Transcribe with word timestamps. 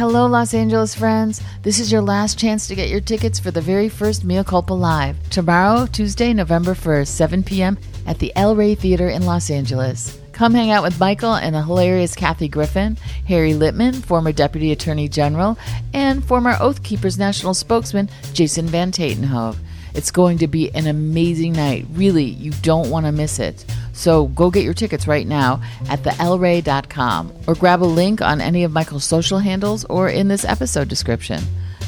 Hello, 0.00 0.24
Los 0.24 0.54
Angeles 0.54 0.94
friends. 0.94 1.42
This 1.62 1.78
is 1.78 1.92
your 1.92 2.00
last 2.00 2.38
chance 2.38 2.66
to 2.66 2.74
get 2.74 2.88
your 2.88 3.02
tickets 3.02 3.38
for 3.38 3.50
the 3.50 3.60
very 3.60 3.90
first 3.90 4.24
Mea 4.24 4.42
Culpa 4.42 4.72
Live. 4.72 5.14
Tomorrow, 5.28 5.88
Tuesday, 5.92 6.32
November 6.32 6.72
1st, 6.72 7.08
7 7.08 7.42
p.m. 7.42 7.76
at 8.06 8.18
the 8.18 8.32
El 8.34 8.56
Rey 8.56 8.74
Theater 8.74 9.10
in 9.10 9.26
Los 9.26 9.50
Angeles. 9.50 10.18
Come 10.32 10.54
hang 10.54 10.70
out 10.70 10.82
with 10.82 10.98
Michael 10.98 11.34
and 11.34 11.54
the 11.54 11.62
hilarious 11.62 12.14
Kathy 12.14 12.48
Griffin, 12.48 12.96
Harry 13.28 13.52
Litman, 13.52 13.94
former 14.02 14.32
Deputy 14.32 14.72
Attorney 14.72 15.06
General, 15.06 15.58
and 15.92 16.24
former 16.24 16.56
Oath 16.58 16.82
Keepers 16.82 17.18
National 17.18 17.52
Spokesman 17.52 18.08
Jason 18.32 18.68
Van 18.68 18.90
Tatenhove. 18.92 19.58
It's 19.94 20.10
going 20.10 20.38
to 20.38 20.46
be 20.46 20.74
an 20.74 20.86
amazing 20.86 21.52
night. 21.52 21.86
Really, 21.92 22.24
you 22.24 22.52
don't 22.62 22.90
want 22.90 23.06
to 23.06 23.12
miss 23.12 23.38
it. 23.38 23.64
So 23.92 24.26
go 24.28 24.50
get 24.50 24.64
your 24.64 24.74
tickets 24.74 25.06
right 25.06 25.26
now 25.26 25.60
at 25.88 26.02
thelray.com 26.02 27.32
or 27.46 27.54
grab 27.54 27.82
a 27.82 27.84
link 27.84 28.22
on 28.22 28.40
any 28.40 28.64
of 28.64 28.72
Michael's 28.72 29.04
social 29.04 29.38
handles 29.38 29.84
or 29.86 30.08
in 30.08 30.28
this 30.28 30.44
episode 30.44 30.88
description. 30.88 31.42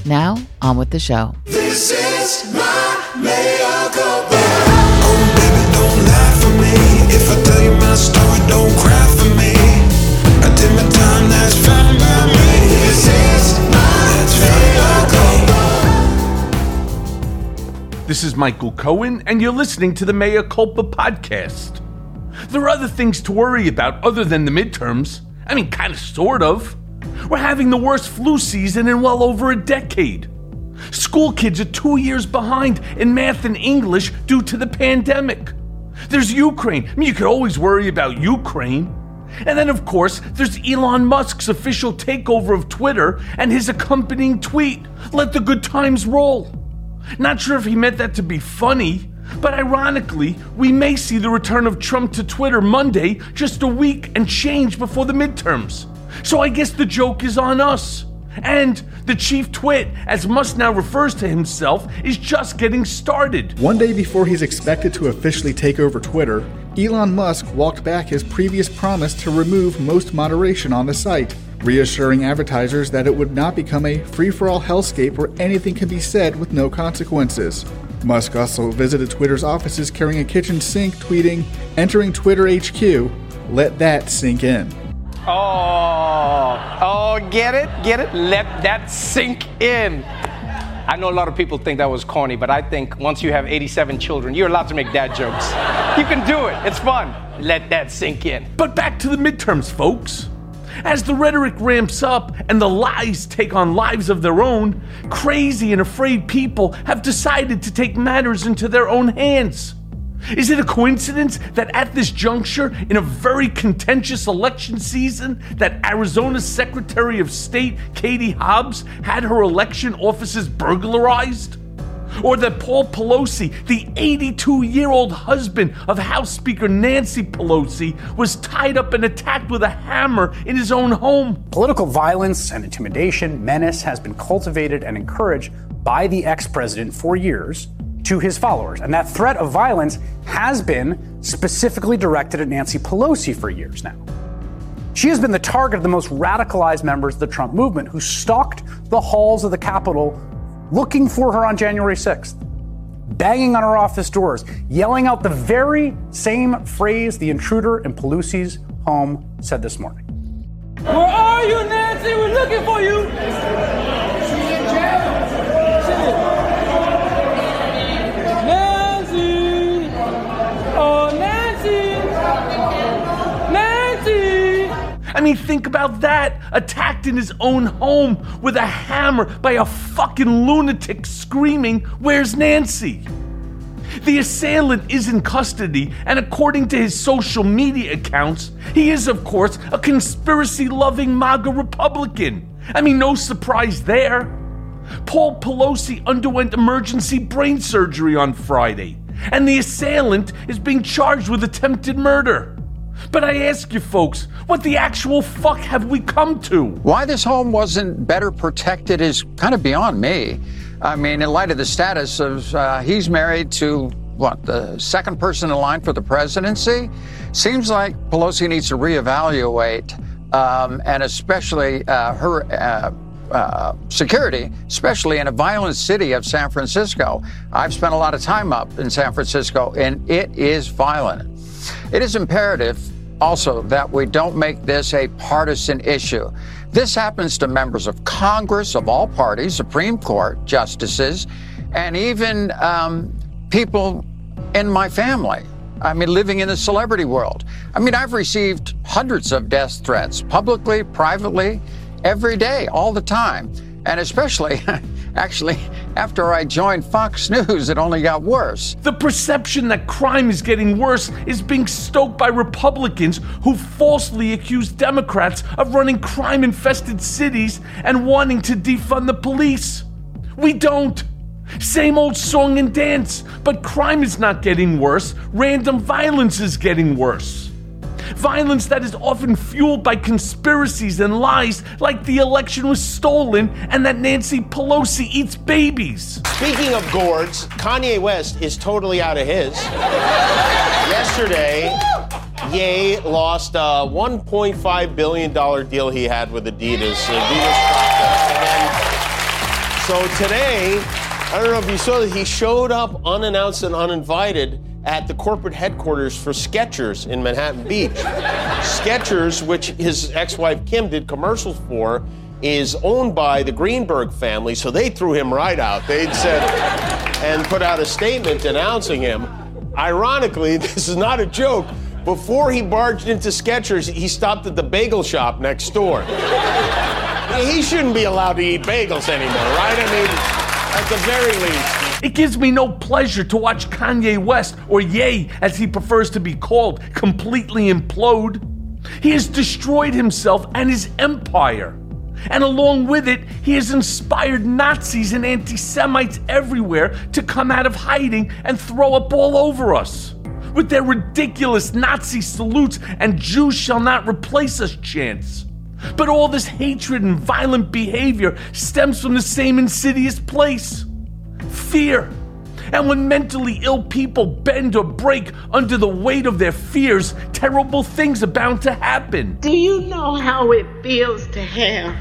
Now, 0.04 0.36
on 0.60 0.76
with 0.76 0.90
the 0.90 0.98
show. 0.98 1.34
This 1.44 1.90
is 1.90 2.52
my 2.52 3.20
mea 3.22 3.58
culpa. 3.92 4.42
Oh, 5.04 5.32
baby, 5.36 5.62
don't 5.72 6.04
lie 6.06 6.34
for 6.40 6.52
me. 6.60 7.14
If 7.14 7.30
I 7.30 7.42
tell 7.44 7.62
you 7.62 7.72
my 7.78 7.94
story, 7.94 8.40
don't 8.48 8.76
cry 8.80 9.01
This 18.12 18.24
is 18.24 18.36
Michael 18.36 18.72
Cohen, 18.72 19.22
and 19.26 19.40
you're 19.40 19.54
listening 19.54 19.94
to 19.94 20.04
the 20.04 20.12
Mea 20.12 20.42
Culpa 20.42 20.84
podcast. 20.84 21.80
There 22.50 22.60
are 22.60 22.68
other 22.68 22.86
things 22.86 23.22
to 23.22 23.32
worry 23.32 23.68
about 23.68 24.04
other 24.04 24.22
than 24.22 24.44
the 24.44 24.50
midterms. 24.50 25.22
I 25.46 25.54
mean, 25.54 25.70
kind 25.70 25.94
of, 25.94 25.98
sort 25.98 26.42
of. 26.42 26.76
We're 27.30 27.38
having 27.38 27.70
the 27.70 27.78
worst 27.78 28.10
flu 28.10 28.36
season 28.36 28.86
in 28.86 29.00
well 29.00 29.22
over 29.22 29.50
a 29.50 29.56
decade. 29.56 30.28
School 30.90 31.32
kids 31.32 31.58
are 31.58 31.64
two 31.64 31.96
years 31.96 32.26
behind 32.26 32.82
in 32.98 33.14
math 33.14 33.46
and 33.46 33.56
English 33.56 34.12
due 34.26 34.42
to 34.42 34.58
the 34.58 34.66
pandemic. 34.66 35.50
There's 36.10 36.30
Ukraine. 36.30 36.90
I 36.90 36.94
mean, 36.96 37.08
you 37.08 37.14
could 37.14 37.26
always 37.26 37.58
worry 37.58 37.88
about 37.88 38.18
Ukraine. 38.18 38.94
And 39.46 39.58
then, 39.58 39.70
of 39.70 39.86
course, 39.86 40.20
there's 40.34 40.58
Elon 40.68 41.06
Musk's 41.06 41.48
official 41.48 41.94
takeover 41.94 42.54
of 42.54 42.68
Twitter 42.68 43.22
and 43.38 43.50
his 43.50 43.70
accompanying 43.70 44.38
tweet 44.38 44.84
let 45.14 45.32
the 45.32 45.40
good 45.40 45.62
times 45.62 46.04
roll. 46.04 46.61
Not 47.18 47.40
sure 47.40 47.56
if 47.56 47.64
he 47.64 47.76
meant 47.76 47.98
that 47.98 48.14
to 48.14 48.22
be 48.22 48.38
funny, 48.38 49.10
but 49.40 49.54
ironically, 49.54 50.36
we 50.56 50.72
may 50.72 50.96
see 50.96 51.18
the 51.18 51.30
return 51.30 51.66
of 51.66 51.78
Trump 51.78 52.12
to 52.14 52.24
Twitter 52.24 52.60
Monday, 52.60 53.20
just 53.34 53.62
a 53.62 53.66
week 53.66 54.10
and 54.14 54.28
change 54.28 54.78
before 54.78 55.06
the 55.06 55.12
midterms. 55.12 55.86
So 56.24 56.40
I 56.40 56.48
guess 56.48 56.70
the 56.70 56.86
joke 56.86 57.24
is 57.24 57.38
on 57.38 57.60
us. 57.60 58.04
And 58.42 58.82
the 59.04 59.14
chief 59.14 59.52
twit, 59.52 59.88
as 60.06 60.26
Musk 60.26 60.56
now 60.56 60.72
refers 60.72 61.14
to 61.16 61.28
himself, 61.28 61.86
is 62.02 62.16
just 62.16 62.56
getting 62.56 62.84
started. 62.84 63.58
One 63.58 63.76
day 63.76 63.92
before 63.92 64.24
he's 64.24 64.42
expected 64.42 64.94
to 64.94 65.08
officially 65.08 65.52
take 65.52 65.78
over 65.78 66.00
Twitter, 66.00 66.44
Elon 66.78 67.14
Musk 67.14 67.52
walked 67.54 67.84
back 67.84 68.08
his 68.08 68.24
previous 68.24 68.68
promise 68.68 69.12
to 69.22 69.30
remove 69.30 69.80
most 69.80 70.14
moderation 70.14 70.72
on 70.72 70.86
the 70.86 70.94
site, 70.94 71.34
reassuring 71.62 72.24
advertisers 72.24 72.90
that 72.90 73.06
it 73.06 73.14
would 73.14 73.32
not 73.32 73.54
become 73.54 73.86
a 73.86 73.98
free 73.98 74.30
for 74.30 74.48
all 74.48 74.60
hellscape 74.60 75.16
where 75.16 75.30
anything 75.38 75.74
can 75.74 75.88
be 75.88 76.00
said 76.00 76.34
with 76.36 76.52
no 76.52 76.68
consequences. 76.68 77.64
Musk 78.04 78.34
also 78.34 78.70
visited 78.70 79.10
Twitter's 79.10 79.44
offices 79.44 79.90
carrying 79.90 80.20
a 80.20 80.24
kitchen 80.24 80.60
sink, 80.60 80.94
tweeting, 80.96 81.44
Entering 81.76 82.12
Twitter 82.12 82.48
HQ, 82.48 83.10
let 83.50 83.78
that 83.78 84.10
sink 84.10 84.42
in. 84.44 84.72
Oh, 85.26 86.78
oh, 86.82 87.28
get 87.30 87.54
it? 87.54 87.68
Get 87.84 88.00
it? 88.00 88.12
Let 88.12 88.62
that 88.62 88.90
sink 88.90 89.46
in. 89.60 90.02
I 90.84 90.96
know 90.96 91.08
a 91.08 91.12
lot 91.12 91.28
of 91.28 91.36
people 91.36 91.58
think 91.58 91.78
that 91.78 91.88
was 91.88 92.02
corny, 92.02 92.34
but 92.34 92.50
I 92.50 92.60
think 92.60 92.98
once 92.98 93.22
you 93.22 93.30
have 93.30 93.46
87 93.46 94.00
children, 94.00 94.34
you're 94.34 94.48
allowed 94.48 94.66
to 94.68 94.74
make 94.74 94.92
dad 94.92 95.14
jokes. 95.14 95.46
You 95.96 96.04
can 96.04 96.26
do 96.26 96.46
it. 96.46 96.66
It's 96.66 96.80
fun. 96.80 97.14
Let 97.40 97.70
that 97.70 97.92
sink 97.92 98.26
in. 98.26 98.46
But 98.56 98.74
back 98.74 98.98
to 99.00 99.08
the 99.08 99.16
midterms, 99.16 99.70
folks. 99.70 100.28
As 100.84 101.02
the 101.02 101.14
rhetoric 101.14 101.54
ramps 101.58 102.02
up 102.02 102.34
and 102.48 102.60
the 102.60 102.68
lies 102.68 103.26
take 103.26 103.54
on 103.54 103.74
lives 103.74 104.10
of 104.10 104.22
their 104.22 104.42
own, 104.42 104.80
crazy 105.10 105.72
and 105.72 105.80
afraid 105.80 106.28
people 106.28 106.72
have 106.72 107.02
decided 107.02 107.62
to 107.62 107.72
take 107.72 107.96
matters 107.96 108.46
into 108.46 108.68
their 108.68 108.88
own 108.88 109.08
hands. 109.08 109.74
Is 110.36 110.50
it 110.50 110.60
a 110.60 110.64
coincidence 110.64 111.38
that 111.54 111.74
at 111.74 111.94
this 111.94 112.10
juncture, 112.10 112.74
in 112.88 112.96
a 112.96 113.00
very 113.00 113.48
contentious 113.48 114.26
election 114.26 114.78
season, 114.78 115.42
that 115.56 115.84
Arizona's 115.84 116.46
Secretary 116.46 117.18
of 117.18 117.30
State, 117.30 117.76
Katie 117.94 118.30
Hobbs, 118.30 118.84
had 119.02 119.24
her 119.24 119.42
election 119.42 119.94
offices 119.94 120.48
burglarized? 120.48 121.56
Or 122.22 122.36
that 122.36 122.60
Paul 122.60 122.86
Pelosi, 122.86 123.66
the 123.66 123.88
82 123.96 124.62
year 124.62 124.90
old 124.90 125.12
husband 125.12 125.74
of 125.88 125.98
House 125.98 126.30
Speaker 126.30 126.68
Nancy 126.68 127.22
Pelosi, 127.22 127.96
was 128.16 128.36
tied 128.36 128.76
up 128.76 128.94
and 128.94 129.04
attacked 129.04 129.50
with 129.50 129.62
a 129.62 129.68
hammer 129.68 130.34
in 130.46 130.56
his 130.56 130.72
own 130.72 130.92
home? 130.92 131.42
Political 131.50 131.86
violence 131.86 132.52
and 132.52 132.64
intimidation, 132.64 133.44
menace 133.44 133.82
has 133.82 133.98
been 134.00 134.14
cultivated 134.14 134.84
and 134.84 134.96
encouraged 134.96 135.52
by 135.84 136.06
the 136.06 136.24
ex 136.24 136.46
president 136.46 136.94
for 136.94 137.16
years 137.16 137.68
to 138.04 138.18
his 138.18 138.36
followers. 138.38 138.80
And 138.80 138.92
that 138.94 139.08
threat 139.08 139.36
of 139.36 139.50
violence 139.50 139.98
has 140.24 140.62
been 140.62 141.22
specifically 141.22 141.96
directed 141.96 142.40
at 142.40 142.48
Nancy 142.48 142.78
Pelosi 142.78 143.34
for 143.34 143.50
years 143.50 143.84
now. 143.84 143.96
She 144.94 145.08
has 145.08 145.18
been 145.18 145.30
the 145.30 145.38
target 145.38 145.78
of 145.78 145.82
the 145.82 145.88
most 145.88 146.10
radicalized 146.10 146.84
members 146.84 147.14
of 147.14 147.20
the 147.20 147.26
Trump 147.26 147.54
movement 147.54 147.88
who 147.88 148.00
stalked 148.00 148.62
the 148.90 149.00
halls 149.00 149.42
of 149.44 149.50
the 149.50 149.58
Capitol 149.58 150.20
looking 150.72 151.08
for 151.08 151.32
her 151.32 151.44
on 151.44 151.56
January 151.56 151.94
6th, 151.94 152.34
banging 153.18 153.54
on 153.54 153.62
her 153.62 153.76
office 153.76 154.08
doors, 154.08 154.44
yelling 154.68 155.06
out 155.06 155.22
the 155.22 155.28
very 155.28 155.94
same 156.10 156.64
phrase 156.64 157.18
the 157.18 157.28
intruder 157.28 157.78
in 157.78 157.92
Pelosi's 157.92 158.58
home 158.86 159.24
said 159.40 159.62
this 159.62 159.78
morning. 159.78 160.04
Where 160.80 160.96
are 160.96 161.44
you, 161.44 161.62
Nancy? 161.68 162.14
We're 162.14 162.32
looking 162.32 162.64
for 162.64 162.80
you. 162.80 163.02
I 175.14 175.20
mean, 175.20 175.36
think 175.36 175.66
about 175.66 176.00
that. 176.00 176.40
Attacked 176.52 177.06
in 177.06 177.16
his 177.16 177.32
own 177.40 177.66
home 177.66 178.40
with 178.40 178.56
a 178.56 178.66
hammer 178.66 179.24
by 179.24 179.52
a 179.52 179.64
fucking 179.64 180.46
lunatic 180.46 181.06
screaming, 181.06 181.80
Where's 182.00 182.36
Nancy? 182.36 183.06
The 184.04 184.18
assailant 184.18 184.90
is 184.90 185.08
in 185.08 185.20
custody, 185.20 185.92
and 186.06 186.18
according 186.18 186.68
to 186.68 186.78
his 186.78 186.98
social 186.98 187.44
media 187.44 187.92
accounts, 187.92 188.50
he 188.74 188.90
is, 188.90 189.06
of 189.06 189.22
course, 189.22 189.58
a 189.70 189.78
conspiracy 189.78 190.68
loving 190.68 191.16
MAGA 191.16 191.50
Republican. 191.50 192.48
I 192.74 192.80
mean, 192.80 192.98
no 192.98 193.14
surprise 193.14 193.84
there. 193.84 194.38
Paul 195.06 195.40
Pelosi 195.40 196.04
underwent 196.06 196.54
emergency 196.54 197.18
brain 197.18 197.60
surgery 197.60 198.16
on 198.16 198.32
Friday, 198.32 198.98
and 199.30 199.46
the 199.46 199.58
assailant 199.58 200.32
is 200.48 200.58
being 200.58 200.82
charged 200.82 201.28
with 201.28 201.44
attempted 201.44 201.98
murder. 201.98 202.61
But 203.10 203.24
I 203.24 203.46
ask 203.46 203.72
you 203.72 203.80
folks, 203.80 204.28
what 204.46 204.62
the 204.62 204.76
actual 204.76 205.22
fuck 205.22 205.58
have 205.58 205.86
we 205.86 206.00
come 206.00 206.40
to? 206.42 206.64
Why 206.64 207.04
this 207.04 207.24
home 207.24 207.52
wasn't 207.52 208.06
better 208.06 208.30
protected 208.30 209.00
is 209.00 209.24
kind 209.36 209.54
of 209.54 209.62
beyond 209.62 210.00
me. 210.00 210.38
I 210.80 210.96
mean, 210.96 211.22
in 211.22 211.30
light 211.30 211.50
of 211.50 211.58
the 211.58 211.64
status 211.64 212.20
of 212.20 212.54
uh, 212.54 212.80
he's 212.80 213.08
married 213.08 213.52
to 213.52 213.90
what 214.16 214.44
the 214.44 214.78
second 214.78 215.18
person 215.18 215.50
in 215.50 215.56
line 215.56 215.80
for 215.80 215.92
the 215.92 216.02
presidency, 216.02 216.90
seems 217.32 217.70
like 217.70 217.96
Pelosi 218.10 218.48
needs 218.48 218.68
to 218.68 218.76
reevaluate, 218.76 219.92
um, 220.34 220.82
and 220.84 221.02
especially 221.02 221.86
uh, 221.88 222.14
her 222.14 222.44
uh, 222.52 222.92
uh, 223.32 223.74
security, 223.88 224.50
especially 224.66 225.18
in 225.18 225.28
a 225.28 225.32
violent 225.32 225.76
city 225.76 226.12
of 226.12 226.24
San 226.24 226.50
Francisco. 226.50 227.22
I've 227.52 227.72
spent 227.72 227.94
a 227.94 227.96
lot 227.96 228.14
of 228.14 228.20
time 228.20 228.52
up 228.52 228.78
in 228.78 228.90
San 228.90 229.12
Francisco, 229.12 229.72
and 229.76 230.08
it 230.10 230.36
is 230.36 230.68
violent. 230.68 231.38
It 231.92 232.02
is 232.02 232.16
imperative 232.16 232.78
also 233.20 233.62
that 233.62 233.88
we 233.88 234.04
don't 234.04 234.36
make 234.36 234.62
this 234.62 234.94
a 234.94 235.08
partisan 235.08 235.80
issue. 235.80 236.30
This 236.70 236.94
happens 236.94 237.38
to 237.38 237.46
members 237.46 237.86
of 237.86 238.02
Congress 238.04 238.74
of 238.74 238.88
all 238.88 239.06
parties, 239.06 239.54
Supreme 239.54 239.98
Court 239.98 240.44
justices, 240.44 241.26
and 241.72 241.96
even 241.96 242.50
um, 242.60 243.14
people 243.50 244.04
in 244.54 244.68
my 244.68 244.88
family. 244.88 245.42
I 245.80 245.94
mean, 245.94 246.08
living 246.12 246.40
in 246.40 246.48
the 246.48 246.56
celebrity 246.56 247.04
world. 247.04 247.44
I 247.74 247.80
mean, 247.80 247.94
I've 247.94 248.12
received 248.12 248.74
hundreds 248.84 249.32
of 249.32 249.48
death 249.48 249.84
threats, 249.84 250.22
publicly, 250.22 250.84
privately, 250.84 251.60
every 252.04 252.36
day, 252.36 252.68
all 252.68 252.92
the 252.92 253.02
time. 253.02 253.52
And 253.84 253.98
especially, 253.98 254.62
actually, 255.16 255.58
after 255.96 256.32
I 256.32 256.44
joined 256.44 256.84
Fox 256.84 257.30
News, 257.30 257.68
it 257.68 257.78
only 257.78 258.02
got 258.02 258.22
worse. 258.22 258.76
The 258.82 258.92
perception 258.92 259.68
that 259.68 259.86
crime 259.86 260.30
is 260.30 260.42
getting 260.42 260.78
worse 260.78 261.10
is 261.26 261.42
being 261.42 261.66
stoked 261.66 262.18
by 262.18 262.28
Republicans 262.28 263.20
who 263.42 263.56
falsely 263.56 264.32
accuse 264.32 264.70
Democrats 264.70 265.44
of 265.58 265.74
running 265.74 265.98
crime 265.98 266.44
infested 266.44 267.00
cities 267.00 267.60
and 267.84 268.06
wanting 268.06 268.42
to 268.42 268.52
defund 268.54 269.06
the 269.06 269.14
police. 269.14 269.84
We 270.36 270.52
don't. 270.52 271.02
Same 271.60 271.98
old 271.98 272.16
song 272.16 272.58
and 272.58 272.72
dance, 272.72 273.24
but 273.44 273.62
crime 273.62 274.02
is 274.02 274.18
not 274.18 274.42
getting 274.42 274.80
worse, 274.80 275.14
random 275.32 275.78
violence 275.78 276.40
is 276.40 276.56
getting 276.56 276.96
worse. 276.96 277.51
Violence 278.16 278.66
that 278.66 278.82
is 278.84 278.94
often 278.94 279.36
fueled 279.36 279.82
by 279.82 279.96
conspiracies 279.96 281.00
and 281.00 281.18
lies, 281.18 281.62
like 281.80 282.04
the 282.04 282.18
election 282.18 282.68
was 282.68 282.82
stolen 282.82 283.50
and 283.70 283.84
that 283.86 283.98
Nancy 283.98 284.40
Pelosi 284.40 285.08
eats 285.10 285.36
babies. 285.36 286.20
Speaking 286.36 286.74
of 286.74 286.90
gourds, 286.92 287.46
Kanye 287.48 287.98
West 287.98 288.40
is 288.42 288.56
totally 288.56 289.00
out 289.00 289.16
of 289.16 289.26
his. 289.26 289.54
Yesterday, 290.88 291.76
Ye 292.52 292.98
lost 292.98 293.54
a 293.54 293.86
$1.5 293.88 294.96
billion 294.96 295.32
deal 295.68 295.90
he 295.90 296.04
had 296.04 296.30
with 296.32 296.44
Adidas. 296.46 296.96
Adidas 297.06 297.92
so 299.86 300.00
today, 300.16 300.80
I 301.32 301.40
don't 301.42 301.50
know 301.50 301.58
if 301.58 301.68
you 301.68 301.76
saw 301.76 301.98
that 301.98 302.12
he 302.12 302.24
showed 302.24 302.70
up 302.70 303.04
unannounced 303.04 303.64
and 303.64 303.74
uninvited 303.74 304.60
at 304.84 305.06
the 305.06 305.14
corporate 305.14 305.54
headquarters 305.54 306.20
for 306.20 306.30
Skechers 306.30 307.06
in 307.06 307.22
Manhattan 307.22 307.66
Beach. 307.66 307.90
Skechers, 307.92 309.46
which 309.46 309.68
his 309.68 310.10
ex-wife 310.12 310.64
Kim 310.66 310.88
did 310.88 311.06
commercials 311.06 311.58
for, 311.68 312.04
is 312.42 312.74
owned 312.82 313.14
by 313.14 313.42
the 313.42 313.52
Greenberg 313.52 314.12
family, 314.12 314.54
so 314.54 314.70
they 314.70 314.90
threw 314.90 315.12
him 315.12 315.32
right 315.32 315.60
out. 315.60 315.86
They'd 315.86 316.12
said 316.14 316.42
and 317.22 317.44
put 317.44 317.62
out 317.62 317.78
a 317.78 317.86
statement 317.86 318.42
denouncing 318.42 319.00
him. 319.00 319.26
Ironically, 319.78 320.56
this 320.58 320.88
is 320.88 320.96
not 320.96 321.20
a 321.20 321.26
joke. 321.26 321.66
Before 322.04 322.50
he 322.50 322.62
barged 322.62 323.06
into 323.06 323.28
Skechers, 323.28 323.88
he 323.88 324.08
stopped 324.08 324.44
at 324.46 324.56
the 324.56 324.62
bagel 324.62 325.04
shop 325.04 325.40
next 325.40 325.70
door. 325.70 326.02
he 327.36 327.62
shouldn't 327.62 327.94
be 327.94 328.04
allowed 328.04 328.34
to 328.34 328.42
eat 328.42 328.62
bagels 328.62 329.08
anymore, 329.08 329.36
right? 329.54 329.78
I 329.78 329.86
mean, 329.92 330.08
at 330.74 330.88
the 330.88 330.96
very 331.06 331.32
least. 331.46 331.81
It 332.02 332.14
gives 332.14 332.36
me 332.36 332.50
no 332.50 332.68
pleasure 332.68 333.22
to 333.22 333.36
watch 333.36 333.70
Kanye 333.70 334.18
West, 334.18 334.56
or 334.68 334.80
Ye 334.80 335.30
as 335.40 335.56
he 335.56 335.68
prefers 335.68 336.10
to 336.10 336.20
be 336.20 336.34
called, 336.34 336.80
completely 336.94 337.72
implode. 337.72 338.42
He 339.00 339.12
has 339.12 339.28
destroyed 339.28 339.94
himself 339.94 340.46
and 340.56 340.68
his 340.68 340.90
empire. 340.98 341.78
And 342.30 342.42
along 342.42 342.88
with 342.88 343.06
it, 343.06 343.20
he 343.44 343.52
has 343.54 343.70
inspired 343.70 344.44
Nazis 344.44 345.12
and 345.12 345.24
anti 345.24 345.56
Semites 345.56 346.18
everywhere 346.28 346.96
to 347.12 347.22
come 347.22 347.52
out 347.52 347.66
of 347.66 347.76
hiding 347.76 348.32
and 348.44 348.60
throw 348.60 348.94
up 348.94 349.12
all 349.12 349.36
over 349.36 349.74
us. 349.74 350.14
With 350.54 350.68
their 350.68 350.82
ridiculous 350.82 351.72
Nazi 351.72 352.20
salutes 352.20 352.80
and 352.98 353.18
Jews 353.18 353.54
shall 353.54 353.80
not 353.80 354.08
replace 354.08 354.60
us 354.60 354.76
chants. 354.76 355.46
But 355.96 356.08
all 356.08 356.28
this 356.28 356.46
hatred 356.46 357.02
and 357.02 357.18
violent 357.18 357.70
behavior 357.70 358.36
stems 358.52 359.00
from 359.00 359.14
the 359.14 359.22
same 359.22 359.58
insidious 359.58 360.18
place 360.18 360.84
fear. 361.52 362.10
And 362.72 362.88
when 362.88 363.06
mentally 363.06 363.60
ill 363.62 363.82
people 363.82 364.24
bend 364.24 364.76
or 364.76 364.84
break 364.84 365.32
under 365.52 365.76
the 365.76 365.88
weight 365.88 366.26
of 366.26 366.38
their 366.38 366.52
fears, 366.52 367.14
terrible 367.32 367.82
things 367.82 368.22
are 368.22 368.28
bound 368.28 368.62
to 368.62 368.72
happen. 368.72 369.36
Do 369.40 369.54
you 369.54 369.82
know 369.82 370.14
how 370.14 370.52
it 370.52 370.66
feels 370.82 371.26
to 371.28 371.42
have 371.42 371.94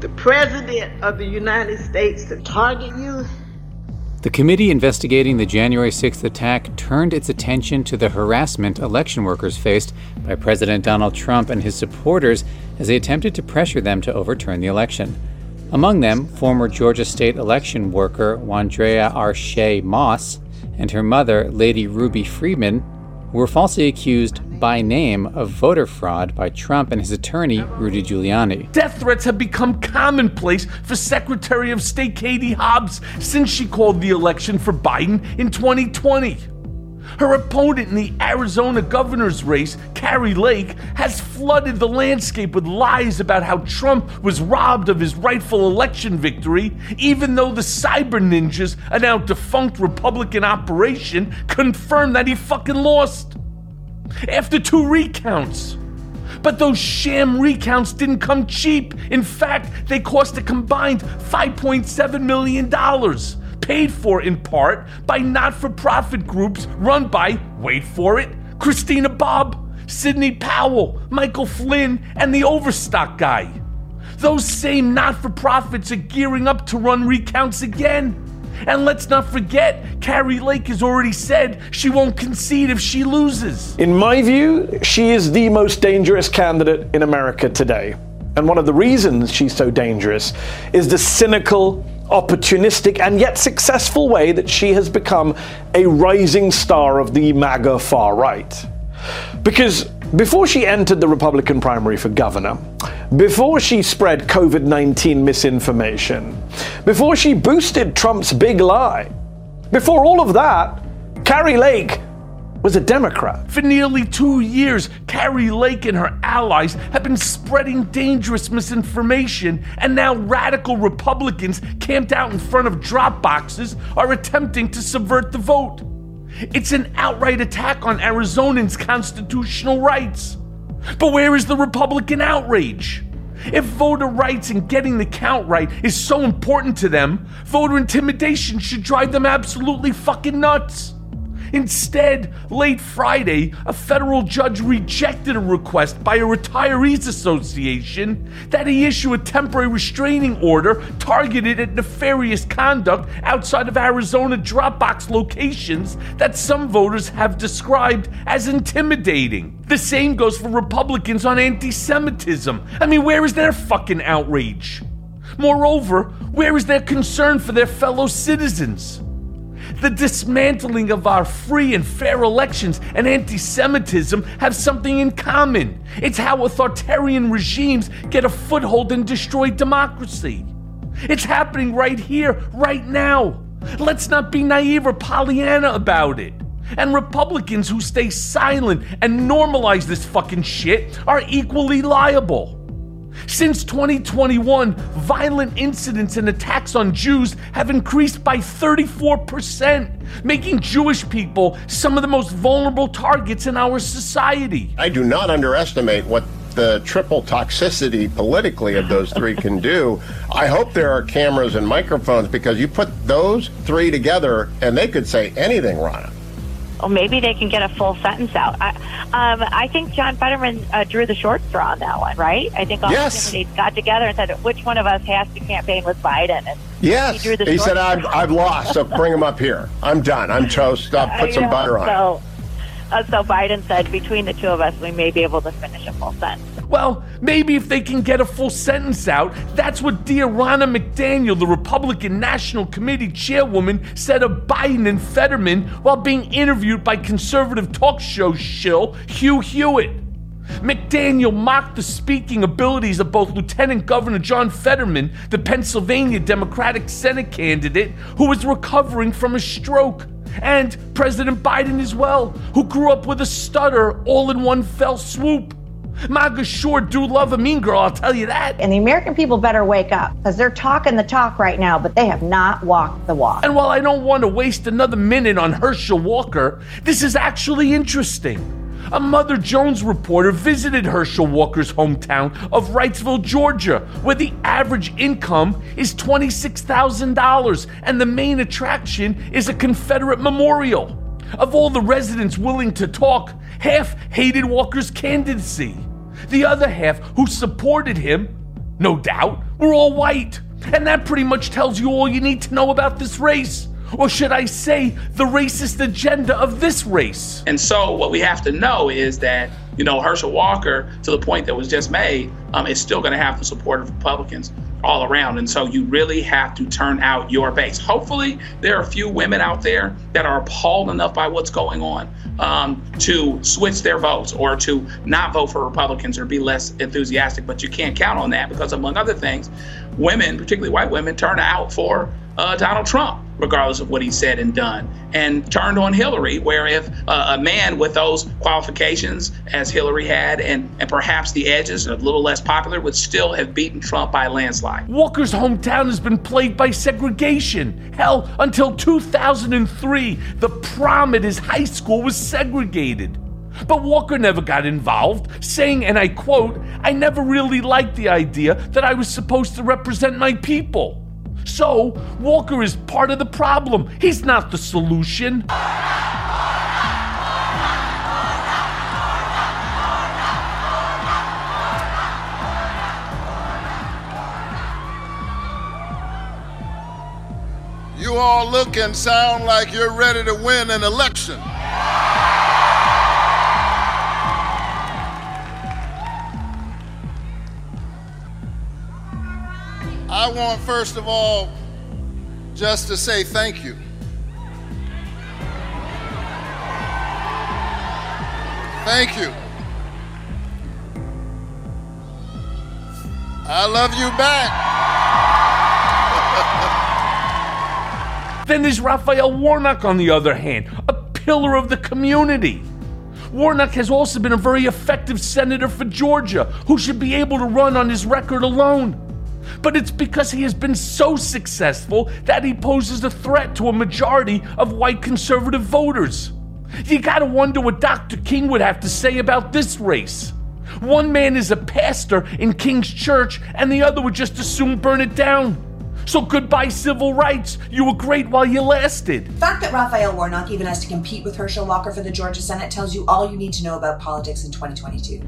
the 0.00 0.08
President 0.10 1.02
of 1.02 1.18
the 1.18 1.24
United 1.24 1.78
States 1.78 2.24
to 2.26 2.40
target 2.42 2.94
you? 2.96 3.24
The 4.20 4.30
committee 4.30 4.70
investigating 4.70 5.36
the 5.36 5.46
January 5.46 5.90
6th 5.90 6.24
attack 6.24 6.74
turned 6.76 7.14
its 7.14 7.28
attention 7.28 7.84
to 7.84 7.96
the 7.96 8.08
harassment 8.08 8.80
election 8.80 9.22
workers 9.22 9.56
faced 9.56 9.94
by 10.26 10.34
President 10.34 10.84
Donald 10.84 11.14
Trump 11.14 11.50
and 11.50 11.62
his 11.62 11.76
supporters 11.76 12.44
as 12.80 12.88
they 12.88 12.96
attempted 12.96 13.34
to 13.36 13.42
pressure 13.42 13.80
them 13.80 14.00
to 14.00 14.12
overturn 14.12 14.60
the 14.60 14.66
election. 14.66 15.14
Among 15.70 16.00
them, 16.00 16.26
former 16.26 16.66
Georgia 16.66 17.04
state 17.04 17.36
election 17.36 17.92
worker 17.92 18.38
Wandrea 18.38 19.12
ArShaye 19.12 19.82
Moss 19.82 20.40
and 20.78 20.90
her 20.90 21.02
mother, 21.02 21.50
Lady 21.50 21.86
Ruby 21.86 22.24
Freeman, 22.24 22.82
were 23.34 23.46
falsely 23.46 23.86
accused 23.86 24.40
by 24.58 24.80
name 24.80 25.26
of 25.26 25.50
voter 25.50 25.86
fraud 25.86 26.34
by 26.34 26.48
Trump 26.48 26.90
and 26.90 27.00
his 27.02 27.12
attorney, 27.12 27.60
Rudy 27.60 28.02
Giuliani. 28.02 28.72
Death 28.72 28.98
threats 28.98 29.26
have 29.26 29.36
become 29.36 29.78
commonplace 29.82 30.64
for 30.84 30.96
Secretary 30.96 31.70
of 31.70 31.82
State 31.82 32.16
Katie 32.16 32.54
Hobbs 32.54 33.02
since 33.20 33.50
she 33.50 33.66
called 33.66 34.00
the 34.00 34.08
election 34.08 34.58
for 34.58 34.72
Biden 34.72 35.22
in 35.38 35.50
2020. 35.50 36.38
Her 37.18 37.34
opponent 37.34 37.88
in 37.88 37.94
the 37.96 38.12
Arizona 38.20 38.80
governor's 38.80 39.42
race, 39.42 39.76
Kari 39.94 40.34
Lake, 40.34 40.78
has 40.94 41.20
flooded 41.20 41.80
the 41.80 41.88
landscape 41.88 42.54
with 42.54 42.64
lies 42.64 43.18
about 43.18 43.42
how 43.42 43.58
Trump 43.58 44.22
was 44.22 44.40
robbed 44.40 44.88
of 44.88 45.00
his 45.00 45.16
rightful 45.16 45.66
election 45.66 46.16
victory, 46.16 46.76
even 46.96 47.34
though 47.34 47.50
the 47.50 47.60
cyber 47.60 48.20
ninjas, 48.20 48.76
a 48.92 49.00
now 49.00 49.18
defunct 49.18 49.80
Republican 49.80 50.44
operation, 50.44 51.34
confirmed 51.48 52.14
that 52.14 52.28
he 52.28 52.36
fucking 52.36 52.76
lost. 52.76 53.36
After 54.28 54.60
two 54.60 54.86
recounts. 54.86 55.76
But 56.42 56.60
those 56.60 56.78
sham 56.78 57.40
recounts 57.40 57.92
didn't 57.92 58.20
come 58.20 58.46
cheap. 58.46 58.94
In 59.10 59.24
fact, 59.24 59.88
they 59.88 59.98
cost 59.98 60.38
a 60.38 60.42
combined 60.42 61.00
$5.7 61.00 62.22
million 62.22 62.70
paid 63.60 63.92
for 63.92 64.22
in 64.22 64.36
part 64.36 64.86
by 65.06 65.18
not 65.18 65.54
for 65.54 65.68
profit 65.68 66.26
groups 66.26 66.66
run 66.76 67.08
by, 67.08 67.38
wait 67.58 67.84
for 67.84 68.18
it, 68.18 68.28
Christina 68.58 69.08
Bobb, 69.08 69.64
Sidney 69.88 70.32
Powell, 70.32 71.00
Michael 71.10 71.46
Flynn, 71.46 72.04
and 72.16 72.34
the 72.34 72.44
Overstock 72.44 73.18
guy. 73.18 73.50
Those 74.18 74.44
same 74.44 74.94
not 74.94 75.16
for 75.16 75.30
profits 75.30 75.92
are 75.92 75.96
gearing 75.96 76.48
up 76.48 76.66
to 76.66 76.78
run 76.78 77.06
recounts 77.06 77.62
again. 77.62 78.24
And 78.66 78.84
let's 78.84 79.08
not 79.08 79.28
forget, 79.28 79.84
Kari 80.00 80.40
Lake 80.40 80.66
has 80.66 80.82
already 80.82 81.12
said 81.12 81.62
she 81.70 81.90
won't 81.90 82.16
concede 82.16 82.70
if 82.70 82.80
she 82.80 83.04
loses. 83.04 83.76
In 83.76 83.94
my 83.94 84.20
view, 84.20 84.80
she 84.82 85.10
is 85.10 85.30
the 85.30 85.48
most 85.48 85.80
dangerous 85.80 86.28
candidate 86.28 86.92
in 86.94 87.02
America 87.02 87.48
today. 87.48 87.94
And 88.36 88.48
one 88.48 88.58
of 88.58 88.66
the 88.66 88.74
reasons 88.74 89.32
she's 89.32 89.54
so 89.54 89.70
dangerous 89.70 90.32
is 90.72 90.88
the 90.88 90.98
cynical, 90.98 91.84
opportunistic, 92.10 93.00
and 93.00 93.20
yet 93.20 93.38
successful 93.38 94.08
way 94.08 94.32
that 94.32 94.48
she 94.48 94.72
has 94.72 94.88
become 94.88 95.36
a 95.74 95.86
rising 95.86 96.50
star 96.50 97.00
of 97.00 97.14
the 97.14 97.32
MAGA 97.32 97.78
far 97.78 98.14
right. 98.14 98.66
Because 99.42 99.84
before 100.16 100.46
she 100.46 100.66
entered 100.66 101.00
the 101.00 101.08
Republican 101.08 101.60
primary 101.60 101.96
for 101.96 102.08
governor, 102.08 102.58
before 103.16 103.60
she 103.60 103.82
spread 103.82 104.22
COVID 104.22 104.62
19 104.62 105.24
misinformation, 105.24 106.36
before 106.84 107.14
she 107.14 107.34
boosted 107.34 107.94
Trump's 107.94 108.32
big 108.32 108.60
lie, 108.60 109.10
before 109.70 110.04
all 110.04 110.20
of 110.20 110.32
that, 110.32 110.82
Kari 111.24 111.56
Lake 111.56 112.00
was 112.62 112.76
a 112.76 112.80
Democrat. 112.80 113.50
For 113.50 113.62
nearly 113.62 114.04
two 114.04 114.40
years, 114.40 114.90
Kari 115.06 115.50
Lake 115.50 115.84
and 115.84 115.96
her 115.96 116.18
allies 116.22 116.74
have 116.92 117.02
been 117.02 117.16
spreading 117.16 117.84
dangerous 117.84 118.50
misinformation, 118.50 119.64
and 119.78 119.94
now 119.94 120.14
radical 120.14 120.76
Republicans 120.76 121.60
camped 121.80 122.12
out 122.12 122.32
in 122.32 122.38
front 122.38 122.66
of 122.66 122.80
drop 122.80 123.22
boxes 123.22 123.76
are 123.96 124.12
attempting 124.12 124.70
to 124.70 124.82
subvert 124.82 125.32
the 125.32 125.38
vote. 125.38 125.82
It's 126.28 126.72
an 126.72 126.92
outright 126.96 127.40
attack 127.40 127.86
on 127.86 127.98
Arizonans' 127.98 128.78
constitutional 128.78 129.80
rights. 129.80 130.36
But 130.98 131.12
where 131.12 131.34
is 131.34 131.46
the 131.46 131.56
Republican 131.56 132.20
outrage? 132.20 133.04
If 133.46 133.64
voter 133.64 134.06
rights 134.06 134.50
and 134.50 134.68
getting 134.68 134.98
the 134.98 135.06
count 135.06 135.48
right 135.48 135.70
is 135.84 135.98
so 135.98 136.22
important 136.22 136.76
to 136.78 136.88
them, 136.88 137.26
voter 137.44 137.76
intimidation 137.76 138.58
should 138.58 138.82
drive 138.82 139.12
them 139.12 139.26
absolutely 139.26 139.92
fucking 139.92 140.38
nuts. 140.38 140.94
Instead, 141.52 142.32
late 142.50 142.80
Friday, 142.80 143.52
a 143.66 143.72
federal 143.72 144.22
judge 144.22 144.60
rejected 144.60 145.36
a 145.36 145.40
request 145.40 146.02
by 146.02 146.16
a 146.16 146.20
retirees 146.20 147.08
association 147.08 148.32
that 148.50 148.66
he 148.66 148.84
issue 148.84 149.14
a 149.14 149.18
temporary 149.18 149.68
restraining 149.68 150.36
order 150.42 150.84
targeted 150.98 151.60
at 151.60 151.74
nefarious 151.74 152.44
conduct 152.44 153.08
outside 153.22 153.68
of 153.68 153.76
Arizona 153.76 154.36
Dropbox 154.36 155.10
locations 155.10 155.96
that 156.16 156.36
some 156.36 156.68
voters 156.68 157.08
have 157.08 157.38
described 157.38 158.08
as 158.26 158.48
intimidating. 158.48 159.62
The 159.68 159.78
same 159.78 160.16
goes 160.16 160.38
for 160.38 160.48
Republicans 160.48 161.24
on 161.24 161.38
anti 161.38 161.70
Semitism. 161.70 162.62
I 162.80 162.86
mean, 162.86 163.04
where 163.04 163.24
is 163.24 163.34
their 163.34 163.52
fucking 163.52 164.02
outrage? 164.02 164.82
Moreover, 165.36 166.04
where 166.32 166.56
is 166.56 166.66
their 166.66 166.80
concern 166.80 167.38
for 167.38 167.52
their 167.52 167.66
fellow 167.66 168.06
citizens? 168.06 169.02
The 169.80 169.90
dismantling 169.90 170.90
of 170.90 171.06
our 171.06 171.24
free 171.24 171.74
and 171.76 171.86
fair 171.86 172.24
elections 172.24 172.80
and 172.96 173.06
anti 173.06 173.38
Semitism 173.38 174.24
have 174.40 174.56
something 174.56 174.98
in 174.98 175.12
common. 175.12 175.84
It's 175.98 176.18
how 176.18 176.44
authoritarian 176.44 177.30
regimes 177.30 177.88
get 178.10 178.24
a 178.24 178.28
foothold 178.28 178.90
and 178.90 179.06
destroy 179.06 179.50
democracy. 179.50 180.44
It's 181.02 181.22
happening 181.22 181.76
right 181.76 181.98
here, 181.98 182.32
right 182.52 182.84
now. 182.84 183.40
Let's 183.78 184.08
not 184.08 184.32
be 184.32 184.42
naive 184.42 184.84
or 184.84 184.92
Pollyanna 184.92 185.72
about 185.72 186.18
it. 186.18 186.34
And 186.76 186.92
Republicans 186.92 187.68
who 187.68 187.80
stay 187.80 188.10
silent 188.10 188.84
and 189.00 189.30
normalize 189.30 189.84
this 189.84 190.04
fucking 190.04 190.42
shit 190.42 190.98
are 191.06 191.22
equally 191.28 191.82
liable. 191.82 192.57
Since 193.26 193.64
2021, 193.64 194.74
violent 194.74 195.58
incidents 195.58 196.16
and 196.16 196.28
attacks 196.28 196.74
on 196.74 196.94
Jews 196.94 197.36
have 197.52 197.70
increased 197.70 198.22
by 198.22 198.38
34%, 198.38 200.24
making 200.24 200.60
Jewish 200.60 201.08
people 201.08 201.58
some 201.66 201.96
of 201.96 202.02
the 202.02 202.08
most 202.08 202.30
vulnerable 202.30 202.88
targets 202.88 203.46
in 203.46 203.56
our 203.56 203.78
society. 203.78 204.74
I 204.78 204.88
do 204.88 205.04
not 205.04 205.30
underestimate 205.30 206.04
what 206.04 206.24
the 206.54 206.80
triple 206.84 207.22
toxicity 207.22 208.12
politically 208.12 208.74
of 208.74 208.88
those 208.88 209.12
three 209.12 209.36
can 209.36 209.60
do. 209.60 210.02
I 210.32 210.48
hope 210.48 210.72
there 210.72 210.90
are 210.90 211.02
cameras 211.02 211.54
and 211.54 211.66
microphones 211.66 212.26
because 212.26 212.58
you 212.58 212.66
put 212.66 212.88
those 213.06 213.48
three 213.64 213.92
together 213.92 214.48
and 214.60 214.76
they 214.76 214.88
could 214.88 215.06
say 215.06 215.32
anything, 215.36 215.76
Ronna. 215.76 216.10
Well, 216.80 216.88
maybe 216.88 217.18
they 217.20 217.34
can 217.34 217.48
get 217.48 217.62
a 217.62 217.68
full 217.68 217.96
sentence 217.96 218.34
out. 218.36 218.56
I, 218.60 218.70
um, 219.12 219.42
I 219.50 219.68
think 219.68 219.92
John 219.92 220.16
Fetterman 220.16 220.64
uh, 220.72 220.84
drew 220.84 221.06
the 221.06 221.14
short 221.14 221.42
straw 221.48 221.72
on 221.72 221.80
that 221.80 221.98
one, 221.98 222.16
right? 222.16 222.52
I 222.54 222.64
think 222.64 222.82
all 222.82 222.90
Yes. 222.92 223.26
the 223.26 223.32
candidates 223.38 223.56
got 223.56 223.74
together 223.74 224.04
and 224.06 224.16
said, 224.16 224.30
which 224.44 224.64
one 224.64 224.78
of 224.78 224.86
us 224.86 225.02
has 225.02 225.26
to 225.34 225.40
campaign 225.40 225.84
with 225.84 226.00
Biden? 226.02 226.46
And 226.46 226.58
Yes. 226.80 227.22
he 227.22 227.34
He 227.34 227.58
said, 227.58 227.76
I've. 227.76 228.06
I've 228.06 228.30
lost, 228.30 228.74
so 228.74 228.84
bring 228.84 229.12
him 229.12 229.24
up 229.24 229.40
here. 229.40 229.68
I'm 229.82 230.00
done. 230.02 230.30
I'm 230.30 230.48
toast. 230.48 230.94
I'll 230.94 231.08
put 231.18 231.34
some 231.34 231.44
know, 231.44 231.50
butter 231.50 231.78
on 231.78 231.88
it. 231.88 231.90
so, 231.90 232.22
uh, 232.92 233.02
so 233.04 233.22
Biden 233.24 233.62
said, 233.64 233.90
between 233.90 234.24
the 234.26 234.32
two 234.34 234.46
of 234.48 234.60
us, 234.60 234.78
we 234.80 234.92
may 234.92 235.10
be 235.10 235.24
able 235.24 235.40
to 235.40 235.50
finish 235.50 235.84
a 235.88 235.92
full 235.94 236.12
sentence. 236.14 236.57
Well, 236.68 237.02
maybe 237.22 237.56
if 237.56 237.68
they 237.68 237.80
can 237.80 238.02
get 238.02 238.20
a 238.20 238.26
full 238.26 238.50
sentence 238.50 239.08
out, 239.08 239.34
that's 239.54 239.80
what 239.80 240.04
Ronna 240.04 240.76
McDaniel, 240.76 241.38
the 241.38 241.46
Republican 241.46 242.20
National 242.20 242.66
Committee 242.66 243.10
chairwoman, 243.10 243.84
said 243.96 244.22
of 244.22 244.46
Biden 244.46 244.86
and 244.86 245.00
Fetterman 245.00 245.68
while 245.82 245.96
being 245.96 246.32
interviewed 246.32 246.84
by 246.84 246.96
conservative 246.96 247.72
talk 247.72 248.00
show 248.00 248.34
shill 248.34 248.92
Hugh 249.08 249.40
Hewitt. 249.40 249.90
McDaniel 250.60 251.32
mocked 251.32 251.76
the 251.76 251.82
speaking 251.82 252.42
abilities 252.42 253.00
of 253.00 253.12
both 253.12 253.30
Lieutenant 253.30 253.86
Governor 253.86 254.18
John 254.18 254.50
Fetterman, 254.50 255.12
the 255.30 255.38
Pennsylvania 255.38 256.20
Democratic 256.20 256.88
Senate 256.88 257.30
candidate 257.30 257.92
who 258.16 258.28
was 258.28 258.44
recovering 258.44 259.12
from 259.12 259.34
a 259.34 259.40
stroke, 259.40 260.06
and 260.42 260.76
President 260.94 261.42
Biden 261.42 261.80
as 261.80 261.94
well, 261.94 262.30
who 262.54 262.64
grew 262.64 262.90
up 262.90 263.06
with 263.06 263.20
a 263.20 263.26
stutter 263.26 264.02
all 264.04 264.30
in 264.30 264.42
one 264.42 264.62
fell 264.62 264.98
swoop. 264.98 265.54
MAGA 266.08 266.44
sure 266.44 266.80
do 266.80 267.04
love 267.06 267.32
a 267.32 267.38
mean 267.38 267.60
girl, 267.60 267.80
I'll 267.80 267.90
tell 267.90 268.14
you 268.14 268.26
that. 268.26 268.60
And 268.60 268.72
the 268.72 268.76
American 268.76 269.14
people 269.14 269.38
better 269.38 269.64
wake 269.64 269.92
up 269.92 270.16
because 270.16 270.36
they're 270.36 270.50
talking 270.50 270.96
the 270.96 271.02
talk 271.02 271.38
right 271.38 271.58
now, 271.58 271.78
but 271.78 271.94
they 271.94 272.06
have 272.06 272.22
not 272.22 272.62
walked 272.62 273.06
the 273.06 273.14
walk. 273.14 273.44
And 273.44 273.54
while 273.54 273.68
I 273.68 273.80
don't 273.80 274.04
want 274.04 274.22
to 274.22 274.28
waste 274.28 274.66
another 274.66 274.96
minute 274.96 275.38
on 275.38 275.52
Herschel 275.52 275.98
Walker, 275.98 276.62
this 276.84 277.02
is 277.02 277.16
actually 277.16 277.74
interesting. 277.74 278.54
A 278.90 279.00
Mother 279.00 279.36
Jones 279.36 279.82
reporter 279.82 280.32
visited 280.32 280.86
Herschel 280.86 281.26
Walker's 281.26 281.72
hometown 281.72 282.32
of 282.52 282.68
Wrightsville, 282.68 283.22
Georgia, 283.22 283.80
where 284.02 284.14
the 284.14 284.32
average 284.44 284.94
income 284.96 285.62
is 285.76 285.94
$26,000 285.94 287.66
and 287.82 288.00
the 288.00 288.06
main 288.06 288.40
attraction 288.40 289.22
is 289.30 289.48
a 289.48 289.54
Confederate 289.54 290.20
memorial. 290.20 290.96
Of 291.38 291.54
all 291.54 291.68
the 291.68 291.82
residents 291.82 292.38
willing 292.38 292.72
to 292.74 292.88
talk, 292.88 293.34
half 293.58 293.94
hated 294.10 294.46
Walker's 294.46 294.90
candidacy. 294.90 295.76
The 296.28 296.44
other 296.44 296.68
half, 296.68 296.98
who 297.16 297.26
supported 297.26 297.96
him, 297.96 298.28
no 298.78 298.96
doubt, 298.98 299.42
were 299.58 299.72
all 299.72 299.94
white. 299.94 300.40
And 300.72 300.86
that 300.86 301.04
pretty 301.04 301.24
much 301.24 301.50
tells 301.50 301.78
you 301.78 301.90
all 301.90 302.08
you 302.08 302.20
need 302.20 302.42
to 302.42 302.54
know 302.54 302.70
about 302.70 302.98
this 302.98 303.18
race. 303.18 303.68
Or 303.96 304.08
should 304.08 304.32
I 304.32 304.44
say, 304.44 304.90
the 305.12 305.24
racist 305.24 305.80
agenda 305.80 306.36
of 306.36 306.60
this 306.60 306.84
race. 306.84 307.42
And 307.46 307.58
so, 307.58 307.92
what 307.92 308.10
we 308.10 308.20
have 308.20 308.42
to 308.42 308.52
know 308.52 308.90
is 308.90 309.18
that, 309.20 309.50
you 309.76 309.84
know, 309.84 310.00
Herschel 310.00 310.30
Walker, 310.30 310.92
to 311.04 311.10
the 311.10 311.18
point 311.18 311.46
that 311.46 311.54
was 311.54 311.68
just 311.68 311.90
made, 311.90 312.30
um, 312.52 312.66
is 312.66 312.80
still 312.80 313.00
going 313.00 313.12
to 313.12 313.18
have 313.18 313.38
the 313.38 313.44
support 313.44 313.80
of 313.80 313.90
Republicans 313.90 314.52
all 314.84 315.04
around. 315.04 315.38
And 315.38 315.48
so, 315.48 315.66
you 315.66 315.84
really 315.84 316.20
have 316.22 316.54
to 316.56 316.66
turn 316.66 317.02
out 317.02 317.30
your 317.30 317.50
base. 317.50 317.78
Hopefully, 317.78 318.38
there 318.60 318.76
are 318.76 318.82
a 318.82 318.86
few 318.86 319.08
women 319.08 319.40
out 319.40 319.62
there 319.62 319.96
that 320.12 320.26
are 320.26 320.40
appalled 320.40 320.90
enough 320.90 321.14
by 321.14 321.26
what's 321.26 321.50
going 321.50 321.80
on 321.80 322.12
um, 322.38 322.82
to 322.98 323.42
switch 323.42 323.82
their 323.82 323.98
votes 323.98 324.32
or 324.34 324.54
to 324.56 324.86
not 325.06 325.32
vote 325.32 325.46
for 325.46 325.64
Republicans 325.64 326.18
or 326.18 326.26
be 326.26 326.38
less 326.38 326.72
enthusiastic. 326.78 327.46
But 327.46 327.62
you 327.62 327.70
can't 327.70 327.96
count 327.96 328.18
on 328.18 328.28
that 328.30 328.50
because, 328.50 328.74
among 328.74 328.98
other 328.98 329.14
things, 329.14 329.50
women, 329.96 330.36
particularly 330.36 330.70
white 330.70 330.90
women, 330.90 331.16
turn 331.16 331.38
out 331.38 331.72
for 331.72 332.12
uh, 332.38 332.56
Donald 332.56 332.86
Trump, 332.86 333.22
regardless 333.38 333.80
of 333.80 333.90
what 333.90 334.00
he 334.00 334.10
said 334.10 334.38
and 334.38 334.54
done, 334.54 334.88
and 335.12 335.50
turned 335.50 335.78
on 335.78 335.92
Hillary. 335.92 336.38
Where 336.38 336.66
if 336.66 336.88
uh, 337.08 337.36
a 337.38 337.42
man 337.42 337.78
with 337.78 337.94
those 337.94 338.30
qualifications, 338.40 339.32
as 339.48 339.70
Hillary 339.70 340.06
had, 340.06 340.40
and, 340.40 340.70
and 340.78 340.88
perhaps 340.88 341.32
the 341.32 341.48
edges, 341.48 341.86
a 341.86 341.96
little 341.96 342.22
less 342.22 342.40
popular, 342.40 342.80
would 342.80 342.96
still 342.96 343.32
have 343.32 343.52
beaten 343.52 343.80
Trump 343.80 344.12
by 344.12 344.28
landslide. 344.28 344.88
Walker's 344.88 345.32
hometown 345.32 345.86
has 345.86 346.00
been 346.00 346.18
plagued 346.18 346.56
by 346.56 346.70
segregation. 346.70 347.92
Hell, 347.92 348.30
until 348.38 348.74
2003, 348.74 350.14
the 350.36 350.48
prom 350.48 351.14
at 351.14 351.24
his 351.24 351.38
high 351.38 351.64
school 351.64 352.02
was 352.02 352.16
segregated. 352.16 353.18
But 353.66 353.82
Walker 353.82 354.18
never 354.18 354.40
got 354.40 354.64
involved, 354.64 355.44
saying, 355.44 355.84
and 355.84 355.98
I 355.98 356.06
quote, 356.06 356.60
I 356.82 356.92
never 356.92 357.22
really 357.22 357.60
liked 357.60 357.96
the 357.96 358.08
idea 358.08 358.54
that 358.54 358.84
I 358.84 358.94
was 358.94 359.08
supposed 359.08 359.56
to 359.56 359.64
represent 359.64 360.16
my 360.16 360.34
people. 360.34 361.07
So, 361.48 361.94
Walker 362.20 362.62
is 362.62 362.76
part 362.76 363.10
of 363.10 363.18
the 363.18 363.26
problem. 363.26 363.88
He's 364.00 364.22
not 364.22 364.50
the 364.50 364.58
solution. 364.58 365.44
You 377.98 378.14
all 378.14 378.48
look 378.48 378.76
and 378.76 378.94
sound 378.94 379.44
like 379.44 379.72
you're 379.72 379.92
ready 379.92 380.22
to 380.24 380.34
win 380.34 380.70
an 380.70 380.84
election. 380.84 381.40
I 390.10 390.30
want, 390.30 390.60
first 390.62 390.96
of 390.96 391.06
all, 391.06 391.50
just 392.54 392.88
to 392.88 392.96
say 392.96 393.24
thank 393.24 393.62
you. 393.62 393.76
Thank 398.84 399.18
you. 399.18 399.30
I 403.50 403.66
love 403.66 403.92
you 403.94 404.08
back. 404.16 404.64
Then 408.48 408.62
there's 408.62 408.80
Raphael 408.80 409.30
Warnock, 409.36 409.84
on 409.84 409.98
the 409.98 410.08
other 410.08 410.34
hand, 410.34 410.68
a 410.88 410.94
pillar 410.94 411.54
of 411.54 411.68
the 411.68 411.76
community. 411.76 412.62
Warnock 413.30 413.72
has 413.72 413.90
also 413.90 414.20
been 414.20 414.32
a 414.32 414.38
very 414.38 414.64
effective 414.64 415.20
senator 415.20 415.68
for 415.68 415.84
Georgia, 415.84 416.44
who 416.66 416.78
should 416.78 416.98
be 416.98 417.14
able 417.14 417.36
to 417.38 417.44
run 417.44 417.76
on 417.76 417.90
his 417.90 418.06
record 418.06 418.42
alone. 418.42 419.07
But 419.62 419.76
it's 419.76 419.90
because 419.90 420.30
he 420.30 420.42
has 420.42 420.54
been 420.54 420.74
so 420.74 421.16
successful 421.16 422.10
that 422.24 422.44
he 422.44 422.54
poses 422.54 423.04
a 423.04 423.10
threat 423.10 423.54
to 423.56 423.68
a 423.68 423.72
majority 423.72 424.42
of 424.56 424.72
white 424.72 425.02
conservative 425.02 425.62
voters. 425.62 426.32
You 426.84 427.00
gotta 427.00 427.24
wonder 427.24 427.60
what 427.60 427.80
Dr. 427.80 428.18
King 428.18 428.48
would 428.48 428.60
have 428.60 428.80
to 428.80 428.88
say 428.88 429.18
about 429.18 429.52
this 429.52 429.80
race. 429.80 430.32
One 430.80 431.10
man 431.12 431.36
is 431.36 431.50
a 431.50 431.56
pastor 431.56 432.26
in 432.38 432.52
King's 432.52 432.92
Church, 432.92 433.40
and 433.54 433.72
the 433.72 433.82
other 433.82 434.02
would 434.02 434.14
just 434.14 434.38
as 434.38 434.48
soon 434.48 434.76
burn 434.76 435.00
it 435.00 435.14
down. 435.14 435.64
So 436.06 436.20
goodbye 436.22 436.68
civil 436.68 437.12
rights. 437.12 437.58
You 437.70 437.84
were 437.84 437.94
great 437.94 438.28
while 438.28 438.46
you 438.46 438.62
lasted. 438.62 439.26
The 439.26 439.32
fact 439.32 439.60
that 439.62 439.72
Raphael 439.72 440.14
Warnock 440.14 440.50
even 440.50 440.66
has 440.66 440.80
to 440.80 440.86
compete 440.86 441.24
with 441.24 441.36
Herschel 441.36 441.66
Walker 441.66 441.90
for 441.90 442.00
the 442.00 442.10
Georgia 442.10 442.40
Senate 442.40 442.70
tells 442.70 442.94
you 442.94 443.04
all 443.06 443.30
you 443.30 443.36
need 443.36 443.52
to 443.54 443.64
know 443.64 443.76
about 443.76 444.00
politics 444.00 444.44
in 444.44 444.52
2022. 444.52 445.22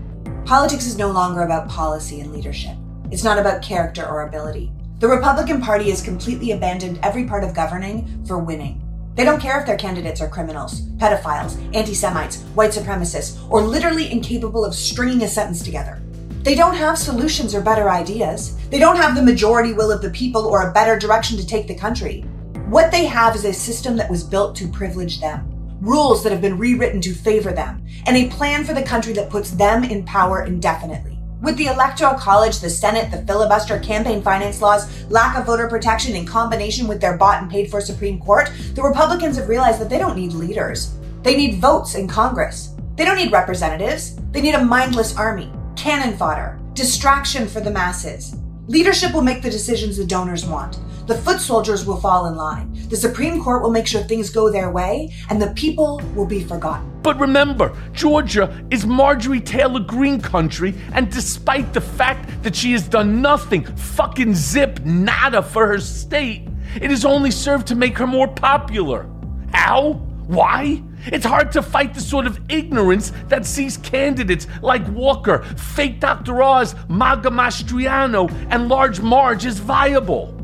Politics 0.46 0.86
is 0.86 0.96
no 0.96 1.10
longer 1.10 1.42
about 1.42 1.68
policy 1.68 2.20
and 2.20 2.32
leadership. 2.32 2.76
It's 3.10 3.24
not 3.24 3.38
about 3.38 3.62
character 3.62 4.06
or 4.06 4.22
ability. 4.22 4.70
The 5.00 5.08
Republican 5.08 5.60
Party 5.60 5.90
has 5.90 6.02
completely 6.02 6.52
abandoned 6.52 7.00
every 7.02 7.24
part 7.24 7.42
of 7.42 7.54
governing 7.54 8.24
for 8.26 8.38
winning. 8.38 8.80
They 9.16 9.24
don't 9.24 9.40
care 9.40 9.58
if 9.58 9.66
their 9.66 9.76
candidates 9.76 10.20
are 10.20 10.28
criminals, 10.28 10.82
pedophiles, 10.98 11.58
anti 11.74 11.94
Semites, 11.94 12.42
white 12.54 12.70
supremacists, 12.70 13.38
or 13.50 13.62
literally 13.62 14.12
incapable 14.12 14.64
of 14.64 14.74
stringing 14.74 15.22
a 15.22 15.28
sentence 15.28 15.62
together. 15.62 16.00
They 16.42 16.54
don't 16.54 16.76
have 16.76 16.96
solutions 16.96 17.54
or 17.54 17.60
better 17.60 17.90
ideas. 17.90 18.56
They 18.68 18.78
don't 18.78 18.96
have 18.96 19.16
the 19.16 19.22
majority 19.22 19.72
will 19.72 19.90
of 19.90 20.00
the 20.00 20.10
people 20.10 20.46
or 20.46 20.68
a 20.68 20.72
better 20.72 20.98
direction 20.98 21.36
to 21.36 21.46
take 21.46 21.66
the 21.66 21.74
country. 21.74 22.22
What 22.68 22.92
they 22.92 23.04
have 23.06 23.34
is 23.34 23.44
a 23.44 23.52
system 23.52 23.96
that 23.96 24.08
was 24.08 24.22
built 24.22 24.54
to 24.56 24.68
privilege 24.68 25.20
them, 25.20 25.50
rules 25.80 26.22
that 26.22 26.30
have 26.30 26.40
been 26.40 26.56
rewritten 26.56 27.00
to 27.00 27.12
favor 27.12 27.52
them, 27.52 27.84
and 28.06 28.16
a 28.16 28.28
plan 28.28 28.64
for 28.64 28.74
the 28.74 28.82
country 28.82 29.12
that 29.14 29.28
puts 29.28 29.50
them 29.50 29.82
in 29.82 30.04
power 30.04 30.44
indefinitely. 30.44 31.09
With 31.42 31.56
the 31.56 31.68
Electoral 31.68 32.14
College, 32.14 32.60
the 32.60 32.68
Senate, 32.68 33.10
the 33.10 33.22
filibuster, 33.22 33.78
campaign 33.78 34.20
finance 34.20 34.60
laws, 34.60 34.86
lack 35.08 35.38
of 35.38 35.46
voter 35.46 35.68
protection 35.68 36.14
in 36.14 36.26
combination 36.26 36.86
with 36.86 37.00
their 37.00 37.16
bought 37.16 37.40
and 37.40 37.50
paid 37.50 37.70
for 37.70 37.80
Supreme 37.80 38.20
Court, 38.20 38.50
the 38.74 38.82
Republicans 38.82 39.38
have 39.38 39.48
realized 39.48 39.80
that 39.80 39.88
they 39.88 39.96
don't 39.96 40.16
need 40.16 40.34
leaders. 40.34 40.98
They 41.22 41.34
need 41.34 41.58
votes 41.58 41.94
in 41.94 42.06
Congress. 42.06 42.74
They 42.96 43.06
don't 43.06 43.16
need 43.16 43.32
representatives. 43.32 44.16
They 44.32 44.42
need 44.42 44.54
a 44.54 44.62
mindless 44.62 45.16
army, 45.16 45.50
cannon 45.76 46.14
fodder, 46.18 46.60
distraction 46.74 47.48
for 47.48 47.60
the 47.60 47.70
masses. 47.70 48.36
Leadership 48.66 49.14
will 49.14 49.22
make 49.22 49.40
the 49.40 49.50
decisions 49.50 49.96
the 49.96 50.04
donors 50.04 50.44
want. 50.44 50.78
The 51.06 51.16
foot 51.16 51.40
soldiers 51.40 51.86
will 51.86 52.00
fall 52.00 52.26
in 52.26 52.36
line. 52.36 52.72
The 52.88 52.96
Supreme 52.96 53.42
Court 53.42 53.62
will 53.62 53.70
make 53.70 53.86
sure 53.86 54.02
things 54.02 54.30
go 54.30 54.50
their 54.50 54.70
way, 54.70 55.14
and 55.28 55.40
the 55.40 55.52
people 55.54 56.00
will 56.14 56.26
be 56.26 56.44
forgotten. 56.44 56.90
But 57.02 57.18
remember, 57.18 57.76
Georgia 57.92 58.62
is 58.70 58.86
Marjorie 58.86 59.40
Taylor 59.40 59.80
Greene 59.80 60.20
country, 60.20 60.74
and 60.92 61.10
despite 61.10 61.72
the 61.72 61.80
fact 61.80 62.42
that 62.42 62.54
she 62.54 62.72
has 62.72 62.86
done 62.86 63.22
nothing, 63.22 63.64
fucking 63.64 64.34
zip 64.34 64.80
nada 64.84 65.42
for 65.42 65.66
her 65.66 65.78
state, 65.80 66.46
it 66.76 66.90
has 66.90 67.04
only 67.04 67.30
served 67.30 67.66
to 67.68 67.74
make 67.74 67.96
her 67.98 68.06
more 68.06 68.28
popular. 68.28 69.08
How? 69.52 69.94
Why? 70.26 70.82
It's 71.06 71.24
hard 71.24 71.50
to 71.52 71.62
fight 71.62 71.94
the 71.94 72.00
sort 72.00 72.26
of 72.26 72.38
ignorance 72.48 73.12
that 73.28 73.46
sees 73.46 73.78
candidates 73.78 74.46
like 74.62 74.86
Walker, 74.88 75.42
fake 75.56 75.98
Dr. 75.98 76.42
Oz, 76.42 76.74
Maga 76.88 77.30
Mastriano, 77.30 78.30
and 78.50 78.68
Large 78.68 79.00
Marge 79.00 79.46
as 79.46 79.58
viable. 79.58 80.39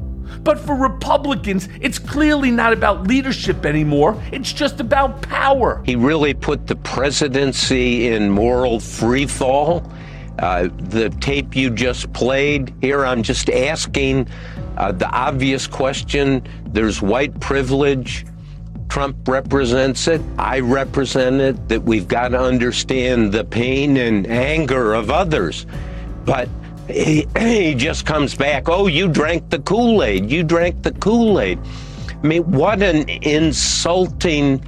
But 0.46 0.60
for 0.60 0.76
Republicans, 0.76 1.68
it's 1.80 1.98
clearly 1.98 2.52
not 2.52 2.72
about 2.72 3.08
leadership 3.08 3.66
anymore. 3.66 4.22
It's 4.30 4.52
just 4.52 4.78
about 4.78 5.20
power. 5.20 5.82
He 5.84 5.96
really 5.96 6.34
put 6.34 6.68
the 6.68 6.76
presidency 6.76 8.06
in 8.06 8.30
moral 8.30 8.78
free 8.78 9.26
fall. 9.26 9.92
Uh, 10.38 10.68
the 10.78 11.10
tape 11.20 11.56
you 11.56 11.68
just 11.68 12.12
played 12.12 12.72
here, 12.80 13.04
I'm 13.04 13.24
just 13.24 13.50
asking 13.50 14.28
uh, 14.76 14.92
the 14.92 15.10
obvious 15.10 15.66
question. 15.66 16.46
There's 16.68 17.02
white 17.02 17.40
privilege. 17.40 18.24
Trump 18.88 19.26
represents 19.26 20.06
it. 20.06 20.20
I 20.38 20.60
represent 20.60 21.40
it. 21.40 21.68
That 21.70 21.82
we've 21.82 22.06
got 22.06 22.28
to 22.28 22.40
understand 22.40 23.32
the 23.32 23.42
pain 23.42 23.96
and 23.96 24.28
anger 24.28 24.94
of 24.94 25.10
others. 25.10 25.66
But 26.24 26.48
he, 26.88 27.26
he 27.38 27.74
just 27.74 28.06
comes 28.06 28.34
back, 28.34 28.68
oh, 28.68 28.86
you 28.86 29.08
drank 29.08 29.50
the 29.50 29.58
Kool 29.60 30.02
Aid. 30.02 30.30
You 30.30 30.42
drank 30.42 30.82
the 30.82 30.92
Kool 30.92 31.40
Aid. 31.40 31.58
I 32.22 32.26
mean, 32.26 32.50
what 32.50 32.82
an 32.82 33.08
insulting 33.08 34.64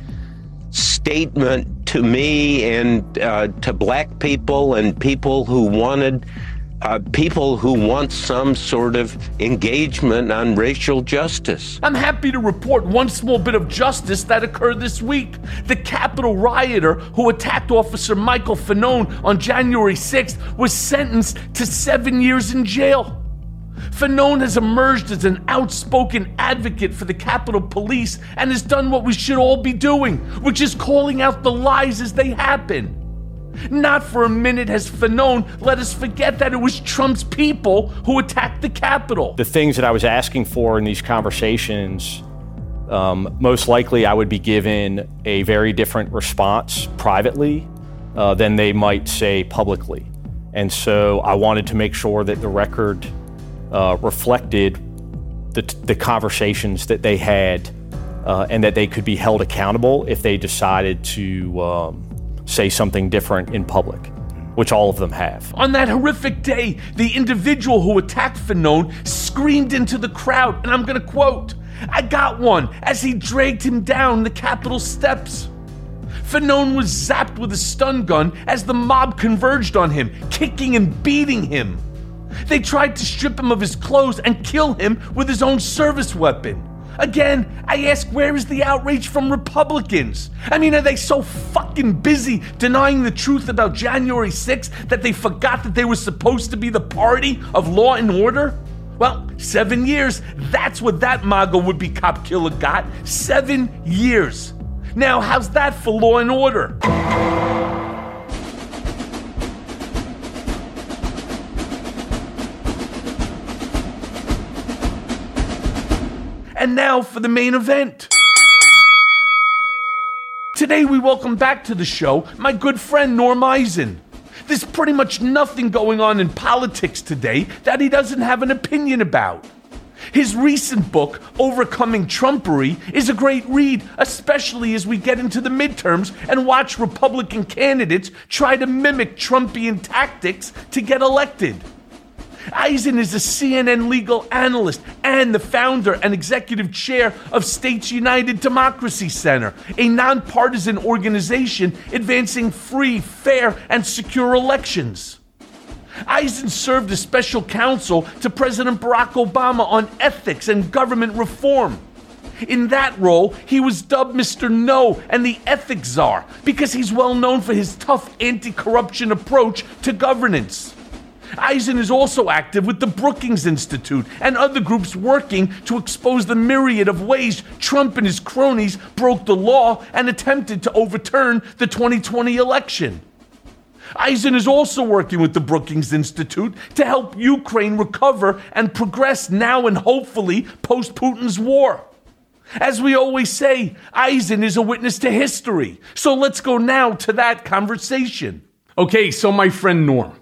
statement 0.70 1.86
to 1.86 2.02
me 2.02 2.64
and 2.64 3.18
uh, 3.18 3.48
to 3.62 3.72
black 3.72 4.18
people 4.18 4.74
and 4.74 4.98
people 4.98 5.44
who 5.44 5.64
wanted. 5.64 6.26
Uh, 6.80 7.00
people 7.12 7.56
who 7.56 7.72
want 7.72 8.12
some 8.12 8.54
sort 8.54 8.94
of 8.94 9.16
engagement 9.40 10.30
on 10.30 10.54
racial 10.54 11.02
justice. 11.02 11.80
I'm 11.82 11.94
happy 11.94 12.30
to 12.30 12.38
report 12.38 12.86
one 12.86 13.08
small 13.08 13.36
bit 13.36 13.56
of 13.56 13.66
justice 13.66 14.22
that 14.24 14.44
occurred 14.44 14.78
this 14.78 15.02
week. 15.02 15.34
The 15.66 15.74
Capitol 15.74 16.36
rioter 16.36 16.94
who 17.16 17.30
attacked 17.30 17.72
Officer 17.72 18.14
Michael 18.14 18.54
Fanone 18.54 19.24
on 19.24 19.40
January 19.40 19.94
6th 19.94 20.56
was 20.56 20.72
sentenced 20.72 21.38
to 21.54 21.66
seven 21.66 22.20
years 22.20 22.54
in 22.54 22.64
jail. 22.64 23.24
Fanone 23.90 24.40
has 24.40 24.56
emerged 24.56 25.10
as 25.10 25.24
an 25.24 25.44
outspoken 25.48 26.32
advocate 26.38 26.94
for 26.94 27.06
the 27.06 27.14
Capitol 27.14 27.60
Police 27.60 28.20
and 28.36 28.52
has 28.52 28.62
done 28.62 28.92
what 28.92 29.02
we 29.02 29.12
should 29.12 29.38
all 29.38 29.56
be 29.56 29.72
doing, 29.72 30.18
which 30.42 30.60
is 30.60 30.76
calling 30.76 31.22
out 31.22 31.42
the 31.42 31.50
lies 31.50 32.00
as 32.00 32.12
they 32.12 32.30
happen. 32.30 33.07
Not 33.70 34.02
for 34.04 34.24
a 34.24 34.28
minute 34.28 34.68
has 34.68 34.88
Fanone 34.88 35.46
let 35.60 35.78
us 35.78 35.92
forget 35.92 36.38
that 36.38 36.52
it 36.52 36.56
was 36.56 36.80
Trump's 36.80 37.24
people 37.24 37.88
who 37.88 38.18
attacked 38.18 38.62
the 38.62 38.70
Capitol. 38.70 39.34
The 39.34 39.44
things 39.44 39.76
that 39.76 39.84
I 39.84 39.90
was 39.90 40.04
asking 40.04 40.46
for 40.46 40.78
in 40.78 40.84
these 40.84 41.02
conversations, 41.02 42.22
um, 42.88 43.36
most 43.40 43.68
likely 43.68 44.06
I 44.06 44.14
would 44.14 44.28
be 44.28 44.38
given 44.38 45.08
a 45.24 45.42
very 45.42 45.72
different 45.72 46.12
response 46.12 46.88
privately 46.96 47.66
uh, 48.16 48.34
than 48.34 48.56
they 48.56 48.72
might 48.72 49.08
say 49.08 49.44
publicly. 49.44 50.06
And 50.54 50.72
so 50.72 51.20
I 51.20 51.34
wanted 51.34 51.66
to 51.68 51.74
make 51.74 51.94
sure 51.94 52.24
that 52.24 52.40
the 52.40 52.48
record 52.48 53.06
uh, 53.70 53.98
reflected 54.00 54.74
the, 55.52 55.62
the 55.84 55.94
conversations 55.94 56.86
that 56.86 57.02
they 57.02 57.16
had 57.16 57.68
uh, 58.24 58.46
and 58.48 58.64
that 58.64 58.74
they 58.74 58.86
could 58.86 59.04
be 59.04 59.16
held 59.16 59.40
accountable 59.40 60.04
if 60.06 60.22
they 60.22 60.36
decided 60.36 61.04
to. 61.04 61.60
Um, 61.60 62.07
say 62.48 62.68
something 62.68 63.10
different 63.10 63.54
in 63.54 63.64
public, 63.64 64.10
which 64.54 64.72
all 64.72 64.88
of 64.90 64.96
them 64.96 65.12
have. 65.12 65.54
On 65.54 65.72
that 65.72 65.88
horrific 65.88 66.42
day, 66.42 66.78
the 66.96 67.14
individual 67.14 67.82
who 67.82 67.98
attacked 67.98 68.38
Fanone 68.38 68.92
screamed 69.06 69.72
into 69.72 69.98
the 69.98 70.08
crowd, 70.08 70.64
and 70.64 70.72
I'm 70.72 70.84
gonna 70.84 71.00
quote, 71.00 71.54
I 71.90 72.02
got 72.02 72.40
one 72.40 72.68
as 72.82 73.02
he 73.02 73.14
dragged 73.14 73.62
him 73.62 73.82
down 73.82 74.24
the 74.24 74.30
Capitol 74.30 74.80
steps. 74.80 75.48
Fanone 76.24 76.74
was 76.74 76.90
zapped 76.90 77.38
with 77.38 77.52
a 77.52 77.56
stun 77.56 78.04
gun 78.04 78.36
as 78.46 78.64
the 78.64 78.74
mob 78.74 79.18
converged 79.18 79.76
on 79.76 79.90
him, 79.90 80.10
kicking 80.30 80.74
and 80.74 81.02
beating 81.02 81.42
him. 81.42 81.78
They 82.46 82.60
tried 82.60 82.96
to 82.96 83.06
strip 83.06 83.38
him 83.38 83.52
of 83.52 83.60
his 83.60 83.76
clothes 83.76 84.18
and 84.20 84.44
kill 84.44 84.74
him 84.74 85.00
with 85.14 85.28
his 85.28 85.42
own 85.42 85.60
service 85.60 86.14
weapon. 86.14 86.62
Again, 86.98 87.62
I 87.66 87.86
ask, 87.86 88.08
where 88.08 88.34
is 88.34 88.46
the 88.46 88.64
outrage 88.64 89.08
from 89.08 89.30
Republicans? 89.30 90.30
I 90.46 90.58
mean, 90.58 90.74
are 90.74 90.80
they 90.80 90.96
so 90.96 91.22
fucking 91.22 92.00
busy 92.00 92.42
denying 92.58 93.04
the 93.04 93.10
truth 93.10 93.48
about 93.48 93.72
January 93.74 94.30
6th 94.30 94.88
that 94.88 95.02
they 95.02 95.12
forgot 95.12 95.62
that 95.62 95.74
they 95.74 95.84
were 95.84 95.96
supposed 95.96 96.50
to 96.50 96.56
be 96.56 96.70
the 96.70 96.80
party 96.80 97.40
of 97.54 97.68
law 97.68 97.94
and 97.94 98.10
order? 98.10 98.58
Well, 98.98 99.30
seven 99.36 99.86
years. 99.86 100.22
That's 100.50 100.82
what 100.82 100.98
that 101.00 101.24
MAGA 101.24 101.58
would 101.58 101.78
be 101.78 101.88
cop 101.88 102.24
killer 102.24 102.50
got. 102.50 102.84
Seven 103.04 103.70
years. 103.86 104.52
Now, 104.96 105.20
how's 105.20 105.50
that 105.50 105.74
for 105.74 105.92
law 105.92 106.18
and 106.18 106.32
order? 106.32 106.76
And 116.58 116.74
now 116.74 117.02
for 117.02 117.20
the 117.20 117.28
main 117.28 117.54
event. 117.54 118.08
Today, 120.56 120.84
we 120.84 120.98
welcome 120.98 121.36
back 121.36 121.62
to 121.64 121.74
the 121.76 121.84
show 121.84 122.26
my 122.36 122.52
good 122.52 122.80
friend 122.80 123.16
Norm 123.16 123.44
Eisen. 123.44 124.00
There's 124.48 124.64
pretty 124.64 124.92
much 124.92 125.20
nothing 125.20 125.70
going 125.70 126.00
on 126.00 126.18
in 126.18 126.28
politics 126.28 127.00
today 127.00 127.44
that 127.62 127.80
he 127.80 127.88
doesn't 127.88 128.22
have 128.22 128.42
an 128.42 128.50
opinion 128.50 129.00
about. 129.00 129.46
His 130.12 130.34
recent 130.34 130.90
book, 130.90 131.20
Overcoming 131.38 132.08
Trumpery, 132.08 132.76
is 132.92 133.08
a 133.08 133.14
great 133.14 133.46
read, 133.46 133.84
especially 133.96 134.74
as 134.74 134.84
we 134.84 134.96
get 134.96 135.20
into 135.20 135.40
the 135.40 135.50
midterms 135.50 136.12
and 136.28 136.44
watch 136.44 136.76
Republican 136.76 137.44
candidates 137.44 138.10
try 138.28 138.56
to 138.56 138.66
mimic 138.66 139.16
Trumpian 139.16 139.80
tactics 139.80 140.52
to 140.72 140.80
get 140.80 141.02
elected. 141.02 141.62
Eisen 142.52 142.98
is 142.98 143.14
a 143.14 143.18
CNN 143.18 143.88
legal 143.88 144.26
analyst 144.30 144.80
and 145.02 145.34
the 145.34 145.38
founder 145.38 145.94
and 145.94 146.14
executive 146.14 146.72
chair 146.72 147.12
of 147.32 147.44
States 147.44 147.90
United 147.90 148.40
Democracy 148.40 149.08
Center, 149.08 149.54
a 149.76 149.88
nonpartisan 149.88 150.78
organization 150.78 151.76
advancing 151.92 152.50
free, 152.50 153.00
fair, 153.00 153.56
and 153.68 153.84
secure 153.86 154.34
elections. 154.34 155.18
Eisen 156.06 156.48
served 156.48 156.90
as 156.90 157.00
special 157.00 157.42
counsel 157.42 158.02
to 158.20 158.30
President 158.30 158.80
Barack 158.80 159.12
Obama 159.12 159.66
on 159.66 159.88
ethics 160.00 160.48
and 160.48 160.70
government 160.70 161.14
reform. 161.14 161.78
In 162.46 162.68
that 162.68 162.96
role, 163.00 163.30
he 163.46 163.58
was 163.58 163.82
dubbed 163.82 164.14
Mr. 164.14 164.48
No 164.48 165.02
and 165.10 165.26
the 165.26 165.38
Ethics 165.44 165.88
Czar 165.88 166.24
because 166.44 166.72
he's 166.72 166.92
well 166.92 167.14
known 167.14 167.40
for 167.40 167.52
his 167.52 167.74
tough 167.76 168.14
anti 168.20 168.52
corruption 168.52 169.10
approach 169.10 169.64
to 169.82 169.92
governance. 169.92 170.74
Eisen 171.36 171.78
is 171.78 171.90
also 171.90 172.30
active 172.30 172.66
with 172.66 172.80
the 172.80 172.86
Brookings 172.86 173.46
Institute 173.46 174.06
and 174.20 174.36
other 174.36 174.60
groups 174.60 174.96
working 174.96 175.52
to 175.66 175.76
expose 175.76 176.26
the 176.26 176.34
myriad 176.34 176.88
of 176.88 177.02
ways 177.02 177.42
Trump 177.58 177.96
and 177.96 178.06
his 178.06 178.20
cronies 178.20 178.76
broke 178.96 179.26
the 179.26 179.36
law 179.36 179.84
and 179.92 180.08
attempted 180.08 180.62
to 180.62 180.72
overturn 180.72 181.42
the 181.58 181.66
2020 181.66 182.36
election. 182.36 183.00
Eisen 183.96 184.34
is 184.34 184.46
also 184.46 184.82
working 184.82 185.20
with 185.20 185.34
the 185.34 185.40
Brookings 185.40 185.92
Institute 185.92 186.54
to 186.74 186.84
help 186.84 187.16
Ukraine 187.16 187.76
recover 187.76 188.40
and 188.52 188.72
progress 188.72 189.30
now 189.30 189.66
and 189.66 189.78
hopefully 189.78 190.42
post 190.62 190.94
Putin's 190.94 191.38
war. 191.38 191.84
As 192.54 192.80
we 192.80 192.94
always 192.94 193.30
say, 193.30 193.76
Eisen 193.92 194.42
is 194.42 194.56
a 194.56 194.62
witness 194.62 194.98
to 195.00 195.10
history. 195.10 195.80
So 195.94 196.14
let's 196.14 196.40
go 196.40 196.58
now 196.58 196.92
to 196.92 197.12
that 197.14 197.44
conversation. 197.44 198.42
Okay, 198.76 199.10
so 199.10 199.30
my 199.32 199.48
friend 199.48 199.86
Norm, 199.86 200.18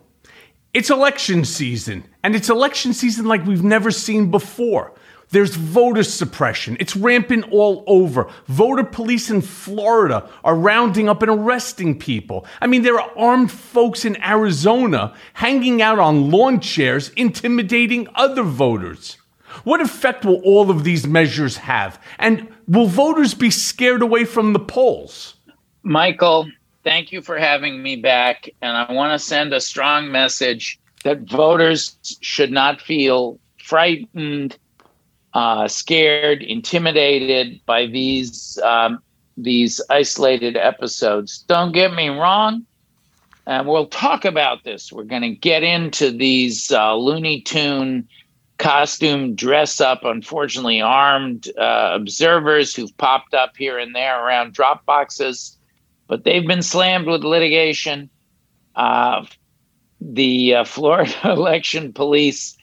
it's 0.76 0.90
election 0.90 1.46
season, 1.46 2.04
and 2.22 2.36
it's 2.36 2.50
election 2.50 2.92
season 2.92 3.24
like 3.24 3.46
we've 3.46 3.64
never 3.64 3.90
seen 3.90 4.30
before. 4.30 4.92
There's 5.30 5.56
voter 5.56 6.02
suppression. 6.02 6.76
It's 6.78 6.94
rampant 6.94 7.46
all 7.50 7.82
over. 7.86 8.30
Voter 8.44 8.84
police 8.84 9.30
in 9.30 9.40
Florida 9.40 10.28
are 10.44 10.54
rounding 10.54 11.08
up 11.08 11.22
and 11.22 11.30
arresting 11.30 11.98
people. 11.98 12.44
I 12.60 12.66
mean, 12.66 12.82
there 12.82 13.00
are 13.00 13.10
armed 13.16 13.50
folks 13.50 14.04
in 14.04 14.22
Arizona 14.22 15.14
hanging 15.32 15.80
out 15.80 15.98
on 15.98 16.30
lawn 16.30 16.60
chairs, 16.60 17.08
intimidating 17.16 18.06
other 18.14 18.42
voters. 18.42 19.16
What 19.64 19.80
effect 19.80 20.26
will 20.26 20.42
all 20.44 20.70
of 20.70 20.84
these 20.84 21.06
measures 21.06 21.56
have? 21.56 21.98
And 22.18 22.48
will 22.68 22.86
voters 22.86 23.32
be 23.32 23.50
scared 23.50 24.02
away 24.02 24.26
from 24.26 24.52
the 24.52 24.60
polls? 24.60 25.36
Michael, 25.82 26.50
thank 26.86 27.10
you 27.10 27.20
for 27.20 27.36
having 27.36 27.82
me 27.82 27.96
back. 27.96 28.48
And 28.62 28.76
I 28.76 28.92
want 28.92 29.12
to 29.12 29.18
send 29.18 29.52
a 29.52 29.60
strong 29.60 30.12
message 30.12 30.78
that 31.02 31.22
voters 31.22 31.98
should 32.20 32.52
not 32.52 32.80
feel 32.80 33.40
frightened, 33.62 34.56
uh, 35.34 35.66
scared, 35.66 36.42
intimidated 36.42 37.60
by 37.66 37.86
these 37.86 38.58
um, 38.62 39.00
these 39.36 39.80
isolated 39.90 40.56
episodes. 40.56 41.44
Don't 41.48 41.72
get 41.72 41.92
me 41.92 42.08
wrong. 42.08 42.64
And 43.48 43.66
we'll 43.66 43.86
talk 43.86 44.24
about 44.24 44.64
this. 44.64 44.92
We're 44.92 45.04
going 45.04 45.22
to 45.22 45.34
get 45.34 45.62
into 45.62 46.10
these 46.10 46.72
uh, 46.72 46.94
Looney 46.94 47.42
Tune 47.42 48.08
costume 48.58 49.34
dress 49.34 49.80
up, 49.80 50.04
unfortunately 50.04 50.80
armed 50.80 51.48
uh, 51.58 51.90
observers 51.92 52.74
who've 52.74 52.96
popped 52.96 53.34
up 53.34 53.56
here 53.56 53.78
and 53.78 53.94
there 53.94 54.24
around 54.24 54.54
drop 54.54 54.84
boxes, 54.86 55.55
but 56.08 56.24
they've 56.24 56.46
been 56.46 56.62
slammed 56.62 57.06
with 57.06 57.24
litigation. 57.24 58.08
Uh, 58.74 59.24
the 60.00 60.54
uh, 60.54 60.64
Florida 60.76 61.12
election 61.24 61.92
police 61.92 62.56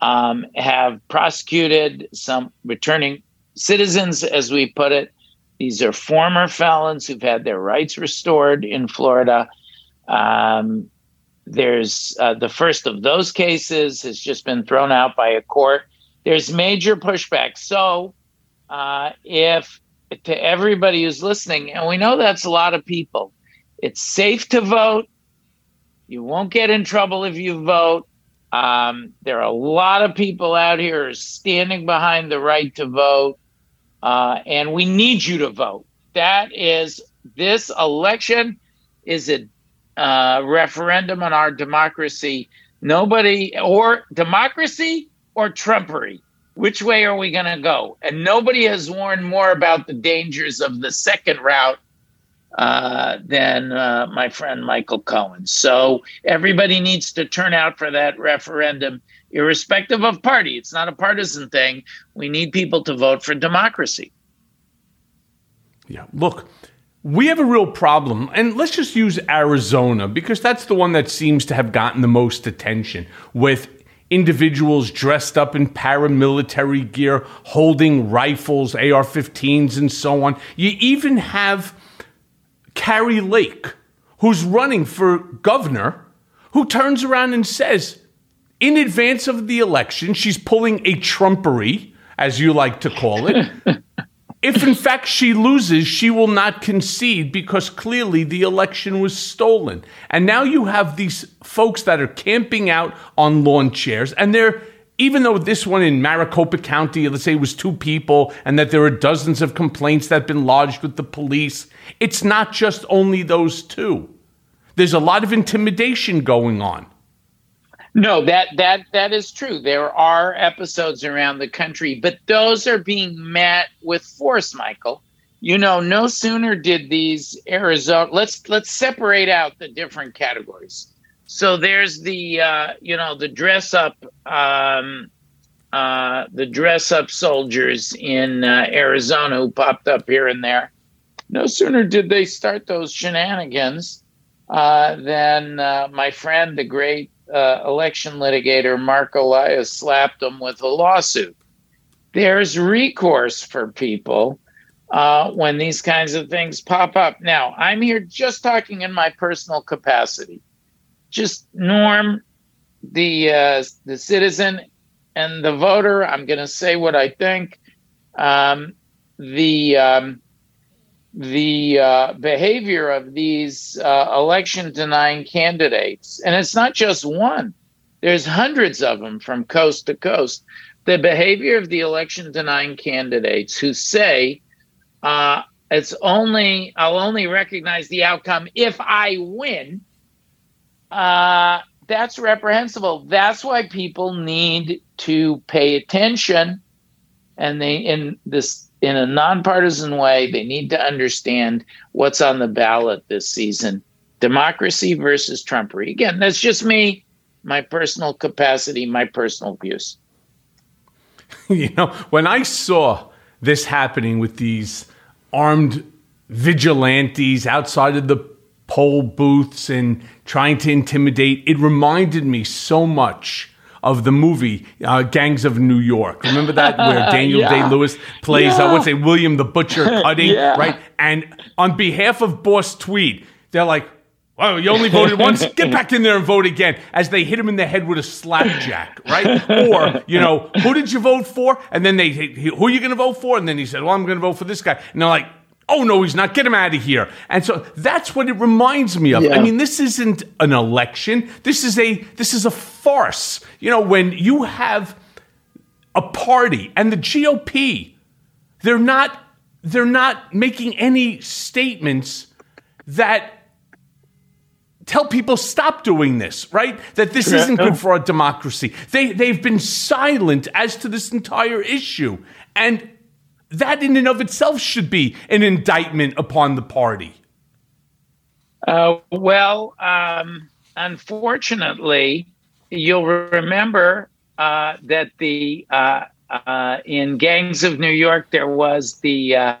um, 0.00 0.46
have 0.56 1.00
prosecuted 1.08 2.08
some 2.12 2.52
returning 2.64 3.22
citizens, 3.54 4.24
as 4.24 4.50
we 4.50 4.66
put 4.66 4.92
it. 4.92 5.12
These 5.58 5.82
are 5.82 5.92
former 5.92 6.48
felons 6.48 7.06
who've 7.06 7.20
had 7.20 7.44
their 7.44 7.60
rights 7.60 7.98
restored 7.98 8.64
in 8.64 8.88
Florida. 8.88 9.46
Um, 10.08 10.90
there's 11.46 12.16
uh, 12.18 12.34
the 12.34 12.48
first 12.48 12.86
of 12.86 13.02
those 13.02 13.30
cases 13.30 14.02
has 14.02 14.18
just 14.18 14.44
been 14.44 14.64
thrown 14.64 14.90
out 14.90 15.16
by 15.16 15.28
a 15.28 15.42
court. 15.42 15.82
There's 16.24 16.52
major 16.52 16.96
pushback. 16.96 17.58
So, 17.58 18.14
uh, 18.70 19.10
if 19.24 19.80
to 20.24 20.42
everybody 20.42 21.04
who's 21.04 21.22
listening, 21.22 21.72
and 21.72 21.88
we 21.88 21.96
know 21.96 22.16
that's 22.16 22.44
a 22.44 22.50
lot 22.50 22.74
of 22.74 22.84
people, 22.84 23.32
it's 23.78 24.00
safe 24.00 24.48
to 24.50 24.60
vote. 24.60 25.08
You 26.06 26.22
won't 26.22 26.52
get 26.52 26.70
in 26.70 26.84
trouble 26.84 27.24
if 27.24 27.36
you 27.36 27.62
vote. 27.64 28.08
Um, 28.52 29.14
there 29.22 29.38
are 29.38 29.44
a 29.44 29.52
lot 29.52 30.02
of 30.02 30.16
people 30.16 30.54
out 30.54 30.80
here 30.80 31.14
standing 31.14 31.86
behind 31.86 32.30
the 32.30 32.40
right 32.40 32.74
to 32.74 32.86
vote, 32.86 33.38
uh, 34.02 34.40
and 34.44 34.72
we 34.72 34.84
need 34.84 35.24
you 35.24 35.38
to 35.38 35.50
vote. 35.50 35.86
That 36.14 36.52
is 36.52 37.00
this 37.36 37.70
election 37.78 38.58
is 39.04 39.30
a 39.30 39.46
uh, 39.96 40.42
referendum 40.44 41.22
on 41.22 41.32
our 41.32 41.50
democracy. 41.50 42.48
Nobody, 42.82 43.52
or 43.58 44.04
democracy 44.12 45.10
or 45.34 45.50
Trumpery. 45.50 46.20
Which 46.60 46.82
way 46.82 47.06
are 47.06 47.16
we 47.16 47.30
going 47.30 47.46
to 47.46 47.58
go? 47.58 47.96
And 48.02 48.22
nobody 48.22 48.64
has 48.64 48.90
warned 48.90 49.24
more 49.24 49.50
about 49.50 49.86
the 49.86 49.94
dangers 49.94 50.60
of 50.60 50.82
the 50.82 50.92
second 50.92 51.40
route 51.40 51.78
uh, 52.58 53.16
than 53.24 53.72
uh, 53.72 54.08
my 54.12 54.28
friend 54.28 54.66
Michael 54.66 55.00
Cohen. 55.00 55.46
So 55.46 56.02
everybody 56.22 56.78
needs 56.78 57.14
to 57.14 57.24
turn 57.24 57.54
out 57.54 57.78
for 57.78 57.90
that 57.90 58.18
referendum, 58.18 59.00
irrespective 59.30 60.04
of 60.04 60.20
party. 60.20 60.58
It's 60.58 60.70
not 60.70 60.86
a 60.86 60.92
partisan 60.92 61.48
thing. 61.48 61.82
We 62.12 62.28
need 62.28 62.52
people 62.52 62.84
to 62.84 62.94
vote 62.94 63.22
for 63.22 63.34
democracy. 63.34 64.12
Yeah, 65.88 66.04
look, 66.12 66.46
we 67.02 67.28
have 67.28 67.38
a 67.38 67.44
real 67.46 67.68
problem, 67.68 68.28
and 68.34 68.54
let's 68.58 68.76
just 68.76 68.94
use 68.94 69.18
Arizona 69.30 70.08
because 70.08 70.42
that's 70.42 70.66
the 70.66 70.74
one 70.74 70.92
that 70.92 71.08
seems 71.08 71.46
to 71.46 71.54
have 71.54 71.72
gotten 71.72 72.02
the 72.02 72.08
most 72.08 72.46
attention 72.46 73.06
with 73.32 73.79
individuals 74.10 74.90
dressed 74.90 75.38
up 75.38 75.54
in 75.54 75.68
paramilitary 75.68 76.90
gear, 76.90 77.24
holding 77.44 78.10
rifles, 78.10 78.74
AR 78.74 79.04
15s, 79.04 79.78
and 79.78 79.90
so 79.90 80.24
on. 80.24 80.38
You 80.56 80.76
even 80.80 81.16
have 81.16 81.74
Kari 82.74 83.20
Lake, 83.20 83.72
who's 84.18 84.44
running 84.44 84.84
for 84.84 85.18
governor, 85.18 86.04
who 86.52 86.66
turns 86.66 87.04
around 87.04 87.32
and 87.32 87.46
says, 87.46 88.00
in 88.58 88.76
advance 88.76 89.28
of 89.28 89.46
the 89.46 89.60
election, 89.60 90.12
she's 90.12 90.36
pulling 90.36 90.86
a 90.86 90.94
trumpery, 90.96 91.94
as 92.18 92.40
you 92.40 92.52
like 92.52 92.80
to 92.80 92.90
call 92.90 93.26
it. 93.26 93.50
if 94.42 94.62
in 94.62 94.74
fact 94.74 95.06
she 95.06 95.34
loses, 95.34 95.86
she 95.86 96.10
will 96.10 96.26
not 96.28 96.62
concede 96.62 97.30
because 97.30 97.68
clearly 97.68 98.24
the 98.24 98.42
election 98.42 99.00
was 99.00 99.16
stolen. 99.16 99.84
And 100.08 100.24
now 100.24 100.42
you 100.42 100.64
have 100.64 100.96
these 100.96 101.26
folks 101.42 101.82
that 101.82 102.00
are 102.00 102.06
camping 102.06 102.70
out 102.70 102.94
on 103.18 103.44
lawn 103.44 103.70
chairs, 103.70 104.12
and 104.14 104.34
they're 104.34 104.62
even 104.96 105.22
though 105.22 105.38
this 105.38 105.66
one 105.66 105.82
in 105.82 106.02
Maricopa 106.02 106.58
County, 106.58 107.08
let's 107.08 107.24
say 107.24 107.32
it 107.32 107.40
was 107.40 107.54
two 107.54 107.72
people, 107.72 108.34
and 108.44 108.58
that 108.58 108.70
there 108.70 108.82
are 108.84 108.90
dozens 108.90 109.40
of 109.40 109.54
complaints 109.54 110.08
that 110.08 110.16
have 110.16 110.26
been 110.26 110.44
lodged 110.44 110.82
with 110.82 110.96
the 110.96 111.02
police, 111.02 111.68
it's 112.00 112.22
not 112.22 112.52
just 112.52 112.84
only 112.90 113.22
those 113.22 113.62
two. 113.62 114.14
There's 114.76 114.92
a 114.92 114.98
lot 114.98 115.24
of 115.24 115.32
intimidation 115.32 116.20
going 116.20 116.60
on. 116.60 116.84
No, 117.94 118.24
that 118.24 118.48
that 118.56 118.86
that 118.92 119.12
is 119.12 119.32
true. 119.32 119.58
There 119.58 119.90
are 119.90 120.34
episodes 120.34 121.04
around 121.04 121.38
the 121.38 121.48
country, 121.48 121.96
but 121.96 122.18
those 122.26 122.66
are 122.66 122.78
being 122.78 123.16
met 123.32 123.68
with 123.82 124.02
force, 124.02 124.54
Michael. 124.54 125.02
You 125.40 125.58
know, 125.58 125.80
no 125.80 126.06
sooner 126.06 126.54
did 126.54 126.90
these 126.90 127.36
Arizona 127.48 128.12
let's 128.12 128.48
let's 128.48 128.70
separate 128.70 129.28
out 129.28 129.58
the 129.58 129.68
different 129.68 130.14
categories. 130.14 130.86
So 131.26 131.56
there's 131.56 132.00
the 132.02 132.40
uh, 132.40 132.72
you 132.80 132.96
know 132.96 133.16
the 133.16 133.28
dress 133.28 133.74
up 133.74 133.96
um, 134.24 135.10
uh, 135.72 136.26
the 136.32 136.46
dress 136.46 136.92
up 136.92 137.10
soldiers 137.10 137.92
in 137.98 138.44
uh, 138.44 138.66
Arizona 138.70 139.36
who 139.38 139.50
popped 139.50 139.88
up 139.88 140.08
here 140.08 140.28
and 140.28 140.44
there. 140.44 140.70
No 141.28 141.46
sooner 141.46 141.84
did 141.84 142.08
they 142.08 142.24
start 142.24 142.66
those 142.66 142.92
shenanigans 142.92 144.04
uh, 144.48 144.96
than 144.96 145.58
uh, 145.58 145.88
my 145.92 146.10
friend, 146.10 146.58
the 146.58 146.64
great 146.64 147.10
uh, 147.32 147.62
election 147.64 148.14
litigator 148.14 148.78
Marc 148.78 149.14
Elias 149.14 149.72
slapped 149.72 150.20
them 150.20 150.40
with 150.40 150.62
a 150.62 150.68
lawsuit. 150.68 151.36
There's 152.12 152.58
recourse 152.58 153.42
for 153.42 153.70
people 153.70 154.38
uh, 154.90 155.30
when 155.30 155.58
these 155.58 155.80
kinds 155.82 156.14
of 156.14 156.28
things 156.28 156.60
pop 156.60 156.96
up. 156.96 157.20
Now, 157.20 157.54
I'm 157.56 157.80
here 157.80 158.00
just 158.00 158.42
talking 158.42 158.82
in 158.82 158.92
my 158.92 159.10
personal 159.10 159.62
capacity. 159.62 160.40
Just 161.10 161.46
Norm, 161.54 162.22
the 162.82 163.32
uh, 163.32 163.64
the 163.84 163.98
citizen 163.98 164.60
and 165.14 165.44
the 165.44 165.56
voter. 165.56 166.04
I'm 166.04 166.26
going 166.26 166.38
to 166.38 166.48
say 166.48 166.76
what 166.76 166.96
I 166.96 167.08
think. 167.10 167.60
Um, 168.16 168.74
the 169.18 169.76
um, 169.76 170.20
the 171.12 171.78
uh, 171.78 172.12
behavior 172.14 172.90
of 172.90 173.14
these 173.14 173.78
uh, 173.78 174.12
election 174.14 174.72
denying 174.72 175.24
candidates, 175.24 176.20
and 176.24 176.34
it's 176.34 176.54
not 176.54 176.74
just 176.74 177.04
one, 177.04 177.54
there's 178.00 178.24
hundreds 178.24 178.82
of 178.82 179.00
them 179.00 179.20
from 179.20 179.44
coast 179.44 179.86
to 179.86 179.94
coast. 179.94 180.44
The 180.86 180.98
behavior 180.98 181.58
of 181.58 181.68
the 181.68 181.80
election 181.80 182.32
denying 182.32 182.76
candidates 182.76 183.56
who 183.58 183.74
say, 183.74 184.40
uh, 185.02 185.42
it's 185.70 185.94
only, 186.00 186.72
I'll 186.76 186.98
only 186.98 187.26
recognize 187.26 187.88
the 187.88 188.04
outcome 188.04 188.48
if 188.54 188.80
I 188.80 189.16
win, 189.20 189.82
uh, 190.90 191.60
that's 191.86 192.18
reprehensible. 192.18 193.00
That's 193.06 193.44
why 193.44 193.68
people 193.68 194.14
need 194.14 194.82
to 194.98 195.42
pay 195.46 195.76
attention. 195.76 196.62
And 197.36 197.60
they, 197.60 197.76
in 197.76 198.18
this 198.24 198.69
in 198.82 198.96
a 198.96 199.06
nonpartisan 199.06 199.96
way, 199.96 200.30
they 200.30 200.44
need 200.44 200.70
to 200.70 200.80
understand 200.80 201.64
what's 201.92 202.20
on 202.20 202.38
the 202.38 202.48
ballot 202.48 203.04
this 203.08 203.28
season 203.28 203.82
democracy 204.20 204.94
versus 204.94 205.42
Trumpery. 205.42 205.90
Again, 205.90 206.18
that's 206.18 206.38
just 206.38 206.64
me. 206.64 207.04
my 207.42 207.62
personal 207.62 208.12
capacity, 208.12 208.84
my 208.84 209.06
personal 209.06 209.56
views. 209.56 209.96
you 211.48 211.70
know, 211.70 211.86
when 212.10 212.26
I 212.26 212.42
saw 212.42 213.08
this 213.40 213.64
happening 213.64 214.18
with 214.18 214.36
these 214.36 214.86
armed 215.32 215.90
vigilantes 216.28 217.46
outside 217.46 217.96
of 217.96 218.08
the 218.08 218.18
poll 218.66 219.02
booths 219.02 219.70
and 219.70 220.02
trying 220.26 220.58
to 220.58 220.70
intimidate, 220.70 221.42
it 221.46 221.58
reminded 221.58 222.24
me 222.24 222.44
so 222.44 222.86
much 222.86 223.50
of 223.82 224.04
the 224.04 224.12
movie 224.12 224.66
uh, 224.84 225.02
Gangs 225.02 225.44
of 225.44 225.58
New 225.58 225.78
York. 225.78 226.22
Remember 226.24 226.52
that 226.52 226.76
where 226.78 226.98
Daniel 227.10 227.40
Yeah. 227.40 227.50
Day 227.50 227.68
Lewis 227.68 227.96
plays, 228.22 228.52
uh, 228.54 228.64
Yeah. 228.64 228.72
what's 228.72 228.86
it, 228.86 228.94
William 229.00 229.36
the 229.36 229.44
Butcher 229.44 229.84
Cutting, 230.02 230.28
Yeah. 230.30 230.56
right? 230.56 230.78
And 230.98 231.26
on 231.56 231.76
behalf 231.76 232.20
of 232.22 232.42
Boss 232.42 232.74
Tweed, 232.74 233.26
they're 233.52 233.64
like, 233.64 233.88
"Well, 234.36 234.60
you 234.60 234.70
only 234.70 234.88
voted 234.90 235.18
once. 235.18 235.44
Get 235.56 235.70
back 235.70 235.92
in 235.92 236.02
there 236.02 236.16
and 236.16 236.24
vote 236.24 236.46
again." 236.46 236.76
As 236.92 237.08
they 237.08 237.24
hit 237.24 237.38
him 237.38 237.48
in 237.48 237.56
the 237.56 237.66
head 237.66 237.86
with 237.88 237.98
a 237.98 238.02
slapjack, 238.02 239.00
right? 239.08 239.50
Or 239.50 240.02
you 240.06 240.20
know, 240.20 240.50
who 240.62 240.74
did 240.74 240.92
you 240.92 241.00
vote 241.00 241.26
for? 241.26 241.58
And 241.72 241.84
then 241.84 241.96
they, 241.96 242.10
who 242.10 242.66
are 242.66 242.70
you 242.70 242.78
going 242.80 242.90
to 242.90 242.96
vote 242.96 243.14
for? 243.20 243.36
And 243.38 243.46
then 243.48 243.58
he 243.58 243.66
said, 243.66 243.82
"Well, 243.82 243.94
I'm 243.94 244.04
going 244.06 244.18
to 244.18 244.22
vote 244.22 244.34
for 244.38 244.44
this 244.44 244.62
guy." 244.62 244.80
And 244.92 245.00
they're 245.02 245.08
like. 245.08 245.26
Oh 245.70 245.84
no, 245.84 246.02
he's 246.02 246.14
not. 246.14 246.34
Get 246.34 246.44
him 246.44 246.54
out 246.54 246.74
of 246.74 246.82
here. 246.82 247.08
And 247.28 247.44
so 247.44 247.64
that's 247.76 248.14
what 248.14 248.28
it 248.28 248.34
reminds 248.34 248.98
me 248.98 249.14
of. 249.14 249.24
I 249.24 249.40
mean, 249.40 249.56
this 249.56 249.78
isn't 249.78 250.24
an 250.40 250.52
election. 250.52 251.30
This 251.44 251.64
is 251.64 251.78
a 251.78 251.94
this 252.16 252.34
is 252.34 252.44
a 252.44 252.50
farce. 252.50 253.40
You 253.60 253.70
know, 253.70 253.80
when 253.80 254.12
you 254.12 254.42
have 254.42 254.96
a 255.94 256.02
party 256.02 256.72
and 256.76 256.92
the 256.92 256.96
GOP, 256.96 257.94
they're 258.62 258.78
not 258.78 259.18
they're 259.62 259.86
not 259.86 260.34
making 260.34 260.78
any 260.78 261.20
statements 261.20 262.26
that 262.86 263.32
tell 264.86 265.06
people 265.06 265.36
stop 265.36 265.84
doing 265.84 266.18
this, 266.18 266.52
right? 266.52 266.80
That 266.96 267.12
this 267.12 267.30
isn't 267.30 267.56
good 267.56 267.78
for 267.78 267.92
our 267.92 268.00
democracy. 268.00 268.74
They 268.90 269.12
they've 269.12 269.40
been 269.40 269.60
silent 269.60 270.48
as 270.52 270.76
to 270.76 270.88
this 270.88 271.12
entire 271.12 271.62
issue. 271.62 272.18
And 272.56 272.90
that 273.50 273.82
in 273.82 273.96
and 273.96 274.08
of 274.08 274.20
itself 274.20 274.60
should 274.60 274.90
be 274.90 275.16
an 275.28 275.42
indictment 275.42 276.14
upon 276.16 276.54
the 276.54 276.62
party. 276.62 277.14
Uh, 278.66 278.96
well, 279.10 279.74
um, 279.78 280.48
unfortunately, 280.76 282.26
you'll 282.70 283.06
remember 283.06 284.08
uh, 284.38 284.76
that 284.82 285.10
the 285.18 285.66
uh, 285.70 286.04
uh, 286.30 286.78
in 286.84 287.18
Gangs 287.18 287.64
of 287.64 287.78
New 287.78 287.90
York 287.90 288.30
there 288.30 288.48
was 288.48 289.00
the 289.00 289.36
uh, 289.36 289.56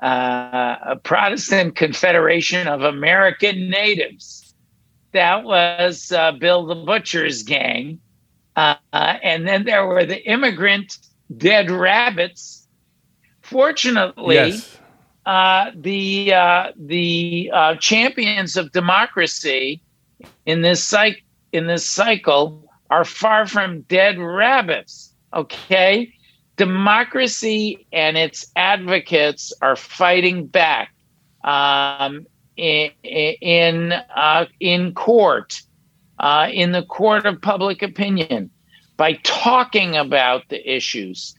uh, 0.00 0.96
Protestant 0.96 1.76
Confederation 1.76 2.66
of 2.66 2.82
American 2.82 3.70
Natives. 3.70 4.54
That 5.12 5.44
was 5.44 6.12
Bill 6.38 6.66
the 6.66 6.74
Butcher's 6.74 7.42
gang, 7.42 7.98
and 8.56 9.48
then 9.48 9.64
there 9.64 9.86
were 9.86 10.04
the 10.04 10.22
immigrant 10.28 10.98
Dead 11.36 11.70
Rabbits. 11.70 12.57
Fortunately, 13.50 14.34
Yes. 14.34 14.78
uh, 15.24 15.70
the 15.74 16.34
uh, 16.34 16.72
the 16.76 17.50
uh, 17.52 17.74
champions 17.76 18.56
of 18.56 18.72
democracy 18.72 19.80
in 20.44 20.60
this 20.62 20.84
cycle 20.84 21.20
in 21.52 21.66
this 21.66 21.88
cycle 21.88 22.70
are 22.90 23.04
far 23.04 23.46
from 23.46 23.82
dead 23.82 24.18
rabbits. 24.18 25.14
Okay, 25.32 26.12
democracy 26.56 27.86
and 27.92 28.16
its 28.18 28.50
advocates 28.56 29.52
are 29.62 29.76
fighting 29.76 30.46
back 30.46 30.92
um, 31.44 32.26
in 32.56 32.90
in, 33.02 33.92
uh, 34.14 34.44
in 34.60 34.92
court, 34.92 35.62
uh, 36.18 36.48
in 36.52 36.72
the 36.72 36.82
court 36.82 37.24
of 37.24 37.40
public 37.40 37.82
opinion, 37.82 38.50
by 38.98 39.14
talking 39.22 39.96
about 39.96 40.42
the 40.50 40.60
issues. 40.70 41.34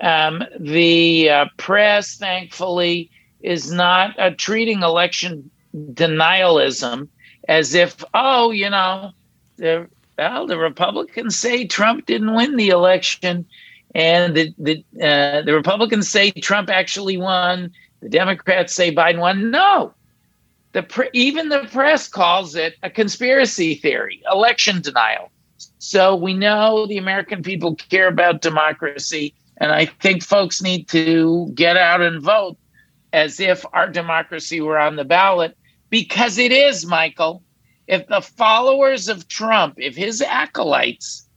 Um, 0.00 0.44
the 0.58 1.30
uh, 1.30 1.46
press, 1.56 2.16
thankfully, 2.16 3.10
is 3.40 3.70
not 3.70 4.18
uh, 4.18 4.30
treating 4.36 4.82
election 4.82 5.50
denialism 5.74 7.08
as 7.48 7.74
if, 7.74 8.02
oh, 8.14 8.50
you 8.50 8.70
know, 8.70 9.12
the 9.56 9.88
well, 10.18 10.46
the 10.46 10.58
Republicans 10.58 11.36
say 11.36 11.66
Trump 11.66 12.06
didn't 12.06 12.34
win 12.34 12.56
the 12.56 12.68
election, 12.68 13.44
and 13.94 14.34
the 14.34 14.54
the 14.58 14.84
uh, 15.02 15.42
the 15.42 15.54
Republicans 15.54 16.08
say 16.08 16.30
Trump 16.30 16.70
actually 16.70 17.16
won. 17.16 17.72
The 18.00 18.08
Democrats 18.08 18.74
say 18.74 18.94
Biden 18.94 19.18
won. 19.18 19.50
No, 19.50 19.94
the 20.72 20.82
pre- 20.82 21.10
even 21.12 21.48
the 21.48 21.68
press 21.72 22.08
calls 22.08 22.54
it 22.54 22.74
a 22.82 22.90
conspiracy 22.90 23.74
theory, 23.74 24.22
election 24.30 24.80
denial. 24.80 25.30
So 25.78 26.14
we 26.14 26.34
know 26.34 26.86
the 26.86 26.98
American 26.98 27.42
people 27.42 27.74
care 27.74 28.08
about 28.08 28.40
democracy, 28.40 29.34
and 29.58 29.72
I 29.72 29.86
think 29.86 30.22
folks 30.22 30.62
need 30.62 30.88
to 30.88 31.50
get 31.54 31.76
out 31.76 32.00
and 32.00 32.22
vote 32.22 32.56
as 33.12 33.38
if 33.38 33.64
our 33.72 33.88
democracy 33.88 34.60
were 34.60 34.78
on 34.78 34.96
the 34.96 35.04
ballot 35.04 35.56
because 35.90 36.38
it 36.38 36.52
is, 36.52 36.84
Michael. 36.84 37.42
If 37.86 38.06
the 38.08 38.20
followers 38.20 39.08
of 39.08 39.28
Trump, 39.28 39.74
if 39.78 39.94
his 39.94 40.20
acolytes 40.20 41.28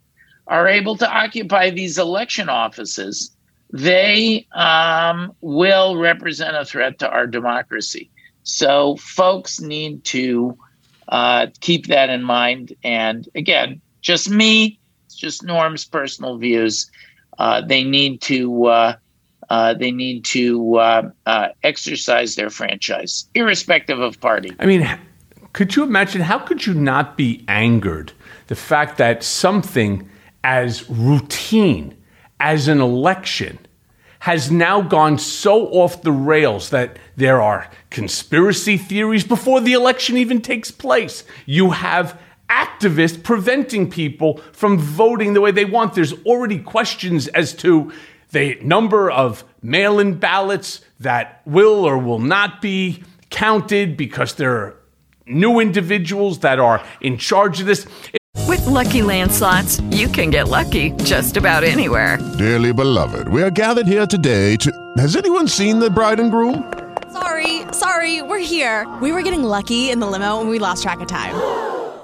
are 0.47 0.67
able 0.67 0.95
to 0.97 1.09
occupy 1.09 1.69
these 1.69 1.97
election 1.97 2.49
offices, 2.49 3.35
they 3.71 4.47
um, 4.53 5.33
will 5.41 5.97
represent 5.97 6.55
a 6.55 6.65
threat 6.65 6.99
to 6.99 7.09
our 7.09 7.27
democracy. 7.27 8.09
So, 8.43 8.95
folks 8.95 9.59
need 9.59 10.05
to 10.05 10.57
uh, 11.09 11.47
keep 11.59 11.87
that 11.87 12.09
in 12.09 12.23
mind. 12.23 12.73
And 12.83 13.27
again, 13.35 13.81
just 14.01 14.29
me, 14.29 14.79
just 15.13 15.43
Norm's 15.43 15.85
personal 15.85 16.37
views. 16.37 16.89
Uh, 17.37 17.61
they 17.61 17.83
need 17.83 18.21
to 18.21 18.65
uh, 18.65 18.95
uh, 19.49 19.73
they 19.73 19.91
need 19.91 20.25
to 20.25 21.11
exercise 21.63 22.35
their 22.35 22.49
franchise, 22.49 23.29
irrespective 23.33 23.99
of 23.99 24.19
party. 24.19 24.53
I 24.59 24.65
mean, 24.65 24.87
could 25.53 25.75
you 25.75 25.83
imagine 25.83 26.21
how 26.21 26.39
could 26.39 26.65
you 26.65 26.73
not 26.73 27.17
be 27.17 27.45
angered 27.47 28.11
the 28.47 28.55
fact 28.55 28.97
that 28.97 29.23
something 29.23 30.09
as 30.43 30.89
routine 30.89 31.95
as 32.39 32.67
an 32.67 32.81
election 32.81 33.57
has 34.19 34.51
now 34.51 34.81
gone 34.81 35.17
so 35.17 35.67
off 35.67 36.01
the 36.01 36.11
rails 36.11 36.69
that 36.71 36.97
there 37.15 37.41
are 37.41 37.69
conspiracy 37.89 38.77
theories 38.77 39.23
before 39.23 39.61
the 39.61 39.73
election 39.73 40.17
even 40.17 40.41
takes 40.41 40.71
place. 40.71 41.23
You 41.45 41.71
have 41.71 42.19
activists 42.49 43.21
preventing 43.21 43.89
people 43.89 44.37
from 44.51 44.77
voting 44.77 45.33
the 45.33 45.41
way 45.41 45.51
they 45.51 45.65
want. 45.65 45.93
There's 45.93 46.13
already 46.25 46.59
questions 46.59 47.27
as 47.29 47.53
to 47.55 47.91
the 48.31 48.57
number 48.61 49.09
of 49.09 49.43
mail 49.61 49.99
in 49.99 50.15
ballots 50.15 50.81
that 50.99 51.41
will 51.45 51.85
or 51.85 51.97
will 51.97 52.19
not 52.19 52.61
be 52.61 53.03
counted 53.29 53.97
because 53.97 54.35
there 54.35 54.55
are 54.55 54.75
new 55.25 55.59
individuals 55.59 56.39
that 56.39 56.59
are 56.59 56.83
in 57.01 57.17
charge 57.17 57.59
of 57.59 57.65
this. 57.65 57.87
With 58.47 58.65
Lucky 58.65 59.01
Land 59.01 59.31
slots, 59.31 59.81
you 59.91 60.07
can 60.07 60.29
get 60.29 60.47
lucky 60.47 60.91
just 61.03 61.35
about 61.35 61.63
anywhere. 61.63 62.17
Dearly 62.37 62.71
beloved, 62.71 63.27
we 63.27 63.43
are 63.43 63.51
gathered 63.51 63.87
here 63.87 64.05
today 64.05 64.55
to. 64.57 64.71
Has 64.97 65.15
anyone 65.15 65.47
seen 65.47 65.79
the 65.79 65.89
bride 65.89 66.19
and 66.19 66.31
groom? 66.31 66.71
Sorry, 67.11 67.63
sorry, 67.71 68.21
we're 68.21 68.39
here. 68.39 68.87
We 69.01 69.11
were 69.11 69.21
getting 69.21 69.43
lucky 69.43 69.89
in 69.89 69.99
the 69.99 70.07
limo 70.07 70.39
and 70.39 70.49
we 70.49 70.59
lost 70.59 70.83
track 70.83 70.99
of 71.01 71.07
time. 71.07 71.76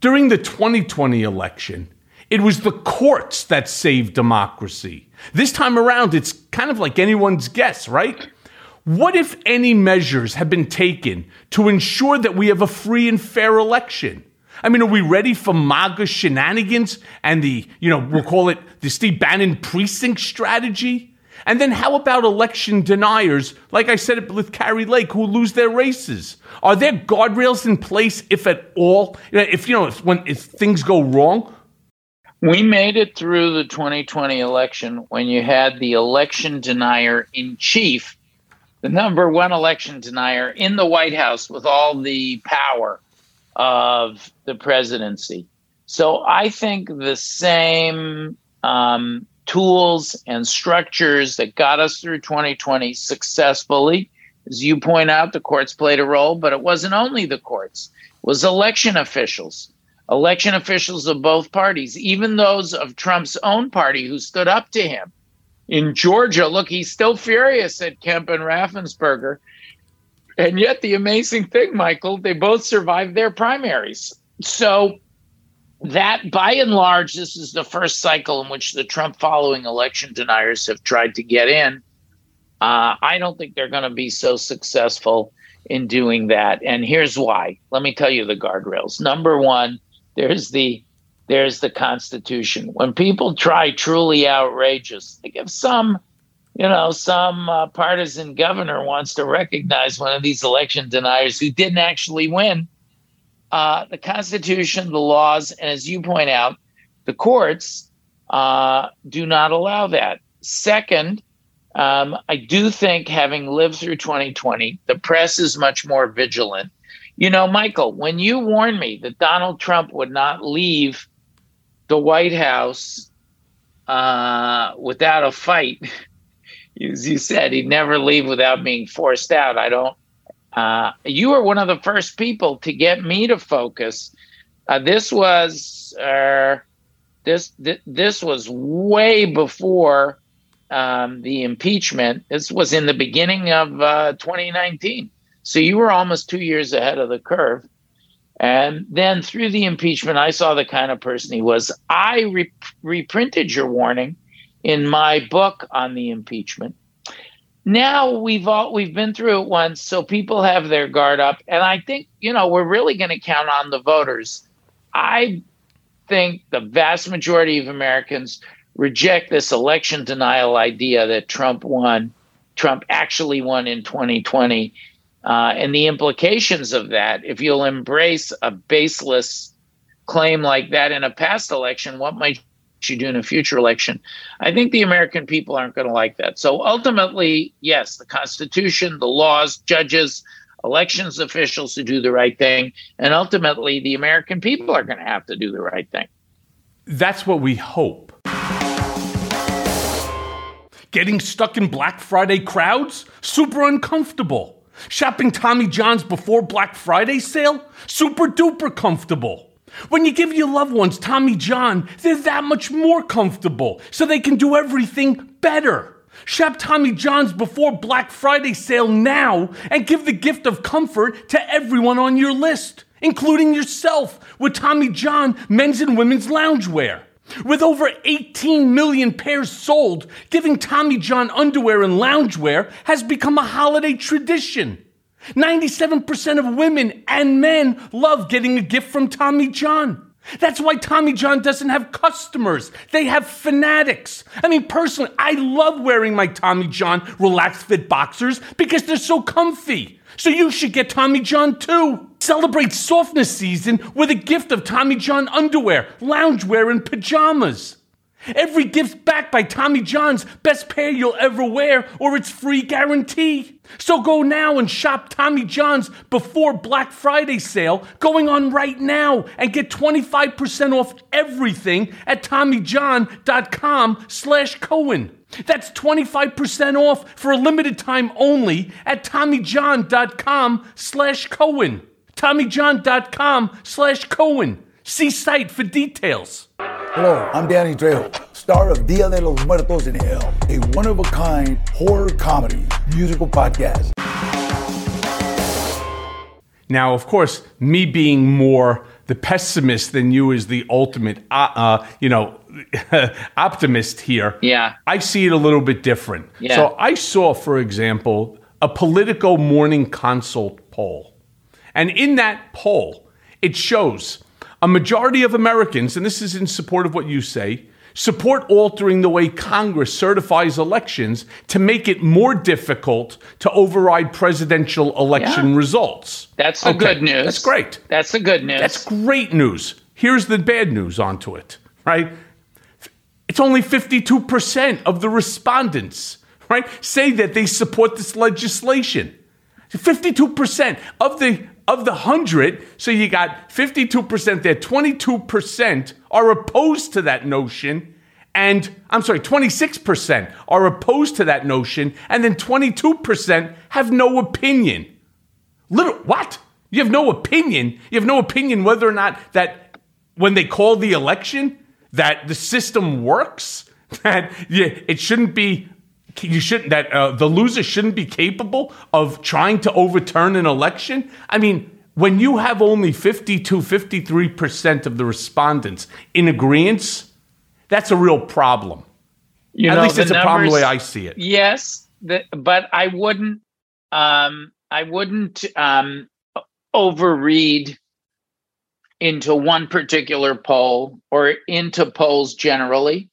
During 0.00 0.28
the 0.28 0.38
2020 0.38 1.22
election, 1.22 1.88
it 2.28 2.40
was 2.40 2.60
the 2.60 2.72
courts 2.72 3.44
that 3.44 3.68
saved 3.68 4.14
democracy. 4.14 5.08
This 5.32 5.52
time 5.52 5.78
around, 5.78 6.12
it's 6.12 6.32
kind 6.50 6.70
of 6.70 6.78
like 6.78 6.98
anyone's 6.98 7.48
guess, 7.48 7.88
right? 7.88 8.28
What, 8.84 9.16
if 9.16 9.36
any, 9.46 9.74
measures 9.74 10.34
have 10.34 10.50
been 10.50 10.66
taken 10.66 11.26
to 11.50 11.68
ensure 11.68 12.18
that 12.18 12.36
we 12.36 12.48
have 12.48 12.62
a 12.62 12.66
free 12.66 13.08
and 13.08 13.20
fair 13.20 13.58
election? 13.58 14.22
I 14.62 14.68
mean, 14.68 14.82
are 14.82 14.86
we 14.86 15.00
ready 15.00 15.34
for 15.34 15.54
MAGA 15.54 16.06
shenanigans 16.06 16.98
and 17.22 17.42
the, 17.42 17.68
you 17.80 17.90
know, 17.90 17.98
we'll 17.98 18.22
call 18.22 18.48
it 18.48 18.58
the 18.80 18.90
Steve 18.90 19.18
Bannon 19.18 19.56
precinct 19.56 20.20
strategy? 20.20 21.15
And 21.46 21.60
then 21.60 21.70
how 21.70 21.94
about 21.94 22.24
election 22.24 22.82
deniers, 22.82 23.54
like 23.70 23.88
I 23.88 23.94
said 23.94 24.32
with 24.32 24.52
Kari 24.52 24.84
Lake, 24.84 25.12
who 25.12 25.24
lose 25.24 25.52
their 25.52 25.68
races? 25.68 26.36
Are 26.62 26.74
there 26.74 26.92
guardrails 26.92 27.64
in 27.64 27.76
place, 27.76 28.24
if 28.30 28.48
at 28.48 28.72
all? 28.74 29.16
If, 29.30 29.68
you 29.68 29.74
know, 29.74 29.86
if, 29.86 30.04
when, 30.04 30.24
if 30.26 30.42
things 30.42 30.82
go 30.82 31.02
wrong? 31.02 31.54
We 32.42 32.62
made 32.62 32.96
it 32.96 33.16
through 33.16 33.54
the 33.54 33.64
2020 33.64 34.40
election 34.40 35.06
when 35.08 35.28
you 35.28 35.42
had 35.42 35.78
the 35.78 35.92
election 35.92 36.60
denier 36.60 37.28
in 37.32 37.56
chief, 37.58 38.16
the 38.80 38.88
number 38.88 39.30
one 39.30 39.52
election 39.52 40.00
denier 40.00 40.50
in 40.50 40.74
the 40.74 40.84
White 40.84 41.14
House 41.14 41.48
with 41.48 41.64
all 41.64 42.00
the 42.00 42.42
power 42.44 43.00
of 43.54 44.30
the 44.44 44.54
presidency. 44.54 45.46
So 45.86 46.24
I 46.26 46.50
think 46.50 46.88
the 46.88 47.16
same 47.16 48.36
um, 48.62 49.26
tools 49.46 50.20
and 50.26 50.46
structures 50.46 51.36
that 51.36 51.54
got 51.54 51.80
us 51.80 52.00
through 52.00 52.20
2020 52.20 52.92
successfully. 52.94 54.10
As 54.46 54.62
you 54.62 54.78
point 54.78 55.10
out, 55.10 55.32
the 55.32 55.40
courts 55.40 55.74
played 55.74 56.00
a 56.00 56.04
role, 56.04 56.36
but 56.36 56.52
it 56.52 56.60
wasn't 56.60 56.94
only 56.94 57.26
the 57.26 57.38
courts. 57.38 57.90
It 58.22 58.26
was 58.26 58.44
election 58.44 58.96
officials, 58.96 59.70
election 60.10 60.54
officials 60.54 61.06
of 61.06 61.22
both 61.22 61.52
parties, 61.52 61.98
even 61.98 62.36
those 62.36 62.74
of 62.74 62.96
Trump's 62.96 63.36
own 63.42 63.70
party 63.70 64.06
who 64.06 64.18
stood 64.18 64.48
up 64.48 64.70
to 64.70 64.86
him. 64.86 65.12
In 65.68 65.94
Georgia, 65.94 66.46
look, 66.46 66.68
he's 66.68 66.92
still 66.92 67.16
furious 67.16 67.82
at 67.82 68.00
Kemp 68.00 68.28
and 68.28 68.42
Raffensperger. 68.42 69.38
And 70.38 70.60
yet, 70.60 70.80
the 70.80 70.94
amazing 70.94 71.46
thing, 71.46 71.74
Michael, 71.74 72.18
they 72.18 72.34
both 72.34 72.62
survived 72.62 73.14
their 73.14 73.30
primaries. 73.30 74.14
So 74.42 74.98
that 75.82 76.30
by 76.30 76.54
and 76.54 76.70
large, 76.70 77.14
this 77.14 77.36
is 77.36 77.52
the 77.52 77.64
first 77.64 78.00
cycle 78.00 78.42
in 78.42 78.50
which 78.50 78.72
the 78.72 78.84
Trump 78.84 79.18
following 79.18 79.64
election 79.64 80.12
deniers 80.14 80.66
have 80.66 80.82
tried 80.84 81.14
to 81.16 81.22
get 81.22 81.48
in. 81.48 81.82
Uh, 82.60 82.96
I 83.02 83.18
don't 83.18 83.36
think 83.36 83.54
they're 83.54 83.68
going 83.68 83.82
to 83.82 83.90
be 83.90 84.08
so 84.08 84.36
successful 84.36 85.32
in 85.66 85.86
doing 85.86 86.28
that. 86.28 86.62
And 86.64 86.84
here's 86.84 87.18
why. 87.18 87.58
Let 87.70 87.82
me 87.82 87.94
tell 87.94 88.10
you 88.10 88.24
the 88.24 88.36
guardrails. 88.36 89.00
Number 89.00 89.38
one, 89.38 89.78
there's 90.16 90.50
the 90.50 90.82
there's 91.28 91.60
the 91.60 91.70
Constitution. 91.70 92.68
When 92.68 92.92
people 92.92 93.34
try 93.34 93.72
truly 93.72 94.28
outrageous, 94.28 95.18
like 95.24 95.34
if 95.34 95.50
some, 95.50 95.98
you 96.54 96.68
know, 96.68 96.92
some 96.92 97.48
uh, 97.48 97.66
partisan 97.66 98.36
governor 98.36 98.84
wants 98.84 99.12
to 99.14 99.24
recognize 99.24 99.98
one 99.98 100.14
of 100.14 100.22
these 100.22 100.44
election 100.44 100.88
deniers 100.88 101.40
who 101.40 101.50
didn't 101.50 101.78
actually 101.78 102.28
win, 102.28 102.68
uh, 103.52 103.84
the 103.90 103.98
Constitution, 103.98 104.90
the 104.90 104.98
laws, 104.98 105.52
and 105.52 105.70
as 105.70 105.88
you 105.88 106.02
point 106.02 106.30
out, 106.30 106.56
the 107.04 107.14
courts 107.14 107.90
uh, 108.30 108.88
do 109.08 109.26
not 109.26 109.52
allow 109.52 109.86
that. 109.86 110.20
Second, 110.40 111.22
um, 111.74 112.16
I 112.28 112.36
do 112.36 112.70
think, 112.70 113.08
having 113.08 113.46
lived 113.46 113.76
through 113.76 113.96
2020, 113.96 114.78
the 114.86 114.98
press 114.98 115.38
is 115.38 115.58
much 115.58 115.86
more 115.86 116.06
vigilant. 116.08 116.72
You 117.16 117.30
know, 117.30 117.46
Michael, 117.46 117.92
when 117.92 118.18
you 118.18 118.38
warned 118.38 118.80
me 118.80 118.98
that 119.02 119.18
Donald 119.18 119.60
Trump 119.60 119.92
would 119.92 120.10
not 120.10 120.44
leave 120.44 121.06
the 121.88 121.98
White 121.98 122.32
House 122.32 123.10
uh, 123.86 124.72
without 124.78 125.24
a 125.24 125.32
fight, 125.32 125.78
as 126.90 127.08
you 127.08 127.18
said, 127.18 127.52
he'd 127.52 127.68
never 127.68 127.98
leave 127.98 128.26
without 128.26 128.64
being 128.64 128.86
forced 128.86 129.32
out. 129.32 129.56
I 129.56 129.68
don't 129.68 129.96
uh, 130.56 130.92
you 131.04 131.30
were 131.30 131.42
one 131.42 131.58
of 131.58 131.68
the 131.68 131.80
first 131.82 132.16
people 132.16 132.56
to 132.58 132.72
get 132.72 133.04
me 133.04 133.26
to 133.26 133.38
focus. 133.38 134.14
Uh, 134.68 134.78
this 134.78 135.12
was 135.12 135.94
uh, 136.00 136.56
this 137.24 137.52
th- 137.62 137.82
this 137.86 138.22
was 138.22 138.48
way 138.48 139.26
before 139.26 140.18
um, 140.70 141.20
the 141.22 141.42
impeachment. 141.42 142.24
This 142.30 142.50
was 142.50 142.72
in 142.72 142.86
the 142.86 142.94
beginning 142.94 143.52
of 143.52 143.80
uh, 143.80 144.12
2019. 144.14 145.10
So 145.42 145.58
you 145.58 145.76
were 145.76 145.92
almost 145.92 146.28
two 146.28 146.40
years 146.40 146.72
ahead 146.72 146.98
of 146.98 147.10
the 147.10 147.20
curve. 147.20 147.68
And 148.40 148.86
then 148.90 149.22
through 149.22 149.50
the 149.50 149.64
impeachment, 149.64 150.18
I 150.18 150.30
saw 150.30 150.54
the 150.54 150.64
kind 150.64 150.90
of 150.90 151.00
person 151.00 151.32
he 151.32 151.42
was. 151.42 151.70
I 151.88 152.22
re- 152.22 152.52
reprinted 152.82 153.54
your 153.54 153.68
warning 153.68 154.16
in 154.64 154.88
my 154.88 155.26
book 155.30 155.66
on 155.70 155.94
the 155.94 156.10
impeachment 156.10 156.74
now 157.66 158.10
we've 158.10 158.46
all 158.46 158.72
we've 158.72 158.94
been 158.94 159.12
through 159.12 159.42
it 159.42 159.48
once 159.48 159.82
so 159.82 160.00
people 160.00 160.40
have 160.40 160.68
their 160.68 160.86
guard 160.86 161.18
up 161.18 161.42
and 161.48 161.62
i 161.62 161.80
think 161.80 162.06
you 162.20 162.32
know 162.32 162.46
we're 162.46 162.64
really 162.64 162.96
going 162.96 163.10
to 163.10 163.18
count 163.18 163.48
on 163.48 163.68
the 163.70 163.80
voters. 163.80 164.42
I 164.94 165.42
think 166.08 166.42
the 166.50 166.60
vast 166.60 167.10
majority 167.10 167.58
of 167.58 167.66
americans 167.66 168.40
reject 168.76 169.30
this 169.30 169.50
election 169.50 170.04
denial 170.04 170.56
idea 170.56 171.06
that 171.08 171.28
trump 171.28 171.64
won 171.64 172.14
trump 172.54 172.84
actually 172.88 173.42
won 173.42 173.66
in 173.66 173.82
2020 173.82 174.72
uh, 175.24 175.28
and 175.28 175.74
the 175.74 175.88
implications 175.88 176.72
of 176.72 176.90
that 176.90 177.24
if 177.24 177.40
you'll 177.40 177.64
embrace 177.64 178.32
a 178.42 178.52
baseless 178.52 179.52
claim 180.06 180.40
like 180.40 180.70
that 180.70 180.92
in 180.92 181.02
a 181.02 181.10
past 181.10 181.50
election 181.50 181.98
what 181.98 182.14
might 182.14 182.40
you 182.82 182.96
do 182.96 183.06
in 183.08 183.16
a 183.16 183.22
future 183.22 183.58
election. 183.58 184.00
I 184.40 184.52
think 184.52 184.72
the 184.72 184.82
American 184.82 185.26
people 185.26 185.56
aren't 185.56 185.74
going 185.74 185.86
to 185.86 185.92
like 185.92 186.16
that. 186.18 186.38
So 186.38 186.64
ultimately, 186.64 187.52
yes, 187.60 187.96
the 187.96 188.06
Constitution, 188.06 188.98
the 188.98 189.06
laws, 189.06 189.56
judges, 189.58 190.22
elections 190.64 191.18
officials 191.18 191.74
who 191.74 191.82
do 191.82 192.00
the 192.00 192.12
right 192.12 192.38
thing, 192.38 192.72
and 192.98 193.14
ultimately 193.14 193.80
the 193.80 193.94
American 193.94 194.40
people 194.40 194.74
are 194.74 194.84
going 194.84 194.98
to 194.98 195.04
have 195.04 195.24
to 195.26 195.36
do 195.36 195.52
the 195.52 195.60
right 195.60 195.90
thing. 195.90 196.08
That's 196.86 197.26
what 197.26 197.40
we 197.40 197.54
hope. 197.54 198.12
Getting 200.90 201.20
stuck 201.20 201.56
in 201.56 201.68
Black 201.68 202.00
Friday 202.00 202.38
crowds? 202.38 203.04
Super 203.20 203.66
uncomfortable. 203.66 204.64
Shopping 204.88 205.30
Tommy 205.30 205.66
John's 205.66 206.04
before 206.04 206.42
Black 206.42 206.74
Friday 206.74 207.18
sale? 207.18 207.64
Super 207.86 208.28
duper 208.28 208.74
comfortable. 208.74 209.50
When 209.88 210.04
you 210.04 210.12
give 210.12 210.32
your 210.32 210.50
loved 210.50 210.72
ones 210.72 210.98
Tommy 210.98 211.36
John, 211.36 211.88
they're 212.02 212.16
that 212.22 212.44
much 212.44 212.70
more 212.70 213.02
comfortable, 213.02 213.80
so 213.90 214.06
they 214.06 214.20
can 214.20 214.36
do 214.36 214.56
everything 214.56 215.34
better. 215.40 215.96
Shop 216.24 216.56
Tommy 216.58 216.92
John's 216.92 217.32
before 217.32 217.78
Black 217.78 218.10
Friday 218.10 218.54
sale 218.54 218.88
now 218.88 219.50
and 219.70 219.86
give 219.86 220.06
the 220.06 220.12
gift 220.12 220.46
of 220.46 220.62
comfort 220.62 221.28
to 221.28 221.52
everyone 221.52 221.98
on 221.98 222.16
your 222.16 222.32
list, 222.32 222.84
including 223.02 223.54
yourself, 223.54 224.18
with 224.38 224.54
Tommy 224.54 224.88
John 224.88 225.36
men's 225.48 225.80
and 225.80 225.96
women's 225.96 226.26
loungewear. 226.26 227.02
With 227.44 227.60
over 227.60 227.90
18 228.04 228.74
million 228.74 229.12
pairs 229.12 229.50
sold, 229.50 230.06
giving 230.30 230.58
Tommy 230.58 230.96
John 230.96 231.30
underwear 231.30 231.82
and 231.82 231.94
loungewear 231.94 232.70
has 232.84 233.02
become 233.02 233.36
a 233.36 233.42
holiday 233.42 233.94
tradition. 233.94 234.85
97% 235.34 236.38
of 236.38 236.54
women 236.54 237.04
and 237.08 237.40
men 237.40 237.80
love 237.92 238.28
getting 238.28 238.58
a 238.58 238.62
gift 238.62 238.88
from 238.90 239.08
Tommy 239.08 239.48
John. 239.48 240.02
That's 240.40 240.60
why 240.60 240.74
Tommy 240.74 241.12
John 241.12 241.40
doesn't 241.40 241.68
have 241.68 241.92
customers. 241.92 242.72
They 242.90 243.04
have 243.04 243.26
fanatics. 243.26 244.24
I 244.42 244.48
mean, 244.48 244.66
personally, 244.66 245.12
I 245.18 245.32
love 245.32 245.80
wearing 245.80 246.14
my 246.14 246.26
Tommy 246.26 246.66
John 246.66 247.08
relaxed 247.18 247.66
fit 247.66 247.88
boxers 247.88 248.40
because 248.56 248.82
they're 248.84 248.96
so 248.96 249.22
comfy. 249.22 250.00
So 250.16 250.30
you 250.30 250.50
should 250.50 250.72
get 250.72 250.90
Tommy 250.90 251.20
John 251.20 251.58
too. 251.58 252.10
Celebrate 252.20 252.72
softness 252.72 253.34
season 253.36 253.80
with 253.94 254.10
a 254.10 254.14
gift 254.14 254.50
of 254.50 254.64
Tommy 254.64 254.96
John 254.96 255.28
underwear, 255.28 255.88
loungewear, 256.00 256.70
and 256.70 256.84
pajamas. 256.84 257.75
Every 258.34 258.64
gift's 258.64 258.94
backed 258.94 259.32
by 259.32 259.42
Tommy 259.42 259.82
John's 259.82 260.24
best 260.42 260.68
pair 260.68 260.90
you'll 260.90 261.16
ever 261.18 261.44
wear, 261.44 261.88
or 261.98 262.16
it's 262.16 262.30
free 262.30 262.62
guarantee. 262.62 263.60
So 263.78 264.00
go 264.02 264.22
now 264.22 264.58
and 264.58 264.70
shop 264.70 265.08
Tommy 265.08 265.44
John's 265.44 265.90
before 266.10 266.52
Black 266.52 266.92
Friday 266.92 267.38
sale 267.38 267.86
going 267.98 268.28
on 268.28 268.50
right 268.50 268.78
now 268.80 269.24
and 269.38 269.52
get 269.52 269.70
25% 269.70 270.72
off 270.72 270.94
everything 271.12 271.92
at 272.06 272.22
TommyJohn.com 272.22 274.04
slash 274.08 274.58
Cohen. 274.60 275.16
That's 275.44 275.70
25% 275.72 276.76
off 276.76 277.18
for 277.18 277.32
a 277.32 277.36
limited 277.36 277.78
time 277.78 278.12
only 278.16 278.72
at 278.84 279.04
TommyJohn.com 279.04 280.72
slash 280.74 281.26
Cohen. 281.26 281.82
TommyJohn.com 282.16 283.58
slash 283.62 284.04
Cohen. 284.06 284.62
See 284.88 285.10
site 285.10 285.50
for 285.50 285.64
details. 285.64 286.46
Hello, 286.60 287.28
I'm 287.34 287.48
Danny 287.48 287.74
Trejo, 287.74 288.08
star 288.36 288.70
of 288.70 288.86
Dia 288.86 289.10
de 289.10 289.20
los 289.20 289.44
Muertos 289.44 289.88
in 289.88 289.96
Hell, 289.96 290.32
a 290.48 290.58
one 290.76 290.86
of 290.86 291.00
a 291.00 291.02
kind 291.02 291.58
horror 291.70 292.08
comedy 292.10 292.64
musical 292.94 293.26
podcast. 293.26 293.90
Now, 296.68 296.94
of 296.94 297.08
course, 297.08 297.42
me 297.58 297.84
being 297.84 298.30
more 298.30 298.86
the 299.06 299.16
pessimist 299.16 299.90
than 299.90 300.12
you 300.12 300.30
is 300.30 300.46
the 300.46 300.64
ultimate, 300.70 301.18
uh, 301.32 301.48
uh, 301.56 301.86
you 301.98 302.08
know, 302.08 302.38
optimist 303.36 304.00
here. 304.00 304.38
Yeah. 304.40 304.76
I 304.86 305.00
see 305.00 305.26
it 305.26 305.32
a 305.32 305.36
little 305.36 305.62
bit 305.62 305.82
different. 305.82 306.30
Yeah. 306.38 306.54
So 306.54 306.76
I 306.78 306.94
saw, 306.94 307.34
for 307.34 307.58
example, 307.58 308.38
a 308.62 308.68
Politico 308.68 309.36
morning 309.36 309.90
consult 309.90 310.70
poll. 310.70 311.16
And 311.74 311.90
in 311.90 312.14
that 312.14 312.52
poll, 312.52 313.10
it 313.42 313.56
shows 313.56 314.22
a 314.66 314.68
majority 314.68 315.22
of 315.22 315.32
Americans, 315.32 315.96
and 315.96 316.04
this 316.04 316.20
is 316.20 316.34
in 316.34 316.44
support 316.44 316.86
of 316.86 316.92
what 316.92 317.06
you 317.06 317.20
say, 317.20 317.66
support 317.94 318.44
altering 318.48 319.00
the 319.00 319.08
way 319.08 319.28
Congress 319.28 319.96
certifies 319.96 320.58
elections 320.58 321.24
to 321.46 321.60
make 321.60 321.86
it 321.86 322.02
more 322.02 322.34
difficult 322.34 323.16
to 323.38 323.48
override 323.52 324.12
presidential 324.12 324.92
election 324.98 325.50
Yeah. 325.50 325.56
results. 325.56 326.26
That's 326.34 326.62
the 326.62 326.70
Okay, 326.70 326.78
good 326.94 327.02
news. 327.02 327.24
That's 327.24 327.38
great. 327.38 327.78
That's 327.86 328.10
the 328.10 328.18
good 328.18 328.42
news. 328.42 328.58
That's 328.58 328.84
great 328.84 329.32
news. 329.32 329.76
Here's 329.94 330.26
the 330.26 330.36
bad 330.36 330.72
news 330.72 330.98
onto 330.98 331.36
it, 331.36 331.58
right? 331.84 332.08
It's 333.28 333.38
only 333.38 333.62
52% 333.62 334.80
of 334.84 335.00
the 335.00 335.08
respondents, 335.08 336.18
right, 336.50 336.66
say 336.80 337.12
that 337.12 337.34
they 337.34 337.46
support 337.46 337.94
this 337.94 338.16
legislation. 338.16 339.14
52% 339.70 340.76
of 341.00 341.20
the 341.20 341.46
of 341.68 341.84
the 341.84 341.92
100, 341.92 342.64
so 342.76 342.90
you 342.90 343.08
got 343.08 343.50
52% 343.50 344.42
there, 344.42 344.54
22% 344.54 345.92
are 346.10 346.30
opposed 346.30 346.92
to 346.92 347.02
that 347.02 347.26
notion 347.26 347.94
and 348.36 348.70
I'm 348.90 349.00
sorry, 349.00 349.20
26% 349.20 350.30
are 350.46 350.66
opposed 350.66 351.16
to 351.16 351.24
that 351.24 351.46
notion 351.46 351.94
and 352.10 352.22
then 352.22 352.34
22% 352.34 353.56
have 353.70 353.90
no 353.90 354.18
opinion. 354.18 354.94
Little 355.70 355.94
what? 356.04 356.38
You 356.70 356.82
have 356.82 356.92
no 356.92 357.10
opinion. 357.10 357.80
You 357.90 357.98
have 357.98 358.06
no 358.06 358.18
opinion 358.18 358.62
whether 358.62 358.86
or 358.86 358.92
not 358.92 359.18
that 359.32 359.78
when 360.16 360.34
they 360.34 360.44
call 360.44 360.76
the 360.76 360.92
election 360.92 361.58
that 361.92 362.28
the 362.28 362.34
system 362.34 363.04
works. 363.04 363.64
That 364.02 364.32
it 364.50 364.98
shouldn't 364.98 365.32
be. 365.36 365.68
You 366.22 366.40
shouldn't. 366.40 366.70
That 366.70 366.92
uh, 366.92 367.12
the 367.12 367.26
loser 367.26 367.62
shouldn't 367.62 367.94
be 367.94 368.06
capable 368.06 368.72
of 368.92 369.22
trying 369.22 369.60
to 369.60 369.72
overturn 369.72 370.36
an 370.36 370.46
election. 370.46 371.10
I 371.28 371.38
mean, 371.38 371.70
when 371.94 372.20
you 372.20 372.38
have 372.38 372.60
only 372.62 372.92
52, 372.92 373.62
53 373.62 374.28
percent 374.30 374.86
of 374.86 374.96
the 374.96 375.04
respondents 375.04 375.86
in 376.14 376.28
agreement, 376.28 377.04
that's 377.68 377.90
a 377.90 377.96
real 377.96 378.20
problem. 378.20 378.84
You 379.52 379.70
At 379.70 379.76
know, 379.76 379.82
least 379.82 379.96
the 379.96 380.02
it's 380.02 380.10
a 380.10 380.20
problem 380.20 380.48
the 380.48 380.54
way 380.54 380.62
I 380.62 380.78
see 380.78 381.06
it. 381.06 381.16
Yes, 381.18 381.88
the, 382.02 382.22
but 382.30 382.68
I 382.72 382.88
wouldn't. 382.88 383.40
Um, 383.92 384.52
I 384.70 384.82
wouldn't 384.82 385.44
um, 385.56 386.08
overread 386.74 387.78
into 389.00 389.34
one 389.34 389.66
particular 389.66 390.34
poll 390.34 391.00
or 391.10 391.34
into 391.46 391.90
polls 391.90 392.34
generally. 392.34 393.10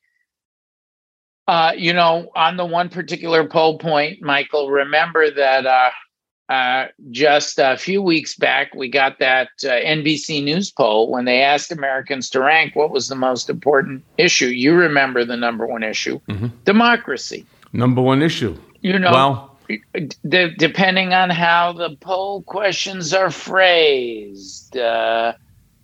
Uh, 1.48 1.74
you 1.76 1.92
know, 1.92 2.32
on 2.36 2.56
the 2.58 2.66
one 2.66 2.90
particular 2.90 3.46
poll 3.48 3.78
point, 3.78 4.22
Michael, 4.22 4.70
remember 4.70 5.30
that 5.30 5.66
uh, 5.66 5.90
uh, 6.50 6.88
just 7.12 7.60
a 7.60 7.76
few 7.78 8.02
weeks 8.02 8.36
back, 8.36 8.74
we 8.76 8.88
got 8.88 9.20
that 9.20 9.50
uh, 9.64 9.70
NBC 9.70 10.44
News 10.44 10.72
poll 10.72 11.12
when 11.12 11.26
they 11.26 11.42
asked 11.42 11.72
Americans 11.72 12.30
to 12.30 12.40
rank 12.40 12.76
what 12.76 12.92
was 12.92 13.08
the 13.10 13.16
most 13.16 13.50
important 13.50 14.04
issue. 14.18 14.48
You 14.48 14.74
remember 14.74 15.26
the 15.26 15.38
number 15.38 15.68
one 15.68 15.84
issue 15.84 16.20
democracy. 16.64 17.46
Number 17.74 18.02
one 18.02 18.22
issue. 18.22 18.58
You 18.82 19.00
know, 19.00 19.12
Well, 19.12 19.58
de- 20.30 20.56
depending 20.56 21.14
on 21.14 21.30
how 21.30 21.74
the 21.74 21.96
poll 21.98 22.44
questions 22.44 23.14
are 23.14 23.32
phrased, 23.32 24.78
uh, 24.78 25.34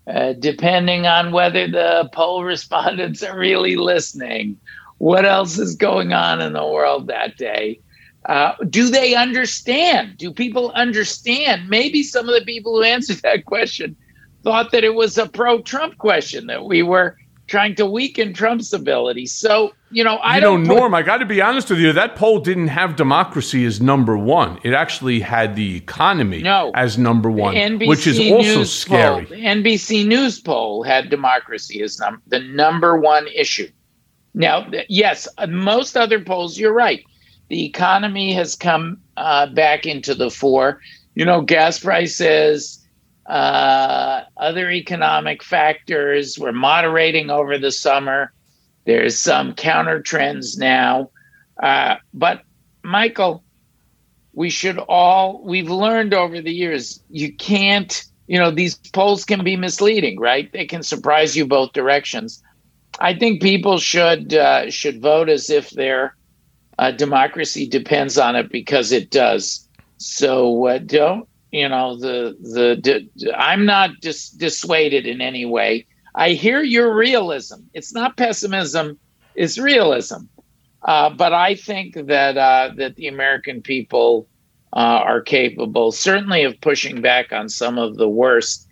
uh, 0.07 0.33
depending 0.33 1.05
on 1.07 1.31
whether 1.31 1.67
the 1.67 2.09
poll 2.13 2.43
respondents 2.53 3.23
are 3.23 3.37
really 3.37 3.75
listening, 3.75 4.57
what 4.99 5.25
else 5.25 5.57
is 5.57 5.75
going 5.75 6.13
on 6.13 6.41
in 6.41 6.53
the 6.53 6.65
world 6.65 7.07
that 7.07 7.35
day? 7.37 7.79
Uh, 8.25 8.53
do 8.69 8.89
they 8.89 9.15
understand? 9.15 10.17
Do 10.17 10.31
people 10.31 10.71
understand? 10.75 11.67
Maybe 11.69 12.03
some 12.03 12.27
of 12.29 12.35
the 12.35 12.45
people 12.45 12.75
who 12.75 12.83
answered 12.83 13.17
that 13.23 13.45
question 13.45 13.95
thought 14.43 14.71
that 14.71 14.83
it 14.83 14.93
was 14.93 15.17
a 15.17 15.27
pro 15.27 15.61
Trump 15.61 15.97
question, 15.97 16.47
that 16.47 16.65
we 16.65 16.83
were 16.83 17.17
trying 17.47 17.75
to 17.75 17.85
weaken 17.85 18.33
Trump's 18.33 18.71
ability. 18.73 19.25
So, 19.25 19.71
you 19.89 20.03
know, 20.03 20.17
I 20.17 20.35
you 20.35 20.41
don't. 20.41 20.67
put- 20.67 20.75
Norm, 20.77 20.93
I 20.93 21.01
got 21.01 21.17
to 21.17 21.25
be 21.25 21.41
honest 21.41 21.69
with 21.69 21.79
you. 21.79 21.91
That 21.93 22.15
poll 22.15 22.39
didn't 22.39 22.67
have 22.67 22.95
democracy 22.95 23.65
as 23.65 23.81
number 23.81 24.17
one. 24.17 24.59
It 24.63 24.73
actually 24.73 25.19
had 25.21 25.55
the 25.55 25.75
economy 25.77 26.43
No. 26.43 26.71
as 26.75 26.97
number 26.97 27.31
one, 27.31 27.55
NBC 27.55 27.87
which 27.87 28.05
is 28.05 28.19
also 28.19 28.59
News 28.59 28.71
scary. 28.71 29.25
Poll, 29.25 29.37
the 29.37 29.43
NBC 29.45 30.05
News 30.05 30.39
poll 30.39 30.83
had 30.83 31.09
democracy 31.09 31.81
as 31.81 31.99
num- 31.99 32.21
the 32.27 32.39
number 32.39 32.99
one 32.99 33.27
issue. 33.33 33.69
Now, 34.33 34.69
yes, 34.87 35.27
uh, 35.37 35.47
most 35.47 35.97
other 35.97 36.19
polls, 36.19 36.57
you're 36.57 36.73
right. 36.73 37.03
The 37.49 37.65
economy 37.65 38.33
has 38.33 38.55
come 38.55 39.01
uh, 39.17 39.47
back 39.47 39.85
into 39.85 40.13
the 40.13 40.29
fore. 40.29 40.81
You 41.15 41.25
know, 41.25 41.41
gas 41.41 41.79
prices, 41.79 42.85
uh, 43.25 44.21
other 44.37 44.71
economic 44.71 45.43
factors 45.43 46.37
were 46.37 46.53
moderating 46.53 47.29
over 47.29 47.57
the 47.57 47.71
summer. 47.71 48.31
There's 48.85 49.19
some 49.19 49.53
counter 49.53 50.01
trends 50.01 50.57
now. 50.57 51.09
Uh, 51.61 51.95
but, 52.13 52.43
Michael, 52.83 53.43
we 54.33 54.49
should 54.49 54.77
all 54.77 55.41
we've 55.43 55.69
learned 55.69 56.13
over 56.13 56.41
the 56.41 56.53
years 56.53 57.03
you 57.09 57.33
can't 57.33 58.05
you 58.27 58.39
know 58.39 58.51
these 58.51 58.75
polls 58.93 59.25
can 59.25 59.43
be 59.43 59.57
misleading 59.57 60.17
right 60.17 60.51
they 60.53 60.65
can 60.65 60.81
surprise 60.81 61.35
you 61.35 61.45
both 61.45 61.73
directions 61.73 62.41
i 62.99 63.13
think 63.13 63.41
people 63.41 63.77
should 63.77 64.33
uh, 64.33 64.69
should 64.69 65.01
vote 65.01 65.29
as 65.29 65.49
if 65.49 65.71
their 65.71 66.15
uh, 66.79 66.91
democracy 66.91 67.67
depends 67.67 68.17
on 68.17 68.37
it 68.37 68.49
because 68.49 68.93
it 68.93 69.11
does. 69.11 69.67
So 69.97 70.67
uh, 70.67 70.77
don't 70.79 71.27
you 71.51 71.67
know 71.67 71.97
the 71.97 72.37
the 72.41 72.75
d- 72.77 73.31
i'm 73.37 73.65
not 73.65 73.91
dis- 74.01 74.29
dissuaded 74.29 75.05
in 75.05 75.21
any 75.21 75.45
way. 75.45 75.87
I 76.15 76.31
hear 76.31 76.61
your 76.61 76.95
realism. 76.95 77.61
It's 77.73 77.93
not 77.93 78.17
pessimism 78.17 78.97
it's 79.35 79.57
realism. 79.57 80.23
Uh, 80.83 81.09
but 81.09 81.33
I 81.33 81.55
think 81.55 81.95
that 81.95 82.37
uh, 82.37 82.71
that 82.77 82.95
the 82.95 83.07
American 83.07 83.61
people 83.61 84.29
uh, 84.73 85.01
are 85.03 85.21
capable, 85.21 85.91
certainly, 85.91 86.43
of 86.43 86.59
pushing 86.61 87.01
back 87.01 87.33
on 87.33 87.49
some 87.49 87.77
of 87.77 87.97
the 87.97 88.07
worst. 88.09 88.68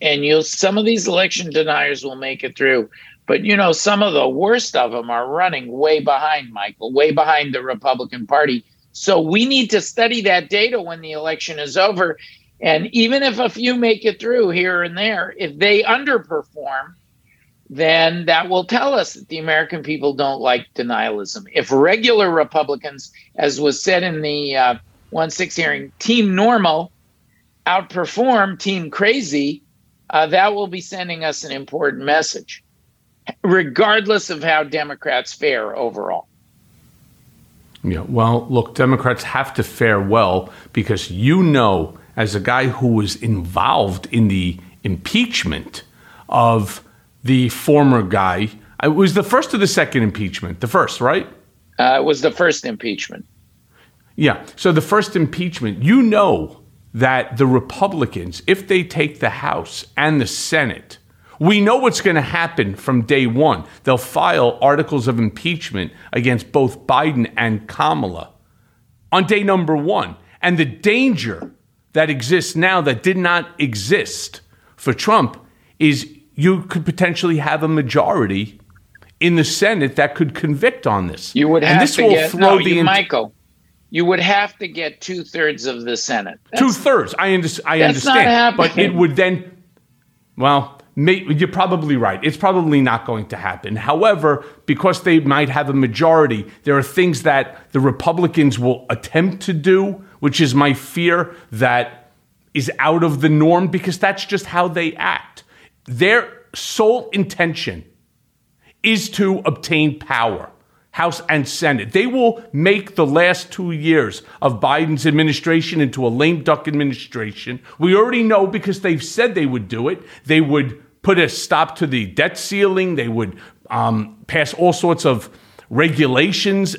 And 0.00 0.24
you'll 0.24 0.42
some 0.42 0.78
of 0.78 0.84
these 0.84 1.06
election 1.08 1.50
deniers 1.50 2.04
will 2.04 2.16
make 2.16 2.44
it 2.44 2.56
through, 2.56 2.90
but 3.26 3.44
you 3.44 3.56
know 3.56 3.72
some 3.72 4.02
of 4.02 4.12
the 4.12 4.28
worst 4.28 4.76
of 4.76 4.92
them 4.92 5.10
are 5.10 5.28
running 5.28 5.70
way 5.72 6.00
behind 6.00 6.52
Michael, 6.52 6.92
way 6.92 7.10
behind 7.12 7.54
the 7.54 7.62
Republican 7.62 8.26
Party. 8.26 8.64
So 8.92 9.20
we 9.20 9.44
need 9.44 9.70
to 9.70 9.80
study 9.80 10.22
that 10.22 10.48
data 10.48 10.80
when 10.80 11.00
the 11.00 11.12
election 11.12 11.58
is 11.58 11.76
over, 11.76 12.18
and 12.60 12.86
even 12.94 13.22
if 13.22 13.38
a 13.38 13.48
few 13.48 13.74
make 13.76 14.04
it 14.04 14.18
through 14.18 14.50
here 14.50 14.82
and 14.82 14.96
there, 14.96 15.34
if 15.36 15.58
they 15.58 15.82
underperform, 15.82 16.94
then 17.68 18.26
that 18.26 18.48
will 18.48 18.64
tell 18.64 18.94
us 18.94 19.14
that 19.14 19.28
the 19.28 19.38
American 19.38 19.82
people 19.82 20.14
don't 20.14 20.40
like 20.40 20.66
denialism. 20.74 21.44
If 21.52 21.72
regular 21.72 22.30
Republicans, 22.30 23.12
as 23.34 23.60
was 23.60 23.82
said 23.82 24.02
in 24.02 24.22
the 24.22 24.56
uh, 24.56 24.74
1 25.10 25.30
6 25.30 25.56
hearing, 25.56 25.92
Team 25.98 26.34
Normal 26.34 26.92
outperform 27.66 28.58
Team 28.58 28.90
Crazy, 28.90 29.62
uh, 30.10 30.26
that 30.28 30.54
will 30.54 30.68
be 30.68 30.80
sending 30.80 31.24
us 31.24 31.44
an 31.44 31.52
important 31.52 32.04
message, 32.04 32.64
regardless 33.42 34.30
of 34.30 34.42
how 34.42 34.62
Democrats 34.62 35.32
fare 35.32 35.76
overall. 35.76 36.28
Yeah, 37.82 38.00
well, 38.08 38.46
look, 38.48 38.74
Democrats 38.74 39.22
have 39.22 39.54
to 39.54 39.62
fare 39.62 40.00
well 40.00 40.52
because 40.72 41.10
you 41.10 41.42
know, 41.42 41.98
as 42.16 42.34
a 42.34 42.40
guy 42.40 42.66
who 42.66 42.88
was 42.88 43.16
involved 43.16 44.08
in 44.10 44.28
the 44.28 44.58
impeachment 44.82 45.82
of 46.28 46.82
the 47.22 47.48
former 47.50 48.02
guy, 48.02 48.48
It 48.82 48.88
was 48.88 49.14
the 49.14 49.22
first 49.22 49.54
or 49.54 49.58
the 49.58 49.66
second 49.66 50.02
impeachment? 50.02 50.60
The 50.60 50.66
first, 50.68 51.00
right? 51.00 51.26
Uh, 51.78 51.96
it 51.98 52.04
was 52.04 52.20
the 52.20 52.30
first 52.30 52.64
impeachment. 52.64 53.24
Yeah. 54.16 54.44
So 54.56 54.72
the 54.72 54.80
first 54.80 55.16
impeachment, 55.16 55.82
you 55.82 56.02
know 56.02 56.60
that 56.96 57.36
the 57.36 57.46
Republicans, 57.46 58.42
if 58.46 58.66
they 58.66 58.82
take 58.82 59.20
the 59.20 59.28
House 59.28 59.84
and 59.98 60.18
the 60.18 60.26
Senate, 60.26 60.96
we 61.38 61.60
know 61.60 61.76
what's 61.76 62.00
going 62.00 62.16
to 62.16 62.22
happen 62.22 62.74
from 62.74 63.02
day 63.02 63.26
one. 63.26 63.66
They'll 63.84 63.98
file 63.98 64.58
articles 64.62 65.06
of 65.06 65.18
impeachment 65.18 65.92
against 66.14 66.52
both 66.52 66.86
Biden 66.86 67.30
and 67.36 67.68
Kamala 67.68 68.32
on 69.12 69.26
day 69.26 69.42
number 69.42 69.76
one. 69.76 70.16
And 70.40 70.56
the 70.56 70.64
danger 70.64 71.52
that 71.92 72.08
exists 72.08 72.56
now 72.56 72.80
that 72.80 73.02
did 73.02 73.18
not 73.18 73.50
exist 73.60 74.40
for 74.76 74.94
Trump 74.94 75.36
is 75.78 76.10
you 76.34 76.62
could 76.62 76.86
potentially 76.86 77.36
have 77.36 77.62
a 77.62 77.68
majority 77.68 78.58
in 79.20 79.36
the 79.36 79.44
Senate 79.44 79.96
that 79.96 80.14
could 80.14 80.34
convict 80.34 80.86
on 80.86 81.08
this. 81.08 81.34
You 81.34 81.48
would 81.48 81.62
have 81.62 81.72
and 81.72 81.82
this 81.82 81.96
to 81.96 82.04
will 82.04 82.10
get 82.10 82.30
throw 82.30 82.40
no, 82.40 82.56
the 82.56 82.70
you, 82.70 82.78
ent- 82.78 82.86
Michael. 82.86 83.34
You 83.90 84.04
would 84.04 84.20
have 84.20 84.56
to 84.58 84.68
get 84.68 85.00
two 85.00 85.22
thirds 85.22 85.66
of 85.66 85.84
the 85.84 85.96
Senate. 85.96 86.40
two 86.56 86.72
thirds. 86.72 87.14
I, 87.18 87.34
under- 87.34 87.48
I 87.64 87.78
That's 87.78 88.04
not 88.04 88.18
understand, 88.18 88.56
but 88.56 88.78
it 88.78 88.94
would 88.94 89.16
then. 89.16 89.62
Well, 90.36 90.80
may, 90.96 91.24
you're 91.24 91.48
probably 91.48 91.96
right. 91.96 92.22
It's 92.22 92.36
probably 92.36 92.80
not 92.80 93.06
going 93.06 93.28
to 93.28 93.36
happen. 93.36 93.76
However, 93.76 94.44
because 94.66 95.02
they 95.02 95.20
might 95.20 95.48
have 95.48 95.70
a 95.70 95.72
majority, 95.72 96.46
there 96.64 96.76
are 96.76 96.82
things 96.82 97.22
that 97.22 97.70
the 97.72 97.80
Republicans 97.80 98.58
will 98.58 98.84
attempt 98.90 99.42
to 99.44 99.52
do, 99.52 100.04
which 100.20 100.40
is 100.40 100.54
my 100.54 100.74
fear 100.74 101.34
that 101.52 102.10
is 102.54 102.70
out 102.78 103.04
of 103.04 103.20
the 103.20 103.28
norm 103.28 103.68
because 103.68 103.98
that's 103.98 104.24
just 104.24 104.46
how 104.46 104.66
they 104.66 104.94
act. 104.94 105.44
Their 105.84 106.42
sole 106.54 107.10
intention 107.10 107.84
is 108.82 109.10
to 109.10 109.38
obtain 109.44 109.98
power, 109.98 110.50
House 110.96 111.20
and 111.28 111.46
Senate. 111.46 111.92
They 111.92 112.06
will 112.06 112.42
make 112.54 112.94
the 112.94 113.04
last 113.04 113.52
two 113.52 113.70
years 113.70 114.22
of 114.40 114.60
Biden's 114.60 115.06
administration 115.06 115.82
into 115.82 116.06
a 116.06 116.08
lame 116.08 116.42
duck 116.42 116.66
administration. 116.66 117.60
We 117.78 117.94
already 117.94 118.22
know 118.22 118.46
because 118.46 118.80
they've 118.80 119.04
said 119.04 119.34
they 119.34 119.44
would 119.44 119.68
do 119.68 119.90
it. 119.90 120.02
They 120.24 120.40
would 120.40 121.02
put 121.02 121.18
a 121.18 121.28
stop 121.28 121.76
to 121.76 121.86
the 121.86 122.06
debt 122.06 122.38
ceiling, 122.38 122.94
they 122.94 123.08
would 123.08 123.36
um, 123.68 124.24
pass 124.26 124.54
all 124.54 124.72
sorts 124.72 125.04
of 125.04 125.28
regulations. 125.68 126.76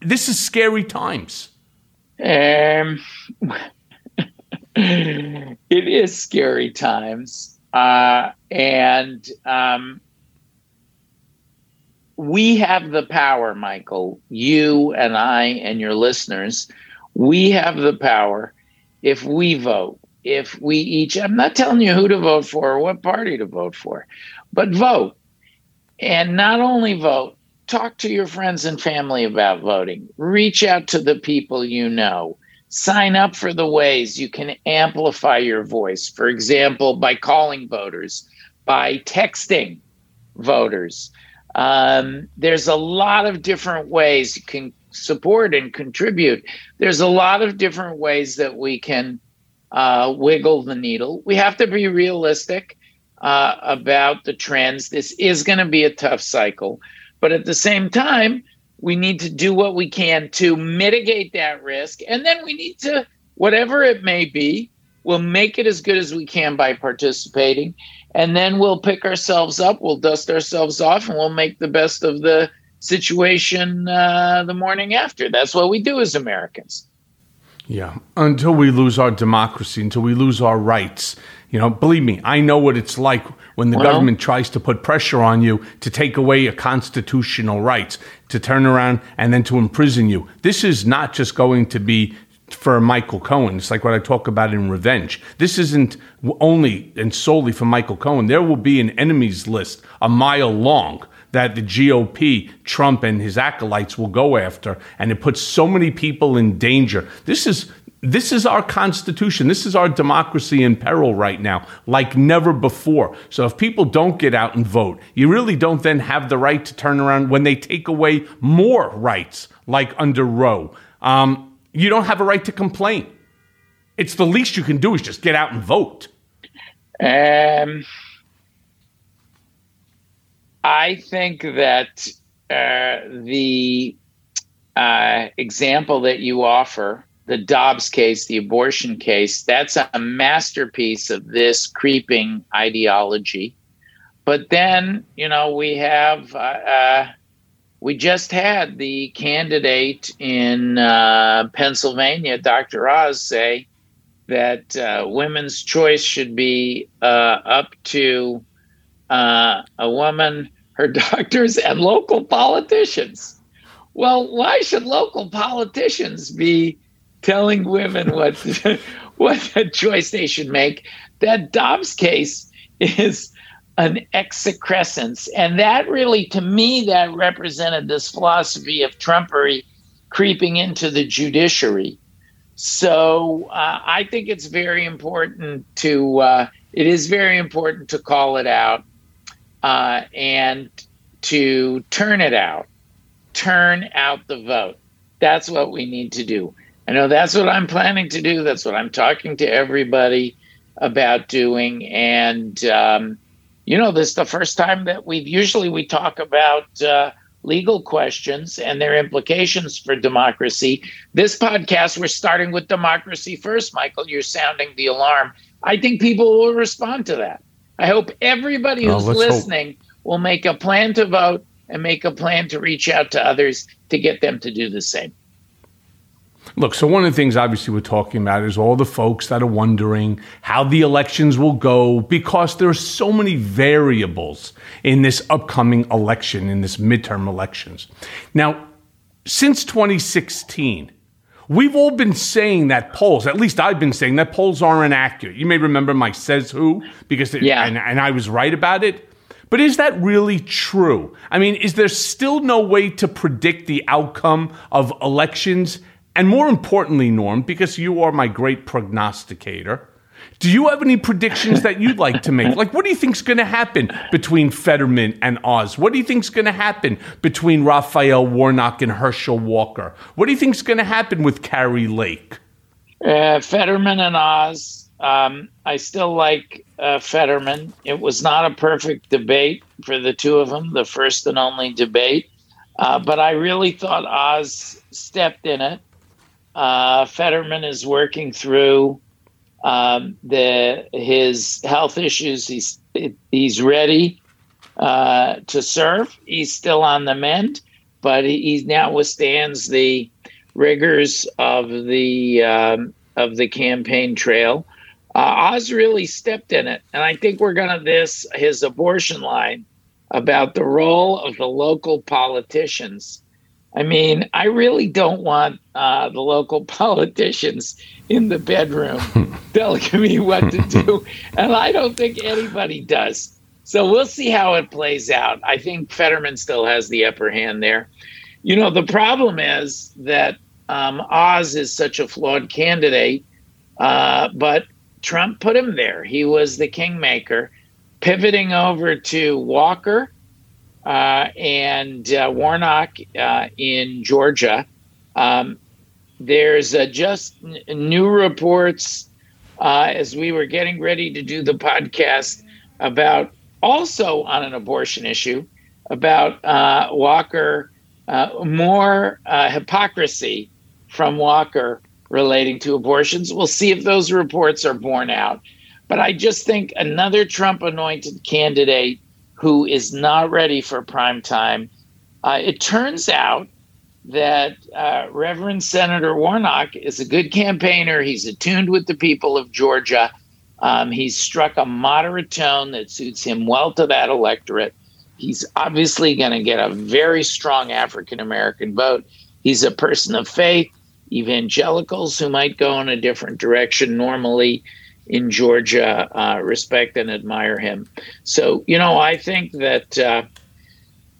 This 0.00 0.28
is 0.28 0.38
scary 0.38 0.84
times. 0.84 1.48
Um, 2.24 3.00
it 4.76 5.58
is 5.88 6.16
scary 6.16 6.70
times, 6.70 7.58
uh, 7.72 8.30
and 8.52 9.28
um, 9.44 10.00
we 12.16 12.56
have 12.56 12.90
the 12.90 13.04
power, 13.04 13.54
Michael. 13.54 14.20
You 14.28 14.92
and 14.94 15.16
I 15.16 15.44
and 15.44 15.80
your 15.80 15.94
listeners, 15.94 16.68
we 17.14 17.50
have 17.50 17.76
the 17.76 17.94
power. 17.94 18.52
If 19.02 19.22
we 19.22 19.54
vote, 19.54 19.98
if 20.24 20.60
we 20.60 20.78
each, 20.78 21.16
I'm 21.16 21.36
not 21.36 21.54
telling 21.54 21.80
you 21.80 21.92
who 21.92 22.08
to 22.08 22.18
vote 22.18 22.46
for 22.46 22.72
or 22.72 22.78
what 22.80 23.02
party 23.02 23.38
to 23.38 23.46
vote 23.46 23.74
for, 23.76 24.06
but 24.52 24.70
vote. 24.70 25.16
And 26.00 26.36
not 26.36 26.60
only 26.60 26.94
vote, 26.94 27.36
talk 27.66 27.98
to 27.98 28.08
your 28.12 28.26
friends 28.26 28.64
and 28.64 28.80
family 28.80 29.24
about 29.24 29.60
voting. 29.60 30.08
Reach 30.16 30.62
out 30.64 30.88
to 30.88 30.98
the 30.98 31.16
people 31.16 31.64
you 31.64 31.88
know. 31.88 32.36
Sign 32.68 33.14
up 33.14 33.36
for 33.36 33.54
the 33.54 33.66
ways 33.66 34.20
you 34.20 34.28
can 34.28 34.56
amplify 34.66 35.38
your 35.38 35.64
voice. 35.64 36.08
For 36.08 36.28
example, 36.28 36.96
by 36.96 37.14
calling 37.14 37.68
voters, 37.68 38.28
by 38.64 38.98
texting 38.98 39.78
voters. 40.36 41.10
Um, 41.56 42.28
there's 42.36 42.68
a 42.68 42.76
lot 42.76 43.24
of 43.26 43.42
different 43.42 43.88
ways 43.88 44.36
you 44.36 44.42
can 44.42 44.72
support 44.90 45.54
and 45.54 45.72
contribute. 45.72 46.44
There's 46.78 47.00
a 47.00 47.08
lot 47.08 47.42
of 47.42 47.56
different 47.56 47.98
ways 47.98 48.36
that 48.36 48.56
we 48.56 48.78
can 48.78 49.18
uh, 49.72 50.14
wiggle 50.16 50.62
the 50.62 50.74
needle. 50.74 51.22
We 51.24 51.34
have 51.36 51.56
to 51.56 51.66
be 51.66 51.88
realistic 51.88 52.76
uh, 53.22 53.56
about 53.62 54.24
the 54.24 54.34
trends. 54.34 54.90
This 54.90 55.12
is 55.18 55.42
going 55.42 55.58
to 55.58 55.64
be 55.64 55.84
a 55.84 55.94
tough 55.94 56.20
cycle, 56.20 56.78
but 57.20 57.32
at 57.32 57.46
the 57.46 57.54
same 57.54 57.88
time, 57.88 58.44
we 58.80 58.94
need 58.94 59.20
to 59.20 59.30
do 59.30 59.54
what 59.54 59.74
we 59.74 59.88
can 59.88 60.28
to 60.32 60.56
mitigate 60.56 61.32
that 61.32 61.62
risk. 61.62 62.00
And 62.06 62.26
then 62.26 62.44
we 62.44 62.52
need 62.52 62.78
to, 62.80 63.06
whatever 63.34 63.82
it 63.82 64.02
may 64.04 64.26
be, 64.26 64.70
we'll 65.04 65.20
make 65.20 65.58
it 65.58 65.66
as 65.66 65.80
good 65.80 65.96
as 65.96 66.14
we 66.14 66.26
can 66.26 66.56
by 66.56 66.74
participating. 66.74 67.74
And 68.16 68.34
then 68.34 68.58
we'll 68.58 68.80
pick 68.80 69.04
ourselves 69.04 69.60
up, 69.60 69.82
we'll 69.82 69.98
dust 69.98 70.30
ourselves 70.30 70.80
off, 70.80 71.06
and 71.06 71.18
we'll 71.18 71.28
make 71.28 71.58
the 71.58 71.68
best 71.68 72.02
of 72.02 72.22
the 72.22 72.50
situation 72.80 73.86
uh, 73.86 74.42
the 74.46 74.54
morning 74.54 74.94
after. 74.94 75.28
That's 75.30 75.54
what 75.54 75.68
we 75.68 75.82
do 75.82 76.00
as 76.00 76.14
Americans. 76.14 76.88
Yeah, 77.66 77.98
until 78.16 78.54
we 78.54 78.70
lose 78.70 78.98
our 78.98 79.10
democracy, 79.10 79.82
until 79.82 80.00
we 80.00 80.14
lose 80.14 80.40
our 80.40 80.58
rights. 80.58 81.16
You 81.50 81.58
know, 81.58 81.68
believe 81.68 82.04
me, 82.04 82.20
I 82.24 82.40
know 82.40 82.56
what 82.56 82.76
it's 82.76 82.96
like 82.96 83.26
when 83.56 83.70
the 83.70 83.76
Well- 83.76 83.92
government 83.92 84.18
tries 84.18 84.48
to 84.50 84.60
put 84.60 84.82
pressure 84.82 85.22
on 85.22 85.42
you 85.42 85.60
to 85.80 85.90
take 85.90 86.16
away 86.16 86.40
your 86.40 86.54
constitutional 86.54 87.60
rights, 87.60 87.98
to 88.30 88.40
turn 88.40 88.64
around 88.64 89.00
and 89.18 89.30
then 89.32 89.42
to 89.44 89.58
imprison 89.58 90.08
you. 90.08 90.26
This 90.40 90.64
is 90.64 90.86
not 90.86 91.12
just 91.12 91.34
going 91.34 91.66
to 91.66 91.78
be 91.78 92.14
for 92.50 92.80
Michael 92.80 93.20
Cohen. 93.20 93.56
It's 93.56 93.70
like 93.70 93.84
what 93.84 93.94
I 93.94 93.98
talk 93.98 94.28
about 94.28 94.54
in 94.54 94.70
Revenge. 94.70 95.20
This 95.38 95.58
isn't 95.58 95.96
only 96.40 96.92
and 96.96 97.14
solely 97.14 97.52
for 97.52 97.64
Michael 97.64 97.96
Cohen. 97.96 98.26
There 98.26 98.42
will 98.42 98.56
be 98.56 98.80
an 98.80 98.90
enemies 98.90 99.46
list 99.46 99.82
a 100.00 100.08
mile 100.08 100.50
long 100.52 101.04
that 101.32 101.54
the 101.54 101.62
GOP, 101.62 102.50
Trump, 102.64 103.02
and 103.02 103.20
his 103.20 103.36
acolytes 103.36 103.98
will 103.98 104.08
go 104.08 104.36
after, 104.36 104.78
and 104.98 105.10
it 105.10 105.20
puts 105.20 105.40
so 105.40 105.66
many 105.66 105.90
people 105.90 106.36
in 106.36 106.56
danger. 106.58 107.08
This 107.24 107.46
is 107.46 107.70
this 108.02 108.30
is 108.30 108.46
our 108.46 108.62
constitution. 108.62 109.48
This 109.48 109.66
is 109.66 109.74
our 109.74 109.88
democracy 109.88 110.62
in 110.62 110.76
peril 110.76 111.14
right 111.14 111.40
now, 111.40 111.66
like 111.86 112.16
never 112.16 112.52
before. 112.52 113.16
So 113.30 113.46
if 113.46 113.56
people 113.56 113.84
don't 113.84 114.18
get 114.18 114.34
out 114.34 114.54
and 114.54 114.66
vote, 114.66 115.00
you 115.14 115.28
really 115.28 115.56
don't 115.56 115.82
then 115.82 115.98
have 115.98 116.28
the 116.28 116.38
right 116.38 116.64
to 116.64 116.74
turn 116.74 117.00
around 117.00 117.30
when 117.30 117.42
they 117.42 117.56
take 117.56 117.88
away 117.88 118.26
more 118.40 118.90
rights, 118.90 119.48
like 119.66 119.92
under 119.98 120.24
Roe. 120.24 120.74
Um, 121.02 121.45
you 121.76 121.90
don't 121.90 122.04
have 122.04 122.20
a 122.20 122.24
right 122.24 122.44
to 122.44 122.52
complain. 122.52 123.06
It's 123.96 124.14
the 124.14 124.26
least 124.26 124.56
you 124.56 124.62
can 124.62 124.78
do 124.78 124.94
is 124.94 125.02
just 125.02 125.22
get 125.22 125.34
out 125.34 125.52
and 125.52 125.62
vote. 125.62 126.08
Um, 127.00 127.84
I 130.64 130.96
think 130.96 131.42
that 131.42 132.08
uh, 132.50 133.08
the 133.24 133.96
uh, 134.74 135.28
example 135.36 136.00
that 136.02 136.20
you 136.20 136.42
offer, 136.42 137.04
the 137.26 137.38
Dobbs 137.38 137.90
case, 137.90 138.26
the 138.26 138.36
abortion 138.38 138.96
case, 138.96 139.42
that's 139.42 139.76
a 139.76 139.98
masterpiece 139.98 141.10
of 141.10 141.26
this 141.26 141.66
creeping 141.66 142.44
ideology. 142.54 143.54
But 144.24 144.50
then, 144.50 145.04
you 145.16 145.28
know, 145.28 145.54
we 145.54 145.76
have, 145.76 146.34
uh, 146.34 146.38
uh, 146.38 147.08
we 147.80 147.96
just 147.96 148.32
had 148.32 148.78
the 148.78 149.08
candidate 149.10 150.10
in 150.18 150.78
uh, 150.78 151.48
Pennsylvania, 151.52 152.38
Dr. 152.38 152.88
Oz, 152.88 153.22
say 153.22 153.66
that 154.28 154.76
uh, 154.76 155.04
women's 155.06 155.62
choice 155.62 156.02
should 156.02 156.34
be 156.34 156.88
uh, 157.02 157.38
up 157.44 157.74
to 157.84 158.44
uh, 159.10 159.62
a 159.78 159.90
woman, 159.90 160.48
her 160.72 160.88
doctors, 161.12 161.58
and 161.58 161.80
local 161.80 162.24
politicians. 162.24 163.38
Well, 163.94 164.30
why 164.34 164.60
should 164.60 164.84
local 164.84 165.30
politicians 165.30 166.30
be 166.30 166.78
telling 167.22 167.64
women 167.64 168.12
what 168.12 168.36
what 169.16 169.72
choice 169.72 170.10
they 170.10 170.26
should 170.26 170.48
make? 170.48 170.86
That 171.20 171.52
Dobbs 171.52 171.94
case 171.94 172.50
is 172.80 173.32
an 173.78 174.06
excrescence, 174.12 175.28
and 175.36 175.58
that 175.58 175.88
really, 175.88 176.26
to 176.26 176.40
me, 176.40 176.84
that 176.86 177.12
represented 177.14 177.88
this 177.88 178.10
philosophy 178.10 178.82
of 178.82 178.98
Trumpery 178.98 179.64
creeping 180.08 180.56
into 180.56 180.90
the 180.90 181.06
judiciary. 181.06 181.98
So 182.54 183.48
uh, 183.50 183.80
I 183.84 184.04
think 184.10 184.28
it's 184.28 184.46
very 184.46 184.86
important 184.86 185.66
to 185.76 186.18
uh, 186.20 186.48
it 186.72 186.86
is 186.86 187.06
very 187.06 187.36
important 187.36 187.88
to 187.90 187.98
call 187.98 188.38
it 188.38 188.46
out 188.46 188.84
uh, 189.62 190.02
and 190.14 190.70
to 191.22 191.80
turn 191.90 192.20
it 192.20 192.32
out, 192.32 192.66
turn 193.34 193.90
out 193.94 194.20
the 194.26 194.42
vote. 194.42 194.78
That's 195.20 195.50
what 195.50 195.72
we 195.72 195.86
need 195.86 196.12
to 196.12 196.24
do. 196.24 196.54
I 196.88 196.92
know 196.92 197.08
that's 197.08 197.34
what 197.34 197.48
I'm 197.48 197.66
planning 197.66 198.08
to 198.10 198.22
do. 198.22 198.42
That's 198.42 198.64
what 198.64 198.74
I'm 198.74 198.90
talking 198.90 199.36
to 199.38 199.46
everybody 199.46 200.36
about 200.76 201.28
doing. 201.28 201.84
And 201.86 202.62
um, 202.66 203.18
you 203.66 203.76
know, 203.76 203.90
this 203.92 204.10
is 204.10 204.14
the 204.14 204.24
first 204.24 204.56
time 204.56 204.84
that 204.84 205.06
we've 205.06 205.26
usually 205.26 205.68
we 205.68 205.84
talk 205.84 206.18
about 206.20 206.80
uh, 206.82 207.10
legal 207.42 207.82
questions 207.82 208.58
and 208.58 208.80
their 208.80 208.96
implications 208.96 209.76
for 209.76 209.96
democracy. 209.96 210.82
This 211.14 211.36
podcast, 211.36 211.98
we're 211.98 212.06
starting 212.06 212.52
with 212.52 212.68
democracy 212.68 213.34
first, 213.34 213.74
Michael. 213.74 214.08
You're 214.08 214.22
sounding 214.22 214.70
the 214.76 214.86
alarm. 214.86 215.32
I 215.64 215.76
think 215.76 216.00
people 216.00 216.38
will 216.38 216.54
respond 216.54 217.06
to 217.06 217.16
that. 217.16 217.42
I 217.78 217.88
hope 217.88 218.10
everybody 218.20 218.86
who's 218.86 219.04
hope. 219.04 219.16
listening 219.16 219.76
will 220.04 220.18
make 220.18 220.46
a 220.46 220.54
plan 220.54 220.94
to 220.94 221.04
vote 221.04 221.44
and 221.68 221.82
make 221.82 222.04
a 222.04 222.12
plan 222.12 222.48
to 222.48 222.60
reach 222.60 222.88
out 222.88 223.10
to 223.10 223.24
others 223.24 223.66
to 223.88 223.98
get 223.98 224.20
them 224.20 224.38
to 224.40 224.52
do 224.52 224.70
the 224.70 224.80
same. 224.80 225.12
Look, 226.58 226.74
so 226.74 226.86
one 226.86 227.04
of 227.04 227.12
the 227.12 227.16
things 227.16 227.36
obviously 227.36 227.74
we're 227.74 227.80
talking 227.80 228.22
about 228.22 228.42
is 228.42 228.56
all 228.56 228.76
the 228.76 228.86
folks 228.86 229.28
that 229.28 229.42
are 229.42 229.46
wondering 229.46 230.20
how 230.40 230.64
the 230.64 230.80
elections 230.80 231.36
will 231.36 231.52
go 231.52 232.00
because 232.00 232.56
there 232.56 232.68
are 232.68 232.74
so 232.74 233.12
many 233.12 233.36
variables 233.36 234.54
in 234.82 235.02
this 235.02 235.24
upcoming 235.28 235.86
election, 235.90 236.48
in 236.48 236.62
this 236.62 236.78
midterm 236.78 237.28
elections. 237.28 237.88
Now, 238.32 238.68
since 239.26 239.64
2016, 239.64 240.92
We've 241.48 241.76
all 241.76 241.92
been 241.92 242.12
saying 242.12 242.68
that 242.68 242.92
polls, 242.92 243.26
at 243.26 243.36
least 243.36 243.60
I've 243.60 243.78
been 243.78 243.92
saying 243.92 244.16
that 244.16 244.32
polls 244.32 244.62
aren't 244.62 244.92
accurate. 244.92 245.36
You 245.36 245.46
may 245.46 245.58
remember 245.58 245.94
my 245.94 246.10
says 246.10 246.50
who, 246.50 246.82
because 247.08 247.34
it, 247.34 247.42
Yeah. 247.42 247.64
and, 247.64 247.78
and 247.78 248.00
I 248.00 248.10
was 248.10 248.28
right 248.28 248.52
about 248.52 248.82
it. 248.82 249.08
But 249.48 249.60
is 249.60 249.76
that 249.76 250.00
really 250.02 250.40
true? 250.40 251.14
I 251.30 251.38
mean, 251.38 251.54
is 251.54 251.74
there 251.74 251.86
still 251.86 252.40
no 252.40 252.58
way 252.58 252.90
to 252.90 253.06
predict 253.06 253.68
the 253.68 253.84
outcome 253.86 254.52
of 254.72 254.92
elections? 255.00 255.78
And 256.16 256.28
more 256.28 256.48
importantly, 256.48 257.10
Norm, 257.10 257.42
because 257.42 257.76
you 257.76 258.02
are 258.02 258.10
my 258.10 258.26
great 258.26 258.64
prognosticator, 258.64 259.86
do 260.38 260.50
you 260.50 260.68
have 260.68 260.80
any 260.80 260.96
predictions 260.96 261.60
that 261.60 261.78
you'd 261.78 261.98
like 261.98 262.22
to 262.22 262.32
make? 262.32 262.56
Like, 262.56 262.72
what 262.72 262.84
do 262.84 262.90
you 262.90 262.96
think's 262.96 263.20
going 263.20 263.36
to 263.36 263.44
happen 263.44 263.90
between 264.10 264.50
Fetterman 264.50 265.18
and 265.20 265.38
Oz? 265.44 265.76
What 265.76 265.92
do 265.92 265.98
you 265.98 266.04
think's 266.04 266.30
going 266.30 266.46
to 266.46 266.52
happen 266.52 266.98
between 267.20 267.64
Raphael 267.64 268.26
Warnock 268.26 268.80
and 268.80 268.90
Herschel 268.90 269.38
Walker? 269.38 269.94
What 270.14 270.24
do 270.24 270.32
you 270.32 270.38
think's 270.38 270.62
going 270.62 270.78
to 270.78 270.84
happen 270.84 271.22
with 271.22 271.42
Kari 271.42 271.86
Lake? 271.86 272.38
Uh, 273.04 273.40
Fetterman 273.40 274.00
and 274.00 274.16
Oz. 274.16 274.88
Um, 275.00 275.50
I 275.66 275.76
still 275.76 276.14
like 276.14 276.64
uh, 276.78 276.98
Fetterman. 276.98 277.74
It 277.84 278.00
was 278.00 278.22
not 278.22 278.50
a 278.50 278.54
perfect 278.54 279.10
debate 279.10 279.62
for 279.84 279.98
the 279.98 280.14
two 280.14 280.38
of 280.38 280.48
them, 280.48 280.72
the 280.72 280.86
first 280.86 281.26
and 281.26 281.38
only 281.38 281.74
debate. 281.74 282.30
Uh, 282.78 282.98
but 282.98 283.18
I 283.18 283.32
really 283.32 283.72
thought 283.72 284.06
Oz 284.06 284.82
stepped 284.90 285.46
in 285.46 285.60
it. 285.60 285.80
Uh, 286.56 287.04
Fetterman 287.04 287.64
is 287.64 287.86
working 287.86 288.32
through 288.32 288.98
um, 289.62 290.16
the 290.22 290.88
his 290.94 291.60
health 291.64 291.98
issues. 291.98 292.48
He's 292.48 292.78
he's 293.30 293.60
ready 293.60 294.22
uh, 294.78 295.36
to 295.48 295.60
serve. 295.60 296.18
He's 296.24 296.54
still 296.54 296.82
on 296.82 297.04
the 297.04 297.14
mend, 297.14 297.60
but 298.00 298.24
he, 298.24 298.40
he 298.40 298.64
now 298.64 298.90
withstands 298.90 299.68
the 299.68 300.10
rigors 300.54 301.28
of 301.38 301.68
the 301.68 302.42
um, 302.42 302.94
of 303.16 303.36
the 303.36 303.48
campaign 303.48 304.14
trail. 304.14 304.66
Uh, 305.14 305.52
Oz 305.52 305.70
really 305.70 306.06
stepped 306.06 306.54
in 306.54 306.66
it, 306.66 306.80
and 306.94 307.02
I 307.02 307.16
think 307.16 307.38
we're 307.38 307.52
going 307.52 307.78
to 307.78 307.84
this 307.84 308.26
his 308.34 308.62
abortion 308.62 309.20
line 309.20 309.66
about 310.10 310.54
the 310.54 310.64
role 310.64 311.18
of 311.18 311.36
the 311.36 311.48
local 311.48 312.00
politicians. 312.00 313.22
I 313.76 313.82
mean, 313.82 314.28
I 314.32 314.44
really 314.46 314.86
don't 314.88 315.20
want 315.20 315.60
uh, 315.74 316.08
the 316.08 316.22
local 316.22 316.64
politicians 316.64 317.76
in 318.08 318.28
the 318.28 318.38
bedroom 318.38 319.00
telling 319.52 319.82
me 319.92 320.18
what 320.18 320.50
to 320.50 320.58
do, 320.84 321.04
and 321.36 321.52
I 321.52 321.72
don't 321.72 321.96
think 321.96 322.18
anybody 322.22 322.80
does. 322.80 323.32
So 323.64 323.90
we'll 323.90 324.06
see 324.06 324.30
how 324.30 324.54
it 324.54 324.70
plays 324.70 325.10
out. 325.10 325.40
I 325.42 325.58
think 325.58 325.90
Fetterman 325.90 326.36
still 326.36 326.64
has 326.64 326.88
the 326.88 327.04
upper 327.04 327.30
hand 327.30 327.62
there. 327.62 327.88
You 328.42 328.54
know, 328.54 328.70
the 328.70 328.84
problem 328.84 329.40
is 329.40 329.92
that 329.96 330.38
um, 330.68 331.00
Oz 331.10 331.56
is 331.56 331.72
such 331.72 331.98
a 331.98 332.06
flawed 332.06 332.48
candidate, 332.48 333.24
uh, 333.78 334.28
but 334.34 334.66
Trump 335.02 335.40
put 335.40 335.56
him 335.56 335.74
there. 335.74 336.04
He 336.04 336.24
was 336.24 336.56
the 336.56 336.68
kingmaker. 336.68 337.50
Pivoting 338.00 338.52
over 338.52 338.94
to 338.94 339.38
Walker 339.38 340.12
and 340.86 342.12
uh, 342.12 342.30
Warnock 342.32 342.90
uh, 343.18 343.48
in 343.56 344.04
Georgia, 344.04 344.66
um, 345.16 345.58
there's 346.18 346.74
uh, 346.74 346.86
just 346.86 347.38
n- 347.44 347.88
new 347.88 348.06
reports 348.06 349.10
uh, 349.60 349.92
as 349.94 350.16
we 350.16 350.32
were 350.32 350.46
getting 350.46 350.80
ready 350.80 351.12
to 351.12 351.22
do 351.22 351.42
the 351.42 351.52
podcast 351.54 352.42
about 352.80 353.32
also 353.62 354.22
on 354.24 354.44
an 354.44 354.54
abortion 354.54 355.06
issue 355.06 355.46
about 355.90 356.44
uh, 356.44 356.88
Walker, 356.92 357.72
uh, 358.08 358.28
more 358.44 359.20
uh, 359.26 359.50
hypocrisy 359.50 360.50
from 360.88 361.16
Walker 361.18 361.82
relating 362.10 362.58
to 362.60 362.74
abortions. 362.74 363.32
We'll 363.32 363.46
see 363.46 363.70
if 363.70 363.84
those 363.84 364.12
reports 364.12 364.64
are 364.64 364.74
borne 364.74 365.10
out. 365.10 365.40
But 365.88 366.00
I 366.00 366.12
just 366.12 366.46
think 366.46 366.72
another 366.76 367.24
Trump 367.24 367.62
anointed 367.62 368.24
candidate 368.28 369.00
who 369.36 369.64
is 369.64 369.92
not 369.92 370.30
ready 370.30 370.60
for 370.60 370.82
prime 370.82 371.22
time. 371.22 371.70
Uh, 372.24 372.40
it 372.42 372.60
turns 372.60 373.08
out 373.08 373.46
that 374.06 374.56
uh, 374.74 375.08
Reverend 375.10 375.62
Senator 375.62 376.14
Warnock 376.14 376.74
is 376.74 377.00
a 377.00 377.04
good 377.04 377.30
campaigner. 377.32 378.02
He's 378.02 378.26
attuned 378.26 378.70
with 378.70 378.86
the 378.86 378.94
people 378.94 379.36
of 379.36 379.52
Georgia. 379.52 380.10
Um, 380.60 380.90
he's 380.90 381.16
struck 381.16 381.56
a 381.56 381.66
moderate 381.66 382.30
tone 382.30 382.70
that 382.70 382.90
suits 382.90 383.22
him 383.22 383.46
well 383.46 383.72
to 383.74 383.86
that 383.86 384.08
electorate. 384.08 384.74
He's 385.18 385.44
obviously 385.54 386.14
going 386.16 386.32
to 386.32 386.42
get 386.42 386.58
a 386.58 386.74
very 386.74 387.22
strong 387.22 387.72
African 387.72 388.20
American 388.20 388.74
vote. 388.74 389.04
He's 389.42 389.62
a 389.62 389.70
person 389.70 390.14
of 390.14 390.28
faith. 390.28 390.70
Evangelicals 391.12 392.18
who 392.18 392.28
might 392.28 392.56
go 392.56 392.80
in 392.80 392.88
a 392.88 393.00
different 393.00 393.38
direction 393.38 393.96
normally 393.96 394.64
in 395.06 395.30
Georgia 395.30 396.08
uh, 396.18 396.40
respect 396.40 396.96
and 396.96 397.10
admire 397.10 397.58
him. 397.58 397.88
So, 398.24 398.64
you 398.66 398.78
know, 398.78 398.98
I 398.98 399.16
think 399.16 399.52
that 399.52 399.98
uh, 399.98 400.22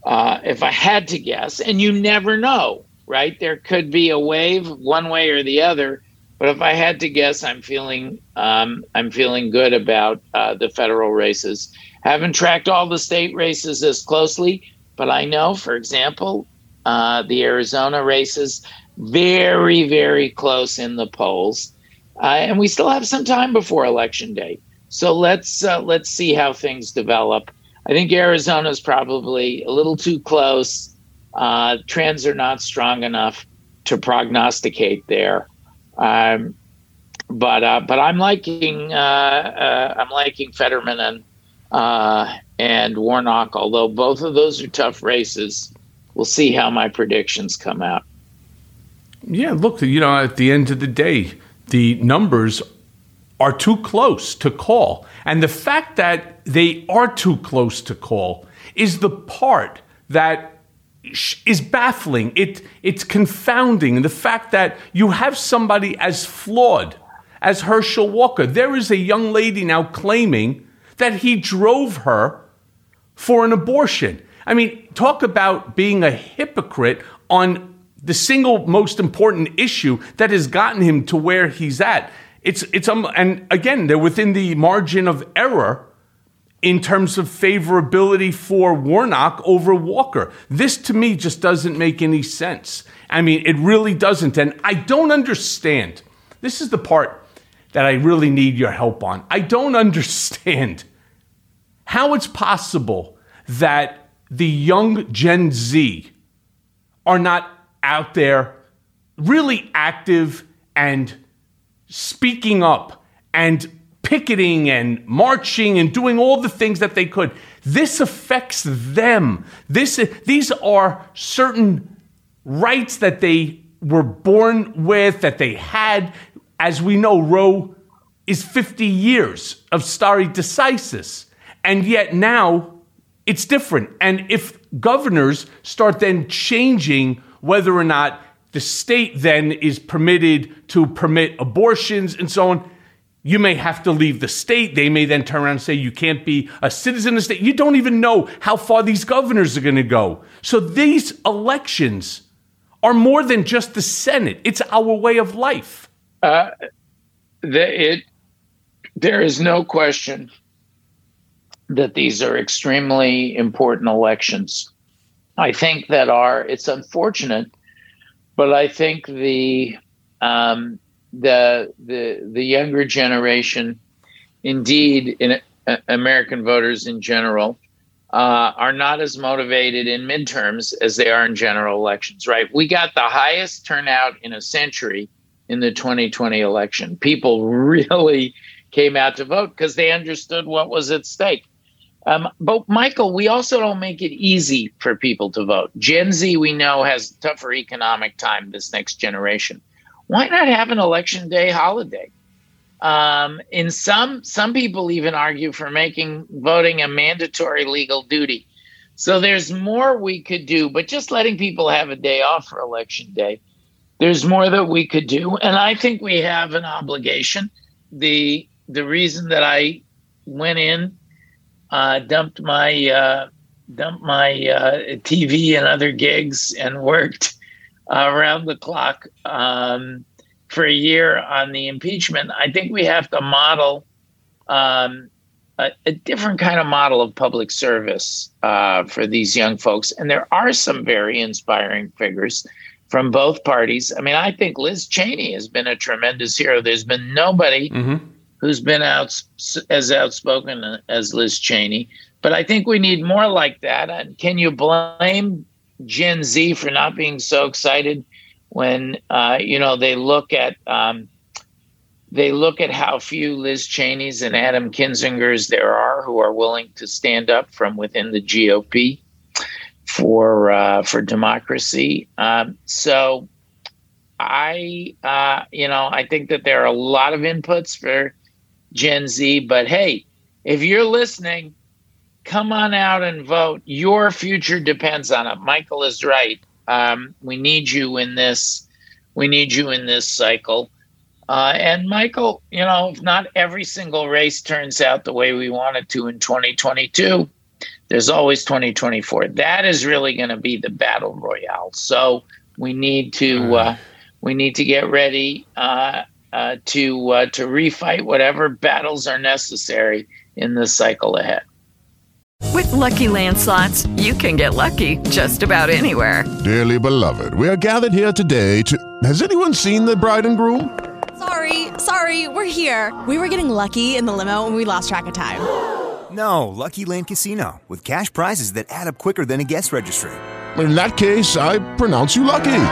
uh, 0.05 0.41
if 0.45 0.63
I 0.63 0.71
had 0.71 1.09
to 1.09 1.19
guess, 1.19 1.61
and 1.61 1.81
you 1.81 1.93
never 1.93 2.37
know, 2.37 2.85
right? 3.07 3.39
There 3.39 3.57
could 3.57 3.91
be 3.91 4.11
a 4.11 4.19
wave 4.19 4.69
one 4.69 5.09
way 5.09 5.31
or 5.31 5.43
the 5.43 5.63
other. 5.63 6.03
But 6.39 6.51
if 6.51 6.61
I 6.61 6.75
had 6.75 7.01
to 7.01 7.09
guess, 7.09 7.43
I'm 7.43 7.63
feeling 7.63 8.19
um, 8.37 8.85
I'm 8.95 9.11
feeling 9.11 9.51
good 9.51 9.73
about 9.73 10.23
uh, 10.35 10.55
the 10.55 10.69
federal 10.69 11.11
races. 11.11 11.73
Haven't 12.03 12.35
tracked 12.35 12.69
all 12.69 12.89
the 12.89 12.99
state 12.99 13.35
races 13.35 13.83
as 13.83 14.03
closely, 14.03 14.63
but 14.97 15.09
I 15.11 15.25
know, 15.25 15.55
for 15.55 15.75
example, 15.75 16.47
uh, 16.85 17.23
the 17.23 17.43
Arizona 17.43 18.05
races 18.05 18.65
very 18.99 19.89
very 19.89 20.31
close 20.31 20.79
in 20.79 20.97
the 20.97 21.07
polls, 21.07 21.73
and 22.21 22.59
we 22.59 22.69
still 22.69 22.89
have 22.89 23.07
some 23.07 23.25
time 23.25 23.53
before 23.53 23.85
election 23.85 24.35
day. 24.35 24.59
So 24.89 25.13
let's 25.15 25.65
uh, 25.65 25.81
let's 25.81 26.09
see 26.09 26.35
how 26.35 26.53
things 26.53 26.93
develop. 26.93 27.51
I 27.87 27.93
think 27.93 28.13
Arizona 28.13 28.69
is 28.71 28.81
probably 28.81 29.63
a 29.65 29.71
little 29.71 29.97
too 29.97 30.19
close. 30.21 30.95
Uh, 31.35 31.79
trends 31.87 32.27
are 32.27 32.35
not 32.35 32.61
strong 32.61 33.03
enough 33.03 33.47
to 33.85 33.97
prognosticate 33.99 35.07
there. 35.07 35.47
Um, 35.99 36.55
but 37.29 37.65
uh, 37.65 37.81
but 37.81 37.99
I'm 37.99 38.19
liking 38.19 38.93
uh, 38.93 38.97
uh, 38.97 39.95
I'm 39.99 40.11
liking 40.11 40.53
Fetterman 40.53 41.01
and 41.01 41.25
uh, 41.73 42.39
and 42.59 42.97
Warnock. 42.97 43.57
Although 43.57 43.89
both 43.89 44.23
of 44.23 44.35
those 44.35 44.63
are 44.63 44.69
tough 44.69 45.03
races, 45.03 45.73
we'll 46.15 46.25
see 46.25 46.53
how 46.53 46.71
my 46.71 46.89
predictions 46.89 47.57
come 47.57 47.83
out. 47.83 48.05
Yeah, 49.29 49.53
look, 49.53 49.83
you 49.83 49.99
know, 49.99 50.17
at 50.19 50.37
the 50.37 50.53
end 50.53 50.71
of 50.71 50.79
the 50.79 50.87
day, 50.87 51.33
the 51.69 51.95
numbers 51.97 52.63
are 53.39 53.53
too 53.53 53.77
close 53.79 54.35
to 54.37 54.51
call. 54.51 55.07
And 55.25 55.43
the 55.43 55.49
fact 55.49 55.97
that 55.97 56.45
they 56.45 56.87
are 56.89 57.13
too 57.13 57.37
close 57.39 57.81
to 57.83 57.95
call 57.95 58.47
is 58.75 59.01
the 59.01 59.11
part 59.11 59.83
that 60.09 60.59
is 61.45 61.61
baffling. 61.61 62.33
It 62.35 62.63
it's 62.83 63.05
confounding 63.05 64.03
the 64.03 64.09
fact 64.09 64.53
that 64.53 64.77
you 64.93 65.11
have 65.11 65.37
somebody 65.37 65.97
as 65.99 66.25
flawed 66.25 66.97
as 67.43 67.63
Herschel 67.63 68.09
Walker. 68.11 68.47
There 68.47 68.75
is 68.75 68.91
a 68.91 68.97
young 68.97 69.33
lady 69.33 69.65
now 69.65 69.85
claiming 69.85 70.67
that 70.97 71.17
he 71.17 71.37
drove 71.37 71.99
her 71.99 72.41
for 73.15 73.45
an 73.45 73.53
abortion. 73.53 74.23
I 74.47 74.55
mean, 74.55 74.89
talk 74.95 75.23
about 75.23 75.77
being 75.77 76.03
a 76.03 76.11
hypocrite 76.11 77.03
on 77.29 77.76
the 78.03 78.15
single 78.15 78.67
most 78.67 79.01
important 79.01 79.59
issue 79.59 79.99
that 80.17 80.31
has 80.31 80.47
gotten 80.47 80.83
him 80.83 81.05
to 81.07 81.17
where 81.17 81.49
he's 81.49 81.81
at. 81.81 82.11
It's 82.43 82.63
it's 82.73 82.89
um, 82.89 83.09
and 83.17 83.47
again, 83.51 83.87
they're 83.87 83.99
within 83.99 84.33
the 84.33 84.55
margin 84.55 85.09
of 85.09 85.27
error 85.35 85.87
in 86.63 86.81
terms 86.81 87.19
of 87.19 87.27
favorability 87.27 88.33
for 88.33 88.75
Warnock 88.75 89.41
over 89.45 89.75
Walker. 89.75 90.33
This 90.49 90.77
to 90.79 90.95
me 90.95 91.17
just 91.17 91.41
doesn't 91.41 91.77
make 91.77 92.01
any 92.03 92.23
sense. 92.23 92.85
I 93.11 93.23
mean, 93.23 93.43
it 93.45 93.57
really 93.57 93.95
doesn't. 93.95 94.37
And 94.37 94.59
I 94.65 94.75
don't 94.75 95.13
understand. 95.13 96.03
This 96.41 96.61
is 96.61 96.71
the 96.71 96.79
part 96.79 97.25
that 97.73 97.85
I 97.85 97.93
really 97.93 98.31
need 98.31 98.57
your 98.57 98.71
help 98.71 99.05
on. 99.05 99.25
I 99.31 99.41
don't 99.41 99.77
understand 99.87 100.85
how 101.85 102.15
it's 102.15 102.27
possible 102.27 103.19
that 103.49 104.09
the 104.31 104.47
young 104.47 105.13
Gen 105.13 105.53
Z 105.53 106.11
are 107.05 107.19
not 107.19 107.56
out 107.87 108.15
there 108.15 108.57
really 109.17 109.71
active 109.73 110.45
and 110.75 111.15
speaking 111.87 112.63
up 112.63 113.05
and 113.33 113.71
picketing 114.03 114.69
and 114.69 115.05
marching 115.07 115.79
and 115.79 115.95
doing 115.95 116.19
all 116.19 116.41
the 116.41 116.49
things 116.49 116.81
that 116.81 116.95
they 116.95 117.07
could. 117.07 117.31
This 117.63 118.01
affects 118.01 118.65
them. 118.67 119.45
This, 119.69 119.97
these 120.25 120.53
are 120.53 121.09
certain 121.15 121.97
rights 122.45 122.99
that 122.99 123.21
they 123.21 123.61
were 123.81 124.03
born 124.03 124.85
with, 124.85 125.23
that 125.23 125.39
they 125.39 125.55
had. 125.55 126.13
As 126.61 126.83
we 126.83 126.97
know, 126.97 127.21
Roe 127.21 127.75
is 128.27 128.45
50 128.45 128.85
years 128.87 129.63
of 129.73 129.85
stare 129.85 130.25
decisis. 130.25 131.27
And 131.65 131.85
yet 131.85 132.15
now 132.15 132.81
it's 133.27 133.45
different. 133.45 133.91
And 134.01 134.27
if 134.31 134.59
governors 134.81 135.47
start 135.63 136.01
then 136.01 136.29
changing 136.29 137.23
whether 137.47 137.75
or 137.75 137.85
not 137.85 138.21
the 138.53 138.61
state 138.61 139.13
then 139.17 139.53
is 139.53 139.79
permitted 139.79 140.69
to 140.69 140.87
permit 140.87 141.35
abortions 141.39 142.15
and 142.15 142.31
so 142.31 142.51
on, 142.51 142.71
you 143.23 143.39
may 143.39 143.55
have 143.55 143.83
to 143.83 143.91
leave 143.91 144.21
the 144.21 144.29
state. 144.29 144.75
They 144.75 144.89
may 144.89 145.05
then 145.05 145.25
turn 145.25 145.43
around 145.43 145.53
and 145.53 145.63
say 145.63 145.75
you 145.75 145.91
can't 145.91 146.25
be 146.25 146.49
a 146.63 146.71
citizen 146.71 147.15
of 147.15 147.17
the 147.17 147.23
state. 147.23 147.41
You 147.41 147.55
don't 147.55 147.77
even 147.77 148.01
know 148.01 148.29
how 148.41 148.57
far 148.57 148.83
these 148.83 149.05
governors 149.05 149.57
are 149.57 149.61
going 149.61 149.75
to 149.75 149.83
go. 149.83 150.23
So 150.43 150.61
these 150.61 151.21
elections 151.27 152.23
are 152.83 152.95
more 152.95 153.25
than 153.25 153.45
just 153.45 153.75
the 153.75 153.83
Senate. 153.83 154.41
It's 154.45 154.63
our 154.71 154.95
way 154.95 155.19
of 155.19 155.35
life. 155.35 155.91
Uh, 156.23 156.51
the, 157.41 157.93
it, 157.93 158.05
there 158.95 159.21
is 159.21 159.41
no 159.41 159.65
question 159.65 160.31
that 161.69 161.95
these 161.95 162.23
are 162.23 162.39
extremely 162.39 163.37
important 163.37 163.89
elections. 163.89 164.71
I 165.39 165.53
think 165.53 165.89
that 165.89 166.09
are 166.09 166.45
it's 166.45 166.69
unfortunate, 166.69 167.51
but 168.37 168.53
I 168.53 168.69
think 168.69 169.07
the 169.07 169.77
um, 170.21 170.79
the 171.13 171.73
the 171.85 172.29
the 172.33 172.45
younger 172.45 172.85
generation, 172.85 173.79
indeed, 174.43 175.17
in 175.21 175.41
uh, 175.67 175.77
American 175.89 176.43
voters 176.45 176.87
in 176.87 177.01
general, 177.01 177.59
uh, 178.13 178.53
are 178.57 178.73
not 178.73 179.01
as 179.01 179.19
motivated 179.19 179.87
in 179.87 180.03
midterms 180.03 180.75
as 180.81 180.97
they 180.97 181.11
are 181.11 181.27
in 181.27 181.35
general 181.35 181.79
elections. 181.79 182.27
Right? 182.27 182.53
We 182.55 182.67
got 182.67 182.95
the 182.95 183.01
highest 183.03 183.67
turnout 183.67 184.15
in 184.23 184.33
a 184.33 184.41
century 184.41 185.09
in 185.49 185.61
the 185.61 185.73
2020 185.73 186.41
election. 186.41 186.97
People 186.97 187.49
really 187.49 188.35
came 188.71 188.97
out 188.97 189.17
to 189.17 189.25
vote 189.25 189.51
because 189.51 189.75
they 189.75 189.93
understood 189.93 190.47
what 190.47 190.71
was 190.71 190.91
at 190.91 191.07
stake. 191.07 191.45
Um, 192.07 192.29
but 192.39 192.69
Michael, 192.69 193.13
we 193.13 193.27
also 193.27 193.59
don't 193.59 193.81
make 193.81 194.01
it 194.01 194.13
easy 194.13 194.73
for 194.79 194.95
people 194.95 195.31
to 195.33 195.45
vote. 195.45 195.73
Gen 195.79 196.13
Z, 196.13 196.37
we 196.37 196.53
know, 196.53 196.85
has 196.85 197.11
tougher 197.11 197.53
economic 197.53 198.17
time 198.17 198.51
this 198.51 198.73
next 198.73 198.95
generation. 198.97 199.61
Why 200.07 200.29
not 200.29 200.47
have 200.47 200.71
an 200.71 200.79
election 200.79 201.29
day 201.29 201.51
holiday? 201.51 202.13
Um, 202.81 203.41
in 203.51 203.71
some, 203.71 204.23
some 204.23 204.53
people 204.53 204.91
even 204.93 205.15
argue 205.15 205.51
for 205.51 205.71
making 205.71 206.27
voting 206.31 206.81
a 206.81 206.89
mandatory 206.89 207.65
legal 207.65 208.03
duty. 208.03 208.47
So 208.95 209.21
there's 209.21 209.53
more 209.53 209.99
we 209.99 210.23
could 210.23 210.47
do, 210.47 210.71
but 210.71 210.87
just 210.87 211.11
letting 211.11 211.37
people 211.39 211.69
have 211.69 211.91
a 211.91 211.97
day 211.97 212.23
off 212.23 212.47
for 212.47 212.61
election 212.61 213.13
day, 213.13 213.41
there's 213.99 214.25
more 214.25 214.49
that 214.49 214.69
we 214.69 214.87
could 214.87 215.07
do, 215.07 215.37
and 215.37 215.57
I 215.57 215.75
think 215.75 216.03
we 216.03 216.21
have 216.21 216.55
an 216.55 216.65
obligation. 216.65 217.51
the 217.91 218.49
The 218.69 218.85
reason 218.85 219.31
that 219.31 219.43
I 219.43 219.83
went 220.27 220.59
in 220.59 220.96
uh, 221.77 221.99
dumped 221.99 222.41
my 222.41 222.89
uh, 222.89 223.29
dumped 223.75 224.03
my 224.03 224.31
uh, 224.49 224.97
TV 225.05 225.59
and 225.59 225.67
other 225.67 225.93
gigs 225.93 226.55
and 226.55 226.83
worked 226.95 227.35
around 227.91 228.47
the 228.47 228.57
clock 228.57 229.07
um, 229.27 230.03
for 230.49 230.65
a 230.65 230.73
year 230.73 231.19
on 231.19 231.53
the 231.53 231.69
impeachment. 231.69 232.31
I 232.39 232.51
think 232.51 232.73
we 232.73 232.87
have 232.87 233.11
to 233.11 233.21
model 233.21 233.85
um, 234.49 235.11
a, 235.59 235.71
a, 235.85 235.93
different 235.93 236.41
kind 236.41 236.59
of 236.59 236.67
model 236.67 237.03
of 237.03 237.15
public 237.15 237.51
service 237.51 238.31
uh, 238.43 238.85
for 238.85 239.07
these 239.07 239.37
young 239.37 239.59
folks, 239.59 239.93
and 239.93 240.11
there 240.11 240.27
are 240.33 240.55
some 240.55 240.83
very 240.83 241.21
inspiring 241.21 241.93
figures 241.99 242.47
from 242.89 243.11
both 243.11 243.45
parties. 243.45 243.93
I 243.95 244.01
mean, 244.01 244.15
I 244.15 244.33
think 244.33 244.57
Liz 244.57 244.87
Cheney 244.87 245.35
has 245.35 245.47
been 245.47 245.67
a 245.67 245.77
tremendous 245.77 246.39
hero. 246.39 246.63
There's 246.63 246.85
been 246.85 247.13
nobody. 247.13 247.69
Mm-hmm 247.69 248.16
who's 248.39 248.61
been 248.61 248.83
out 248.83 249.23
as 249.71 249.93
outspoken 249.93 250.79
as 250.89 251.15
Liz 251.15 251.39
Cheney. 251.39 251.89
But 252.23 252.33
I 252.33 252.43
think 252.43 252.67
we 252.67 252.79
need 252.79 253.05
more 253.05 253.29
like 253.29 253.61
that. 253.61 253.91
And 253.91 254.19
can 254.19 254.39
you 254.39 254.51
blame 254.51 255.47
Gen 255.85 256.25
Z 256.25 256.55
for 256.55 256.71
not 256.71 256.97
being 256.97 257.19
so 257.19 257.47
excited 257.47 258.05
when 258.49 258.99
uh, 259.11 259.39
you 259.41 259.59
know 259.59 259.77
they 259.77 259.97
look 259.97 260.33
at 260.33 260.57
um, 260.67 261.09
they 262.11 262.33
look 262.33 262.61
at 262.61 262.71
how 262.71 262.99
few 262.99 263.37
Liz 263.37 263.67
Cheneys 263.67 264.23
and 264.23 264.35
Adam 264.35 264.71
Kinzingers 264.71 265.49
there 265.49 265.75
are 265.75 266.03
who 266.03 266.19
are 266.19 266.33
willing 266.33 266.71
to 266.77 266.87
stand 266.87 267.31
up 267.31 267.51
from 267.51 267.77
within 267.77 268.13
the 268.13 268.23
GOP 268.23 269.01
for 269.87 270.51
uh, 270.51 270.83
for 270.83 271.03
democracy. 271.03 272.09
Um, 272.17 272.57
so 272.65 273.29
I 274.19 274.95
uh, 275.03 275.45
you 275.53 275.69
know 275.69 275.89
I 275.91 276.07
think 276.07 276.31
that 276.31 276.45
there 276.45 276.63
are 276.63 276.67
a 276.67 276.73
lot 276.73 277.13
of 277.13 277.21
inputs 277.21 277.77
for 277.77 278.15
Gen 278.73 279.09
Z. 279.09 279.41
But 279.41 279.69
hey, 279.69 280.05
if 280.45 280.63
you're 280.63 280.85
listening, 280.85 281.55
come 282.25 282.53
on 282.53 282.75
out 282.75 283.03
and 283.03 283.27
vote. 283.27 283.63
Your 283.65 284.11
future 284.11 284.61
depends 284.61 285.11
on 285.11 285.27
it. 285.27 285.39
Michael 285.41 285.83
is 285.83 286.05
right. 286.05 286.41
Um, 286.69 287.15
we 287.23 287.37
need 287.37 287.71
you 287.71 287.97
in 287.97 288.15
this. 288.15 288.67
We 289.15 289.29
need 289.29 289.53
you 289.53 289.71
in 289.71 289.87
this 289.87 290.09
cycle. 290.09 290.71
Uh, 291.29 291.53
and 291.57 291.89
Michael, 291.89 292.43
you 292.51 292.61
know, 292.61 292.91
if 292.91 293.03
not 293.03 293.27
every 293.35 293.65
single 293.65 294.09
race 294.09 294.41
turns 294.41 294.81
out 294.81 295.05
the 295.05 295.13
way 295.13 295.33
we 295.33 295.51
want 295.51 295.77
it 295.77 295.89
to 295.91 296.07
in 296.07 296.19
2022, 296.21 297.29
there's 297.89 298.09
always 298.09 298.45
2024. 298.45 299.29
That 299.29 299.65
is 299.65 299.85
really 299.87 300.17
going 300.17 300.29
to 300.29 300.37
be 300.37 300.57
the 300.57 300.71
battle 300.71 301.15
royale. 301.15 301.73
So 301.73 302.23
we 302.59 302.73
need 302.73 303.13
to 303.15 303.57
uh, 303.57 303.77
we 304.21 304.35
need 304.35 304.55
to 304.57 304.65
get 304.65 304.89
ready. 304.89 305.47
Uh, 305.57 306.03
uh, 306.37 306.57
to 306.67 307.11
uh, 307.11 307.27
to 307.31 307.47
refight 307.47 308.03
whatever 308.03 308.51
battles 308.51 309.07
are 309.07 309.19
necessary 309.19 310.07
in 310.37 310.55
the 310.55 310.67
cycle 310.67 311.17
ahead. 311.17 311.43
With 312.53 312.71
Lucky 312.73 313.09
Land 313.09 313.39
slots, 313.39 313.87
you 313.97 314.13
can 314.13 314.37
get 314.37 314.53
lucky 314.53 314.99
just 315.09 315.43
about 315.43 315.71
anywhere. 315.71 316.25
Dearly 316.45 316.79
beloved, 316.79 317.33
we 317.35 317.49
are 317.49 317.57
gathered 317.57 317.95
here 317.95 318.13
today 318.13 318.63
to. 318.63 318.77
Has 319.03 319.23
anyone 319.23 319.55
seen 319.55 319.87
the 319.87 319.97
bride 319.97 320.27
and 320.27 320.37
groom? 320.37 320.79
Sorry, 321.19 321.69
sorry, 321.79 322.29
we're 322.29 322.45
here. 322.45 322.93
We 323.09 323.17
were 323.17 323.29
getting 323.29 323.49
lucky 323.49 323.97
in 323.97 324.05
the 324.05 324.13
limo, 324.13 324.47
and 324.47 324.55
we 324.55 324.67
lost 324.67 324.91
track 324.91 325.07
of 325.07 325.15
time. 325.15 325.41
No, 326.15 326.49
Lucky 326.49 326.85
Land 326.85 327.07
Casino 327.07 327.63
with 327.69 327.83
cash 327.83 328.13
prizes 328.13 328.53
that 328.53 328.67
add 328.69 328.87
up 328.89 328.99
quicker 328.99 329.25
than 329.25 329.41
a 329.41 329.45
guest 329.45 329.73
registry. 329.73 330.13
In 330.59 330.75
that 330.75 330.97
case, 330.97 331.37
I 331.37 331.59
pronounce 331.77 332.17
you 332.17 332.25
lucky. 332.25 332.63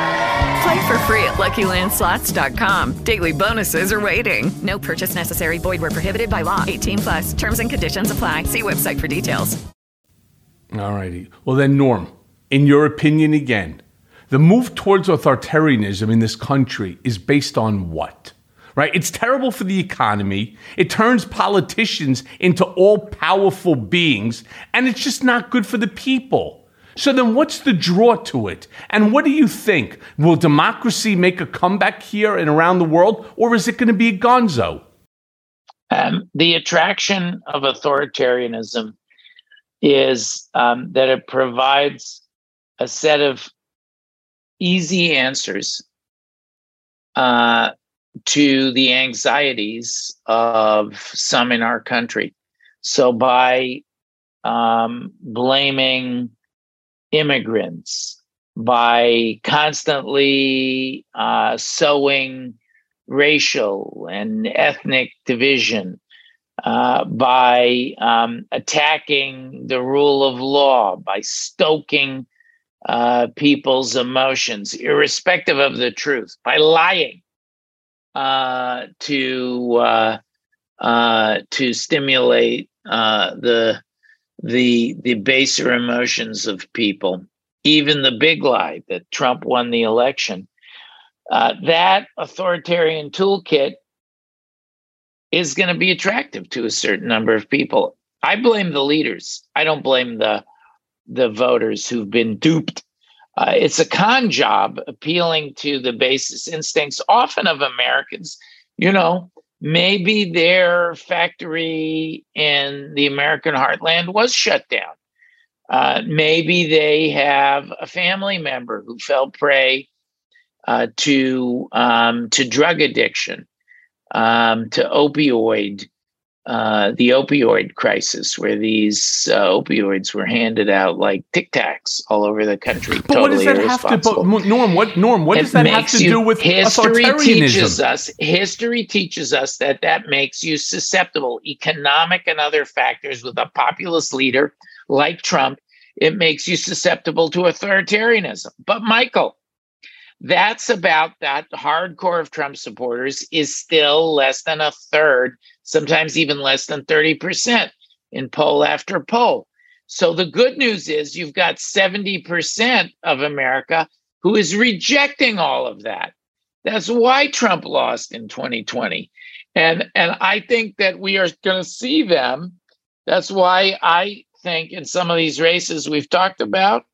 Play 0.65 0.87
for 0.87 0.99
free 1.01 1.25
at 1.25 1.35
LuckyLandSlots.com. 1.35 3.05
Daily 3.05 3.33
bonuses 3.33 3.93
are 3.93 4.01
waiting. 4.01 4.51
No 4.63 4.79
purchase 4.79 5.15
necessary. 5.15 5.59
Void 5.59 5.81
were 5.81 5.91
prohibited 5.91 6.31
by 6.31 6.43
law. 6.43 6.65
18 6.67 6.99
plus. 6.99 7.33
Terms 7.35 7.61
and 7.61 7.69
conditions 7.69 8.11
apply. 8.11 8.45
See 8.45 8.63
website 8.63 8.99
for 8.99 9.09
details. 9.09 9.63
All 10.73 10.95
righty. 10.95 11.29
Well 11.45 11.57
then, 11.57 11.77
Norm, 11.77 12.11
in 12.51 12.67
your 12.67 12.87
opinion, 12.87 13.35
again, 13.35 13.83
the 14.31 14.39
move 14.39 14.75
towards 14.75 15.09
authoritarianism 15.09 16.11
in 16.11 16.19
this 16.19 16.35
country 16.35 16.99
is 17.05 17.19
based 17.19 17.59
on 17.59 17.91
what? 17.91 18.33
Right? 18.75 18.91
It's 18.95 19.11
terrible 19.11 19.53
for 19.53 19.65
the 19.65 19.79
economy. 19.79 20.57
It 20.77 20.91
turns 20.91 21.25
politicians 21.25 22.25
into 22.41 22.65
all 22.65 22.99
powerful 22.99 23.77
beings, 23.77 24.43
and 24.73 24.89
it's 24.89 25.01
just 25.01 25.23
not 25.23 25.51
good 25.51 25.67
for 25.67 25.79
the 25.79 25.87
people. 25.87 26.64
So 26.97 27.13
then 27.13 27.35
what's 27.35 27.61
the 27.61 27.73
draw 27.73 28.17
to 28.17 28.49
it? 28.49 28.67
And 28.91 29.13
what 29.13 29.25
do 29.25 29.31
you 29.31 29.49
think? 29.49 29.99
Will 30.19 30.37
democracy 30.37 31.17
make 31.17 31.41
a 31.41 31.47
comeback 31.47 32.03
here 32.03 32.37
and 32.37 32.49
around 32.49 32.79
the 32.79 32.85
world, 32.85 33.27
or 33.37 33.55
is 33.55 33.69
it 33.69 33.79
going 33.79 33.89
to 33.89 33.95
be 33.95 34.09
a 34.09 34.19
gonzo? 34.19 34.83
Um, 35.91 36.31
the 36.35 36.55
attraction 36.55 37.41
of 37.47 37.63
authoritarianism 37.63 38.95
is 39.83 40.49
um, 40.55 40.93
that 40.93 41.09
it 41.09 41.27
provides 41.27 42.23
a 42.79 42.89
set 42.89 43.21
of 43.21 43.49
easy 44.59 45.15
answers 45.15 45.83
uh, 47.17 47.71
to 48.25 48.73
the 48.73 48.93
anxieties 48.93 50.17
of 50.27 50.97
some 50.97 51.53
in 51.53 51.63
our 51.63 51.81
country. 51.81 52.35
So 52.81 53.13
by 53.13 53.83
um, 54.43 55.13
blaming 55.21 56.31
immigrants, 57.15 58.21
by 58.57 59.41
constantly 59.43 61.05
uh, 61.15 61.57
sowing 61.57 62.55
racial 63.07 64.09
and 64.11 64.47
ethnic 64.47 65.13
division, 65.27 66.01
uh, 66.63 67.05
by 67.05 67.95
um, 67.99 68.47
attacking 68.53 69.67
the 69.67 69.83
rule 69.83 70.25
of 70.25 70.41
law, 70.41 70.97
by 70.97 71.21
stoking 71.21 72.27
uh, 72.89 73.29
people's 73.37 73.97
emotions, 73.97 74.75
irrespective 74.75 75.59
of 75.59 75.77
the 75.77 75.91
truth, 75.91 76.37
by 76.45 76.57
lying 76.57 77.23
uh, 78.15 78.87
to 79.01 79.77
uh, 79.77 80.19
uh, 80.79 81.39
to 81.51 81.73
stimulate 81.73 82.71
the 82.85 83.81
the 84.45 84.95
the 85.03 85.15
baser 85.15 85.73
emotions 85.73 86.47
of 86.47 86.71
people, 86.75 87.25
even 87.65 88.03
the 88.03 88.13
big 88.13 88.45
lie 88.45 88.83
that 88.89 89.11
Trump 89.11 89.45
won 89.45 89.71
the 89.71 89.83
election. 89.83 90.47
Uh, 91.31 91.55
that 91.65 92.09
authoritarian 92.19 93.11
toolkit 93.11 93.73
is 95.33 95.55
going 95.55 95.71
to 95.71 95.79
be 95.79 95.91
attractive 95.91 96.49
to 96.51 96.67
a 96.67 96.71
certain 96.71 97.09
number 97.09 97.35
of 97.35 97.49
people. 97.49 97.97
I 98.23 98.37
blame 98.37 98.73
the 98.73 98.85
leaders. 98.85 99.43
I 99.57 99.65
don't 99.65 99.83
blame 99.83 100.19
the 100.19 100.45
the 101.07 101.31
voters 101.31 101.89
who've 101.89 102.11
been 102.11 102.37
duped. 102.37 102.85
Uh, 103.39 103.55
it's 103.57 103.79
a 103.79 103.89
con 103.89 104.31
job 104.31 104.79
appealing 104.87 105.55
to 105.55 105.79
the 105.79 105.93
basis 105.93 106.47
instincts, 106.47 107.01
often 107.09 107.47
of 107.47 107.63
Americans. 107.63 108.37
You 108.77 108.93
know, 108.93 109.31
maybe 109.65 110.31
their 110.31 110.95
factory 110.95 112.23
in 112.35 112.93
the 112.95 113.07
American 113.07 113.55
heartland 113.55 114.13
was 114.13 114.35
shut 114.35 114.69
down. 114.69 114.93
Uh, 115.71 116.03
maybe 116.07 116.67
they 116.67 117.09
have 117.09 117.73
a 117.81 117.87
family 117.87 118.37
member 118.37 118.85
who 118.87 118.99
fell 118.99 119.31
prey 119.31 119.89
uh, 120.69 120.89
to 120.99 121.67
um, 121.73 122.29
to 122.29 122.47
drug 122.47 122.83
addiction, 122.83 123.47
um, 124.15 124.69
to 124.69 124.85
opioid 124.85 125.89
uh, 126.47 126.93
the 126.99 127.09
opioid 127.09 127.75
crisis, 127.75 128.39
where 128.39 128.57
these 128.57 129.29
uh, 129.33 129.47
opioids 129.47 130.13
were 130.15 130.27
handed 130.27 130.69
out 130.69 130.99
like 130.99 131.25
Tic 131.33 131.51
Tacs 131.53 132.03
all 132.09 132.25
over 132.25 132.45
the 132.45 132.59
country. 132.59 132.99
But 132.99 133.15
totally 133.15 133.47
what 133.47 133.57
does 133.57 133.81
that 133.81 133.83
have 133.89 134.03
to? 134.03 134.11
But 134.11 134.45
Norm, 134.45 134.75
what 134.75 134.95
Norm? 134.97 135.25
What 135.25 135.39
it 135.39 135.43
does 135.43 135.53
that 135.53 135.67
have 135.67 135.89
to 135.93 136.05
you, 136.05 136.11
do 136.11 136.21
with 136.21 136.41
history? 136.41 137.05
Teaches 137.19 137.81
us 137.81 138.11
history 138.19 138.85
teaches 138.85 139.33
us 139.33 139.57
that 139.57 139.81
that 139.81 140.07
makes 140.09 140.45
you 140.45 140.59
susceptible, 140.59 141.41
economic 141.47 142.25
and 142.27 142.39
other 142.39 142.67
factors, 142.67 143.25
with 143.25 143.39
a 143.39 143.51
populist 143.55 144.13
leader 144.13 144.55
like 144.89 145.23
Trump. 145.23 145.59
It 145.97 146.17
makes 146.17 146.47
you 146.47 146.57
susceptible 146.57 147.31
to 147.31 147.41
authoritarianism. 147.41 148.49
But 148.67 148.83
Michael, 148.83 149.39
that's 150.21 150.71
about 150.71 151.13
that 151.21 151.47
hardcore 151.53 152.21
of 152.21 152.31
Trump 152.31 152.57
supporters 152.57 153.27
is 153.31 153.57
still 153.57 154.15
less 154.15 154.43
than 154.43 154.61
a 154.61 154.73
third, 154.91 155.37
sometimes 155.63 156.19
even 156.19 156.41
less 156.41 156.67
than 156.67 156.85
30% 156.85 157.71
in 158.13 158.29
poll 158.29 158.65
after 158.65 159.01
poll. 159.01 159.47
So 159.87 160.15
the 160.15 160.27
good 160.27 160.57
news 160.57 160.89
is 160.89 161.17
you've 161.17 161.35
got 161.35 161.57
70% 161.57 162.91
of 163.03 163.21
America 163.21 163.89
who 164.23 164.35
is 164.35 164.57
rejecting 164.57 165.39
all 165.39 165.67
of 165.67 165.83
that. 165.83 166.15
That's 166.65 166.89
why 166.89 167.27
Trump 167.27 167.65
lost 167.67 168.13
in 168.13 168.29
2020. 168.29 169.11
And 169.55 169.91
and 169.95 170.17
I 170.21 170.41
think 170.41 170.79
that 170.79 170.99
we 170.99 171.19
are 171.19 171.29
going 171.43 171.63
to 171.63 171.69
see 171.69 172.03
them. 172.03 172.55
That's 173.07 173.31
why 173.31 173.79
I 173.83 174.25
think 174.43 174.73
in 174.73 174.85
some 174.85 175.11
of 175.11 175.19
these 175.19 175.41
races 175.41 175.89
we've 175.89 176.09
talked 176.09 176.41
about, 176.41 176.85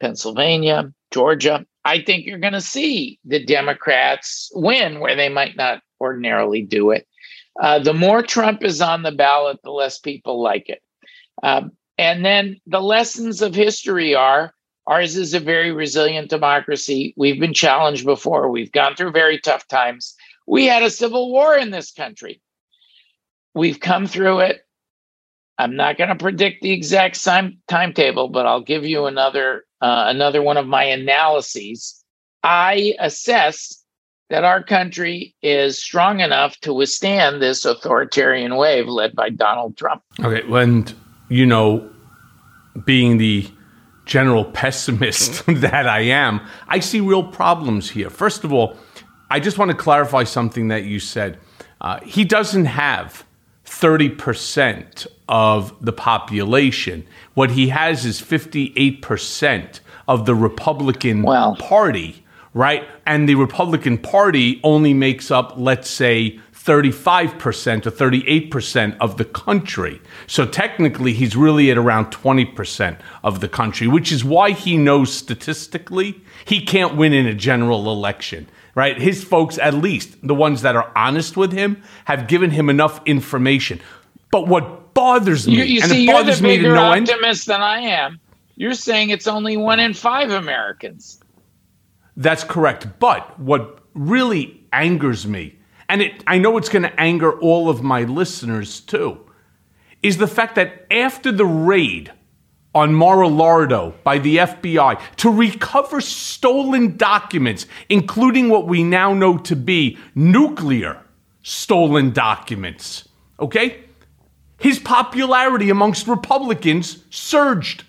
Pennsylvania, 0.00 0.92
Georgia, 1.10 1.66
I 1.84 2.02
think 2.02 2.26
you're 2.26 2.38
going 2.38 2.52
to 2.52 2.60
see 2.60 3.18
the 3.24 3.44
Democrats 3.44 4.50
win 4.54 5.00
where 5.00 5.16
they 5.16 5.28
might 5.28 5.56
not 5.56 5.82
ordinarily 6.00 6.62
do 6.62 6.90
it. 6.90 7.06
Uh, 7.60 7.78
the 7.78 7.94
more 7.94 8.22
Trump 8.22 8.62
is 8.62 8.80
on 8.80 9.02
the 9.02 9.12
ballot, 9.12 9.58
the 9.62 9.70
less 9.70 9.98
people 9.98 10.42
like 10.42 10.68
it. 10.68 10.82
Um, 11.42 11.72
and 11.98 12.24
then 12.24 12.60
the 12.66 12.80
lessons 12.80 13.42
of 13.42 13.54
history 13.54 14.14
are 14.14 14.54
ours 14.86 15.16
is 15.16 15.34
a 15.34 15.40
very 15.40 15.72
resilient 15.72 16.30
democracy. 16.30 17.14
We've 17.16 17.38
been 17.38 17.54
challenged 17.54 18.04
before, 18.04 18.50
we've 18.50 18.72
gone 18.72 18.96
through 18.96 19.12
very 19.12 19.38
tough 19.38 19.66
times. 19.68 20.14
We 20.46 20.66
had 20.66 20.82
a 20.82 20.90
civil 20.90 21.30
war 21.30 21.56
in 21.56 21.70
this 21.70 21.92
country. 21.92 22.40
We've 23.54 23.78
come 23.78 24.06
through 24.06 24.40
it. 24.40 24.66
I'm 25.58 25.76
not 25.76 25.98
going 25.98 26.08
to 26.08 26.16
predict 26.16 26.62
the 26.62 26.72
exact 26.72 27.22
time, 27.22 27.58
timetable, 27.68 28.28
but 28.28 28.46
I'll 28.46 28.62
give 28.62 28.84
you 28.84 29.04
another 29.06 29.64
uh, 29.80 30.04
another 30.08 30.42
one 30.42 30.56
of 30.56 30.66
my 30.66 30.84
analyses. 30.84 32.04
I 32.42 32.94
assess 32.98 33.84
that 34.30 34.44
our 34.44 34.62
country 34.62 35.34
is 35.42 35.82
strong 35.82 36.20
enough 36.20 36.58
to 36.60 36.72
withstand 36.72 37.42
this 37.42 37.64
authoritarian 37.64 38.56
wave 38.56 38.86
led 38.86 39.14
by 39.14 39.28
Donald 39.28 39.76
Trump. 39.76 40.02
Okay, 40.20 40.46
when 40.48 40.86
you 41.28 41.46
know, 41.46 41.88
being 42.84 43.18
the 43.18 43.46
general 44.06 44.44
pessimist 44.44 45.44
that 45.46 45.86
I 45.86 46.00
am, 46.00 46.40
I 46.68 46.80
see 46.80 47.00
real 47.00 47.24
problems 47.24 47.90
here. 47.90 48.10
First 48.10 48.44
of 48.44 48.52
all, 48.52 48.76
I 49.30 49.40
just 49.40 49.58
want 49.58 49.70
to 49.70 49.76
clarify 49.76 50.24
something 50.24 50.68
that 50.68 50.84
you 50.84 51.00
said. 51.00 51.38
Uh, 51.80 52.00
he 52.00 52.24
doesn't 52.24 52.66
have 52.66 53.24
30% 53.70 55.06
of 55.28 55.72
the 55.80 55.92
population. 55.92 57.06
What 57.34 57.52
he 57.52 57.68
has 57.68 58.04
is 58.04 58.20
58% 58.20 59.80
of 60.08 60.26
the 60.26 60.34
Republican. 60.34 61.22
Party, 61.22 62.24
right? 62.52 62.86
And 63.06 63.28
the 63.28 63.36
Republican 63.36 63.96
Party 63.96 64.60
only 64.64 64.92
makes 64.92 65.30
up, 65.30 65.54
let's 65.56 65.88
say, 65.88 66.40
35% 66.52 67.86
or 67.86 67.90
38% 67.90 68.96
of 69.00 69.16
the 69.16 69.24
country. 69.24 70.02
So 70.26 70.44
technically, 70.44 71.12
he's 71.12 71.36
really 71.36 71.70
at 71.70 71.78
around 71.78 72.06
20% 72.06 72.98
of 73.22 73.40
the 73.40 73.48
country, 73.48 73.86
which 73.86 74.10
is 74.12 74.24
why 74.24 74.50
he 74.50 74.76
knows 74.76 75.12
statistically 75.12 76.20
he 76.44 76.60
can't 76.60 76.96
win 76.96 77.12
in 77.12 77.26
a 77.26 77.34
general 77.34 77.90
election 77.90 78.48
right? 78.80 78.98
His 78.98 79.22
folks, 79.22 79.58
at 79.58 79.74
least 79.74 80.16
the 80.26 80.34
ones 80.34 80.62
that 80.62 80.74
are 80.74 80.90
honest 80.96 81.36
with 81.36 81.52
him, 81.52 81.82
have 82.06 82.26
given 82.28 82.50
him 82.50 82.70
enough 82.70 82.98
information. 83.04 83.78
But 84.32 84.48
what 84.48 84.94
bothers 84.94 85.46
me, 85.46 85.56
you, 85.56 85.64
you 85.64 85.80
and 85.82 85.90
see, 85.90 86.08
it 86.08 86.12
bothers 86.12 86.40
me 86.40 86.56
to 86.56 86.62
no 86.62 86.84
optimist 86.84 87.46
than 87.46 87.60
I 87.60 87.80
am. 87.80 88.18
You're 88.56 88.72
saying 88.72 89.10
it's 89.10 89.26
only 89.26 89.58
one 89.58 89.80
in 89.80 89.92
five 89.92 90.30
Americans. 90.30 91.20
That's 92.16 92.42
correct. 92.42 92.98
But 92.98 93.38
what 93.38 93.80
really 93.92 94.66
angers 94.72 95.26
me, 95.26 95.58
and 95.90 96.00
it, 96.00 96.24
I 96.26 96.38
know 96.38 96.56
it's 96.56 96.70
going 96.70 96.84
to 96.84 97.00
anger 97.00 97.38
all 97.38 97.68
of 97.68 97.82
my 97.82 98.04
listeners 98.04 98.80
too, 98.80 99.20
is 100.02 100.16
the 100.16 100.26
fact 100.26 100.54
that 100.54 100.86
after 100.90 101.30
the 101.30 101.44
raid 101.44 102.12
on 102.74 102.94
Mar-a-Lardo 102.94 103.94
by 104.04 104.18
the 104.18 104.36
FBI 104.38 105.00
to 105.16 105.30
recover 105.30 106.00
stolen 106.00 106.96
documents, 106.96 107.66
including 107.88 108.48
what 108.48 108.66
we 108.66 108.84
now 108.84 109.12
know 109.12 109.38
to 109.38 109.56
be 109.56 109.98
nuclear 110.14 111.02
stolen 111.42 112.12
documents. 112.12 113.08
Okay? 113.40 113.84
His 114.58 114.78
popularity 114.78 115.70
amongst 115.70 116.06
Republicans 116.06 117.04
surged. 117.10 117.84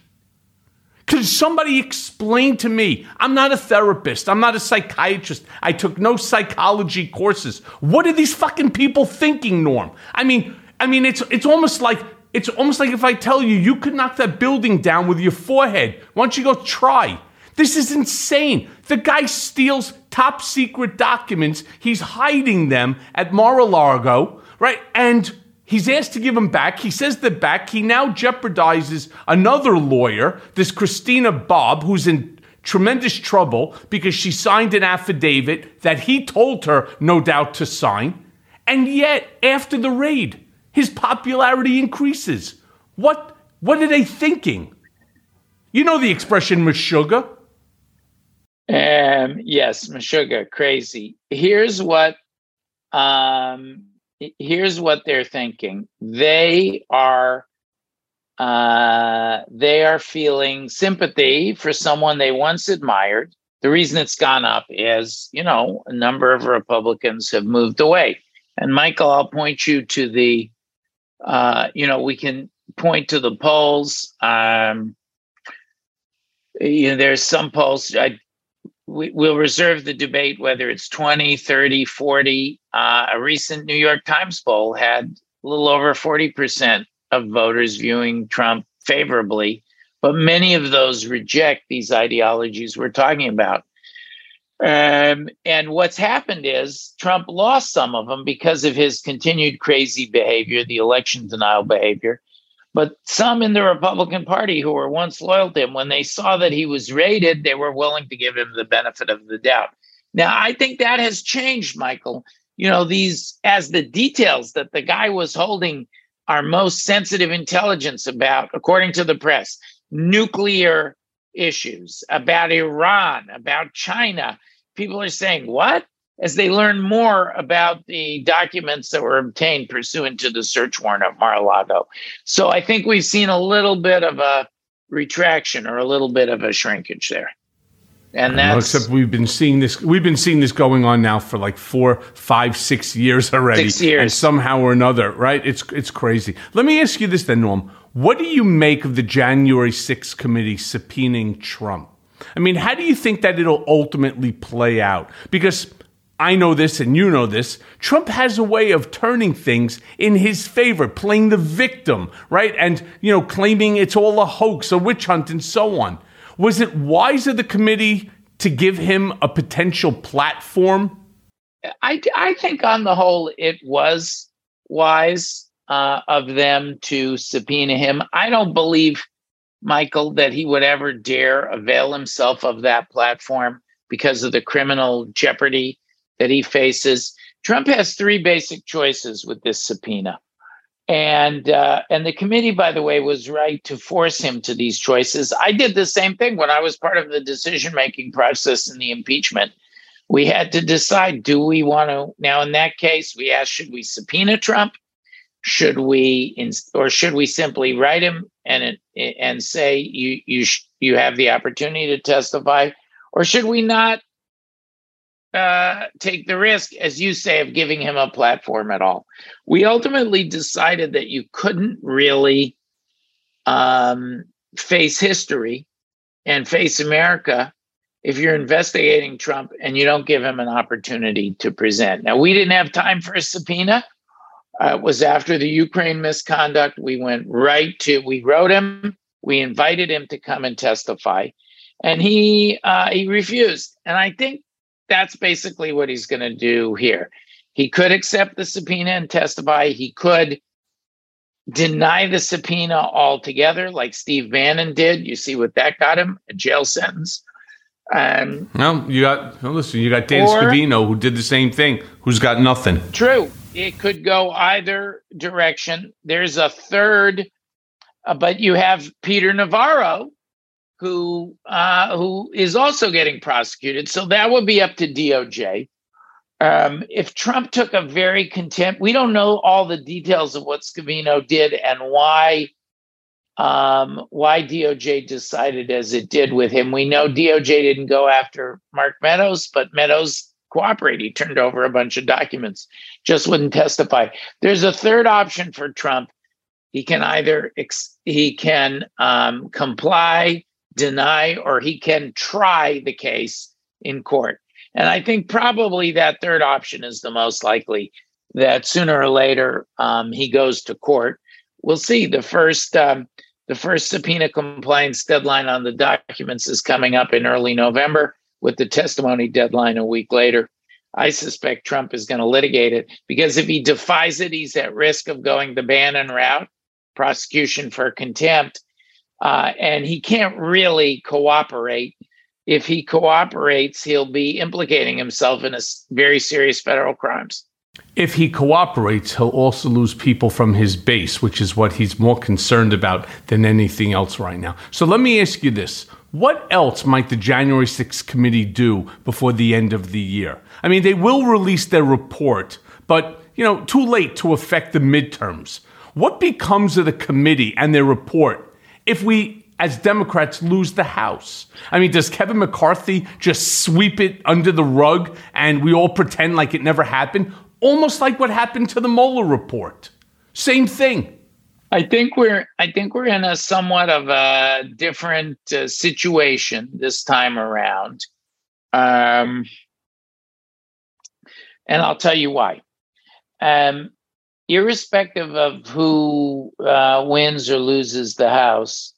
Could 1.05 1.25
somebody 1.25 1.77
explain 1.77 2.55
to 2.57 2.69
me? 2.69 3.05
I'm 3.17 3.33
not 3.33 3.51
a 3.51 3.57
therapist. 3.57 4.29
I'm 4.29 4.39
not 4.39 4.55
a 4.55 4.59
psychiatrist. 4.61 5.43
I 5.61 5.73
took 5.73 5.97
no 5.97 6.15
psychology 6.15 7.07
courses. 7.07 7.59
What 7.81 8.07
are 8.07 8.13
these 8.13 8.33
fucking 8.33 8.71
people 8.71 9.05
thinking, 9.05 9.61
Norm? 9.61 9.91
I 10.15 10.23
mean, 10.23 10.55
I 10.79 10.87
mean, 10.87 11.03
it's 11.05 11.21
it's 11.29 11.45
almost 11.45 11.81
like 11.81 12.01
it's 12.33 12.49
almost 12.49 12.79
like 12.79 12.91
if 12.91 13.03
I 13.03 13.13
tell 13.13 13.41
you 13.41 13.55
you 13.55 13.75
could 13.75 13.93
knock 13.93 14.17
that 14.17 14.39
building 14.39 14.81
down 14.81 15.07
with 15.07 15.19
your 15.19 15.31
forehead. 15.31 16.01
Why 16.13 16.23
don't 16.23 16.37
you 16.37 16.43
go 16.43 16.55
try? 16.55 17.19
This 17.55 17.75
is 17.75 17.91
insane. 17.91 18.69
The 18.87 18.97
guy 18.97 19.25
steals 19.25 19.93
top 20.09 20.41
secret 20.41 20.97
documents. 20.97 21.63
He's 21.79 22.01
hiding 22.01 22.69
them 22.69 22.97
at 23.13 23.33
Mar-a-Lago, 23.33 24.41
right? 24.59 24.79
And 24.95 25.33
he's 25.65 25.89
asked 25.89 26.13
to 26.13 26.19
give 26.19 26.35
them 26.35 26.49
back. 26.49 26.79
He 26.79 26.91
says 26.91 27.17
they're 27.17 27.31
back. 27.31 27.69
He 27.69 27.81
now 27.81 28.07
jeopardizes 28.13 29.09
another 29.27 29.77
lawyer, 29.77 30.41
this 30.55 30.71
Christina 30.71 31.31
Bobb, 31.31 31.83
who's 31.83 32.07
in 32.07 32.39
tremendous 32.63 33.17
trouble 33.17 33.75
because 33.89 34.15
she 34.15 34.31
signed 34.31 34.73
an 34.73 34.83
affidavit 34.83 35.81
that 35.81 36.01
he 36.01 36.25
told 36.25 36.65
her, 36.65 36.87
no 36.99 37.19
doubt, 37.19 37.53
to 37.55 37.65
sign. 37.65 38.25
And 38.67 38.87
yet, 38.87 39.27
after 39.43 39.77
the 39.77 39.91
raid, 39.91 40.45
his 40.71 40.89
popularity 40.89 41.79
increases. 41.79 42.55
What, 42.95 43.35
what 43.59 43.81
are 43.81 43.87
they 43.87 44.03
thinking? 44.03 44.75
You 45.71 45.83
know 45.83 45.99
the 45.99 46.11
expression 46.11 46.65
Meshuggah? 46.65 47.27
Um, 48.69 49.39
yes, 49.43 49.89
Meshuggah, 49.89 50.49
crazy. 50.49 51.17
Here's 51.29 51.81
what 51.81 52.15
um, 52.91 53.83
here's 54.39 54.79
what 54.79 55.03
they're 55.05 55.23
thinking. 55.23 55.87
They 55.99 56.85
are 56.89 57.45
uh, 58.37 59.41
they 59.49 59.83
are 59.83 59.99
feeling 59.99 60.69
sympathy 60.69 61.53
for 61.53 61.73
someone 61.73 62.17
they 62.17 62.31
once 62.31 62.69
admired. 62.69 63.35
The 63.61 63.69
reason 63.69 63.99
it's 63.99 64.15
gone 64.15 64.45
up 64.45 64.65
is, 64.69 65.29
you 65.31 65.43
know, 65.43 65.83
a 65.85 65.93
number 65.93 66.33
of 66.33 66.45
Republicans 66.45 67.29
have 67.31 67.45
moved 67.45 67.79
away. 67.79 68.19
And 68.57 68.73
Michael, 68.73 69.11
I'll 69.11 69.27
point 69.27 69.67
you 69.67 69.85
to 69.85 70.09
the 70.09 70.49
uh, 71.23 71.69
you 71.73 71.87
know, 71.87 72.01
we 72.01 72.15
can 72.15 72.49
point 72.77 73.09
to 73.09 73.19
the 73.19 73.35
polls. 73.35 74.13
Um, 74.21 74.95
you 76.59 76.91
know, 76.91 76.97
there's 76.97 77.23
some 77.23 77.51
polls. 77.51 77.95
I, 77.95 78.19
we, 78.87 79.11
will 79.11 79.37
reserve 79.37 79.85
the 79.85 79.93
debate 79.93 80.39
whether 80.39 80.69
it's 80.69 80.89
20, 80.89 81.37
30, 81.37 81.85
40. 81.85 82.59
Uh, 82.73 83.05
a 83.13 83.19
recent 83.19 83.65
New 83.65 83.75
York 83.75 84.03
Times 84.05 84.41
poll 84.41 84.73
had 84.73 85.05
a 85.43 85.47
little 85.47 85.67
over 85.67 85.93
40% 85.93 86.85
of 87.11 87.27
voters 87.27 87.77
viewing 87.77 88.27
Trump 88.27 88.65
favorably, 88.85 89.63
but 90.01 90.15
many 90.15 90.53
of 90.53 90.71
those 90.71 91.05
reject 91.05 91.63
these 91.69 91.91
ideologies 91.91 92.77
we're 92.77 92.89
talking 92.89 93.27
about. 93.27 93.63
Um, 94.63 95.29
and 95.43 95.69
what's 95.69 95.97
happened 95.97 96.45
is 96.45 96.93
Trump 96.99 97.25
lost 97.27 97.73
some 97.73 97.95
of 97.95 98.07
them 98.07 98.23
because 98.23 98.63
of 98.63 98.75
his 98.75 99.01
continued 99.01 99.59
crazy 99.59 100.05
behavior, 100.05 100.63
the 100.63 100.77
election 100.77 101.27
denial 101.27 101.63
behavior. 101.63 102.21
But 102.73 102.93
some 103.03 103.41
in 103.41 103.53
the 103.53 103.63
Republican 103.63 104.23
Party 104.23 104.61
who 104.61 104.71
were 104.71 104.89
once 104.89 105.19
loyal 105.19 105.51
to 105.51 105.63
him, 105.63 105.73
when 105.73 105.89
they 105.89 106.03
saw 106.03 106.37
that 106.37 106.51
he 106.51 106.65
was 106.65 106.93
raided, 106.93 107.43
they 107.43 107.55
were 107.55 107.71
willing 107.71 108.07
to 108.09 108.15
give 108.15 108.37
him 108.37 108.53
the 108.55 108.63
benefit 108.63 109.09
of 109.09 109.25
the 109.27 109.37
doubt. 109.37 109.69
Now, 110.13 110.31
I 110.37 110.53
think 110.53 110.79
that 110.79 110.99
has 110.99 111.21
changed, 111.21 111.77
Michael. 111.77 112.23
You 112.55 112.69
know, 112.69 112.85
these, 112.85 113.39
as 113.43 113.71
the 113.71 113.81
details 113.81 114.53
that 114.53 114.71
the 114.71 114.81
guy 114.81 115.09
was 115.09 115.33
holding 115.33 115.87
our 116.27 116.43
most 116.43 116.83
sensitive 116.83 117.31
intelligence 117.31 118.07
about, 118.07 118.49
according 118.53 118.93
to 118.93 119.03
the 119.03 119.15
press, 119.15 119.57
nuclear 119.89 120.95
issues, 121.33 122.03
about 122.09 122.51
Iran, 122.51 123.27
about 123.33 123.73
China. 123.73 124.39
People 124.81 124.99
are 124.99 125.09
saying, 125.09 125.45
what? 125.45 125.85
As 126.19 126.33
they 126.33 126.49
learn 126.49 126.81
more 126.81 127.33
about 127.37 127.85
the 127.85 128.23
documents 128.23 128.89
that 128.89 129.03
were 129.03 129.19
obtained 129.19 129.69
pursuant 129.69 130.19
to 130.21 130.31
the 130.31 130.41
search 130.41 130.79
warrant 130.79 131.03
at 131.03 131.19
Mar 131.19 131.35
a 131.35 131.41
Lago. 131.43 131.87
So 132.23 132.49
I 132.49 132.61
think 132.61 132.87
we've 132.87 133.05
seen 133.05 133.29
a 133.29 133.39
little 133.39 133.75
bit 133.75 134.03
of 134.03 134.17
a 134.17 134.47
retraction 134.89 135.67
or 135.67 135.77
a 135.77 135.85
little 135.85 136.11
bit 136.11 136.29
of 136.29 136.41
a 136.41 136.51
shrinkage 136.51 137.09
there. 137.09 137.29
And 138.15 138.37
Well, 138.37 138.55
that's 138.55 138.73
except 138.73 138.91
we've 138.91 139.11
been 139.11 139.27
seeing 139.27 139.59
this. 139.59 139.79
We've 139.83 140.01
been 140.01 140.17
seeing 140.17 140.39
this 140.39 140.51
going 140.51 140.83
on 140.83 141.03
now 141.03 141.19
for 141.19 141.37
like 141.37 141.59
four, 141.59 142.01
five, 142.15 142.57
six 142.57 142.95
years 142.95 143.31
already. 143.31 143.69
Six 143.69 143.83
years. 143.83 144.01
and 144.01 144.11
somehow 144.11 144.61
or 144.61 144.71
another, 144.71 145.11
right? 145.11 145.45
It's 145.45 145.61
it's 145.71 145.91
crazy. 145.91 146.35
Let 146.55 146.65
me 146.65 146.81
ask 146.81 146.99
you 146.99 147.05
this 147.05 147.25
then, 147.25 147.41
Norm. 147.41 147.71
What 147.93 148.17
do 148.17 148.25
you 148.25 148.43
make 148.43 148.83
of 148.83 148.95
the 148.95 149.03
January 149.03 149.69
6th 149.69 150.17
committee 150.17 150.57
subpoenaing 150.57 151.39
Trump? 151.39 151.89
I 152.35 152.39
mean, 152.39 152.55
how 152.55 152.75
do 152.75 152.83
you 152.83 152.95
think 152.95 153.21
that 153.21 153.39
it'll 153.39 153.63
ultimately 153.67 154.31
play 154.31 154.81
out? 154.81 155.09
Because 155.29 155.73
I 156.19 156.35
know 156.35 156.53
this 156.53 156.79
and 156.79 156.95
you 156.95 157.09
know 157.09 157.25
this. 157.25 157.57
Trump 157.79 158.07
has 158.07 158.37
a 158.37 158.43
way 158.43 158.71
of 158.71 158.91
turning 158.91 159.33
things 159.33 159.81
in 159.97 160.15
his 160.15 160.47
favor, 160.47 160.87
playing 160.87 161.29
the 161.29 161.37
victim, 161.37 162.11
right? 162.29 162.53
And, 162.59 162.83
you 163.01 163.11
know, 163.11 163.23
claiming 163.23 163.77
it's 163.77 163.95
all 163.95 164.21
a 164.21 164.25
hoax, 164.25 164.71
a 164.71 164.77
witch 164.77 165.07
hunt, 165.07 165.31
and 165.31 165.43
so 165.43 165.79
on. 165.79 165.97
Was 166.37 166.59
it 166.59 166.75
wise 166.75 167.25
of 167.25 167.37
the 167.37 167.43
committee 167.43 168.11
to 168.37 168.49
give 168.49 168.77
him 168.77 169.13
a 169.21 169.27
potential 169.27 169.91
platform? 169.91 170.97
I, 171.81 172.01
I 172.15 172.35
think 172.35 172.63
on 172.63 172.83
the 172.83 172.95
whole, 172.95 173.31
it 173.37 173.59
was 173.63 174.29
wise 174.69 175.49
uh, 175.69 176.01
of 176.07 176.27
them 176.27 176.77
to 176.81 177.17
subpoena 177.17 177.77
him. 177.77 178.03
I 178.13 178.29
don't 178.29 178.53
believe, 178.53 179.03
Michael, 179.61 180.13
that 180.13 180.33
he 180.33 180.45
would 180.45 180.63
ever 180.63 180.93
dare 180.93 181.43
avail 181.45 181.93
himself 181.93 182.43
of 182.43 182.61
that 182.61 182.89
platform 182.89 183.61
because 183.89 184.23
of 184.23 184.31
the 184.31 184.41
criminal 184.41 185.05
jeopardy 185.13 185.79
that 186.19 186.29
he 186.29 186.41
faces. 186.41 187.13
Trump 187.43 187.67
has 187.67 187.95
three 187.95 188.17
basic 188.17 188.65
choices 188.65 189.25
with 189.25 189.41
this 189.41 189.63
subpoena. 189.63 190.19
And 190.87 191.49
uh, 191.49 191.83
and 191.89 192.05
the 192.05 192.13
committee, 192.13 192.51
by 192.51 192.71
the 192.71 192.81
way, 192.81 192.99
was 192.99 193.29
right 193.29 193.63
to 193.65 193.77
force 193.77 194.19
him 194.19 194.41
to 194.41 194.53
these 194.53 194.79
choices. 194.79 195.31
I 195.39 195.51
did 195.51 195.75
the 195.75 195.85
same 195.85 196.17
thing 196.17 196.37
when 196.37 196.49
I 196.49 196.59
was 196.59 196.75
part 196.75 196.97
of 196.97 197.09
the 197.09 197.21
decision 197.21 197.73
making 197.73 198.11
process 198.11 198.69
in 198.69 198.77
the 198.77 198.91
impeachment. 198.91 199.51
We 200.09 200.25
had 200.25 200.51
to 200.53 200.65
decide: 200.65 201.23
do 201.23 201.39
we 201.45 201.63
want 201.63 201.89
to? 201.91 202.13
Now, 202.19 202.41
in 202.41 202.51
that 202.53 202.77
case, 202.77 203.15
we 203.15 203.31
asked: 203.31 203.51
should 203.51 203.71
we 203.71 203.83
subpoena 203.83 204.37
Trump? 204.37 204.73
Should 205.41 205.79
we, 205.79 206.35
or 206.73 206.89
should 206.89 207.13
we 207.13 207.25
simply 207.25 207.75
write 207.75 208.03
him 208.03 208.30
and 208.45 208.77
and 208.95 209.43
say 209.43 209.77
you 209.77 210.21
you 210.25 210.45
you 210.79 210.97
have 210.97 211.15
the 211.15 211.29
opportunity 211.29 211.87
to 211.87 211.99
testify, 211.99 212.71
or 213.13 213.23
should 213.23 213.45
we 213.45 213.61
not 213.61 214.01
uh, 215.33 215.85
take 215.99 216.27
the 216.27 216.37
risk, 216.37 216.73
as 216.75 216.99
you 216.99 217.13
say, 217.13 217.39
of 217.39 217.53
giving 217.53 217.81
him 217.81 217.95
a 217.95 218.09
platform 218.09 218.69
at 218.69 218.81
all. 218.81 219.05
We 219.45 219.63
ultimately 219.63 220.25
decided 220.25 220.93
that 220.93 221.07
you 221.07 221.23
couldn't 221.31 221.79
really 221.81 222.57
um, 223.45 224.25
face 224.57 224.99
history 224.99 225.65
and 226.25 226.47
face 226.47 226.79
America 226.79 227.53
if 228.03 228.17
you're 228.17 228.35
investigating 228.35 229.17
Trump 229.17 229.51
and 229.61 229.77
you 229.77 229.85
don't 229.85 230.05
give 230.05 230.23
him 230.23 230.39
an 230.39 230.49
opportunity 230.49 231.35
to 231.35 231.51
present. 231.51 232.03
Now, 232.03 232.17
we 232.17 232.33
didn't 232.33 232.51
have 232.51 232.71
time 232.71 233.01
for 233.01 233.13
a 233.13 233.21
subpoena. 233.21 233.85
Uh, 234.59 234.75
it 234.75 234.81
was 234.81 235.01
after 235.01 235.37
the 235.37 235.47
Ukraine 235.47 236.01
misconduct. 236.01 236.77
We 236.79 236.97
went 236.97 237.25
right 237.27 237.77
to, 237.79 237.99
we 238.05 238.21
wrote 238.23 238.51
him, 238.51 238.97
we 239.21 239.39
invited 239.39 239.89
him 239.89 240.07
to 240.09 240.17
come 240.19 240.43
and 240.45 240.57
testify, 240.57 241.29
and 241.83 242.01
he 242.01 242.59
uh, 242.63 242.89
he 242.91 243.07
refused. 243.07 243.77
And 243.85 243.97
I 243.97 244.11
think 244.11 244.41
that's 244.89 245.15
basically 245.15 245.71
what 245.71 245.89
he's 245.89 246.05
going 246.05 246.19
to 246.19 246.35
do 246.35 246.75
here. 246.75 247.09
He 247.53 247.69
could 247.69 247.91
accept 247.91 248.35
the 248.35 248.45
subpoena 248.45 248.91
and 248.91 249.09
testify. 249.09 249.69
He 249.69 249.91
could 249.93 250.39
deny 251.49 252.07
the 252.07 252.19
subpoena 252.19 252.75
altogether, 252.75 253.71
like 253.71 253.93
Steve 253.93 254.31
Bannon 254.31 254.73
did. 254.73 255.05
You 255.05 255.15
see 255.15 255.35
what 255.35 255.55
that 255.55 255.79
got 255.79 255.97
him 255.97 256.19
a 256.29 256.33
jail 256.33 256.65
sentence. 256.65 257.23
Um, 257.93 258.49
No, 258.53 258.87
you 258.87 259.01
got. 259.01 259.41
Well, 259.41 259.53
listen, 259.53 259.81
you 259.81 259.89
got 259.89 260.07
Dan 260.07 260.27
Or- 260.27 260.43
Scavino 260.43 260.87
who 260.87 260.95
did 260.95 261.15
the 261.15 261.23
same 261.23 261.51
thing. 261.51 261.81
Who's 262.01 262.19
got 262.19 262.39
nothing? 262.41 262.81
True. 262.91 263.31
It 263.53 263.79
could 263.79 264.03
go 264.05 264.31
either 264.31 265.03
direction. 265.17 265.93
There's 266.03 266.37
a 266.37 266.49
third, 266.49 267.29
uh, 268.05 268.13
but 268.13 268.39
you 268.39 268.53
have 268.53 268.91
Peter 269.01 269.33
Navarro, 269.33 270.11
who 270.79 271.35
uh, 271.45 271.95
who 271.97 272.31
is 272.33 272.55
also 272.55 272.91
getting 272.91 273.19
prosecuted. 273.19 273.89
So 273.89 274.05
that 274.07 274.31
would 274.31 274.45
be 274.45 274.61
up 274.61 274.75
to 274.77 274.91
DOJ. 274.91 275.69
Um, 276.39 276.83
if 276.89 277.13
Trump 277.13 277.51
took 277.51 277.73
a 277.73 277.83
very 277.83 278.27
contempt, 278.27 278.81
we 278.81 278.93
don't 278.93 279.13
know 279.13 279.39
all 279.39 279.67
the 279.67 279.77
details 279.77 280.35
of 280.35 280.43
what 280.43 280.61
Scavino 280.61 281.25
did 281.25 281.53
and 281.53 281.79
why 281.81 282.49
um, 283.37 284.05
why 284.09 284.41
DOJ 284.43 285.07
decided 285.07 285.71
as 285.71 285.93
it 285.93 286.09
did 286.09 286.33
with 286.33 286.51
him. 286.51 286.71
We 286.71 286.87
know 286.87 287.07
DOJ 287.07 287.45
didn't 287.45 287.87
go 287.87 288.07
after 288.07 288.59
Mark 288.73 288.95
Meadows, 289.01 289.49
but 289.53 289.69
Meadows 289.73 290.30
cooperated. 290.51 291.01
He 291.01 291.11
turned 291.11 291.39
over 291.39 291.63
a 291.63 291.69
bunch 291.69 291.97
of 291.97 292.05
documents, 292.05 292.67
just 293.03 293.27
wouldn't 293.27 293.53
testify. 293.53 294.09
There's 294.41 294.63
a 294.63 294.71
third 294.71 295.07
option 295.07 295.51
for 295.51 295.69
Trump. 295.69 296.09
He 296.71 296.83
can 296.83 297.01
either 297.01 297.51
ex- 297.57 297.97
he 298.05 298.35
can 298.35 298.85
um, 298.97 299.49
comply, 299.49 300.45
deny, 300.75 301.35
or 301.35 301.59
he 301.59 301.79
can 301.79 302.13
try 302.15 302.81
the 302.85 302.93
case 302.93 303.53
in 303.81 304.03
court. 304.03 304.39
And 304.73 304.87
I 304.87 305.01
think 305.01 305.27
probably 305.27 305.91
that 305.91 306.21
third 306.21 306.41
option 306.41 306.83
is 306.83 307.01
the 307.01 307.11
most 307.11 307.43
likely. 307.43 307.91
That 308.33 308.65
sooner 308.65 308.97
or 308.97 309.09
later 309.09 309.67
um, 309.77 310.13
he 310.13 310.29
goes 310.29 310.61
to 310.63 310.75
court. 310.75 311.19
We'll 311.63 311.75
see. 311.75 312.05
The 312.05 312.21
first 312.21 312.77
um, 312.77 313.07
the 313.49 313.55
first 313.55 313.89
subpoena 313.89 314.29
compliance 314.29 315.03
deadline 315.03 315.47
on 315.47 315.63
the 315.63 315.73
documents 315.73 316.47
is 316.47 316.61
coming 316.61 316.95
up 316.95 317.13
in 317.13 317.25
early 317.25 317.53
November, 317.53 318.15
with 318.41 318.57
the 318.57 318.65
testimony 318.65 319.27
deadline 319.27 319.77
a 319.77 319.85
week 319.85 320.11
later. 320.11 320.49
I 320.93 321.11
suspect 321.11 321.65
Trump 321.65 321.93
is 321.93 322.05
going 322.05 322.19
to 322.19 322.25
litigate 322.25 322.73
it 322.73 322.91
because 323.07 323.37
if 323.37 323.47
he 323.47 323.61
defies 323.61 324.19
it, 324.19 324.33
he's 324.33 324.55
at 324.57 324.75
risk 324.75 325.07
of 325.07 325.21
going 325.21 325.55
the 325.55 325.63
Bannon 325.63 326.09
route, 326.09 326.49
prosecution 326.95 327.71
for 327.71 327.91
contempt, 327.91 328.61
uh, 329.21 329.53
and 329.59 329.85
he 329.85 330.01
can't 330.01 330.37
really 330.37 331.01
cooperate. 331.05 331.95
If 332.45 332.65
he 332.65 332.83
cooperates, 332.83 333.83
he'll 333.83 334.11
be 334.11 334.39
implicating 334.39 334.97
himself 334.97 335.43
in 335.43 335.53
a 335.53 335.59
very 335.91 336.19
serious 336.19 336.59
federal 336.59 336.95
crimes. 336.95 337.45
If 337.95 338.15
he 338.15 338.29
cooperates, 338.29 339.15
he'll 339.15 339.29
also 339.29 339.69
lose 339.69 339.93
people 339.93 340.29
from 340.29 340.55
his 340.55 340.75
base, 340.75 341.21
which 341.21 341.39
is 341.39 341.55
what 341.55 341.73
he's 341.73 341.99
more 341.99 342.17
concerned 342.17 342.73
about 342.73 343.07
than 343.27 343.45
anything 343.45 343.93
else 343.93 344.19
right 344.19 344.39
now. 344.39 344.57
So 344.71 344.85
let 344.85 344.99
me 344.99 345.21
ask 345.21 345.41
you 345.41 345.51
this. 345.51 345.85
What 346.11 346.45
else 346.51 346.83
might 346.85 347.07
the 347.07 347.15
January 347.15 347.65
6th 347.65 348.05
committee 348.05 348.43
do 348.43 348.89
before 349.05 349.31
the 349.31 349.55
end 349.55 349.71
of 349.71 349.93
the 349.93 349.99
year? 349.99 350.41
I 350.61 350.67
mean, 350.67 350.83
they 350.83 350.93
will 350.93 351.25
release 351.25 351.65
their 351.65 351.85
report, 351.85 352.57
but, 352.85 353.23
you 353.35 353.45
know, 353.45 353.63
too 353.63 353.85
late 353.85 354.17
to 354.17 354.33
affect 354.33 354.73
the 354.73 354.79
midterms. 354.79 355.61
What 355.93 356.19
becomes 356.19 356.77
of 356.77 356.83
the 356.83 356.91
committee 356.91 357.55
and 357.55 357.73
their 357.73 357.85
report 357.85 358.53
if 358.85 359.03
we, 359.03 359.45
as 359.57 359.77
Democrats, 359.77 360.41
lose 360.41 360.73
the 360.73 360.83
House? 360.83 361.45
I 361.71 361.79
mean, 361.79 361.91
does 361.91 362.09
Kevin 362.09 362.39
McCarthy 362.39 363.07
just 363.19 363.59
sweep 363.63 364.01
it 364.01 364.21
under 364.25 364.51
the 364.51 364.65
rug 364.65 365.15
and 365.33 365.63
we 365.63 365.73
all 365.73 365.89
pretend 365.89 366.35
like 366.35 366.53
it 366.53 366.61
never 366.61 366.83
happened? 366.83 367.33
Almost 367.61 368.01
like 368.01 368.19
what 368.19 368.29
happened 368.29 368.67
to 368.71 368.81
the 368.81 368.89
Mueller 368.89 369.23
report. 369.23 369.91
Same 370.33 370.67
thing. 370.67 371.19
I 371.71 371.83
think 371.83 372.17
we're 372.17 372.47
I 372.59 372.71
think 372.71 372.93
we're 372.93 373.07
in 373.07 373.23
a 373.23 373.35
somewhat 373.35 373.89
of 373.89 374.09
a 374.09 374.63
different 374.75 375.39
uh, 375.53 375.67
situation 375.67 376.69
this 376.73 377.03
time 377.03 377.39
around, 377.39 378.01
um, 378.73 379.45
and 381.67 381.81
I'll 381.81 381.95
tell 381.95 382.17
you 382.17 382.29
why. 382.29 382.61
Um, 383.39 383.91
irrespective 384.49 385.33
of 385.35 385.65
who 385.67 386.51
uh, 386.59 387.05
wins 387.07 387.49
or 387.49 387.57
loses 387.57 388.15
the 388.15 388.29
House, 388.29 388.93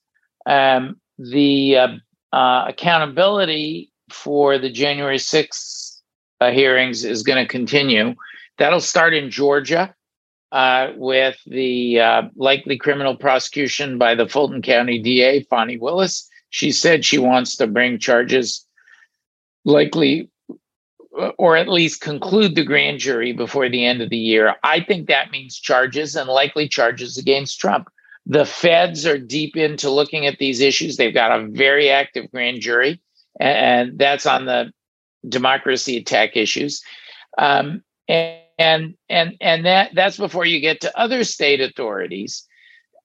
um, 0.48 1.00
the 1.20 1.78
uh, 1.78 1.88
uh, 2.36 2.66
accountability 2.70 3.92
for 4.10 4.58
the 4.58 4.72
January 4.72 5.18
6th 5.18 6.02
uh, 6.42 6.52
hearings 6.52 7.06
is 7.06 7.22
going 7.22 7.44
to 7.44 7.48
continue. 7.48 8.16
That'll 8.58 8.82
start 8.82 9.14
in 9.14 9.30
Georgia 9.30 9.94
uh, 10.54 10.94
with 10.96 11.38
the 11.48 12.00
uh, 12.00 12.22
likely 12.36 12.78
criminal 12.78 13.18
prosecution 13.18 13.98
by 13.98 14.14
the 14.14 14.30
Fulton 14.30 14.62
County 14.62 15.00
DA, 15.00 15.42
Fani 15.44 15.78
Willis. 15.78 16.30
She 16.52 16.72
said 16.72 17.04
she 17.04 17.18
wants 17.18 17.58
to 17.58 17.66
bring 17.66 17.98
charges 17.98 18.66
likely 19.66 20.30
or 21.38 21.58
at 21.58 21.68
least 21.68 22.02
conclude 22.02 22.56
the 22.56 22.64
grand 22.64 23.00
jury 23.00 23.34
before 23.34 23.68
the 23.70 23.86
end 23.86 24.02
of 24.02 24.10
the 24.10 24.18
year. 24.18 24.56
I 24.64 24.80
think 24.80 25.08
that 25.08 25.32
means 25.32 25.60
charges 25.60 26.16
and 26.16 26.30
likely 26.30 26.68
charges 26.68 27.18
against 27.18 27.60
Trump. 27.60 27.88
The 28.26 28.46
feds 28.46 29.06
are 29.06 29.18
deep 29.18 29.56
into 29.56 29.90
looking 29.90 30.26
at 30.26 30.38
these 30.38 30.60
issues. 30.60 30.98
They've 30.98 31.14
got 31.14 31.38
a 31.38 31.48
very 31.48 31.90
active 31.90 32.32
grand 32.32 32.62
jury, 32.62 33.02
and 33.40 33.98
that's 33.98 34.26
on 34.26 34.46
the 34.46 34.72
democracy 35.28 35.98
attack 35.98 36.36
issues. 36.36 36.82
Um, 37.38 37.84
and 38.08 38.43
and 38.58 38.96
and 39.10 39.36
and 39.42 39.66
that 39.66 39.92
that's 39.94 40.18
before 40.18 40.46
you 40.46 40.60
get 40.60 40.82
to 40.82 41.00
other 41.00 41.24
state 41.24 41.62
authorities. 41.62 42.48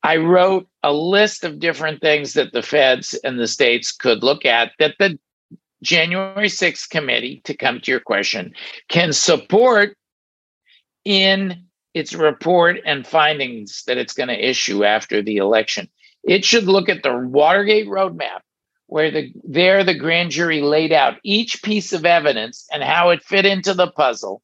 I 0.03 0.17
wrote 0.17 0.69
a 0.83 0.93
list 0.93 1.45
of 1.45 1.59
different 1.59 2.01
things 2.01 2.35
that 2.35 2.53
the 2.53 2.63
feds 2.63 3.15
and 3.25 3.39
the 3.39 3.49
states 3.49 3.91
could 3.91 4.23
look 4.23 4.45
at 4.45 4.73
that 4.79 4.95
the 4.99 5.19
January 5.83 6.49
6th 6.49 6.89
committee, 6.89 7.41
to 7.45 7.55
come 7.55 7.81
to 7.81 7.91
your 7.91 8.01
question, 8.01 8.53
can 8.89 9.13
support 9.13 9.97
in 11.05 11.65
its 11.95 12.15
report 12.15 12.79
and 12.85 13.07
findings 13.07 13.85
that 13.87 13.99
it's 13.99 14.13
going 14.13 14.29
to 14.29 14.49
issue 14.49 14.85
after 14.85 15.23
the 15.23 15.37
election. 15.37 15.89
It 16.25 16.45
should 16.45 16.65
look 16.65 16.89
at 16.89 17.03
the 17.03 17.17
Watergate 17.17 17.87
roadmap, 17.87 18.41
where 18.87 19.11
the 19.11 19.33
there 19.45 19.85
the 19.85 19.95
grand 19.95 20.31
jury 20.31 20.61
laid 20.61 20.93
out 20.93 21.19
each 21.23 21.63
piece 21.63 21.93
of 21.93 22.05
evidence 22.05 22.67
and 22.73 22.83
how 22.83 23.11
it 23.11 23.23
fit 23.23 23.47
into 23.47 23.73
the 23.75 23.91
puzzle. 23.91 24.43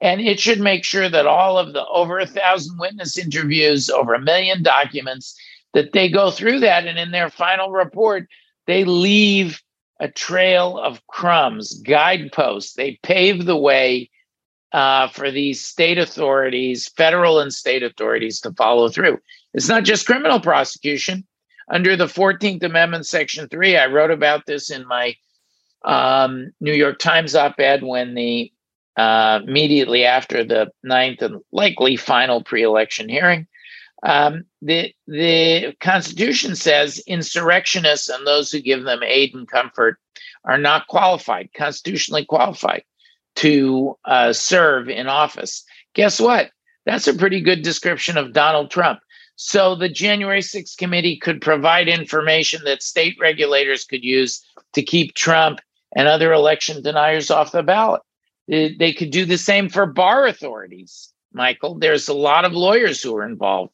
And 0.00 0.20
it 0.20 0.38
should 0.38 0.60
make 0.60 0.84
sure 0.84 1.08
that 1.08 1.26
all 1.26 1.58
of 1.58 1.72
the 1.72 1.86
over 1.86 2.18
a 2.18 2.26
thousand 2.26 2.78
witness 2.78 3.16
interviews, 3.16 3.88
over 3.88 4.14
a 4.14 4.20
million 4.20 4.62
documents, 4.62 5.38
that 5.72 5.92
they 5.92 6.08
go 6.08 6.30
through 6.30 6.60
that. 6.60 6.86
And 6.86 6.98
in 6.98 7.10
their 7.10 7.30
final 7.30 7.70
report, 7.70 8.28
they 8.66 8.84
leave 8.84 9.62
a 10.00 10.08
trail 10.08 10.78
of 10.78 11.06
crumbs, 11.06 11.74
guideposts. 11.80 12.74
They 12.74 12.98
pave 13.02 13.46
the 13.46 13.56
way 13.56 14.10
uh, 14.72 15.08
for 15.08 15.30
these 15.30 15.64
state 15.64 15.98
authorities, 15.98 16.88
federal 16.96 17.40
and 17.40 17.52
state 17.52 17.82
authorities, 17.82 18.40
to 18.40 18.52
follow 18.52 18.88
through. 18.88 19.18
It's 19.54 19.68
not 19.68 19.84
just 19.84 20.06
criminal 20.06 20.40
prosecution. 20.40 21.26
Under 21.68 21.96
the 21.96 22.06
14th 22.06 22.62
Amendment, 22.62 23.06
Section 23.06 23.48
3, 23.48 23.76
I 23.76 23.86
wrote 23.86 24.10
about 24.10 24.46
this 24.46 24.70
in 24.70 24.86
my 24.86 25.16
um, 25.84 26.52
New 26.60 26.74
York 26.74 26.98
Times 26.98 27.34
op 27.34 27.58
ed 27.58 27.82
when 27.82 28.14
the 28.14 28.52
uh, 28.96 29.40
immediately 29.46 30.04
after 30.04 30.44
the 30.44 30.70
ninth 30.82 31.22
and 31.22 31.40
likely 31.52 31.96
final 31.96 32.42
pre 32.42 32.62
election 32.62 33.08
hearing. 33.08 33.46
Um, 34.02 34.44
the 34.62 34.94
the 35.06 35.74
Constitution 35.80 36.54
says 36.54 37.02
insurrectionists 37.06 38.08
and 38.08 38.26
those 38.26 38.50
who 38.50 38.60
give 38.60 38.84
them 38.84 39.02
aid 39.02 39.34
and 39.34 39.48
comfort 39.48 39.98
are 40.44 40.58
not 40.58 40.86
qualified, 40.86 41.50
constitutionally 41.54 42.24
qualified, 42.24 42.84
to 43.36 43.96
uh, 44.04 44.32
serve 44.32 44.88
in 44.88 45.08
office. 45.08 45.64
Guess 45.94 46.20
what? 46.20 46.50
That's 46.84 47.08
a 47.08 47.14
pretty 47.14 47.40
good 47.40 47.62
description 47.62 48.16
of 48.16 48.32
Donald 48.32 48.70
Trump. 48.70 49.00
So 49.34 49.74
the 49.74 49.88
January 49.88 50.40
6th 50.40 50.76
committee 50.78 51.18
could 51.18 51.42
provide 51.42 51.88
information 51.88 52.62
that 52.64 52.82
state 52.82 53.16
regulators 53.20 53.84
could 53.84 54.02
use 54.02 54.42
to 54.72 54.82
keep 54.82 55.14
Trump 55.14 55.60
and 55.94 56.08
other 56.08 56.32
election 56.32 56.82
deniers 56.82 57.30
off 57.30 57.52
the 57.52 57.62
ballot. 57.62 58.02
They 58.48 58.94
could 58.96 59.10
do 59.10 59.24
the 59.24 59.38
same 59.38 59.68
for 59.68 59.86
bar 59.86 60.26
authorities. 60.26 61.12
Michael. 61.36 61.78
There's 61.78 62.08
a 62.08 62.14
lot 62.14 62.44
of 62.44 62.52
lawyers 62.52 63.02
who 63.02 63.14
are 63.16 63.26
involved. 63.26 63.72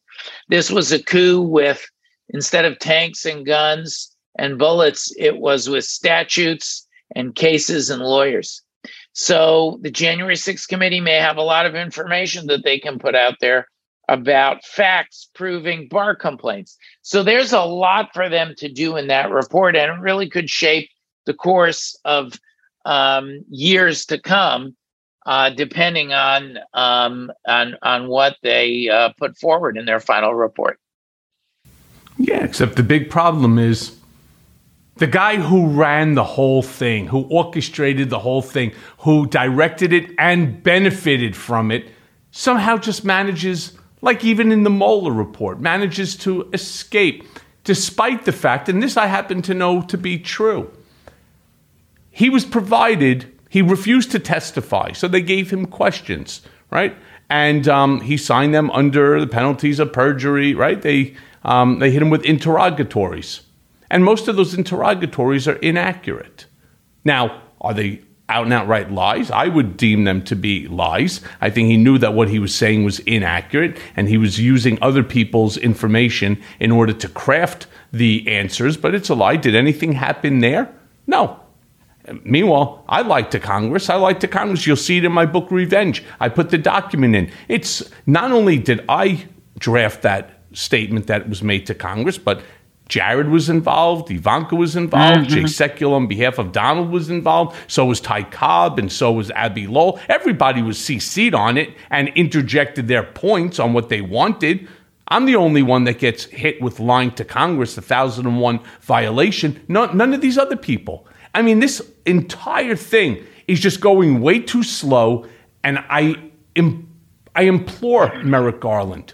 This 0.49 0.69
was 0.69 0.91
a 0.91 1.01
coup 1.01 1.41
with, 1.41 1.83
instead 2.29 2.65
of 2.65 2.77
tanks 2.77 3.25
and 3.25 3.45
guns 3.45 4.13
and 4.37 4.59
bullets, 4.59 5.13
it 5.17 5.37
was 5.37 5.69
with 5.69 5.85
statutes 5.85 6.85
and 7.15 7.33
cases 7.35 7.89
and 7.89 8.01
lawyers. 8.03 8.61
So 9.13 9.79
the 9.81 9.91
January 9.91 10.35
6th 10.35 10.67
committee 10.67 10.99
may 10.99 11.15
have 11.15 11.37
a 11.37 11.43
lot 11.43 11.65
of 11.65 11.75
information 11.75 12.47
that 12.47 12.63
they 12.63 12.79
can 12.79 12.99
put 12.99 13.15
out 13.15 13.35
there 13.39 13.67
about 14.09 14.65
facts 14.65 15.29
proving 15.33 15.87
bar 15.87 16.15
complaints. 16.15 16.75
So 17.03 17.23
there's 17.23 17.53
a 17.53 17.61
lot 17.61 18.09
for 18.13 18.27
them 18.27 18.53
to 18.57 18.67
do 18.67 18.97
in 18.97 19.07
that 19.07 19.29
report, 19.29 19.75
and 19.75 19.91
it 19.91 20.01
really 20.01 20.29
could 20.29 20.49
shape 20.49 20.89
the 21.25 21.33
course 21.33 21.97
of 22.03 22.37
um, 22.85 23.43
years 23.49 24.05
to 24.07 24.19
come 24.19 24.75
uh, 25.25 25.49
depending 25.49 26.13
on 26.13 26.57
um, 26.73 27.31
on 27.47 27.75
on 27.81 28.07
what 28.07 28.37
they 28.43 28.89
uh, 28.89 29.09
put 29.17 29.37
forward 29.37 29.77
in 29.77 29.85
their 29.85 29.99
final 29.99 30.33
report. 30.33 30.79
Yeah, 32.17 32.43
except 32.43 32.75
the 32.75 32.83
big 32.83 33.09
problem 33.09 33.57
is 33.57 33.97
the 34.97 35.07
guy 35.07 35.37
who 35.37 35.67
ran 35.67 36.13
the 36.13 36.23
whole 36.23 36.61
thing, 36.61 37.07
who 37.07 37.23
orchestrated 37.23 38.09
the 38.09 38.19
whole 38.19 38.41
thing, 38.41 38.73
who 38.99 39.25
directed 39.27 39.91
it 39.91 40.11
and 40.19 40.61
benefited 40.61 41.35
from 41.35 41.71
it, 41.71 41.89
somehow 42.31 42.77
just 42.77 43.03
manages, 43.03 43.77
like 44.01 44.23
even 44.23 44.51
in 44.51 44.63
the 44.63 44.69
Mueller 44.69 45.11
report, 45.11 45.59
manages 45.59 46.15
to 46.17 46.49
escape, 46.53 47.23
despite 47.63 48.25
the 48.25 48.31
fact, 48.31 48.69
and 48.69 48.83
this 48.83 48.95
I 48.95 49.07
happen 49.07 49.41
to 49.43 49.53
know 49.53 49.81
to 49.81 49.97
be 49.97 50.19
true. 50.19 50.71
He 52.15 52.29
was 52.29 52.45
provided 52.45 53.33
he 53.53 53.61
refused 53.61 54.09
to 54.11 54.19
testify, 54.19 54.93
so 54.93 55.07
they 55.07 55.21
gave 55.21 55.51
him 55.51 55.67
questions, 55.67 56.41
right? 56.71 56.95
And 57.29 57.67
um, 57.67 58.01
he 58.01 58.17
signed 58.17 58.51
them 58.51 58.71
under 58.71 59.19
the 59.19 59.27
penalties 59.27 59.79
of 59.79 59.93
perjury, 59.93 60.55
right? 60.55 60.81
They 60.81 61.15
um, 61.43 61.77
they 61.77 61.91
hit 61.91 62.01
him 62.01 62.09
with 62.09 62.25
interrogatories, 62.25 63.41
and 63.91 64.03
most 64.03 64.27
of 64.27 64.35
those 64.35 64.55
interrogatories 64.55 65.47
are 65.47 65.57
inaccurate. 65.57 66.47
Now, 67.05 67.43
are 67.61 67.75
they 67.75 68.01
out 68.27 68.45
and 68.45 68.53
outright 68.53 68.91
lies? 68.91 69.29
I 69.29 69.49
would 69.49 69.77
deem 69.77 70.03
them 70.03 70.23
to 70.23 70.35
be 70.35 70.67
lies. 70.67 71.21
I 71.39 71.51
think 71.51 71.67
he 71.67 71.77
knew 71.77 71.99
that 71.99 72.15
what 72.15 72.29
he 72.29 72.39
was 72.39 72.55
saying 72.55 72.83
was 72.83 72.99
inaccurate, 73.01 73.77
and 73.95 74.09
he 74.09 74.17
was 74.17 74.39
using 74.39 74.79
other 74.81 75.03
people's 75.03 75.57
information 75.57 76.41
in 76.59 76.71
order 76.71 76.93
to 76.93 77.07
craft 77.07 77.67
the 77.91 78.27
answers. 78.27 78.77
But 78.77 78.95
it's 78.95 79.09
a 79.09 79.15
lie. 79.15 79.35
Did 79.35 79.53
anything 79.53 79.93
happen 79.93 80.39
there? 80.39 80.73
No. 81.05 81.42
Meanwhile, 82.23 82.83
I 82.87 83.01
like 83.01 83.31
to 83.31 83.39
Congress. 83.39 83.89
I 83.89 83.95
like 83.95 84.19
to 84.21 84.27
Congress. 84.27 84.67
You'll 84.67 84.75
see 84.75 84.97
it 84.97 85.05
in 85.05 85.11
my 85.11 85.25
book, 85.25 85.49
Revenge. 85.51 86.03
I 86.19 86.29
put 86.29 86.49
the 86.49 86.57
document 86.57 87.15
in. 87.15 87.31
It's 87.47 87.89
not 88.05 88.31
only 88.31 88.57
did 88.57 88.83
I 88.89 89.25
draft 89.57 90.01
that 90.01 90.41
statement 90.51 91.07
that 91.07 91.29
was 91.29 91.41
made 91.41 91.65
to 91.67 91.75
Congress, 91.75 92.17
but 92.17 92.41
Jared 92.89 93.29
was 93.29 93.49
involved, 93.49 94.11
Ivanka 94.11 94.55
was 94.55 94.75
involved, 94.75 95.29
mm-hmm. 95.29 95.33
Jay 95.33 95.43
Sekulow 95.43 95.93
on 95.93 96.07
behalf 96.07 96.37
of 96.37 96.51
Donald 96.51 96.91
was 96.91 97.09
involved, 97.09 97.55
so 97.67 97.85
was 97.85 98.01
Ty 98.01 98.23
Cobb, 98.23 98.77
and 98.77 98.91
so 98.91 99.11
was 99.13 99.31
Abbe 99.31 99.67
Lowell. 99.67 99.99
Everybody 100.09 100.61
was 100.61 100.77
CC'd 100.77 101.33
on 101.33 101.57
it 101.57 101.73
and 101.89 102.09
interjected 102.09 102.87
their 102.87 103.03
points 103.03 103.57
on 103.57 103.73
what 103.73 103.89
they 103.89 104.01
wanted. 104.01 104.67
I'm 105.07 105.25
the 105.25 105.35
only 105.35 105.63
one 105.63 105.85
that 105.85 105.99
gets 105.99 106.25
hit 106.25 106.61
with 106.61 106.79
lying 106.79 107.11
to 107.11 107.25
Congress, 107.25 107.75
the 107.75 107.81
1001 107.81 108.59
violation. 108.81 109.63
None, 109.67 109.95
none 109.95 110.13
of 110.13 110.21
these 110.21 110.37
other 110.37 110.55
people. 110.55 111.07
I 111.33 111.41
mean, 111.41 111.59
this 111.59 111.81
entire 112.05 112.75
thing 112.75 113.23
is 113.47 113.59
just 113.59 113.79
going 113.81 114.21
way 114.21 114.39
too 114.39 114.63
slow, 114.63 115.25
and 115.63 115.79
I, 115.89 116.15
Im- 116.55 116.89
I 117.35 117.43
implore 117.43 118.23
Merrick 118.23 118.59
Garland 118.59 119.13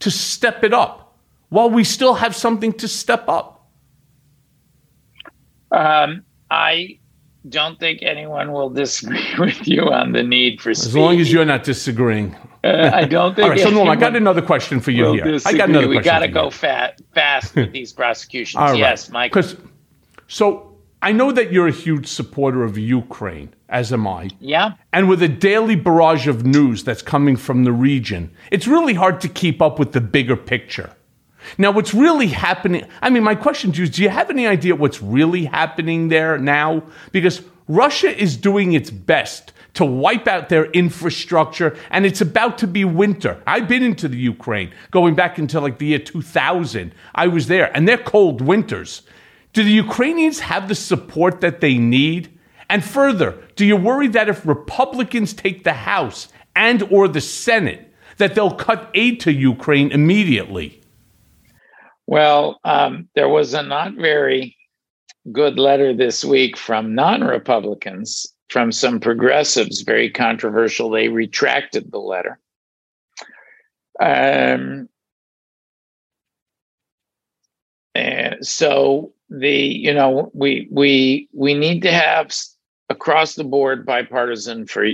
to 0.00 0.10
step 0.10 0.64
it 0.64 0.72
up 0.72 1.16
while 1.48 1.70
we 1.70 1.84
still 1.84 2.14
have 2.14 2.34
something 2.34 2.72
to 2.74 2.88
step 2.88 3.28
up. 3.28 3.66
Um, 5.70 6.24
I 6.50 6.98
don't 7.48 7.78
think 7.78 8.02
anyone 8.02 8.52
will 8.52 8.70
disagree 8.70 9.24
with 9.38 9.66
you 9.66 9.82
on 9.82 10.12
the 10.12 10.22
need 10.22 10.60
for 10.60 10.74
speed. 10.74 10.88
As 10.88 10.96
long 10.96 11.20
as 11.20 11.32
you're 11.32 11.44
not 11.44 11.64
disagreeing. 11.64 12.34
Uh, 12.64 12.90
I 12.92 13.04
don't 13.04 13.34
think. 13.36 13.44
All 13.44 13.50
right, 13.50 13.60
so 13.60 13.70
Norm, 13.70 13.88
I 13.88 13.96
got 13.96 14.16
another 14.16 14.42
question 14.42 14.80
for 14.80 14.90
you 14.90 15.12
here. 15.12 15.24
Disagree. 15.24 15.54
I 15.54 15.58
got 15.58 15.68
another. 15.70 15.88
We 15.88 16.00
got 16.00 16.20
to 16.20 16.28
go 16.28 16.50
fat, 16.50 17.00
fast 17.14 17.54
with 17.54 17.72
these 17.72 17.92
prosecutions. 17.92 18.60
All 18.60 18.70
right. 18.70 18.78
Yes, 18.78 19.10
Mike. 19.10 19.30
Because 19.32 19.56
so 20.26 20.67
I 21.00 21.12
know 21.12 21.30
that 21.30 21.52
you're 21.52 21.68
a 21.68 21.72
huge 21.72 22.08
supporter 22.08 22.64
of 22.64 22.76
Ukraine, 22.76 23.54
as 23.68 23.92
am 23.92 24.06
I. 24.06 24.30
Yeah. 24.40 24.72
And 24.92 25.08
with 25.08 25.22
a 25.22 25.28
daily 25.28 25.76
barrage 25.76 26.26
of 26.26 26.44
news 26.44 26.82
that's 26.82 27.02
coming 27.02 27.36
from 27.36 27.64
the 27.64 27.72
region, 27.72 28.32
it's 28.50 28.66
really 28.66 28.94
hard 28.94 29.20
to 29.20 29.28
keep 29.28 29.62
up 29.62 29.78
with 29.78 29.92
the 29.92 30.00
bigger 30.00 30.36
picture. 30.36 30.90
Now, 31.56 31.70
what's 31.70 31.94
really 31.94 32.26
happening? 32.26 32.84
I 33.00 33.10
mean, 33.10 33.22
my 33.22 33.36
question 33.36 33.70
to 33.72 33.78
you 33.78 33.84
is 33.84 33.90
do 33.90 34.02
you 34.02 34.08
have 34.08 34.28
any 34.28 34.46
idea 34.46 34.74
what's 34.74 35.00
really 35.00 35.44
happening 35.44 36.08
there 36.08 36.36
now? 36.36 36.82
Because 37.12 37.42
Russia 37.68 38.14
is 38.16 38.36
doing 38.36 38.72
its 38.72 38.90
best 38.90 39.52
to 39.74 39.84
wipe 39.84 40.26
out 40.26 40.48
their 40.48 40.64
infrastructure, 40.72 41.76
and 41.90 42.04
it's 42.04 42.20
about 42.20 42.58
to 42.58 42.66
be 42.66 42.84
winter. 42.84 43.40
I've 43.46 43.68
been 43.68 43.84
into 43.84 44.08
the 44.08 44.16
Ukraine 44.16 44.72
going 44.90 45.14
back 45.14 45.38
into 45.38 45.60
like 45.60 45.78
the 45.78 45.86
year 45.86 45.98
2000. 46.00 46.92
I 47.14 47.28
was 47.28 47.46
there, 47.46 47.74
and 47.76 47.86
they're 47.86 47.98
cold 47.98 48.40
winters. 48.40 49.02
Do 49.52 49.64
the 49.64 49.70
Ukrainians 49.70 50.40
have 50.40 50.68
the 50.68 50.74
support 50.74 51.40
that 51.40 51.60
they 51.60 51.78
need? 51.78 52.38
And 52.70 52.84
further, 52.84 53.42
do 53.56 53.64
you 53.64 53.76
worry 53.76 54.08
that 54.08 54.28
if 54.28 54.46
Republicans 54.46 55.32
take 55.32 55.64
the 55.64 55.72
House 55.72 56.28
and 56.54 56.82
or 56.84 57.08
the 57.08 57.20
Senate, 57.20 57.92
that 58.18 58.34
they'll 58.34 58.54
cut 58.54 58.90
aid 58.94 59.20
to 59.20 59.32
Ukraine 59.32 59.90
immediately? 59.90 60.80
Well, 62.06 62.60
um, 62.64 63.08
there 63.14 63.28
was 63.28 63.54
a 63.54 63.62
not 63.62 63.94
very 63.94 64.56
good 65.32 65.58
letter 65.58 65.94
this 65.94 66.24
week 66.24 66.56
from 66.56 66.94
non-Republicans, 66.94 68.32
from 68.48 68.72
some 68.72 68.98
progressives, 69.00 69.82
very 69.82 70.10
controversial. 70.10 70.90
They 70.90 71.08
retracted 71.08 71.90
the 71.90 71.98
letter. 71.98 72.38
Um, 74.00 74.88
and 77.94 78.46
so 78.46 79.12
the 79.30 79.50
you 79.50 79.92
know 79.92 80.30
we 80.34 80.68
we 80.70 81.28
we 81.32 81.54
need 81.54 81.82
to 81.82 81.92
have 81.92 82.34
across 82.88 83.34
the 83.34 83.44
board 83.44 83.84
bipartisan 83.84 84.66
for 84.66 84.86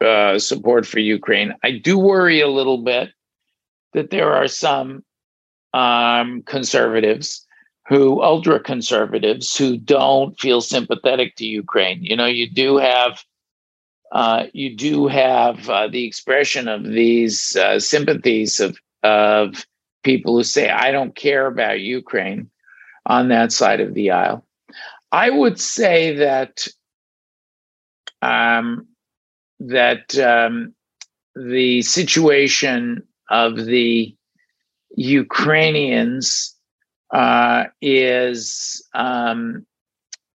uh, 0.00 0.38
support 0.38 0.86
for 0.86 1.00
Ukraine. 1.00 1.54
I 1.64 1.72
do 1.72 1.98
worry 1.98 2.40
a 2.40 2.48
little 2.48 2.78
bit 2.78 3.10
that 3.94 4.10
there 4.10 4.32
are 4.32 4.46
some 4.46 5.02
um, 5.74 6.42
conservatives 6.42 7.44
who 7.88 8.22
ultra 8.22 8.60
conservatives 8.60 9.56
who 9.56 9.76
don't 9.76 10.38
feel 10.38 10.60
sympathetic 10.60 11.34
to 11.36 11.46
Ukraine. 11.46 12.04
You 12.04 12.16
know, 12.16 12.26
you 12.26 12.48
do 12.48 12.76
have 12.76 13.24
uh, 14.12 14.44
you 14.52 14.74
do 14.76 15.06
have 15.08 15.68
uh, 15.68 15.88
the 15.88 16.04
expression 16.04 16.68
of 16.68 16.84
these 16.84 17.56
uh, 17.56 17.80
sympathies 17.80 18.60
of 18.60 18.78
of 19.02 19.66
people 20.04 20.36
who 20.36 20.44
say, 20.44 20.70
"I 20.70 20.90
don't 20.92 21.16
care 21.16 21.46
about 21.46 21.80
Ukraine," 21.80 22.50
on 23.08 23.28
that 23.28 23.50
side 23.50 23.80
of 23.80 23.94
the 23.94 24.10
aisle. 24.10 24.44
I 25.10 25.30
would 25.30 25.58
say 25.58 26.14
that 26.16 26.68
um, 28.22 28.86
that 29.58 30.16
um, 30.18 30.74
the 31.34 31.82
situation 31.82 33.02
of 33.30 33.64
the 33.64 34.14
Ukrainians 34.96 36.54
uh, 37.12 37.64
is 37.80 38.86
um, 38.94 39.66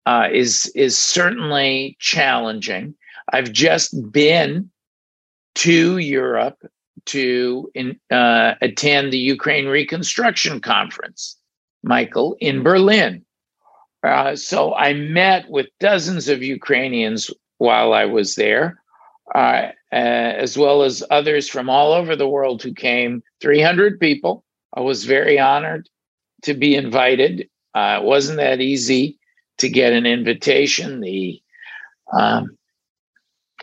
uh, 0.06 0.28
is 0.32 0.66
is 0.74 0.96
certainly 0.96 1.96
challenging. 1.98 2.94
I've 3.32 3.52
just 3.52 4.12
been 4.12 4.70
to 5.56 5.98
Europe 5.98 6.64
to 7.06 7.70
in, 7.74 7.98
uh, 8.10 8.54
attend 8.60 9.12
the 9.12 9.18
Ukraine 9.18 9.66
Reconstruction 9.66 10.60
Conference, 10.60 11.36
Michael, 11.82 12.36
in 12.40 12.62
Berlin. 12.62 13.24
Uh, 14.02 14.34
so 14.36 14.74
I 14.74 14.94
met 14.94 15.48
with 15.50 15.66
dozens 15.78 16.28
of 16.28 16.42
Ukrainians 16.42 17.30
while 17.58 17.92
I 17.92 18.06
was 18.06 18.34
there, 18.34 18.82
uh, 19.34 19.68
uh, 19.92 19.94
as 19.94 20.56
well 20.56 20.82
as 20.82 21.04
others 21.10 21.48
from 21.48 21.68
all 21.68 21.92
over 21.92 22.16
the 22.16 22.28
world 22.28 22.62
who 22.62 22.72
came. 22.72 23.22
300 23.40 24.00
people. 24.00 24.44
I 24.74 24.80
was 24.80 25.04
very 25.04 25.38
honored 25.38 25.88
to 26.42 26.54
be 26.54 26.74
invited. 26.74 27.48
Uh, 27.74 27.98
it 28.00 28.04
wasn't 28.04 28.38
that 28.38 28.60
easy 28.60 29.18
to 29.58 29.68
get 29.68 29.92
an 29.92 30.06
invitation. 30.06 31.00
The 31.00 31.40
um, 32.12 32.56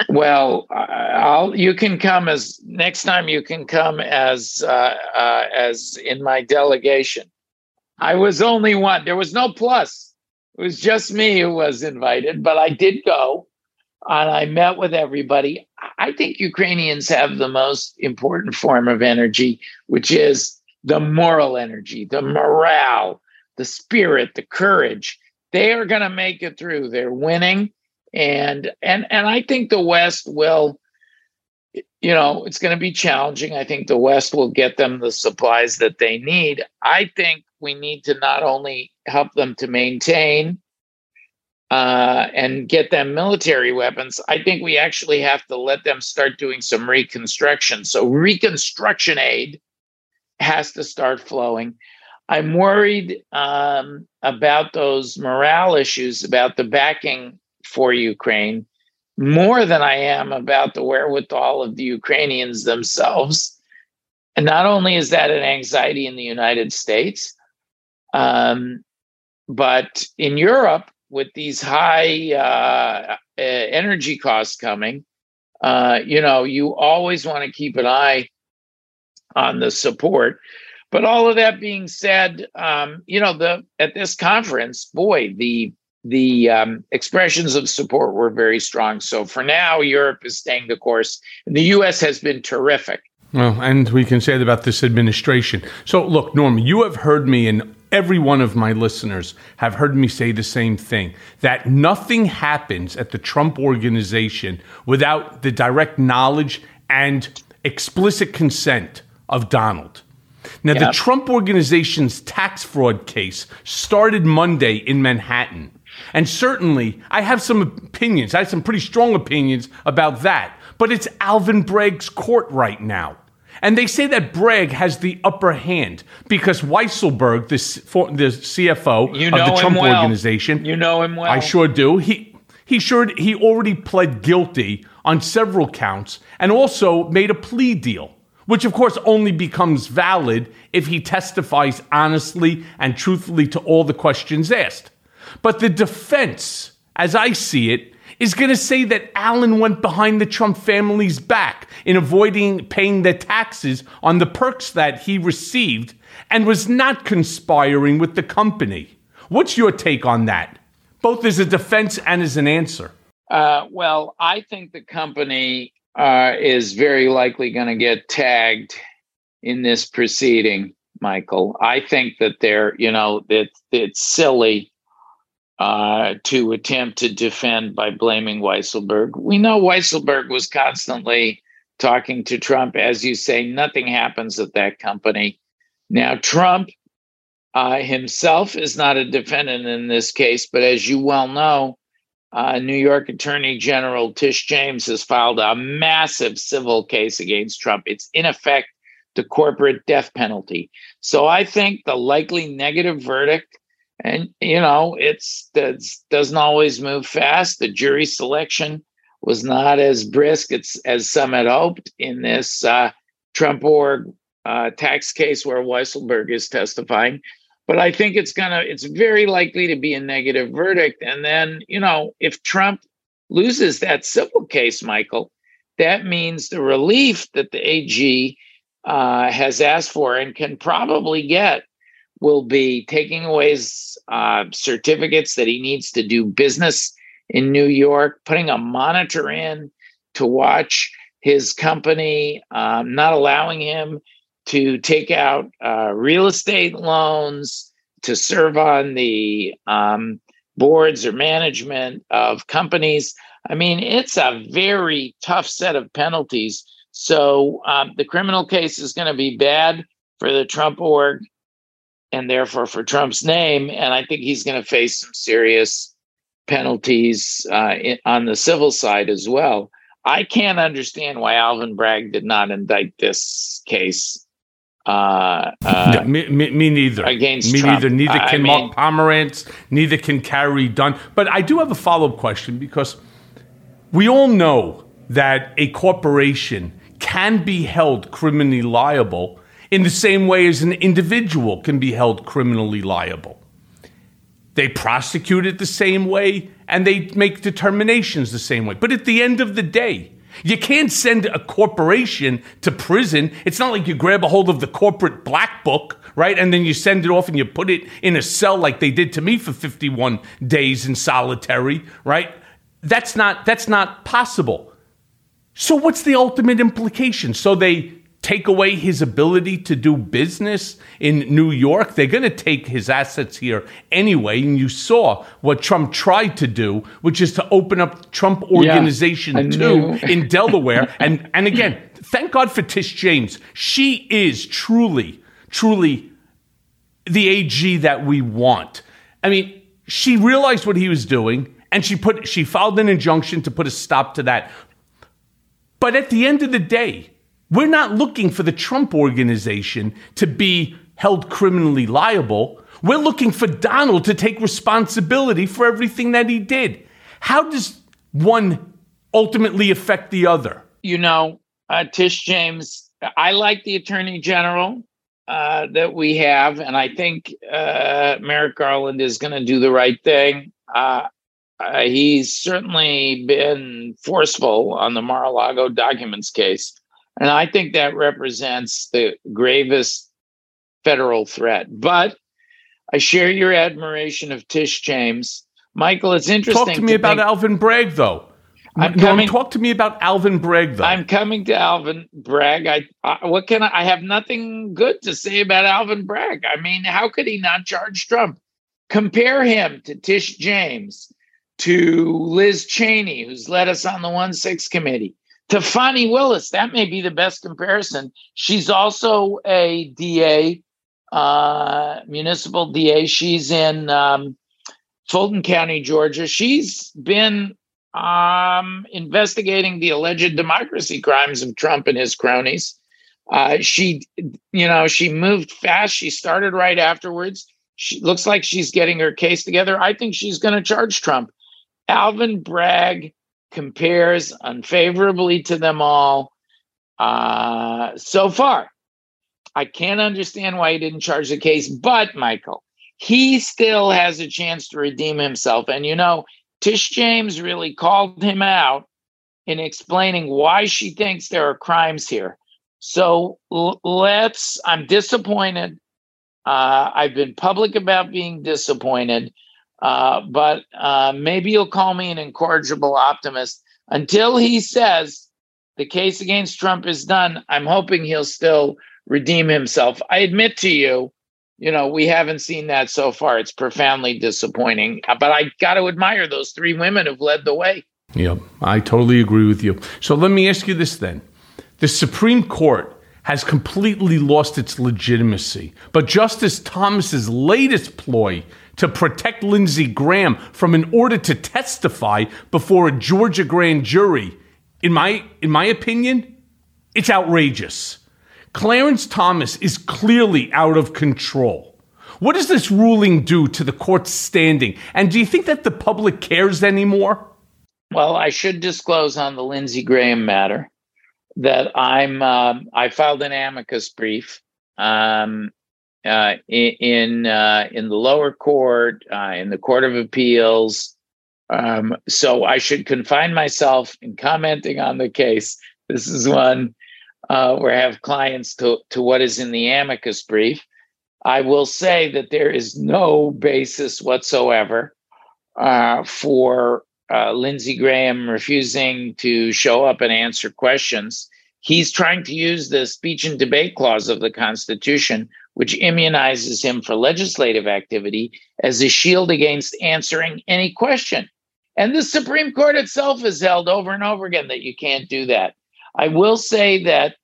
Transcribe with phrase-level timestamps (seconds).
[0.09, 5.97] well, I'll you can come as next time you can come as uh, uh, as
[5.97, 7.29] in my delegation.
[7.99, 9.05] I was only one.
[9.05, 10.13] There was no plus.
[10.57, 13.47] It was just me who was invited, but I did go
[14.07, 15.67] and I met with everybody.
[15.97, 22.05] I think Ukrainians have the most important form of energy, which is the moral energy,
[22.05, 23.21] the morale,
[23.57, 25.19] the spirit, the courage.
[25.51, 26.89] They are going to make it through.
[26.89, 27.71] They're winning,
[28.13, 30.79] and and and I think the West will.
[32.01, 33.53] You know, it's going to be challenging.
[33.53, 36.63] I think the West will get them the supplies that they need.
[36.83, 40.59] I think we need to not only help them to maintain
[41.71, 46.37] uh, and get them military weapons, I think we actually have to let them start
[46.37, 47.83] doing some reconstruction.
[47.83, 49.59] So, reconstruction aid
[50.39, 51.75] has to start flowing.
[52.29, 58.65] I'm worried um, about those morale issues, about the backing for Ukraine,
[59.17, 63.59] more than I am about the wherewithal of the Ukrainians themselves.
[64.35, 67.33] And not only is that an anxiety in the United States,
[68.13, 68.83] um,
[69.47, 75.05] but in Europe, with these high uh, energy costs coming,
[75.61, 78.27] uh, you know, you always want to keep an eye
[79.35, 80.39] on the support.
[80.91, 85.73] But all of that being said, um, you know, the at this conference, boy, the
[86.09, 89.01] the um, expressions of support were very strong.
[89.01, 91.19] So for now, Europe is staying the course.
[91.45, 91.99] And The U.S.
[92.01, 93.01] has been terrific.
[93.33, 95.61] Well, and we can say that about this administration.
[95.85, 99.95] So, look, Norm, you have heard me, and every one of my listeners have heard
[99.95, 105.99] me say the same thing that nothing happens at the Trump organization without the direct
[105.99, 110.01] knowledge and explicit consent of Donald.
[110.63, 115.76] Now, the Trump organization's tax fraud case started Monday in Manhattan.
[116.13, 118.33] And certainly, I have some opinions.
[118.33, 120.57] I have some pretty strong opinions about that.
[120.77, 123.17] But it's Alvin Bragg's court right now.
[123.61, 127.57] And they say that Bragg has the upper hand because Weisselberg, the,
[128.13, 129.95] the CFO you know of the Trump well.
[129.95, 131.31] organization, you know him well.
[131.31, 131.97] I sure do.
[131.97, 137.73] He he sure he already pled guilty on several counts and also made a plea
[137.73, 138.13] deal
[138.47, 143.93] which of course only becomes valid if he testifies honestly and truthfully to all the
[143.93, 144.89] questions asked.
[145.41, 150.19] But the defense, as I see it, is going to say that Allen went behind
[150.19, 155.93] the Trump family's back in avoiding paying the taxes on the perks that he received
[156.31, 158.97] and was not conspiring with the company.
[159.29, 160.57] What's your take on that?
[161.01, 162.91] Both as a defense and as an answer.
[163.29, 168.73] Uh, well, I think the company uh, is very likely going to get tagged
[169.43, 171.55] in this proceeding, Michael.
[171.61, 174.71] I think that they're, you know, that it's silly
[175.59, 179.17] uh, to attempt to defend by blaming Weisselberg.
[179.17, 181.41] We know Weisselberg was constantly
[181.79, 182.75] talking to Trump.
[182.75, 185.39] As you say, nothing happens at that company.
[185.89, 186.69] Now, Trump
[187.53, 191.77] uh, himself is not a defendant in this case, but as you well know,
[192.31, 197.83] uh, New York Attorney General Tish James has filed a massive civil case against Trump.
[197.85, 198.67] It's in effect
[199.15, 200.69] the corporate death penalty.
[200.99, 203.57] So I think the likely negative verdict,
[204.07, 207.59] and you know, it's that doesn't always move fast.
[207.59, 208.83] The jury selection
[209.21, 212.91] was not as brisk as, as some had hoped in this uh,
[213.33, 214.13] Trump org
[214.45, 217.21] uh, tax case where Weisselberg is testifying.
[217.67, 221.03] But I think it's gonna, it's very likely to be a negative verdict.
[221.03, 222.81] And then, you know, if Trump
[223.29, 225.31] loses that civil case, Michael,
[225.77, 228.37] that means the relief that the AG
[228.85, 231.63] uh, has asked for and can probably get
[232.19, 236.93] will be taking away his uh, certificates that he needs to do business
[237.29, 239.71] in New York, putting a monitor in
[240.13, 240.91] to watch
[241.21, 243.99] his company, um, not allowing him
[244.45, 247.71] to take out uh, real estate loans,
[248.03, 250.19] to serve on the um,
[250.55, 253.13] boards or management of companies.
[253.49, 256.63] I mean, it's a very tough set of penalties.
[256.91, 259.83] So um, the criminal case is going to be bad
[260.19, 261.23] for the Trump org
[262.11, 263.69] and therefore for Trump's name.
[263.69, 265.93] And I think he's going to face some serious
[266.47, 269.69] penalties uh, in, on the civil side as well.
[270.05, 274.25] I can't understand why Alvin Bragg did not indict this case.
[274.85, 277.03] Uh, uh, me, me, me, neither.
[277.03, 277.83] Against me Trump.
[277.83, 277.89] neither.
[277.93, 279.51] Neither I can mean- Mark Pomerantz.
[279.69, 280.97] Neither can Carey Dunne.
[281.13, 282.95] But I do have a follow up question because
[283.91, 289.39] we all know that a corporation can be held criminally liable
[289.71, 293.41] in the same way as an individual can be held criminally liable.
[294.55, 298.73] They prosecute it the same way and they make determinations the same way.
[298.73, 300.11] But at the end of the day,
[300.43, 303.31] you can't send a corporation to prison.
[303.45, 306.37] It's not like you grab a hold of the corporate black book, right?
[306.37, 308.91] And then you send it off and you put it in a cell like they
[308.91, 312.33] did to me for 51 days in solitary, right?
[312.81, 314.73] That's not that's not possible.
[315.53, 317.33] So what's the ultimate implication?
[317.33, 317.93] So they
[318.27, 321.95] take away his ability to do business in New York.
[321.95, 324.41] They're going to take his assets here anyway.
[324.41, 329.37] And you saw what Trump tried to do, which is to open up Trump Organization
[329.37, 330.93] I 2 in Delaware.
[330.99, 333.39] and and again, thank God for Tish James.
[333.53, 336.11] She is truly, truly
[337.05, 338.81] the AG that we want.
[339.23, 343.41] I mean, she realized what he was doing and she put she filed an injunction
[343.43, 344.51] to put a stop to that.
[345.79, 347.11] But at the end of the day,
[347.49, 352.61] we're not looking for the Trump organization to be held criminally liable.
[352.83, 356.87] We're looking for Donald to take responsibility for everything that he did.
[357.19, 357.79] How does
[358.11, 358.73] one
[359.13, 360.63] ultimately affect the other?
[360.87, 364.83] you know, uh, Tish James, I like the attorney general
[365.27, 369.71] uh, that we have, and I think uh, Merrick Garland is going to do the
[369.71, 370.53] right thing.
[370.73, 371.07] Uh,
[371.59, 376.76] uh, he's certainly been forceful on the Mar a Lago documents case,
[377.19, 380.09] and I think that represents the gravest
[380.83, 381.67] federal threat.
[381.69, 382.17] But
[382.93, 385.45] I share your admiration of Tish James.
[385.73, 386.65] Michael, it's interesting.
[386.65, 388.25] Talk to me about think- Alvin Bragg, though.
[388.79, 390.83] I'm No, coming- talk to me about Alvin Bragg, though.
[390.83, 392.67] I'm coming to Alvin Bragg.
[392.67, 396.43] I, I what can I, I have nothing good to say about Alvin Bragg.
[396.45, 398.39] I mean, how could he not charge Trump?
[398.89, 401.11] Compare him to Tish James,
[401.59, 405.15] to Liz Cheney, who's led us on the one six committee,
[405.49, 406.49] to Fani Willis.
[406.49, 408.11] That may be the best comparison.
[408.33, 410.61] She's also a DA,
[411.11, 413.05] uh, municipal DA.
[413.05, 414.35] She's in um,
[415.09, 416.27] Fulton County, Georgia.
[416.27, 417.55] She's been
[417.93, 422.77] um, investigating the alleged democracy crimes of Trump and his cronies.
[423.31, 424.07] Uh, she,
[424.51, 425.93] you know, she moved fast.
[425.93, 427.45] She started right afterwards.
[427.75, 429.79] She looks like she's getting her case together.
[429.79, 431.31] I think she's going to charge Trump.
[431.87, 433.13] Alvin Bragg
[433.51, 436.31] compares unfavorably to them all
[436.99, 438.69] uh, so far.
[439.55, 442.63] I can't understand why he didn't charge the case, but Michael,
[442.97, 445.65] he still has a chance to redeem himself.
[445.67, 446.25] And you know,
[446.61, 448.87] Tish James really called him out
[449.47, 452.37] in explaining why she thinks there are crimes here.
[452.79, 455.79] So l- let's, I'm disappointed.
[456.45, 459.33] Uh, I've been public about being disappointed,
[459.81, 463.63] uh, but uh, maybe you'll call me an incorrigible optimist.
[463.89, 465.27] Until he says
[465.77, 468.75] the case against Trump is done, I'm hoping he'll still
[469.07, 470.01] redeem himself.
[470.09, 471.11] I admit to you,
[471.57, 473.39] you know, we haven't seen that so far.
[473.39, 475.01] It's profoundly disappointing.
[475.07, 477.85] Uh, But I got to admire those three women who've led the way.
[478.13, 479.79] Yep, I totally agree with you.
[479.99, 481.21] So let me ask you this then.
[481.79, 482.93] The Supreme Court
[483.23, 488.43] has completely lost its legitimacy, but Justice Thomas's latest ploy
[488.77, 494.37] to protect Lindsey Graham from an order to testify before a Georgia grand jury,
[494.81, 496.37] in my in my opinion,
[496.95, 497.99] it's outrageous.
[498.53, 501.77] Clarence Thomas is clearly out of control.
[502.19, 504.75] What does this ruling do to the court's standing?
[504.93, 507.29] And do you think that the public cares anymore?
[507.91, 510.69] Well, I should disclose on the Lindsey Graham matter
[511.37, 514.41] that I'm um, I filed an amicus brief
[514.77, 515.51] um,
[516.07, 520.95] uh, in uh, in the lower court, uh, in the Court of Appeals.
[521.49, 525.57] Um, so I should confine myself in commenting on the case.
[525.87, 526.75] This is one
[527.29, 530.61] uh, where I have clients to to what is in the amicus brief.
[531.25, 534.95] I will say that there is no basis whatsoever
[535.57, 541.29] uh, for uh, Lindsey Graham refusing to show up and answer questions.
[541.61, 546.83] He's trying to use the speech and debate clause of the Constitution, which immunizes him
[546.83, 548.31] for legislative activity,
[548.61, 551.27] as a shield against answering any question.
[551.75, 555.25] And the Supreme Court itself has held over and over again that you can't do
[555.25, 555.55] that.
[555.97, 557.15] I will say that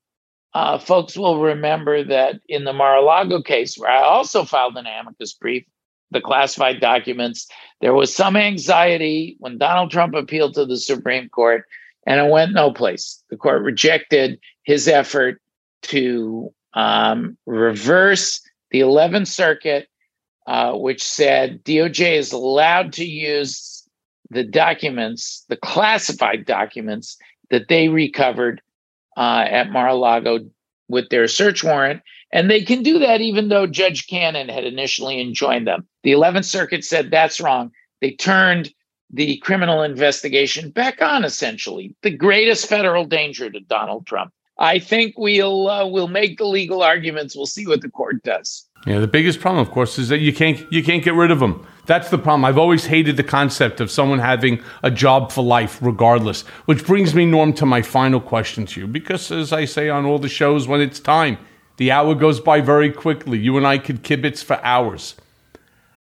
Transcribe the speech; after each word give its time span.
uh, 0.55 0.80
folks 0.80 1.15
will 1.15 1.41
remember 1.41 2.03
that 2.05 2.39
in 2.49 2.64
the 2.64 2.73
Mar 2.73 2.95
a 2.95 3.01
Lago 3.03 3.39
case, 3.39 3.77
where 3.77 3.91
I 3.91 4.01
also 4.01 4.45
filed 4.45 4.77
an 4.77 4.88
amicus 4.88 5.34
brief, 5.34 5.64
the 6.10 6.19
classified 6.19 6.81
documents, 6.81 7.47
there 7.81 7.93
was 7.93 8.15
some 8.15 8.35
anxiety 8.35 9.35
when 9.38 9.60
Donald 9.60 9.91
Trump 9.91 10.15
appealed 10.15 10.55
to 10.55 10.65
the 10.65 10.77
Supreme 10.77 11.30
Court, 11.30 11.65
and 12.07 12.19
it 12.19 12.31
went 12.31 12.53
no 12.53 12.72
place. 12.72 13.23
The 13.30 13.38
court 13.38 13.61
rejected 13.61 14.39
his 14.64 14.88
effort 14.88 15.39
to 15.84 16.51
um, 16.74 17.38
reverse 17.45 18.41
the 18.72 18.82
11th 18.82 19.28
Circuit, 19.28 19.88
uh, 20.48 20.74
which 20.74 21.04
said 21.04 21.64
DOJ 21.64 22.18
is 22.18 22.32
allowed 22.32 22.94
to 22.94 23.06
use 23.06 23.88
the 24.30 24.44
documents, 24.44 25.45
the 25.50 25.58
classified 25.58 26.45
documents 26.45 27.18
that 27.50 27.68
they 27.68 27.88
recovered 27.88 28.62
uh, 29.16 29.45
at 29.48 29.72
Mar-a-Lago 29.72 30.40
with 30.90 31.10
their 31.10 31.28
search 31.28 31.64
warrant. 31.64 32.02
And 32.32 32.50
they 32.50 32.64
can 32.64 32.82
do 32.82 32.98
that 33.00 33.22
even 33.22 33.50
though 33.50 33.68
Judge 33.68 34.08
Cannon 34.08 34.50
had 34.50 34.66
initially 34.66 35.22
enjoined 35.22 35.68
them. 35.68 35.88
The 36.02 36.12
11th 36.12 36.45
Circuit 36.45 36.84
said 36.84 37.12
that's 37.12 37.40
wrong. 37.40 37.72
They 38.02 38.12
turned 38.12 38.74
the 39.12 39.38
criminal 39.38 39.84
investigation 39.84 40.72
back 40.72 41.02
on, 41.02 41.24
essentially, 41.24 41.95
the 42.02 42.10
greatest 42.10 42.66
federal 42.66 43.06
danger 43.06 43.50
to 43.52 43.60
Donald 43.60 44.08
Trump. 44.08 44.34
I 44.60 44.80
think 44.80 45.16
we'll 45.18 45.70
uh, 45.70 45.86
we'll 45.88 46.08
make 46.08 46.38
the 46.38 46.46
legal 46.46 46.84
arguments. 46.84 47.36
We'll 47.36 47.46
see 47.46 47.66
what 47.68 47.82
the 47.82 47.90
court 47.90 48.24
does. 48.24 48.68
Yeah, 48.86 49.00
the 49.00 49.08
biggest 49.08 49.40
problem, 49.40 49.66
of 49.66 49.72
course, 49.72 49.98
is 49.98 50.10
that 50.10 50.20
you 50.20 50.34
can't 50.34 50.72
you 50.72 50.84
can't 50.84 51.04
get 51.04 51.14
rid 51.14 51.32
of 51.32 51.40
them. 51.40 51.66
That's 51.86 52.10
the 52.10 52.18
problem. 52.18 52.46
I've 52.46 52.58
always 52.58 52.86
hated 52.86 53.18
the 53.18 53.24
concept 53.24 53.82
of 53.82 53.90
someone 53.90 54.20
having 54.20 54.62
a 54.84 54.92
job 54.92 55.32
for 55.32 55.44
life, 55.44 55.80
regardless. 55.82 56.42
Which 56.66 56.86
brings 56.86 57.16
me, 57.16 57.26
Norm, 57.26 57.54
to 57.54 57.66
my 57.66 57.82
final 57.82 58.20
question 58.20 58.66
to 58.68 58.82
you, 58.82 58.88
because 58.88 59.32
as 59.32 59.52
I 59.54 59.66
say 59.66 59.90
on 59.90 60.06
all 60.06 60.20
the 60.20 60.30
shows, 60.30 60.68
when 60.68 60.82
it's 60.82 61.00
time, 61.00 61.38
the 61.78 61.92
hour 61.92 62.14
goes 62.14 62.40
by 62.40 62.62
very 62.62 62.92
quickly. 62.92 63.40
You 63.40 63.58
and 63.58 63.66
I 63.66 63.78
could 63.78 64.04
kibitz 64.04 64.44
for 64.44 64.64
hours. 64.64 65.16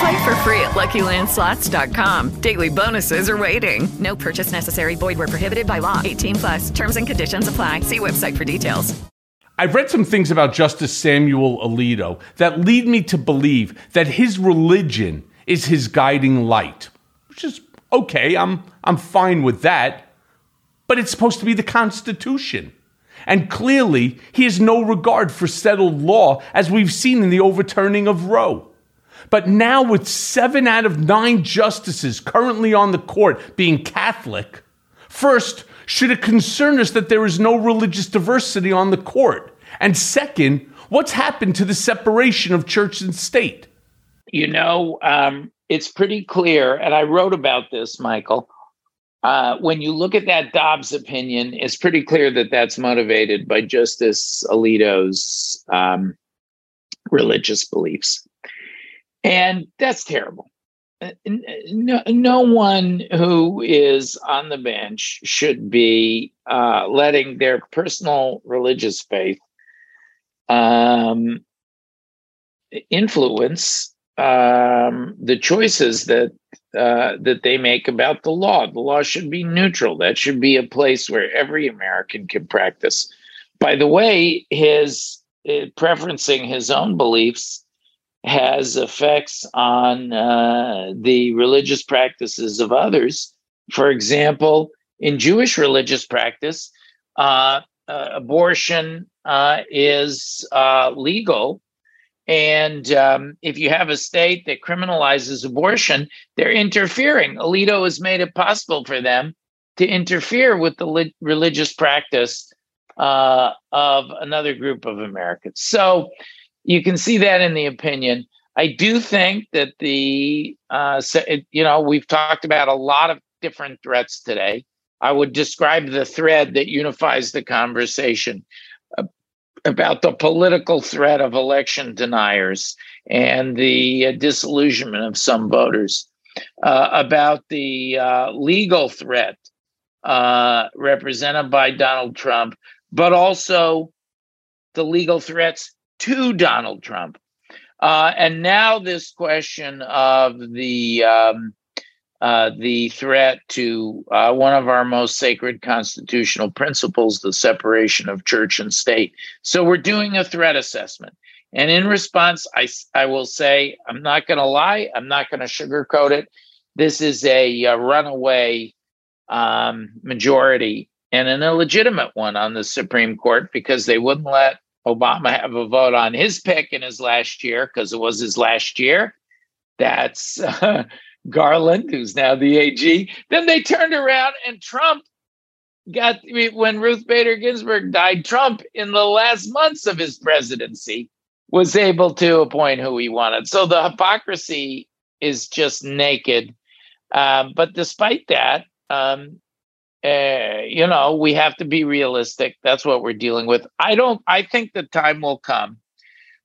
Play 0.00 0.24
for 0.24 0.34
free 0.36 0.60
at 0.60 0.72
LuckyLandSlots.com. 0.72 2.40
Daily 2.40 2.68
bonuses 2.68 3.30
are 3.30 3.36
waiting. 3.36 3.88
No 3.98 4.14
purchase 4.14 4.52
necessary. 4.52 4.94
Void 4.94 5.18
where 5.18 5.28
prohibited 5.28 5.66
by 5.66 5.78
law. 5.78 6.02
18 6.04 6.34
plus. 6.36 6.70
Terms 6.70 6.96
and 6.96 7.06
conditions 7.06 7.48
apply. 7.48 7.80
See 7.80 7.98
website 7.98 8.36
for 8.36 8.44
details. 8.44 8.94
I've 9.58 9.74
read 9.74 9.88
some 9.88 10.04
things 10.04 10.30
about 10.30 10.52
Justice 10.52 10.94
Samuel 10.94 11.58
Alito 11.66 12.20
that 12.36 12.60
lead 12.60 12.86
me 12.86 13.02
to 13.04 13.16
believe 13.16 13.74
that 13.92 14.06
his 14.06 14.38
religion 14.38 15.24
is 15.46 15.64
his 15.64 15.88
guiding 15.88 16.44
light, 16.44 16.90
which 17.28 17.42
is 17.42 17.62
okay. 17.90 18.36
I'm 18.36 18.64
I'm 18.84 18.98
fine 18.98 19.42
with 19.42 19.62
that. 19.62 20.12
But 20.88 20.98
it's 20.98 21.10
supposed 21.10 21.38
to 21.38 21.46
be 21.46 21.54
the 21.54 21.62
Constitution. 21.62 22.72
And 23.26 23.48
clearly, 23.48 24.18
he 24.30 24.44
has 24.44 24.60
no 24.60 24.82
regard 24.82 25.32
for 25.32 25.46
settled 25.46 26.02
law, 26.02 26.42
as 26.52 26.70
we've 26.70 26.92
seen 26.92 27.22
in 27.22 27.30
the 27.30 27.40
overturning 27.40 28.06
of 28.06 28.26
Roe. 28.26 28.68
But 29.36 29.48
now, 29.48 29.82
with 29.82 30.08
seven 30.08 30.66
out 30.66 30.86
of 30.86 30.98
nine 30.98 31.42
justices 31.42 32.20
currently 32.20 32.72
on 32.72 32.92
the 32.92 32.98
court 32.98 33.54
being 33.54 33.84
Catholic, 33.84 34.62
first, 35.10 35.66
should 35.84 36.10
it 36.10 36.22
concern 36.22 36.80
us 36.80 36.92
that 36.92 37.10
there 37.10 37.26
is 37.26 37.38
no 37.38 37.54
religious 37.54 38.06
diversity 38.06 38.72
on 38.72 38.92
the 38.92 38.96
court? 38.96 39.54
And 39.78 39.94
second, 39.94 40.60
what's 40.88 41.12
happened 41.12 41.54
to 41.56 41.66
the 41.66 41.74
separation 41.74 42.54
of 42.54 42.64
church 42.64 43.02
and 43.02 43.14
state? 43.14 43.66
You 44.32 44.46
know, 44.46 44.98
um, 45.02 45.52
it's 45.68 45.92
pretty 45.92 46.24
clear, 46.24 46.74
and 46.74 46.94
I 46.94 47.02
wrote 47.02 47.34
about 47.34 47.70
this, 47.70 48.00
Michael. 48.00 48.48
Uh, 49.22 49.58
when 49.58 49.82
you 49.82 49.92
look 49.92 50.14
at 50.14 50.24
that 50.24 50.54
Dobbs 50.54 50.94
opinion, 50.94 51.52
it's 51.52 51.76
pretty 51.76 52.02
clear 52.02 52.30
that 52.30 52.50
that's 52.50 52.78
motivated 52.78 53.46
by 53.46 53.60
Justice 53.60 54.42
Alito's 54.48 55.62
um, 55.70 56.16
religious 57.10 57.66
beliefs. 57.66 58.25
And 59.26 59.66
that's 59.78 60.04
terrible. 60.04 60.50
Uh, 61.00 61.10
No, 61.26 62.02
no 62.06 62.40
one 62.40 63.02
who 63.12 63.60
is 63.60 64.16
on 64.16 64.48
the 64.48 64.56
bench 64.56 65.20
should 65.24 65.68
be 65.68 66.32
uh, 66.48 66.86
letting 66.88 67.38
their 67.38 67.60
personal 67.72 68.40
religious 68.44 69.02
faith 69.02 69.38
um, 70.48 71.44
influence 72.88 73.92
um, 74.16 75.14
the 75.22 75.38
choices 75.38 76.04
that 76.04 76.32
uh, 76.78 77.16
that 77.20 77.42
they 77.42 77.58
make 77.58 77.88
about 77.88 78.22
the 78.22 78.30
law. 78.30 78.66
The 78.66 78.80
law 78.80 79.02
should 79.02 79.28
be 79.28 79.44
neutral. 79.44 79.98
That 79.98 80.16
should 80.16 80.40
be 80.40 80.56
a 80.56 80.62
place 80.62 81.10
where 81.10 81.34
every 81.34 81.66
American 81.66 82.28
can 82.28 82.46
practice. 82.46 83.12
By 83.58 83.76
the 83.76 83.86
way, 83.88 84.46
his 84.50 85.18
uh, 85.48 85.66
preferencing 85.76 86.46
his 86.46 86.70
own 86.70 86.96
beliefs 86.96 87.65
has 88.26 88.76
effects 88.76 89.46
on 89.54 90.12
uh, 90.12 90.92
the 90.96 91.32
religious 91.34 91.82
practices 91.82 92.60
of 92.60 92.72
others. 92.72 93.32
For 93.72 93.90
example, 93.90 94.70
in 94.98 95.18
Jewish 95.18 95.56
religious 95.56 96.04
practice, 96.04 96.70
uh, 97.16 97.60
uh, 97.88 98.08
abortion 98.12 99.08
uh, 99.24 99.60
is 99.70 100.46
uh, 100.52 100.90
legal. 100.96 101.60
And 102.26 102.90
um, 102.92 103.36
if 103.42 103.56
you 103.58 103.70
have 103.70 103.88
a 103.88 103.96
state 103.96 104.44
that 104.46 104.60
criminalizes 104.60 105.44
abortion, 105.44 106.08
they're 106.36 106.50
interfering. 106.50 107.36
Alito 107.36 107.84
has 107.84 108.00
made 108.00 108.20
it 108.20 108.34
possible 108.34 108.84
for 108.84 109.00
them 109.00 109.36
to 109.76 109.86
interfere 109.86 110.56
with 110.56 110.76
the 110.78 110.86
li- 110.86 111.14
religious 111.20 111.72
practice 111.72 112.52
uh, 112.96 113.52
of 113.70 114.06
another 114.20 114.54
group 114.54 114.84
of 114.84 114.98
Americans. 114.98 115.60
So 115.60 116.08
you 116.66 116.82
can 116.82 116.96
see 116.96 117.16
that 117.18 117.40
in 117.40 117.54
the 117.54 117.66
opinion. 117.66 118.26
I 118.56 118.66
do 118.66 119.00
think 119.00 119.46
that 119.52 119.74
the, 119.78 120.56
uh, 120.70 121.00
you 121.52 121.62
know, 121.62 121.80
we've 121.80 122.06
talked 122.06 122.44
about 122.44 122.68
a 122.68 122.74
lot 122.74 123.10
of 123.10 123.20
different 123.40 123.80
threats 123.82 124.20
today. 124.20 124.64
I 125.00 125.12
would 125.12 125.32
describe 125.32 125.90
the 125.90 126.04
thread 126.04 126.54
that 126.54 126.68
unifies 126.68 127.30
the 127.30 127.42
conversation 127.42 128.44
uh, 128.98 129.04
about 129.64 130.02
the 130.02 130.12
political 130.12 130.80
threat 130.80 131.20
of 131.20 131.34
election 131.34 131.94
deniers 131.94 132.74
and 133.08 133.56
the 133.56 134.06
uh, 134.06 134.12
disillusionment 134.12 135.04
of 135.04 135.16
some 135.16 135.48
voters, 135.48 136.08
uh, 136.64 136.88
about 136.92 137.44
the 137.48 137.98
uh, 137.98 138.32
legal 138.32 138.88
threat 138.88 139.36
uh, 140.02 140.68
represented 140.74 141.50
by 141.50 141.70
Donald 141.70 142.16
Trump, 142.16 142.54
but 142.90 143.12
also 143.12 143.92
the 144.74 144.84
legal 144.84 145.20
threats 145.20 145.75
to 146.00 146.32
Donald 146.32 146.82
Trump. 146.82 147.18
Uh, 147.80 148.12
and 148.16 148.42
now 148.42 148.78
this 148.78 149.10
question 149.10 149.82
of 149.82 150.38
the 150.52 151.04
um, 151.04 151.54
uh, 152.22 152.50
the 152.58 152.88
threat 152.88 153.40
to 153.48 154.04
uh, 154.10 154.32
one 154.32 154.54
of 154.54 154.68
our 154.68 154.84
most 154.84 155.18
sacred 155.18 155.60
constitutional 155.60 156.50
principles, 156.50 157.20
the 157.20 157.32
separation 157.32 158.08
of 158.08 158.24
church 158.24 158.58
and 158.58 158.72
state. 158.72 159.12
So 159.42 159.62
we're 159.62 159.76
doing 159.76 160.16
a 160.16 160.24
threat 160.24 160.56
assessment. 160.56 161.14
And 161.52 161.70
in 161.70 161.86
response, 161.86 162.46
I, 162.54 162.68
I 162.94 163.06
will 163.06 163.26
say, 163.26 163.76
I'm 163.86 164.02
not 164.02 164.26
going 164.26 164.38
to 164.38 164.46
lie, 164.46 164.90
I'm 164.94 165.08
not 165.08 165.28
going 165.30 165.40
to 165.40 165.46
sugarcoat 165.46 166.10
it. 166.10 166.28
This 166.74 167.00
is 167.00 167.24
a, 167.24 167.64
a 167.64 167.76
runaway 167.76 168.74
um, 169.28 169.90
majority 170.02 170.88
and 171.12 171.28
an 171.28 171.42
illegitimate 171.42 172.10
one 172.14 172.36
on 172.36 172.54
the 172.54 172.64
Supreme 172.64 173.16
Court 173.16 173.50
because 173.52 173.86
they 173.86 173.98
wouldn't 173.98 174.26
let 174.26 174.58
Obama 174.86 175.40
have 175.40 175.54
a 175.54 175.66
vote 175.66 175.94
on 175.94 176.14
his 176.14 176.40
pick 176.40 176.72
in 176.72 176.82
his 176.82 177.00
last 177.00 177.42
year 177.42 177.66
because 177.66 177.92
it 177.92 177.98
was 177.98 178.20
his 178.20 178.38
last 178.38 178.78
year. 178.78 179.14
That's 179.78 180.40
uh, 180.40 180.84
Garland, 181.28 181.90
who's 181.90 182.14
now 182.14 182.34
the 182.34 182.56
AG. 182.56 183.10
Then 183.30 183.46
they 183.46 183.62
turned 183.62 183.94
around 183.94 184.34
and 184.46 184.62
Trump 184.62 185.02
got 185.92 186.20
when 186.52 186.80
Ruth 186.80 187.06
Bader 187.06 187.36
Ginsburg 187.36 187.92
died. 187.92 188.24
Trump, 188.24 188.62
in 188.74 188.92
the 188.92 189.04
last 189.04 189.48
months 189.48 189.86
of 189.86 189.98
his 189.98 190.18
presidency, 190.18 191.10
was 191.50 191.76
able 191.76 192.14
to 192.14 192.40
appoint 192.40 192.80
who 192.80 192.98
he 192.98 193.08
wanted. 193.08 193.48
So 193.48 193.66
the 193.66 193.90
hypocrisy 193.90 194.88
is 195.20 195.48
just 195.48 195.84
naked. 195.84 196.54
Um, 197.12 197.52
but 197.54 197.72
despite 197.72 198.26
that, 198.28 198.64
um, 198.90 199.40
uh, 200.04 200.62
you 200.66 200.86
know, 200.86 201.16
we 201.16 201.34
have 201.34 201.56
to 201.56 201.64
be 201.64 201.84
realistic. 201.84 202.56
That's 202.62 202.84
what 202.84 203.02
we're 203.02 203.12
dealing 203.12 203.46
with. 203.46 203.66
I 203.78 203.94
don't. 203.94 204.22
I 204.26 204.42
think 204.42 204.72
the 204.72 204.84
time 204.84 205.20
will 205.20 205.38
come 205.38 205.78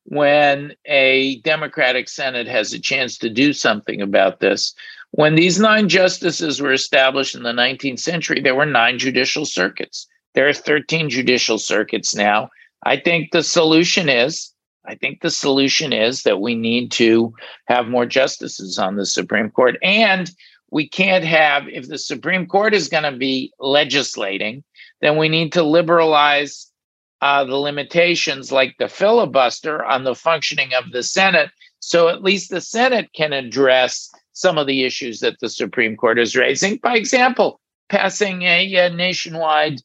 when 0.05 0.73
a 0.85 1.39
Democratic 1.41 2.09
Senate 2.09 2.47
has 2.47 2.73
a 2.73 2.79
chance 2.79 3.17
to 3.19 3.29
do 3.29 3.53
something 3.53 4.01
about 4.01 4.39
this. 4.39 4.73
When 5.11 5.35
these 5.35 5.59
nine 5.59 5.89
justices 5.89 6.61
were 6.61 6.73
established 6.73 7.35
in 7.35 7.43
the 7.43 7.51
19th 7.51 7.99
century, 7.99 8.39
there 8.39 8.55
were 8.55 8.65
nine 8.65 8.97
judicial 8.97 9.45
circuits. 9.45 10.07
There 10.33 10.47
are 10.47 10.53
13 10.53 11.09
judicial 11.09 11.57
circuits 11.57 12.15
now. 12.15 12.49
I 12.83 12.97
think 12.97 13.31
the 13.31 13.43
solution 13.43 14.09
is 14.09 14.51
I 14.85 14.95
think 14.95 15.21
the 15.21 15.29
solution 15.29 15.93
is 15.93 16.23
that 16.23 16.41
we 16.41 16.55
need 16.55 16.91
to 16.93 17.33
have 17.65 17.87
more 17.87 18.05
justices 18.05 18.79
on 18.79 18.95
the 18.95 19.05
Supreme 19.05 19.51
Court. 19.51 19.77
And 19.83 20.31
we 20.71 20.87
can't 20.87 21.23
have, 21.25 21.67
if 21.67 21.87
the 21.87 21.97
Supreme 21.97 22.47
Court 22.47 22.73
is 22.73 22.87
going 22.87 23.03
to 23.03 23.17
be 23.17 23.53
legislating, 23.59 24.63
then 25.01 25.17
we 25.17 25.29
need 25.29 25.53
to 25.53 25.63
liberalize 25.63 26.71
uh, 27.21 27.43
the 27.43 27.57
limitations 27.57 28.51
like 28.51 28.75
the 28.79 28.87
filibuster 28.87 29.83
on 29.83 30.03
the 30.03 30.15
functioning 30.15 30.73
of 30.73 30.91
the 30.91 31.03
Senate. 31.03 31.51
So 31.79 32.07
at 32.07 32.23
least 32.23 32.49
the 32.49 32.61
Senate 32.61 33.11
can 33.13 33.33
address 33.33 34.09
some 34.33 34.57
of 34.57 34.65
the 34.65 34.83
issues 34.85 35.19
that 35.19 35.39
the 35.39 35.49
Supreme 35.49 35.95
Court 35.97 36.17
is 36.17 36.35
raising. 36.35 36.77
By 36.77 36.95
example, 36.95 37.59
passing 37.89 38.43
a, 38.43 38.75
a 38.75 38.89
nationwide 38.89 39.81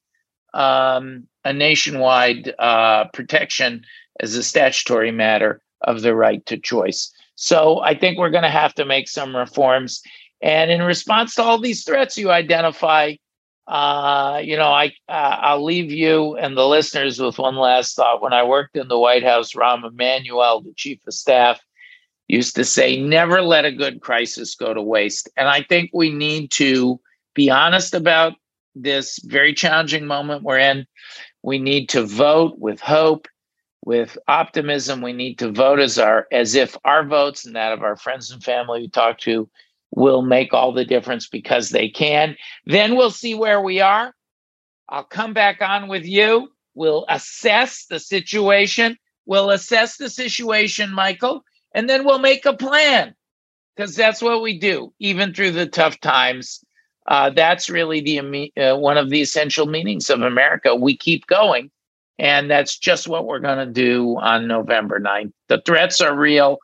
um, 0.55 1.27
a 1.45 1.53
nationwide 1.53 2.55
uh, 2.59 3.05
protection 3.13 3.85
as 4.21 4.35
a 4.35 4.43
statutory 4.43 5.13
matter 5.13 5.61
of 5.83 6.01
the 6.01 6.15
right 6.15 6.45
to 6.47 6.57
choice. 6.57 7.13
So 7.35 7.81
I 7.81 7.95
think 7.95 8.19
we're 8.19 8.31
going 8.31 8.43
to 8.43 8.49
have 8.49 8.75
to 8.75 8.87
make 8.87 9.09
some 9.09 9.37
reforms. 9.37 10.01
And 10.43 10.71
in 10.71 10.83
response 10.83 11.35
to 11.35 11.43
all 11.43 11.59
these 11.59 11.85
threats 11.85 12.19
you 12.19 12.31
identify, 12.31 13.15
uh, 13.67 14.41
you 14.45 14.57
know, 14.57 14.69
I 14.69 14.87
uh, 15.09 15.39
I'll 15.41 15.65
leave 15.65 15.91
you 15.91 16.37
and 16.37 16.57
the 16.57 16.67
listeners 16.67 17.19
with 17.19 17.39
one 17.39 17.57
last 17.57 17.97
thought. 17.97 18.23
When 18.23 18.33
I 18.33 18.45
worked 18.45 18.77
in 18.77 18.89
the 18.89 18.99
White 18.99 19.25
House, 19.25 19.55
Rahm 19.55 19.85
Emanuel, 19.85 20.61
the 20.61 20.75
chief 20.77 21.01
of 21.07 21.15
staff, 21.15 21.61
used 22.29 22.55
to 22.57 22.65
say, 22.65 23.01
"Never 23.01 23.43
let 23.43 23.65
a 23.65 23.73
good 23.73 24.01
crisis 24.01 24.55
go 24.55 24.73
to 24.73 24.83
waste." 24.83 25.29
And 25.37 25.49
I 25.49 25.63
think 25.63 25.91
we 25.93 26.11
need 26.11 26.51
to 26.53 27.01
be 27.35 27.51
honest 27.51 27.95
about 27.95 28.35
this 28.77 29.19
very 29.25 29.55
challenging 29.55 30.07
moment 30.07 30.43
we're 30.43 30.59
in. 30.59 30.87
We 31.43 31.59
need 31.59 31.89
to 31.91 32.05
vote 32.05 32.59
with 32.59 32.81
hope, 32.81 33.27
with 33.85 34.19
optimism. 34.29 35.01
We 35.01 35.13
need 35.13 35.39
to 35.39 35.51
vote 35.51 35.81
as 35.81 35.99
our 35.99 36.27
as 36.31 36.55
if 36.55 36.77
our 36.85 37.05
votes 37.05 37.47
and 37.47 37.57
that 37.57 37.73
of 37.73 37.83
our 37.83 37.97
friends 37.97 38.31
and 38.31 38.45
family 38.45 38.83
we 38.83 38.89
talk 38.89 39.19
to 39.21 39.49
will 39.97 40.23
make 40.23 40.55
all 40.55 40.73
the 40.73 40.85
difference 40.85 41.27
because 41.27 41.70
they 41.70 41.89
can. 41.89 42.36
Then 42.66 42.94
we'll 42.94 43.10
see 43.10 43.35
where 43.35 43.60
we 43.60 43.81
are. 43.81 44.14
I'll 44.89 45.02
come 45.02 45.32
back 45.32 45.60
on 45.60 45.89
with 45.89 46.05
you. 46.05 46.51
We'll 46.74 47.06
assess 47.09 47.86
the 47.86 47.98
situation. 47.98 48.98
We'll 49.24 49.51
assess 49.51 49.97
the 49.97 50.09
situation, 50.09 50.93
Michael, 50.93 51.43
and 51.74 51.89
then 51.89 52.05
we'll 52.05 52.20
make 52.20 52.47
a 52.47 52.52
plan 52.52 53.14
because 53.74 53.97
that's 53.97 54.23
what 54.23 54.43
we 54.43 54.59
do, 54.59 54.93
even 55.01 55.35
through 55.35 55.52
the 55.52 55.66
tough 55.66 55.98
times. 56.01 56.62
Uh, 57.09 57.31
that's 57.31 57.70
really 57.70 58.01
the 58.01 58.52
uh, 58.56 58.77
one 58.77 58.98
of 58.98 59.10
the 59.10 59.23
essential 59.23 59.66
meanings 59.66 60.10
of 60.10 60.23
America. 60.23 60.77
We 60.77 60.97
keep 60.97 61.27
going, 61.27 61.70
and 62.18 62.51
that's 62.51 62.78
just 62.78 63.09
what 63.09 63.27
we're 63.27 63.40
going 63.40 63.66
to 63.66 63.73
do 63.73 64.16
on 64.18 64.47
November 64.47 65.01
9th. 65.01 65.32
The 65.48 65.62
threats 65.64 66.01
are 66.01 66.14
real 66.14 66.59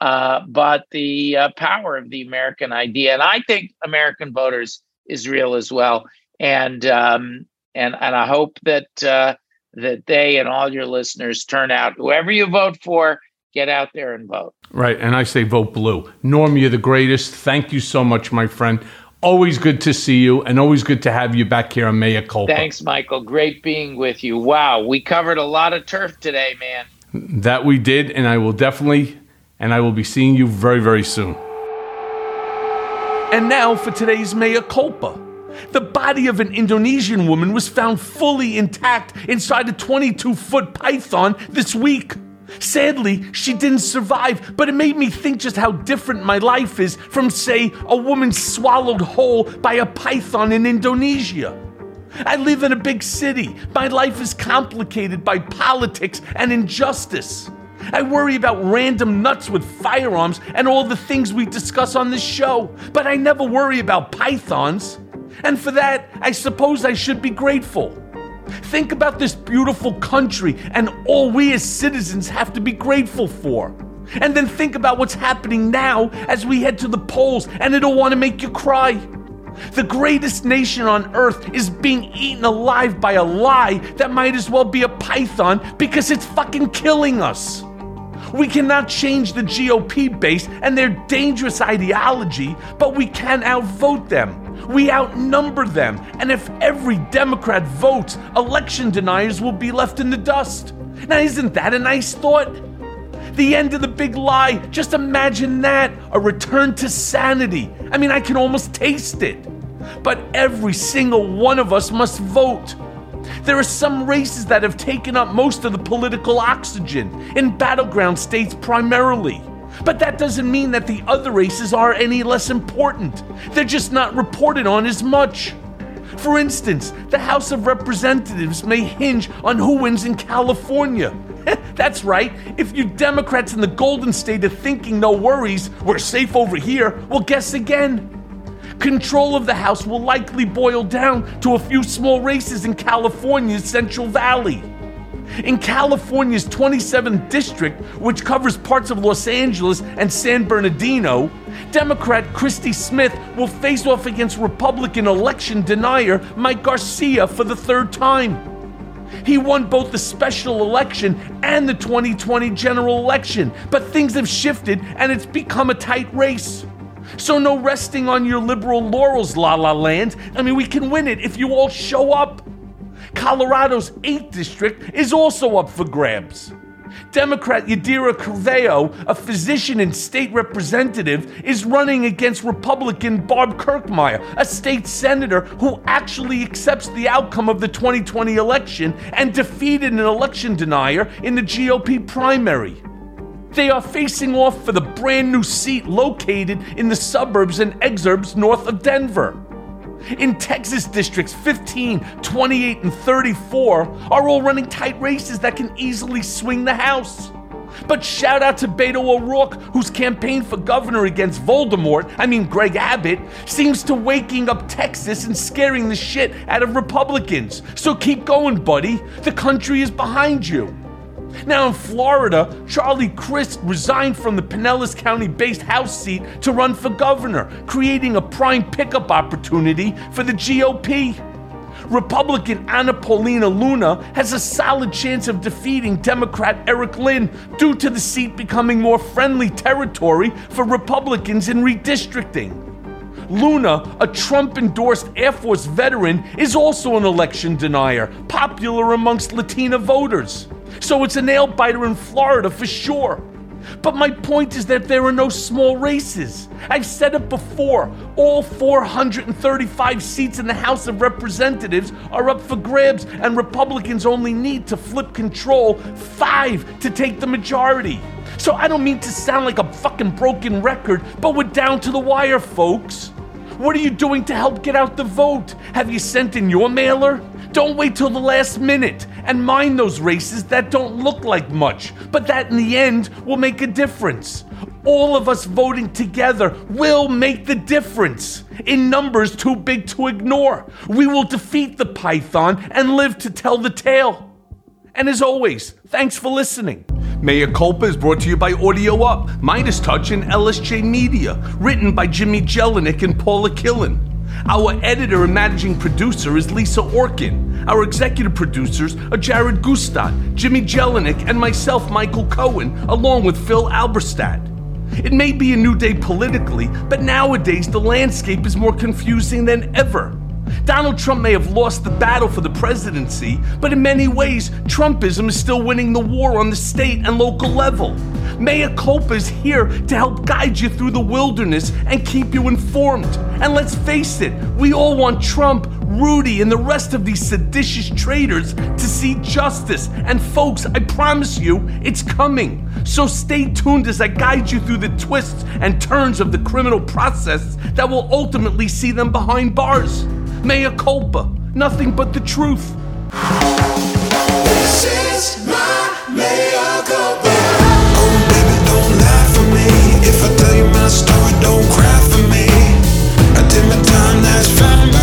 uh, 0.00 0.40
but 0.46 0.84
the 0.90 1.36
uh, 1.36 1.48
power 1.56 1.96
of 1.96 2.10
the 2.10 2.22
American 2.22 2.72
idea, 2.72 3.14
and 3.14 3.22
I 3.22 3.40
think 3.46 3.72
American 3.84 4.32
voters 4.32 4.82
is 5.06 5.28
real 5.28 5.54
as 5.54 5.72
well. 5.72 6.04
And 6.38 6.86
um, 6.86 7.46
and 7.74 7.96
and 8.00 8.14
I 8.14 8.26
hope 8.26 8.58
that 8.62 9.02
uh, 9.02 9.34
that 9.74 10.06
they 10.06 10.38
and 10.38 10.48
all 10.48 10.72
your 10.72 10.86
listeners 10.86 11.44
turn 11.44 11.70
out. 11.70 11.94
Whoever 11.96 12.30
you 12.30 12.46
vote 12.46 12.78
for, 12.82 13.20
get 13.52 13.68
out 13.68 13.88
there 13.92 14.14
and 14.14 14.28
vote. 14.28 14.54
Right, 14.70 14.98
and 15.00 15.16
I 15.16 15.24
say 15.24 15.42
vote 15.42 15.72
blue. 15.72 16.12
Norm, 16.22 16.56
you're 16.56 16.70
the 16.70 16.78
greatest. 16.78 17.34
Thank 17.34 17.72
you 17.72 17.80
so 17.80 18.04
much, 18.04 18.30
my 18.30 18.46
friend. 18.46 18.84
Always 19.20 19.58
good 19.58 19.80
to 19.80 19.92
see 19.92 20.22
you, 20.22 20.42
and 20.42 20.60
always 20.60 20.84
good 20.84 21.02
to 21.02 21.10
have 21.10 21.34
you 21.34 21.44
back 21.44 21.72
here 21.72 21.88
on 21.88 21.98
Mea 21.98 22.22
Culpa. 22.22 22.54
Thanks, 22.54 22.82
Michael. 22.82 23.20
Great 23.20 23.64
being 23.64 23.96
with 23.96 24.22
you. 24.22 24.38
Wow, 24.38 24.84
we 24.84 25.00
covered 25.00 25.38
a 25.38 25.44
lot 25.44 25.72
of 25.72 25.86
turf 25.86 26.20
today, 26.20 26.54
man. 26.60 26.86
That 27.40 27.64
we 27.64 27.80
did, 27.80 28.12
and 28.12 28.28
I 28.28 28.38
will 28.38 28.52
definitely 28.52 29.18
and 29.60 29.74
I 29.74 29.80
will 29.80 29.92
be 29.92 30.04
seeing 30.04 30.34
you 30.36 30.46
very, 30.46 30.80
very 30.80 31.04
soon. 31.04 31.34
And 33.32 33.48
now 33.48 33.76
for 33.76 33.90
today's 33.90 34.34
mea 34.34 34.60
culpa. 34.62 35.20
The 35.72 35.80
body 35.80 36.28
of 36.28 36.40
an 36.40 36.54
Indonesian 36.54 37.26
woman 37.26 37.52
was 37.52 37.68
found 37.68 38.00
fully 38.00 38.58
intact 38.58 39.14
inside 39.28 39.68
a 39.68 39.72
22 39.72 40.34
foot 40.34 40.74
python 40.74 41.36
this 41.48 41.74
week. 41.74 42.14
Sadly, 42.60 43.30
she 43.32 43.52
didn't 43.52 43.80
survive, 43.80 44.56
but 44.56 44.68
it 44.68 44.72
made 44.72 44.96
me 44.96 45.10
think 45.10 45.38
just 45.38 45.56
how 45.56 45.72
different 45.72 46.24
my 46.24 46.38
life 46.38 46.80
is 46.80 46.96
from, 46.96 47.28
say, 47.28 47.72
a 47.86 47.96
woman 47.96 48.32
swallowed 48.32 49.00
whole 49.00 49.44
by 49.44 49.74
a 49.74 49.86
python 49.86 50.52
in 50.52 50.64
Indonesia. 50.64 51.58
I 52.24 52.36
live 52.36 52.62
in 52.62 52.72
a 52.72 52.76
big 52.76 53.02
city. 53.02 53.54
My 53.74 53.88
life 53.88 54.20
is 54.20 54.32
complicated 54.32 55.24
by 55.24 55.40
politics 55.40 56.22
and 56.36 56.52
injustice. 56.52 57.50
I 57.92 58.02
worry 58.02 58.36
about 58.36 58.62
random 58.64 59.22
nuts 59.22 59.48
with 59.48 59.64
firearms 59.64 60.40
and 60.54 60.68
all 60.68 60.84
the 60.84 60.96
things 60.96 61.32
we 61.32 61.46
discuss 61.46 61.96
on 61.96 62.10
this 62.10 62.22
show, 62.22 62.74
but 62.92 63.06
I 63.06 63.16
never 63.16 63.44
worry 63.44 63.78
about 63.78 64.12
pythons. 64.12 64.98
And 65.44 65.58
for 65.58 65.70
that, 65.72 66.08
I 66.20 66.32
suppose 66.32 66.84
I 66.84 66.94
should 66.94 67.22
be 67.22 67.30
grateful. 67.30 67.90
Think 68.48 68.92
about 68.92 69.18
this 69.18 69.34
beautiful 69.34 69.94
country 69.94 70.56
and 70.72 70.90
all 71.06 71.30
we 71.30 71.52
as 71.52 71.62
citizens 71.62 72.28
have 72.28 72.52
to 72.54 72.60
be 72.60 72.72
grateful 72.72 73.28
for. 73.28 73.74
And 74.20 74.34
then 74.34 74.46
think 74.46 74.74
about 74.74 74.98
what's 74.98 75.14
happening 75.14 75.70
now 75.70 76.08
as 76.28 76.46
we 76.46 76.62
head 76.62 76.78
to 76.78 76.88
the 76.88 76.98
polls, 76.98 77.46
and 77.60 77.74
it'll 77.74 77.94
want 77.94 78.12
to 78.12 78.16
make 78.16 78.42
you 78.42 78.50
cry. 78.50 78.94
The 79.72 79.82
greatest 79.82 80.44
nation 80.44 80.84
on 80.84 81.14
earth 81.14 81.52
is 81.52 81.68
being 81.68 82.04
eaten 82.14 82.44
alive 82.44 83.00
by 83.00 83.12
a 83.12 83.24
lie 83.24 83.78
that 83.96 84.10
might 84.10 84.34
as 84.34 84.48
well 84.48 84.64
be 84.64 84.82
a 84.82 84.88
python 84.88 85.74
because 85.78 86.10
it's 86.10 86.24
fucking 86.24 86.70
killing 86.70 87.20
us. 87.20 87.64
We 88.32 88.46
cannot 88.46 88.88
change 88.88 89.32
the 89.32 89.42
GOP 89.42 90.18
base 90.18 90.48
and 90.62 90.76
their 90.76 90.90
dangerous 91.08 91.60
ideology, 91.60 92.56
but 92.78 92.94
we 92.94 93.06
can 93.06 93.42
outvote 93.42 94.08
them. 94.08 94.44
We 94.68 94.90
outnumber 94.90 95.66
them, 95.66 96.00
and 96.18 96.30
if 96.30 96.50
every 96.60 96.96
Democrat 97.10 97.62
votes, 97.62 98.18
election 98.36 98.90
deniers 98.90 99.40
will 99.40 99.52
be 99.52 99.72
left 99.72 100.00
in 100.00 100.10
the 100.10 100.16
dust. 100.16 100.74
Now, 101.06 101.18
isn't 101.18 101.54
that 101.54 101.74
a 101.74 101.78
nice 101.78 102.14
thought? 102.14 102.52
The 103.34 103.54
end 103.54 103.72
of 103.72 103.80
the 103.80 103.88
big 103.88 104.16
lie, 104.16 104.58
just 104.70 104.94
imagine 104.94 105.60
that 105.62 105.92
a 106.10 106.18
return 106.18 106.74
to 106.76 106.88
sanity. 106.88 107.70
I 107.92 107.98
mean, 107.98 108.10
I 108.10 108.20
can 108.20 108.36
almost 108.36 108.74
taste 108.74 109.22
it. 109.22 109.38
But 110.02 110.18
every 110.34 110.74
single 110.74 111.26
one 111.26 111.58
of 111.58 111.72
us 111.72 111.90
must 111.90 112.18
vote. 112.20 112.74
There 113.42 113.58
are 113.58 113.62
some 113.62 114.06
races 114.06 114.46
that 114.46 114.62
have 114.62 114.76
taken 114.76 115.16
up 115.16 115.34
most 115.34 115.64
of 115.64 115.72
the 115.72 115.78
political 115.78 116.38
oxygen, 116.38 117.12
in 117.36 117.56
battleground 117.56 118.18
states 118.18 118.54
primarily. 118.54 119.42
But 119.84 119.98
that 120.00 120.18
doesn't 120.18 120.50
mean 120.50 120.70
that 120.72 120.86
the 120.86 121.02
other 121.06 121.30
races 121.30 121.72
are 121.72 121.92
any 121.92 122.22
less 122.22 122.50
important. 122.50 123.22
They're 123.52 123.64
just 123.64 123.92
not 123.92 124.14
reported 124.14 124.66
on 124.66 124.86
as 124.86 125.02
much. 125.02 125.54
For 126.16 126.38
instance, 126.38 126.92
the 127.10 127.18
House 127.18 127.52
of 127.52 127.66
Representatives 127.66 128.64
may 128.64 128.80
hinge 128.80 129.30
on 129.44 129.56
who 129.56 129.78
wins 129.78 130.04
in 130.04 130.16
California. 130.16 131.16
That's 131.76 132.02
right, 132.02 132.32
if 132.56 132.76
you 132.76 132.84
Democrats 132.84 133.52
in 133.52 133.60
the 133.60 133.68
Golden 133.68 134.12
State 134.12 134.44
are 134.44 134.48
thinking 134.48 134.98
no 134.98 135.12
worries, 135.12 135.70
we're 135.84 135.98
safe 135.98 136.34
over 136.34 136.56
here, 136.56 136.98
well, 137.08 137.20
guess 137.20 137.54
again. 137.54 138.14
Control 138.78 139.34
of 139.34 139.44
the 139.44 139.54
House 139.54 139.86
will 139.86 140.00
likely 140.00 140.44
boil 140.44 140.84
down 140.84 141.40
to 141.40 141.54
a 141.54 141.58
few 141.58 141.82
small 141.82 142.20
races 142.20 142.64
in 142.64 142.74
California's 142.74 143.64
Central 143.64 144.06
Valley. 144.06 144.62
In 145.44 145.58
California's 145.58 146.46
27th 146.46 147.28
district, 147.28 147.80
which 148.00 148.24
covers 148.24 148.56
parts 148.56 148.90
of 148.90 148.98
Los 149.00 149.26
Angeles 149.26 149.82
and 149.82 150.12
San 150.12 150.44
Bernardino, 150.44 151.30
Democrat 151.70 152.24
Christy 152.32 152.72
Smith 152.72 153.16
will 153.36 153.46
face 153.46 153.86
off 153.86 154.06
against 154.06 154.38
Republican 154.38 155.06
election 155.06 155.62
denier 155.62 156.18
Mike 156.36 156.62
Garcia 156.62 157.26
for 157.26 157.44
the 157.44 157.56
third 157.56 157.92
time. 157.92 158.56
He 159.24 159.38
won 159.38 159.68
both 159.68 159.90
the 159.90 159.98
special 159.98 160.62
election 160.62 161.40
and 161.42 161.68
the 161.68 161.74
2020 161.74 162.50
general 162.50 162.98
election, 162.98 163.52
but 163.70 163.88
things 163.88 164.14
have 164.14 164.28
shifted 164.28 164.80
and 164.96 165.10
it's 165.10 165.26
become 165.26 165.70
a 165.70 165.74
tight 165.74 166.12
race. 166.14 166.64
So, 167.18 167.38
no 167.38 167.58
resting 167.58 168.08
on 168.08 168.24
your 168.24 168.40
liberal 168.40 168.80
laurels, 168.80 169.36
La 169.36 169.54
La 169.54 169.72
Land. 169.72 170.16
I 170.36 170.42
mean, 170.42 170.54
we 170.54 170.64
can 170.64 170.88
win 170.88 171.08
it 171.08 171.20
if 171.20 171.36
you 171.36 171.52
all 171.52 171.68
show 171.68 172.12
up. 172.12 172.48
Colorado's 173.14 173.90
8th 173.90 174.30
district 174.30 174.94
is 174.94 175.12
also 175.12 175.56
up 175.56 175.68
for 175.68 175.84
grabs. 175.84 176.52
Democrat 177.10 177.66
Yadira 177.66 178.12
Caraveo, 178.12 178.94
a 179.06 179.14
physician 179.14 179.80
and 179.80 179.94
state 179.94 180.32
representative, 180.32 181.44
is 181.44 181.64
running 181.64 182.04
against 182.04 182.44
Republican 182.44 183.26
Barb 183.26 183.58
Kirkmeyer, 183.58 184.22
a 184.36 184.44
state 184.44 184.86
senator 184.86 185.42
who 185.42 185.82
actually 185.86 186.42
accepts 186.42 186.88
the 186.90 187.08
outcome 187.08 187.48
of 187.48 187.60
the 187.60 187.68
2020 187.68 188.36
election 188.36 188.94
and 189.14 189.34
defeated 189.34 189.92
an 189.92 189.98
election 189.98 190.54
denier 190.54 191.10
in 191.22 191.34
the 191.34 191.42
GOP 191.42 192.06
primary. 192.06 192.80
They 193.58 193.70
are 193.70 193.82
facing 193.82 194.36
off 194.36 194.64
for 194.64 194.70
the 194.70 194.80
brand 194.80 195.32
new 195.32 195.42
seat 195.42 195.84
located 195.84 196.62
in 196.78 196.88
the 196.88 196.94
suburbs 196.94 197.58
and 197.58 197.72
exurbs 197.80 198.36
north 198.36 198.68
of 198.68 198.84
Denver. 198.84 199.36
In 200.16 200.38
Texas 200.38 200.84
districts 200.84 201.34
15, 201.34 201.98
28, 202.22 202.82
and 202.84 202.94
34 202.94 203.82
are 204.12 204.28
all 204.28 204.42
running 204.42 204.66
tight 204.66 204.98
races 205.00 205.40
that 205.40 205.56
can 205.56 205.76
easily 205.76 206.22
swing 206.22 206.64
the 206.64 206.72
House. 206.72 207.32
But 207.88 208.04
shout 208.04 208.44
out 208.44 208.58
to 208.58 208.68
Beto 208.68 209.04
O'Rourke, 209.04 209.60
whose 209.72 209.90
campaign 209.90 210.44
for 210.44 210.56
governor 210.56 211.06
against 211.06 211.44
Voldemort, 211.44 212.14
I 212.16 212.26
mean 212.26 212.44
Greg 212.44 212.76
Abbott, 212.76 213.18
seems 213.44 213.82
to 213.82 213.94
waking 213.94 214.48
up 214.48 214.68
Texas 214.68 215.24
and 215.24 215.36
scaring 215.36 215.88
the 215.88 215.96
shit 215.96 216.32
out 216.46 216.62
of 216.62 216.76
Republicans. 216.76 217.62
So 217.74 217.92
keep 217.96 218.24
going, 218.24 218.62
buddy. 218.62 218.98
The 219.22 219.32
country 219.32 219.82
is 219.82 219.90
behind 219.90 220.46
you. 220.46 220.72
Now 221.46 221.68
in 221.68 221.74
Florida, 221.74 222.64
Charlie 222.68 223.10
Crist 223.10 223.60
resigned 223.62 224.16
from 224.16 224.36
the 224.36 224.42
Pinellas 224.42 224.96
County 224.96 225.28
based 225.28 225.62
House 225.62 225.98
seat 225.98 226.22
to 226.42 226.52
run 226.52 226.74
for 226.74 226.90
governor, 226.90 227.50
creating 227.66 228.16
a 228.16 228.22
prime 228.22 228.68
pickup 228.70 229.10
opportunity 229.10 229.94
for 230.12 230.22
the 230.22 230.32
GOP. 230.32 231.24
Republican 231.90 232.68
Anna 232.68 232.92
Paulina 232.92 233.48
Luna 233.48 234.02
has 234.14 234.32
a 234.32 234.40
solid 234.40 234.92
chance 234.92 235.28
of 235.28 235.40
defeating 235.40 235.96
Democrat 235.96 236.58
Eric 236.68 236.98
Lynn 236.98 237.30
due 237.56 237.74
to 237.76 237.88
the 237.88 238.00
seat 238.00 238.36
becoming 238.36 238.80
more 238.80 238.98
friendly 238.98 239.48
territory 239.48 240.30
for 240.50 240.64
Republicans 240.64 241.48
in 241.48 241.58
redistricting. 241.58 242.64
Luna, 243.30 243.96
a 244.00 244.06
Trump 244.06 244.58
endorsed 244.58 245.08
Air 245.16 245.32
Force 245.32 245.66
veteran, 245.66 246.24
is 246.38 246.56
also 246.56 246.96
an 246.96 247.04
election 247.04 247.56
denier, 247.56 248.06
popular 248.28 248.94
amongst 248.94 249.32
Latina 249.32 249.78
voters. 249.78 250.48
So 250.80 251.04
it's 251.04 251.16
a 251.16 251.22
nail 251.22 251.46
biter 251.46 251.84
in 251.84 251.94
Florida 251.94 252.50
for 252.50 252.66
sure. 252.66 253.22
But 253.82 253.96
my 253.96 254.10
point 254.10 254.56
is 254.56 254.66
that 254.66 254.88
there 254.88 255.04
are 255.04 255.12
no 255.12 255.28
small 255.28 255.76
races. 255.76 256.48
I've 256.70 256.86
said 256.86 257.14
it 257.14 257.28
before. 257.28 257.92
All 258.16 258.42
435 258.42 260.02
seats 260.02 260.38
in 260.38 260.46
the 260.46 260.54
House 260.54 260.86
of 260.86 261.00
Representatives 261.00 261.92
are 262.10 262.30
up 262.30 262.40
for 262.40 262.56
grabs, 262.56 263.04
and 263.04 263.36
Republicans 263.36 264.06
only 264.06 264.32
need 264.32 264.66
to 264.68 264.76
flip 264.76 265.12
control 265.12 265.74
five 265.74 266.78
to 266.80 266.90
take 266.90 267.20
the 267.20 267.26
majority. 267.26 268.00
So 268.38 268.54
I 268.54 268.68
don't 268.68 268.84
mean 268.84 269.00
to 269.00 269.10
sound 269.10 269.44
like 269.44 269.58
a 269.58 269.72
fucking 269.72 270.12
broken 270.12 270.62
record, 270.62 271.02
but 271.20 271.34
we're 271.34 271.44
down 271.44 271.80
to 271.80 271.90
the 271.90 271.98
wire, 271.98 272.38
folks. 272.38 273.08
What 273.58 273.74
are 273.74 273.80
you 273.80 273.90
doing 273.90 274.24
to 274.26 274.34
help 274.34 274.62
get 274.62 274.76
out 274.76 274.96
the 274.96 275.04
vote? 275.04 275.56
Have 275.74 275.90
you 275.90 275.98
sent 275.98 276.36
in 276.36 276.48
your 276.48 276.70
mailer? 276.70 277.20
Don't 277.58 277.76
wait 277.76 277.96
till 277.96 278.08
the 278.08 278.20
last 278.20 278.60
minute 278.60 279.08
and 279.24 279.44
mind 279.44 279.80
those 279.80 279.98
races 279.98 280.44
that 280.44 280.70
don't 280.70 281.02
look 281.02 281.24
like 281.24 281.50
much, 281.50 281.92
but 282.12 282.24
that 282.28 282.52
in 282.52 282.56
the 282.56 282.76
end 282.76 283.08
will 283.26 283.36
make 283.36 283.60
a 283.62 283.66
difference. 283.66 284.44
All 284.84 285.16
of 285.16 285.28
us 285.28 285.44
voting 285.44 285.92
together 285.92 286.56
will 286.70 287.08
make 287.08 287.46
the 287.46 287.56
difference. 287.56 288.44
In 288.66 288.88
numbers 288.88 289.34
too 289.34 289.56
big 289.56 289.88
to 289.88 290.06
ignore, 290.06 290.70
we 290.86 291.08
will 291.08 291.24
defeat 291.24 291.78
the 291.78 291.86
python 291.86 292.64
and 292.70 292.94
live 292.94 293.18
to 293.18 293.28
tell 293.28 293.58
the 293.58 293.70
tale. 293.70 294.32
And 294.94 295.08
as 295.08 295.20
always, 295.20 295.72
thanks 295.88 296.16
for 296.16 296.30
listening. 296.30 296.84
Mea 297.20 297.48
Culpa 297.48 297.86
is 297.86 297.96
brought 297.96 298.20
to 298.20 298.28
you 298.28 298.36
by 298.36 298.52
Audio 298.52 299.02
Up, 299.02 299.30
Midas 299.42 299.80
Touch, 299.80 300.12
and 300.12 300.22
LSJ 300.22 300.84
Media. 300.84 301.34
Written 301.58 301.92
by 301.92 302.06
Jimmy 302.06 302.40
Jelinek 302.40 303.02
and 303.02 303.18
Paula 303.18 303.50
Killen. 303.50 304.17
Our 304.46 304.78
editor 304.82 305.24
and 305.24 305.34
managing 305.34 305.78
producer 305.78 306.36
is 306.36 306.50
Lisa 306.50 306.80
Orkin. 306.80 307.66
Our 307.66 307.82
executive 307.82 308.34
producers 308.34 308.96
are 309.12 309.16
Jared 309.16 309.62
Gutstadt, 309.62 310.34
Jimmy 310.34 310.62
Jelinek, 310.62 311.28
and 311.28 311.38
myself, 311.38 311.90
Michael 311.90 312.26
Cohen, 312.26 312.76
along 312.88 313.24
with 313.24 313.36
Phil 313.46 313.68
Alberstadt. 313.68 314.44
It 315.04 315.12
may 315.12 315.32
be 315.32 315.52
a 315.52 315.56
new 315.56 315.74
day 315.74 315.94
politically, 315.94 316.68
but 316.88 317.02
nowadays 317.02 317.68
the 317.68 317.80
landscape 317.80 318.46
is 318.46 318.56
more 318.56 318.72
confusing 318.72 319.44
than 319.44 319.74
ever. 319.76 320.16
Donald 320.64 320.98
Trump 320.98 321.20
may 321.20 321.32
have 321.32 321.50
lost 321.52 321.84
the 321.84 321.90
battle 321.90 322.28
for 322.28 322.40
the 322.40 322.50
presidency, 322.50 323.38
but 323.60 323.72
in 323.72 323.82
many 323.82 324.08
ways, 324.08 324.50
Trumpism 324.66 325.28
is 325.28 325.38
still 325.38 325.62
winning 325.62 325.92
the 325.92 326.00
war 326.00 326.38
on 326.38 326.50
the 326.50 326.56
state 326.56 327.06
and 327.06 327.18
local 327.18 327.48
level. 327.48 327.94
Mea 328.38 328.68
Culpa 328.76 329.14
is 329.14 329.28
here 329.28 329.66
to 329.66 329.96
help 329.96 330.24
guide 330.24 330.58
you 330.58 330.68
through 330.68 330.92
the 330.92 331.00
wilderness 331.00 331.72
and 331.86 332.06
keep 332.06 332.32
you 332.32 332.48
informed. 332.48 333.06
And 333.42 333.54
let's 333.54 333.74
face 333.74 334.20
it, 334.20 334.32
we 334.56 334.72
all 334.72 334.96
want 334.96 335.22
Trump, 335.22 335.66
Rudy, 335.82 336.40
and 336.40 336.50
the 336.50 336.56
rest 336.56 336.94
of 336.94 337.04
these 337.04 337.20
seditious 337.20 337.90
traitors 337.90 338.54
to 338.54 338.78
see 338.78 339.16
justice. 339.22 339.88
And 339.88 340.20
folks, 340.22 340.66
I 340.66 340.78
promise 340.80 341.38
you, 341.38 341.66
it's 341.82 342.02
coming. 342.02 342.68
So 342.84 343.06
stay 343.06 343.52
tuned 343.52 343.88
as 343.88 344.00
I 344.00 344.08
guide 344.08 344.50
you 344.50 344.60
through 344.60 344.78
the 344.78 344.90
twists 344.90 345.44
and 345.60 345.80
turns 345.80 346.20
of 346.20 346.30
the 346.30 346.38
criminal 346.38 346.80
process 346.80 347.56
that 347.74 347.88
will 347.88 348.08
ultimately 348.12 348.68
see 348.68 348.92
them 348.92 349.10
behind 349.10 349.54
bars. 349.54 350.04
Mea 350.44 350.70
culpa, 350.76 351.28
nothing 351.54 351.90
but 351.94 352.12
the 352.12 352.20
truth. 352.20 352.74
This 354.44 354.84
is 354.84 355.46
my 355.46 355.90
mea 356.10 356.82
culpa. 356.86 357.34
Oh, 358.00 358.10
baby, 358.30 358.56
don't 358.70 358.94
lie 359.02 359.28
for 359.34 359.46
me. 359.54 359.66
If 360.08 360.22
I 360.24 360.28
tell 360.36 360.54
you 360.54 360.66
my 360.70 360.88
story, 360.88 361.32
don't 361.40 361.68
cry 361.72 361.98
for 362.10 362.22
me. 362.32 362.46
I 363.36 363.42
did 363.50 363.64
my 363.68 363.82
time, 363.82 364.22
that's 364.22 364.48
fine. 364.58 364.97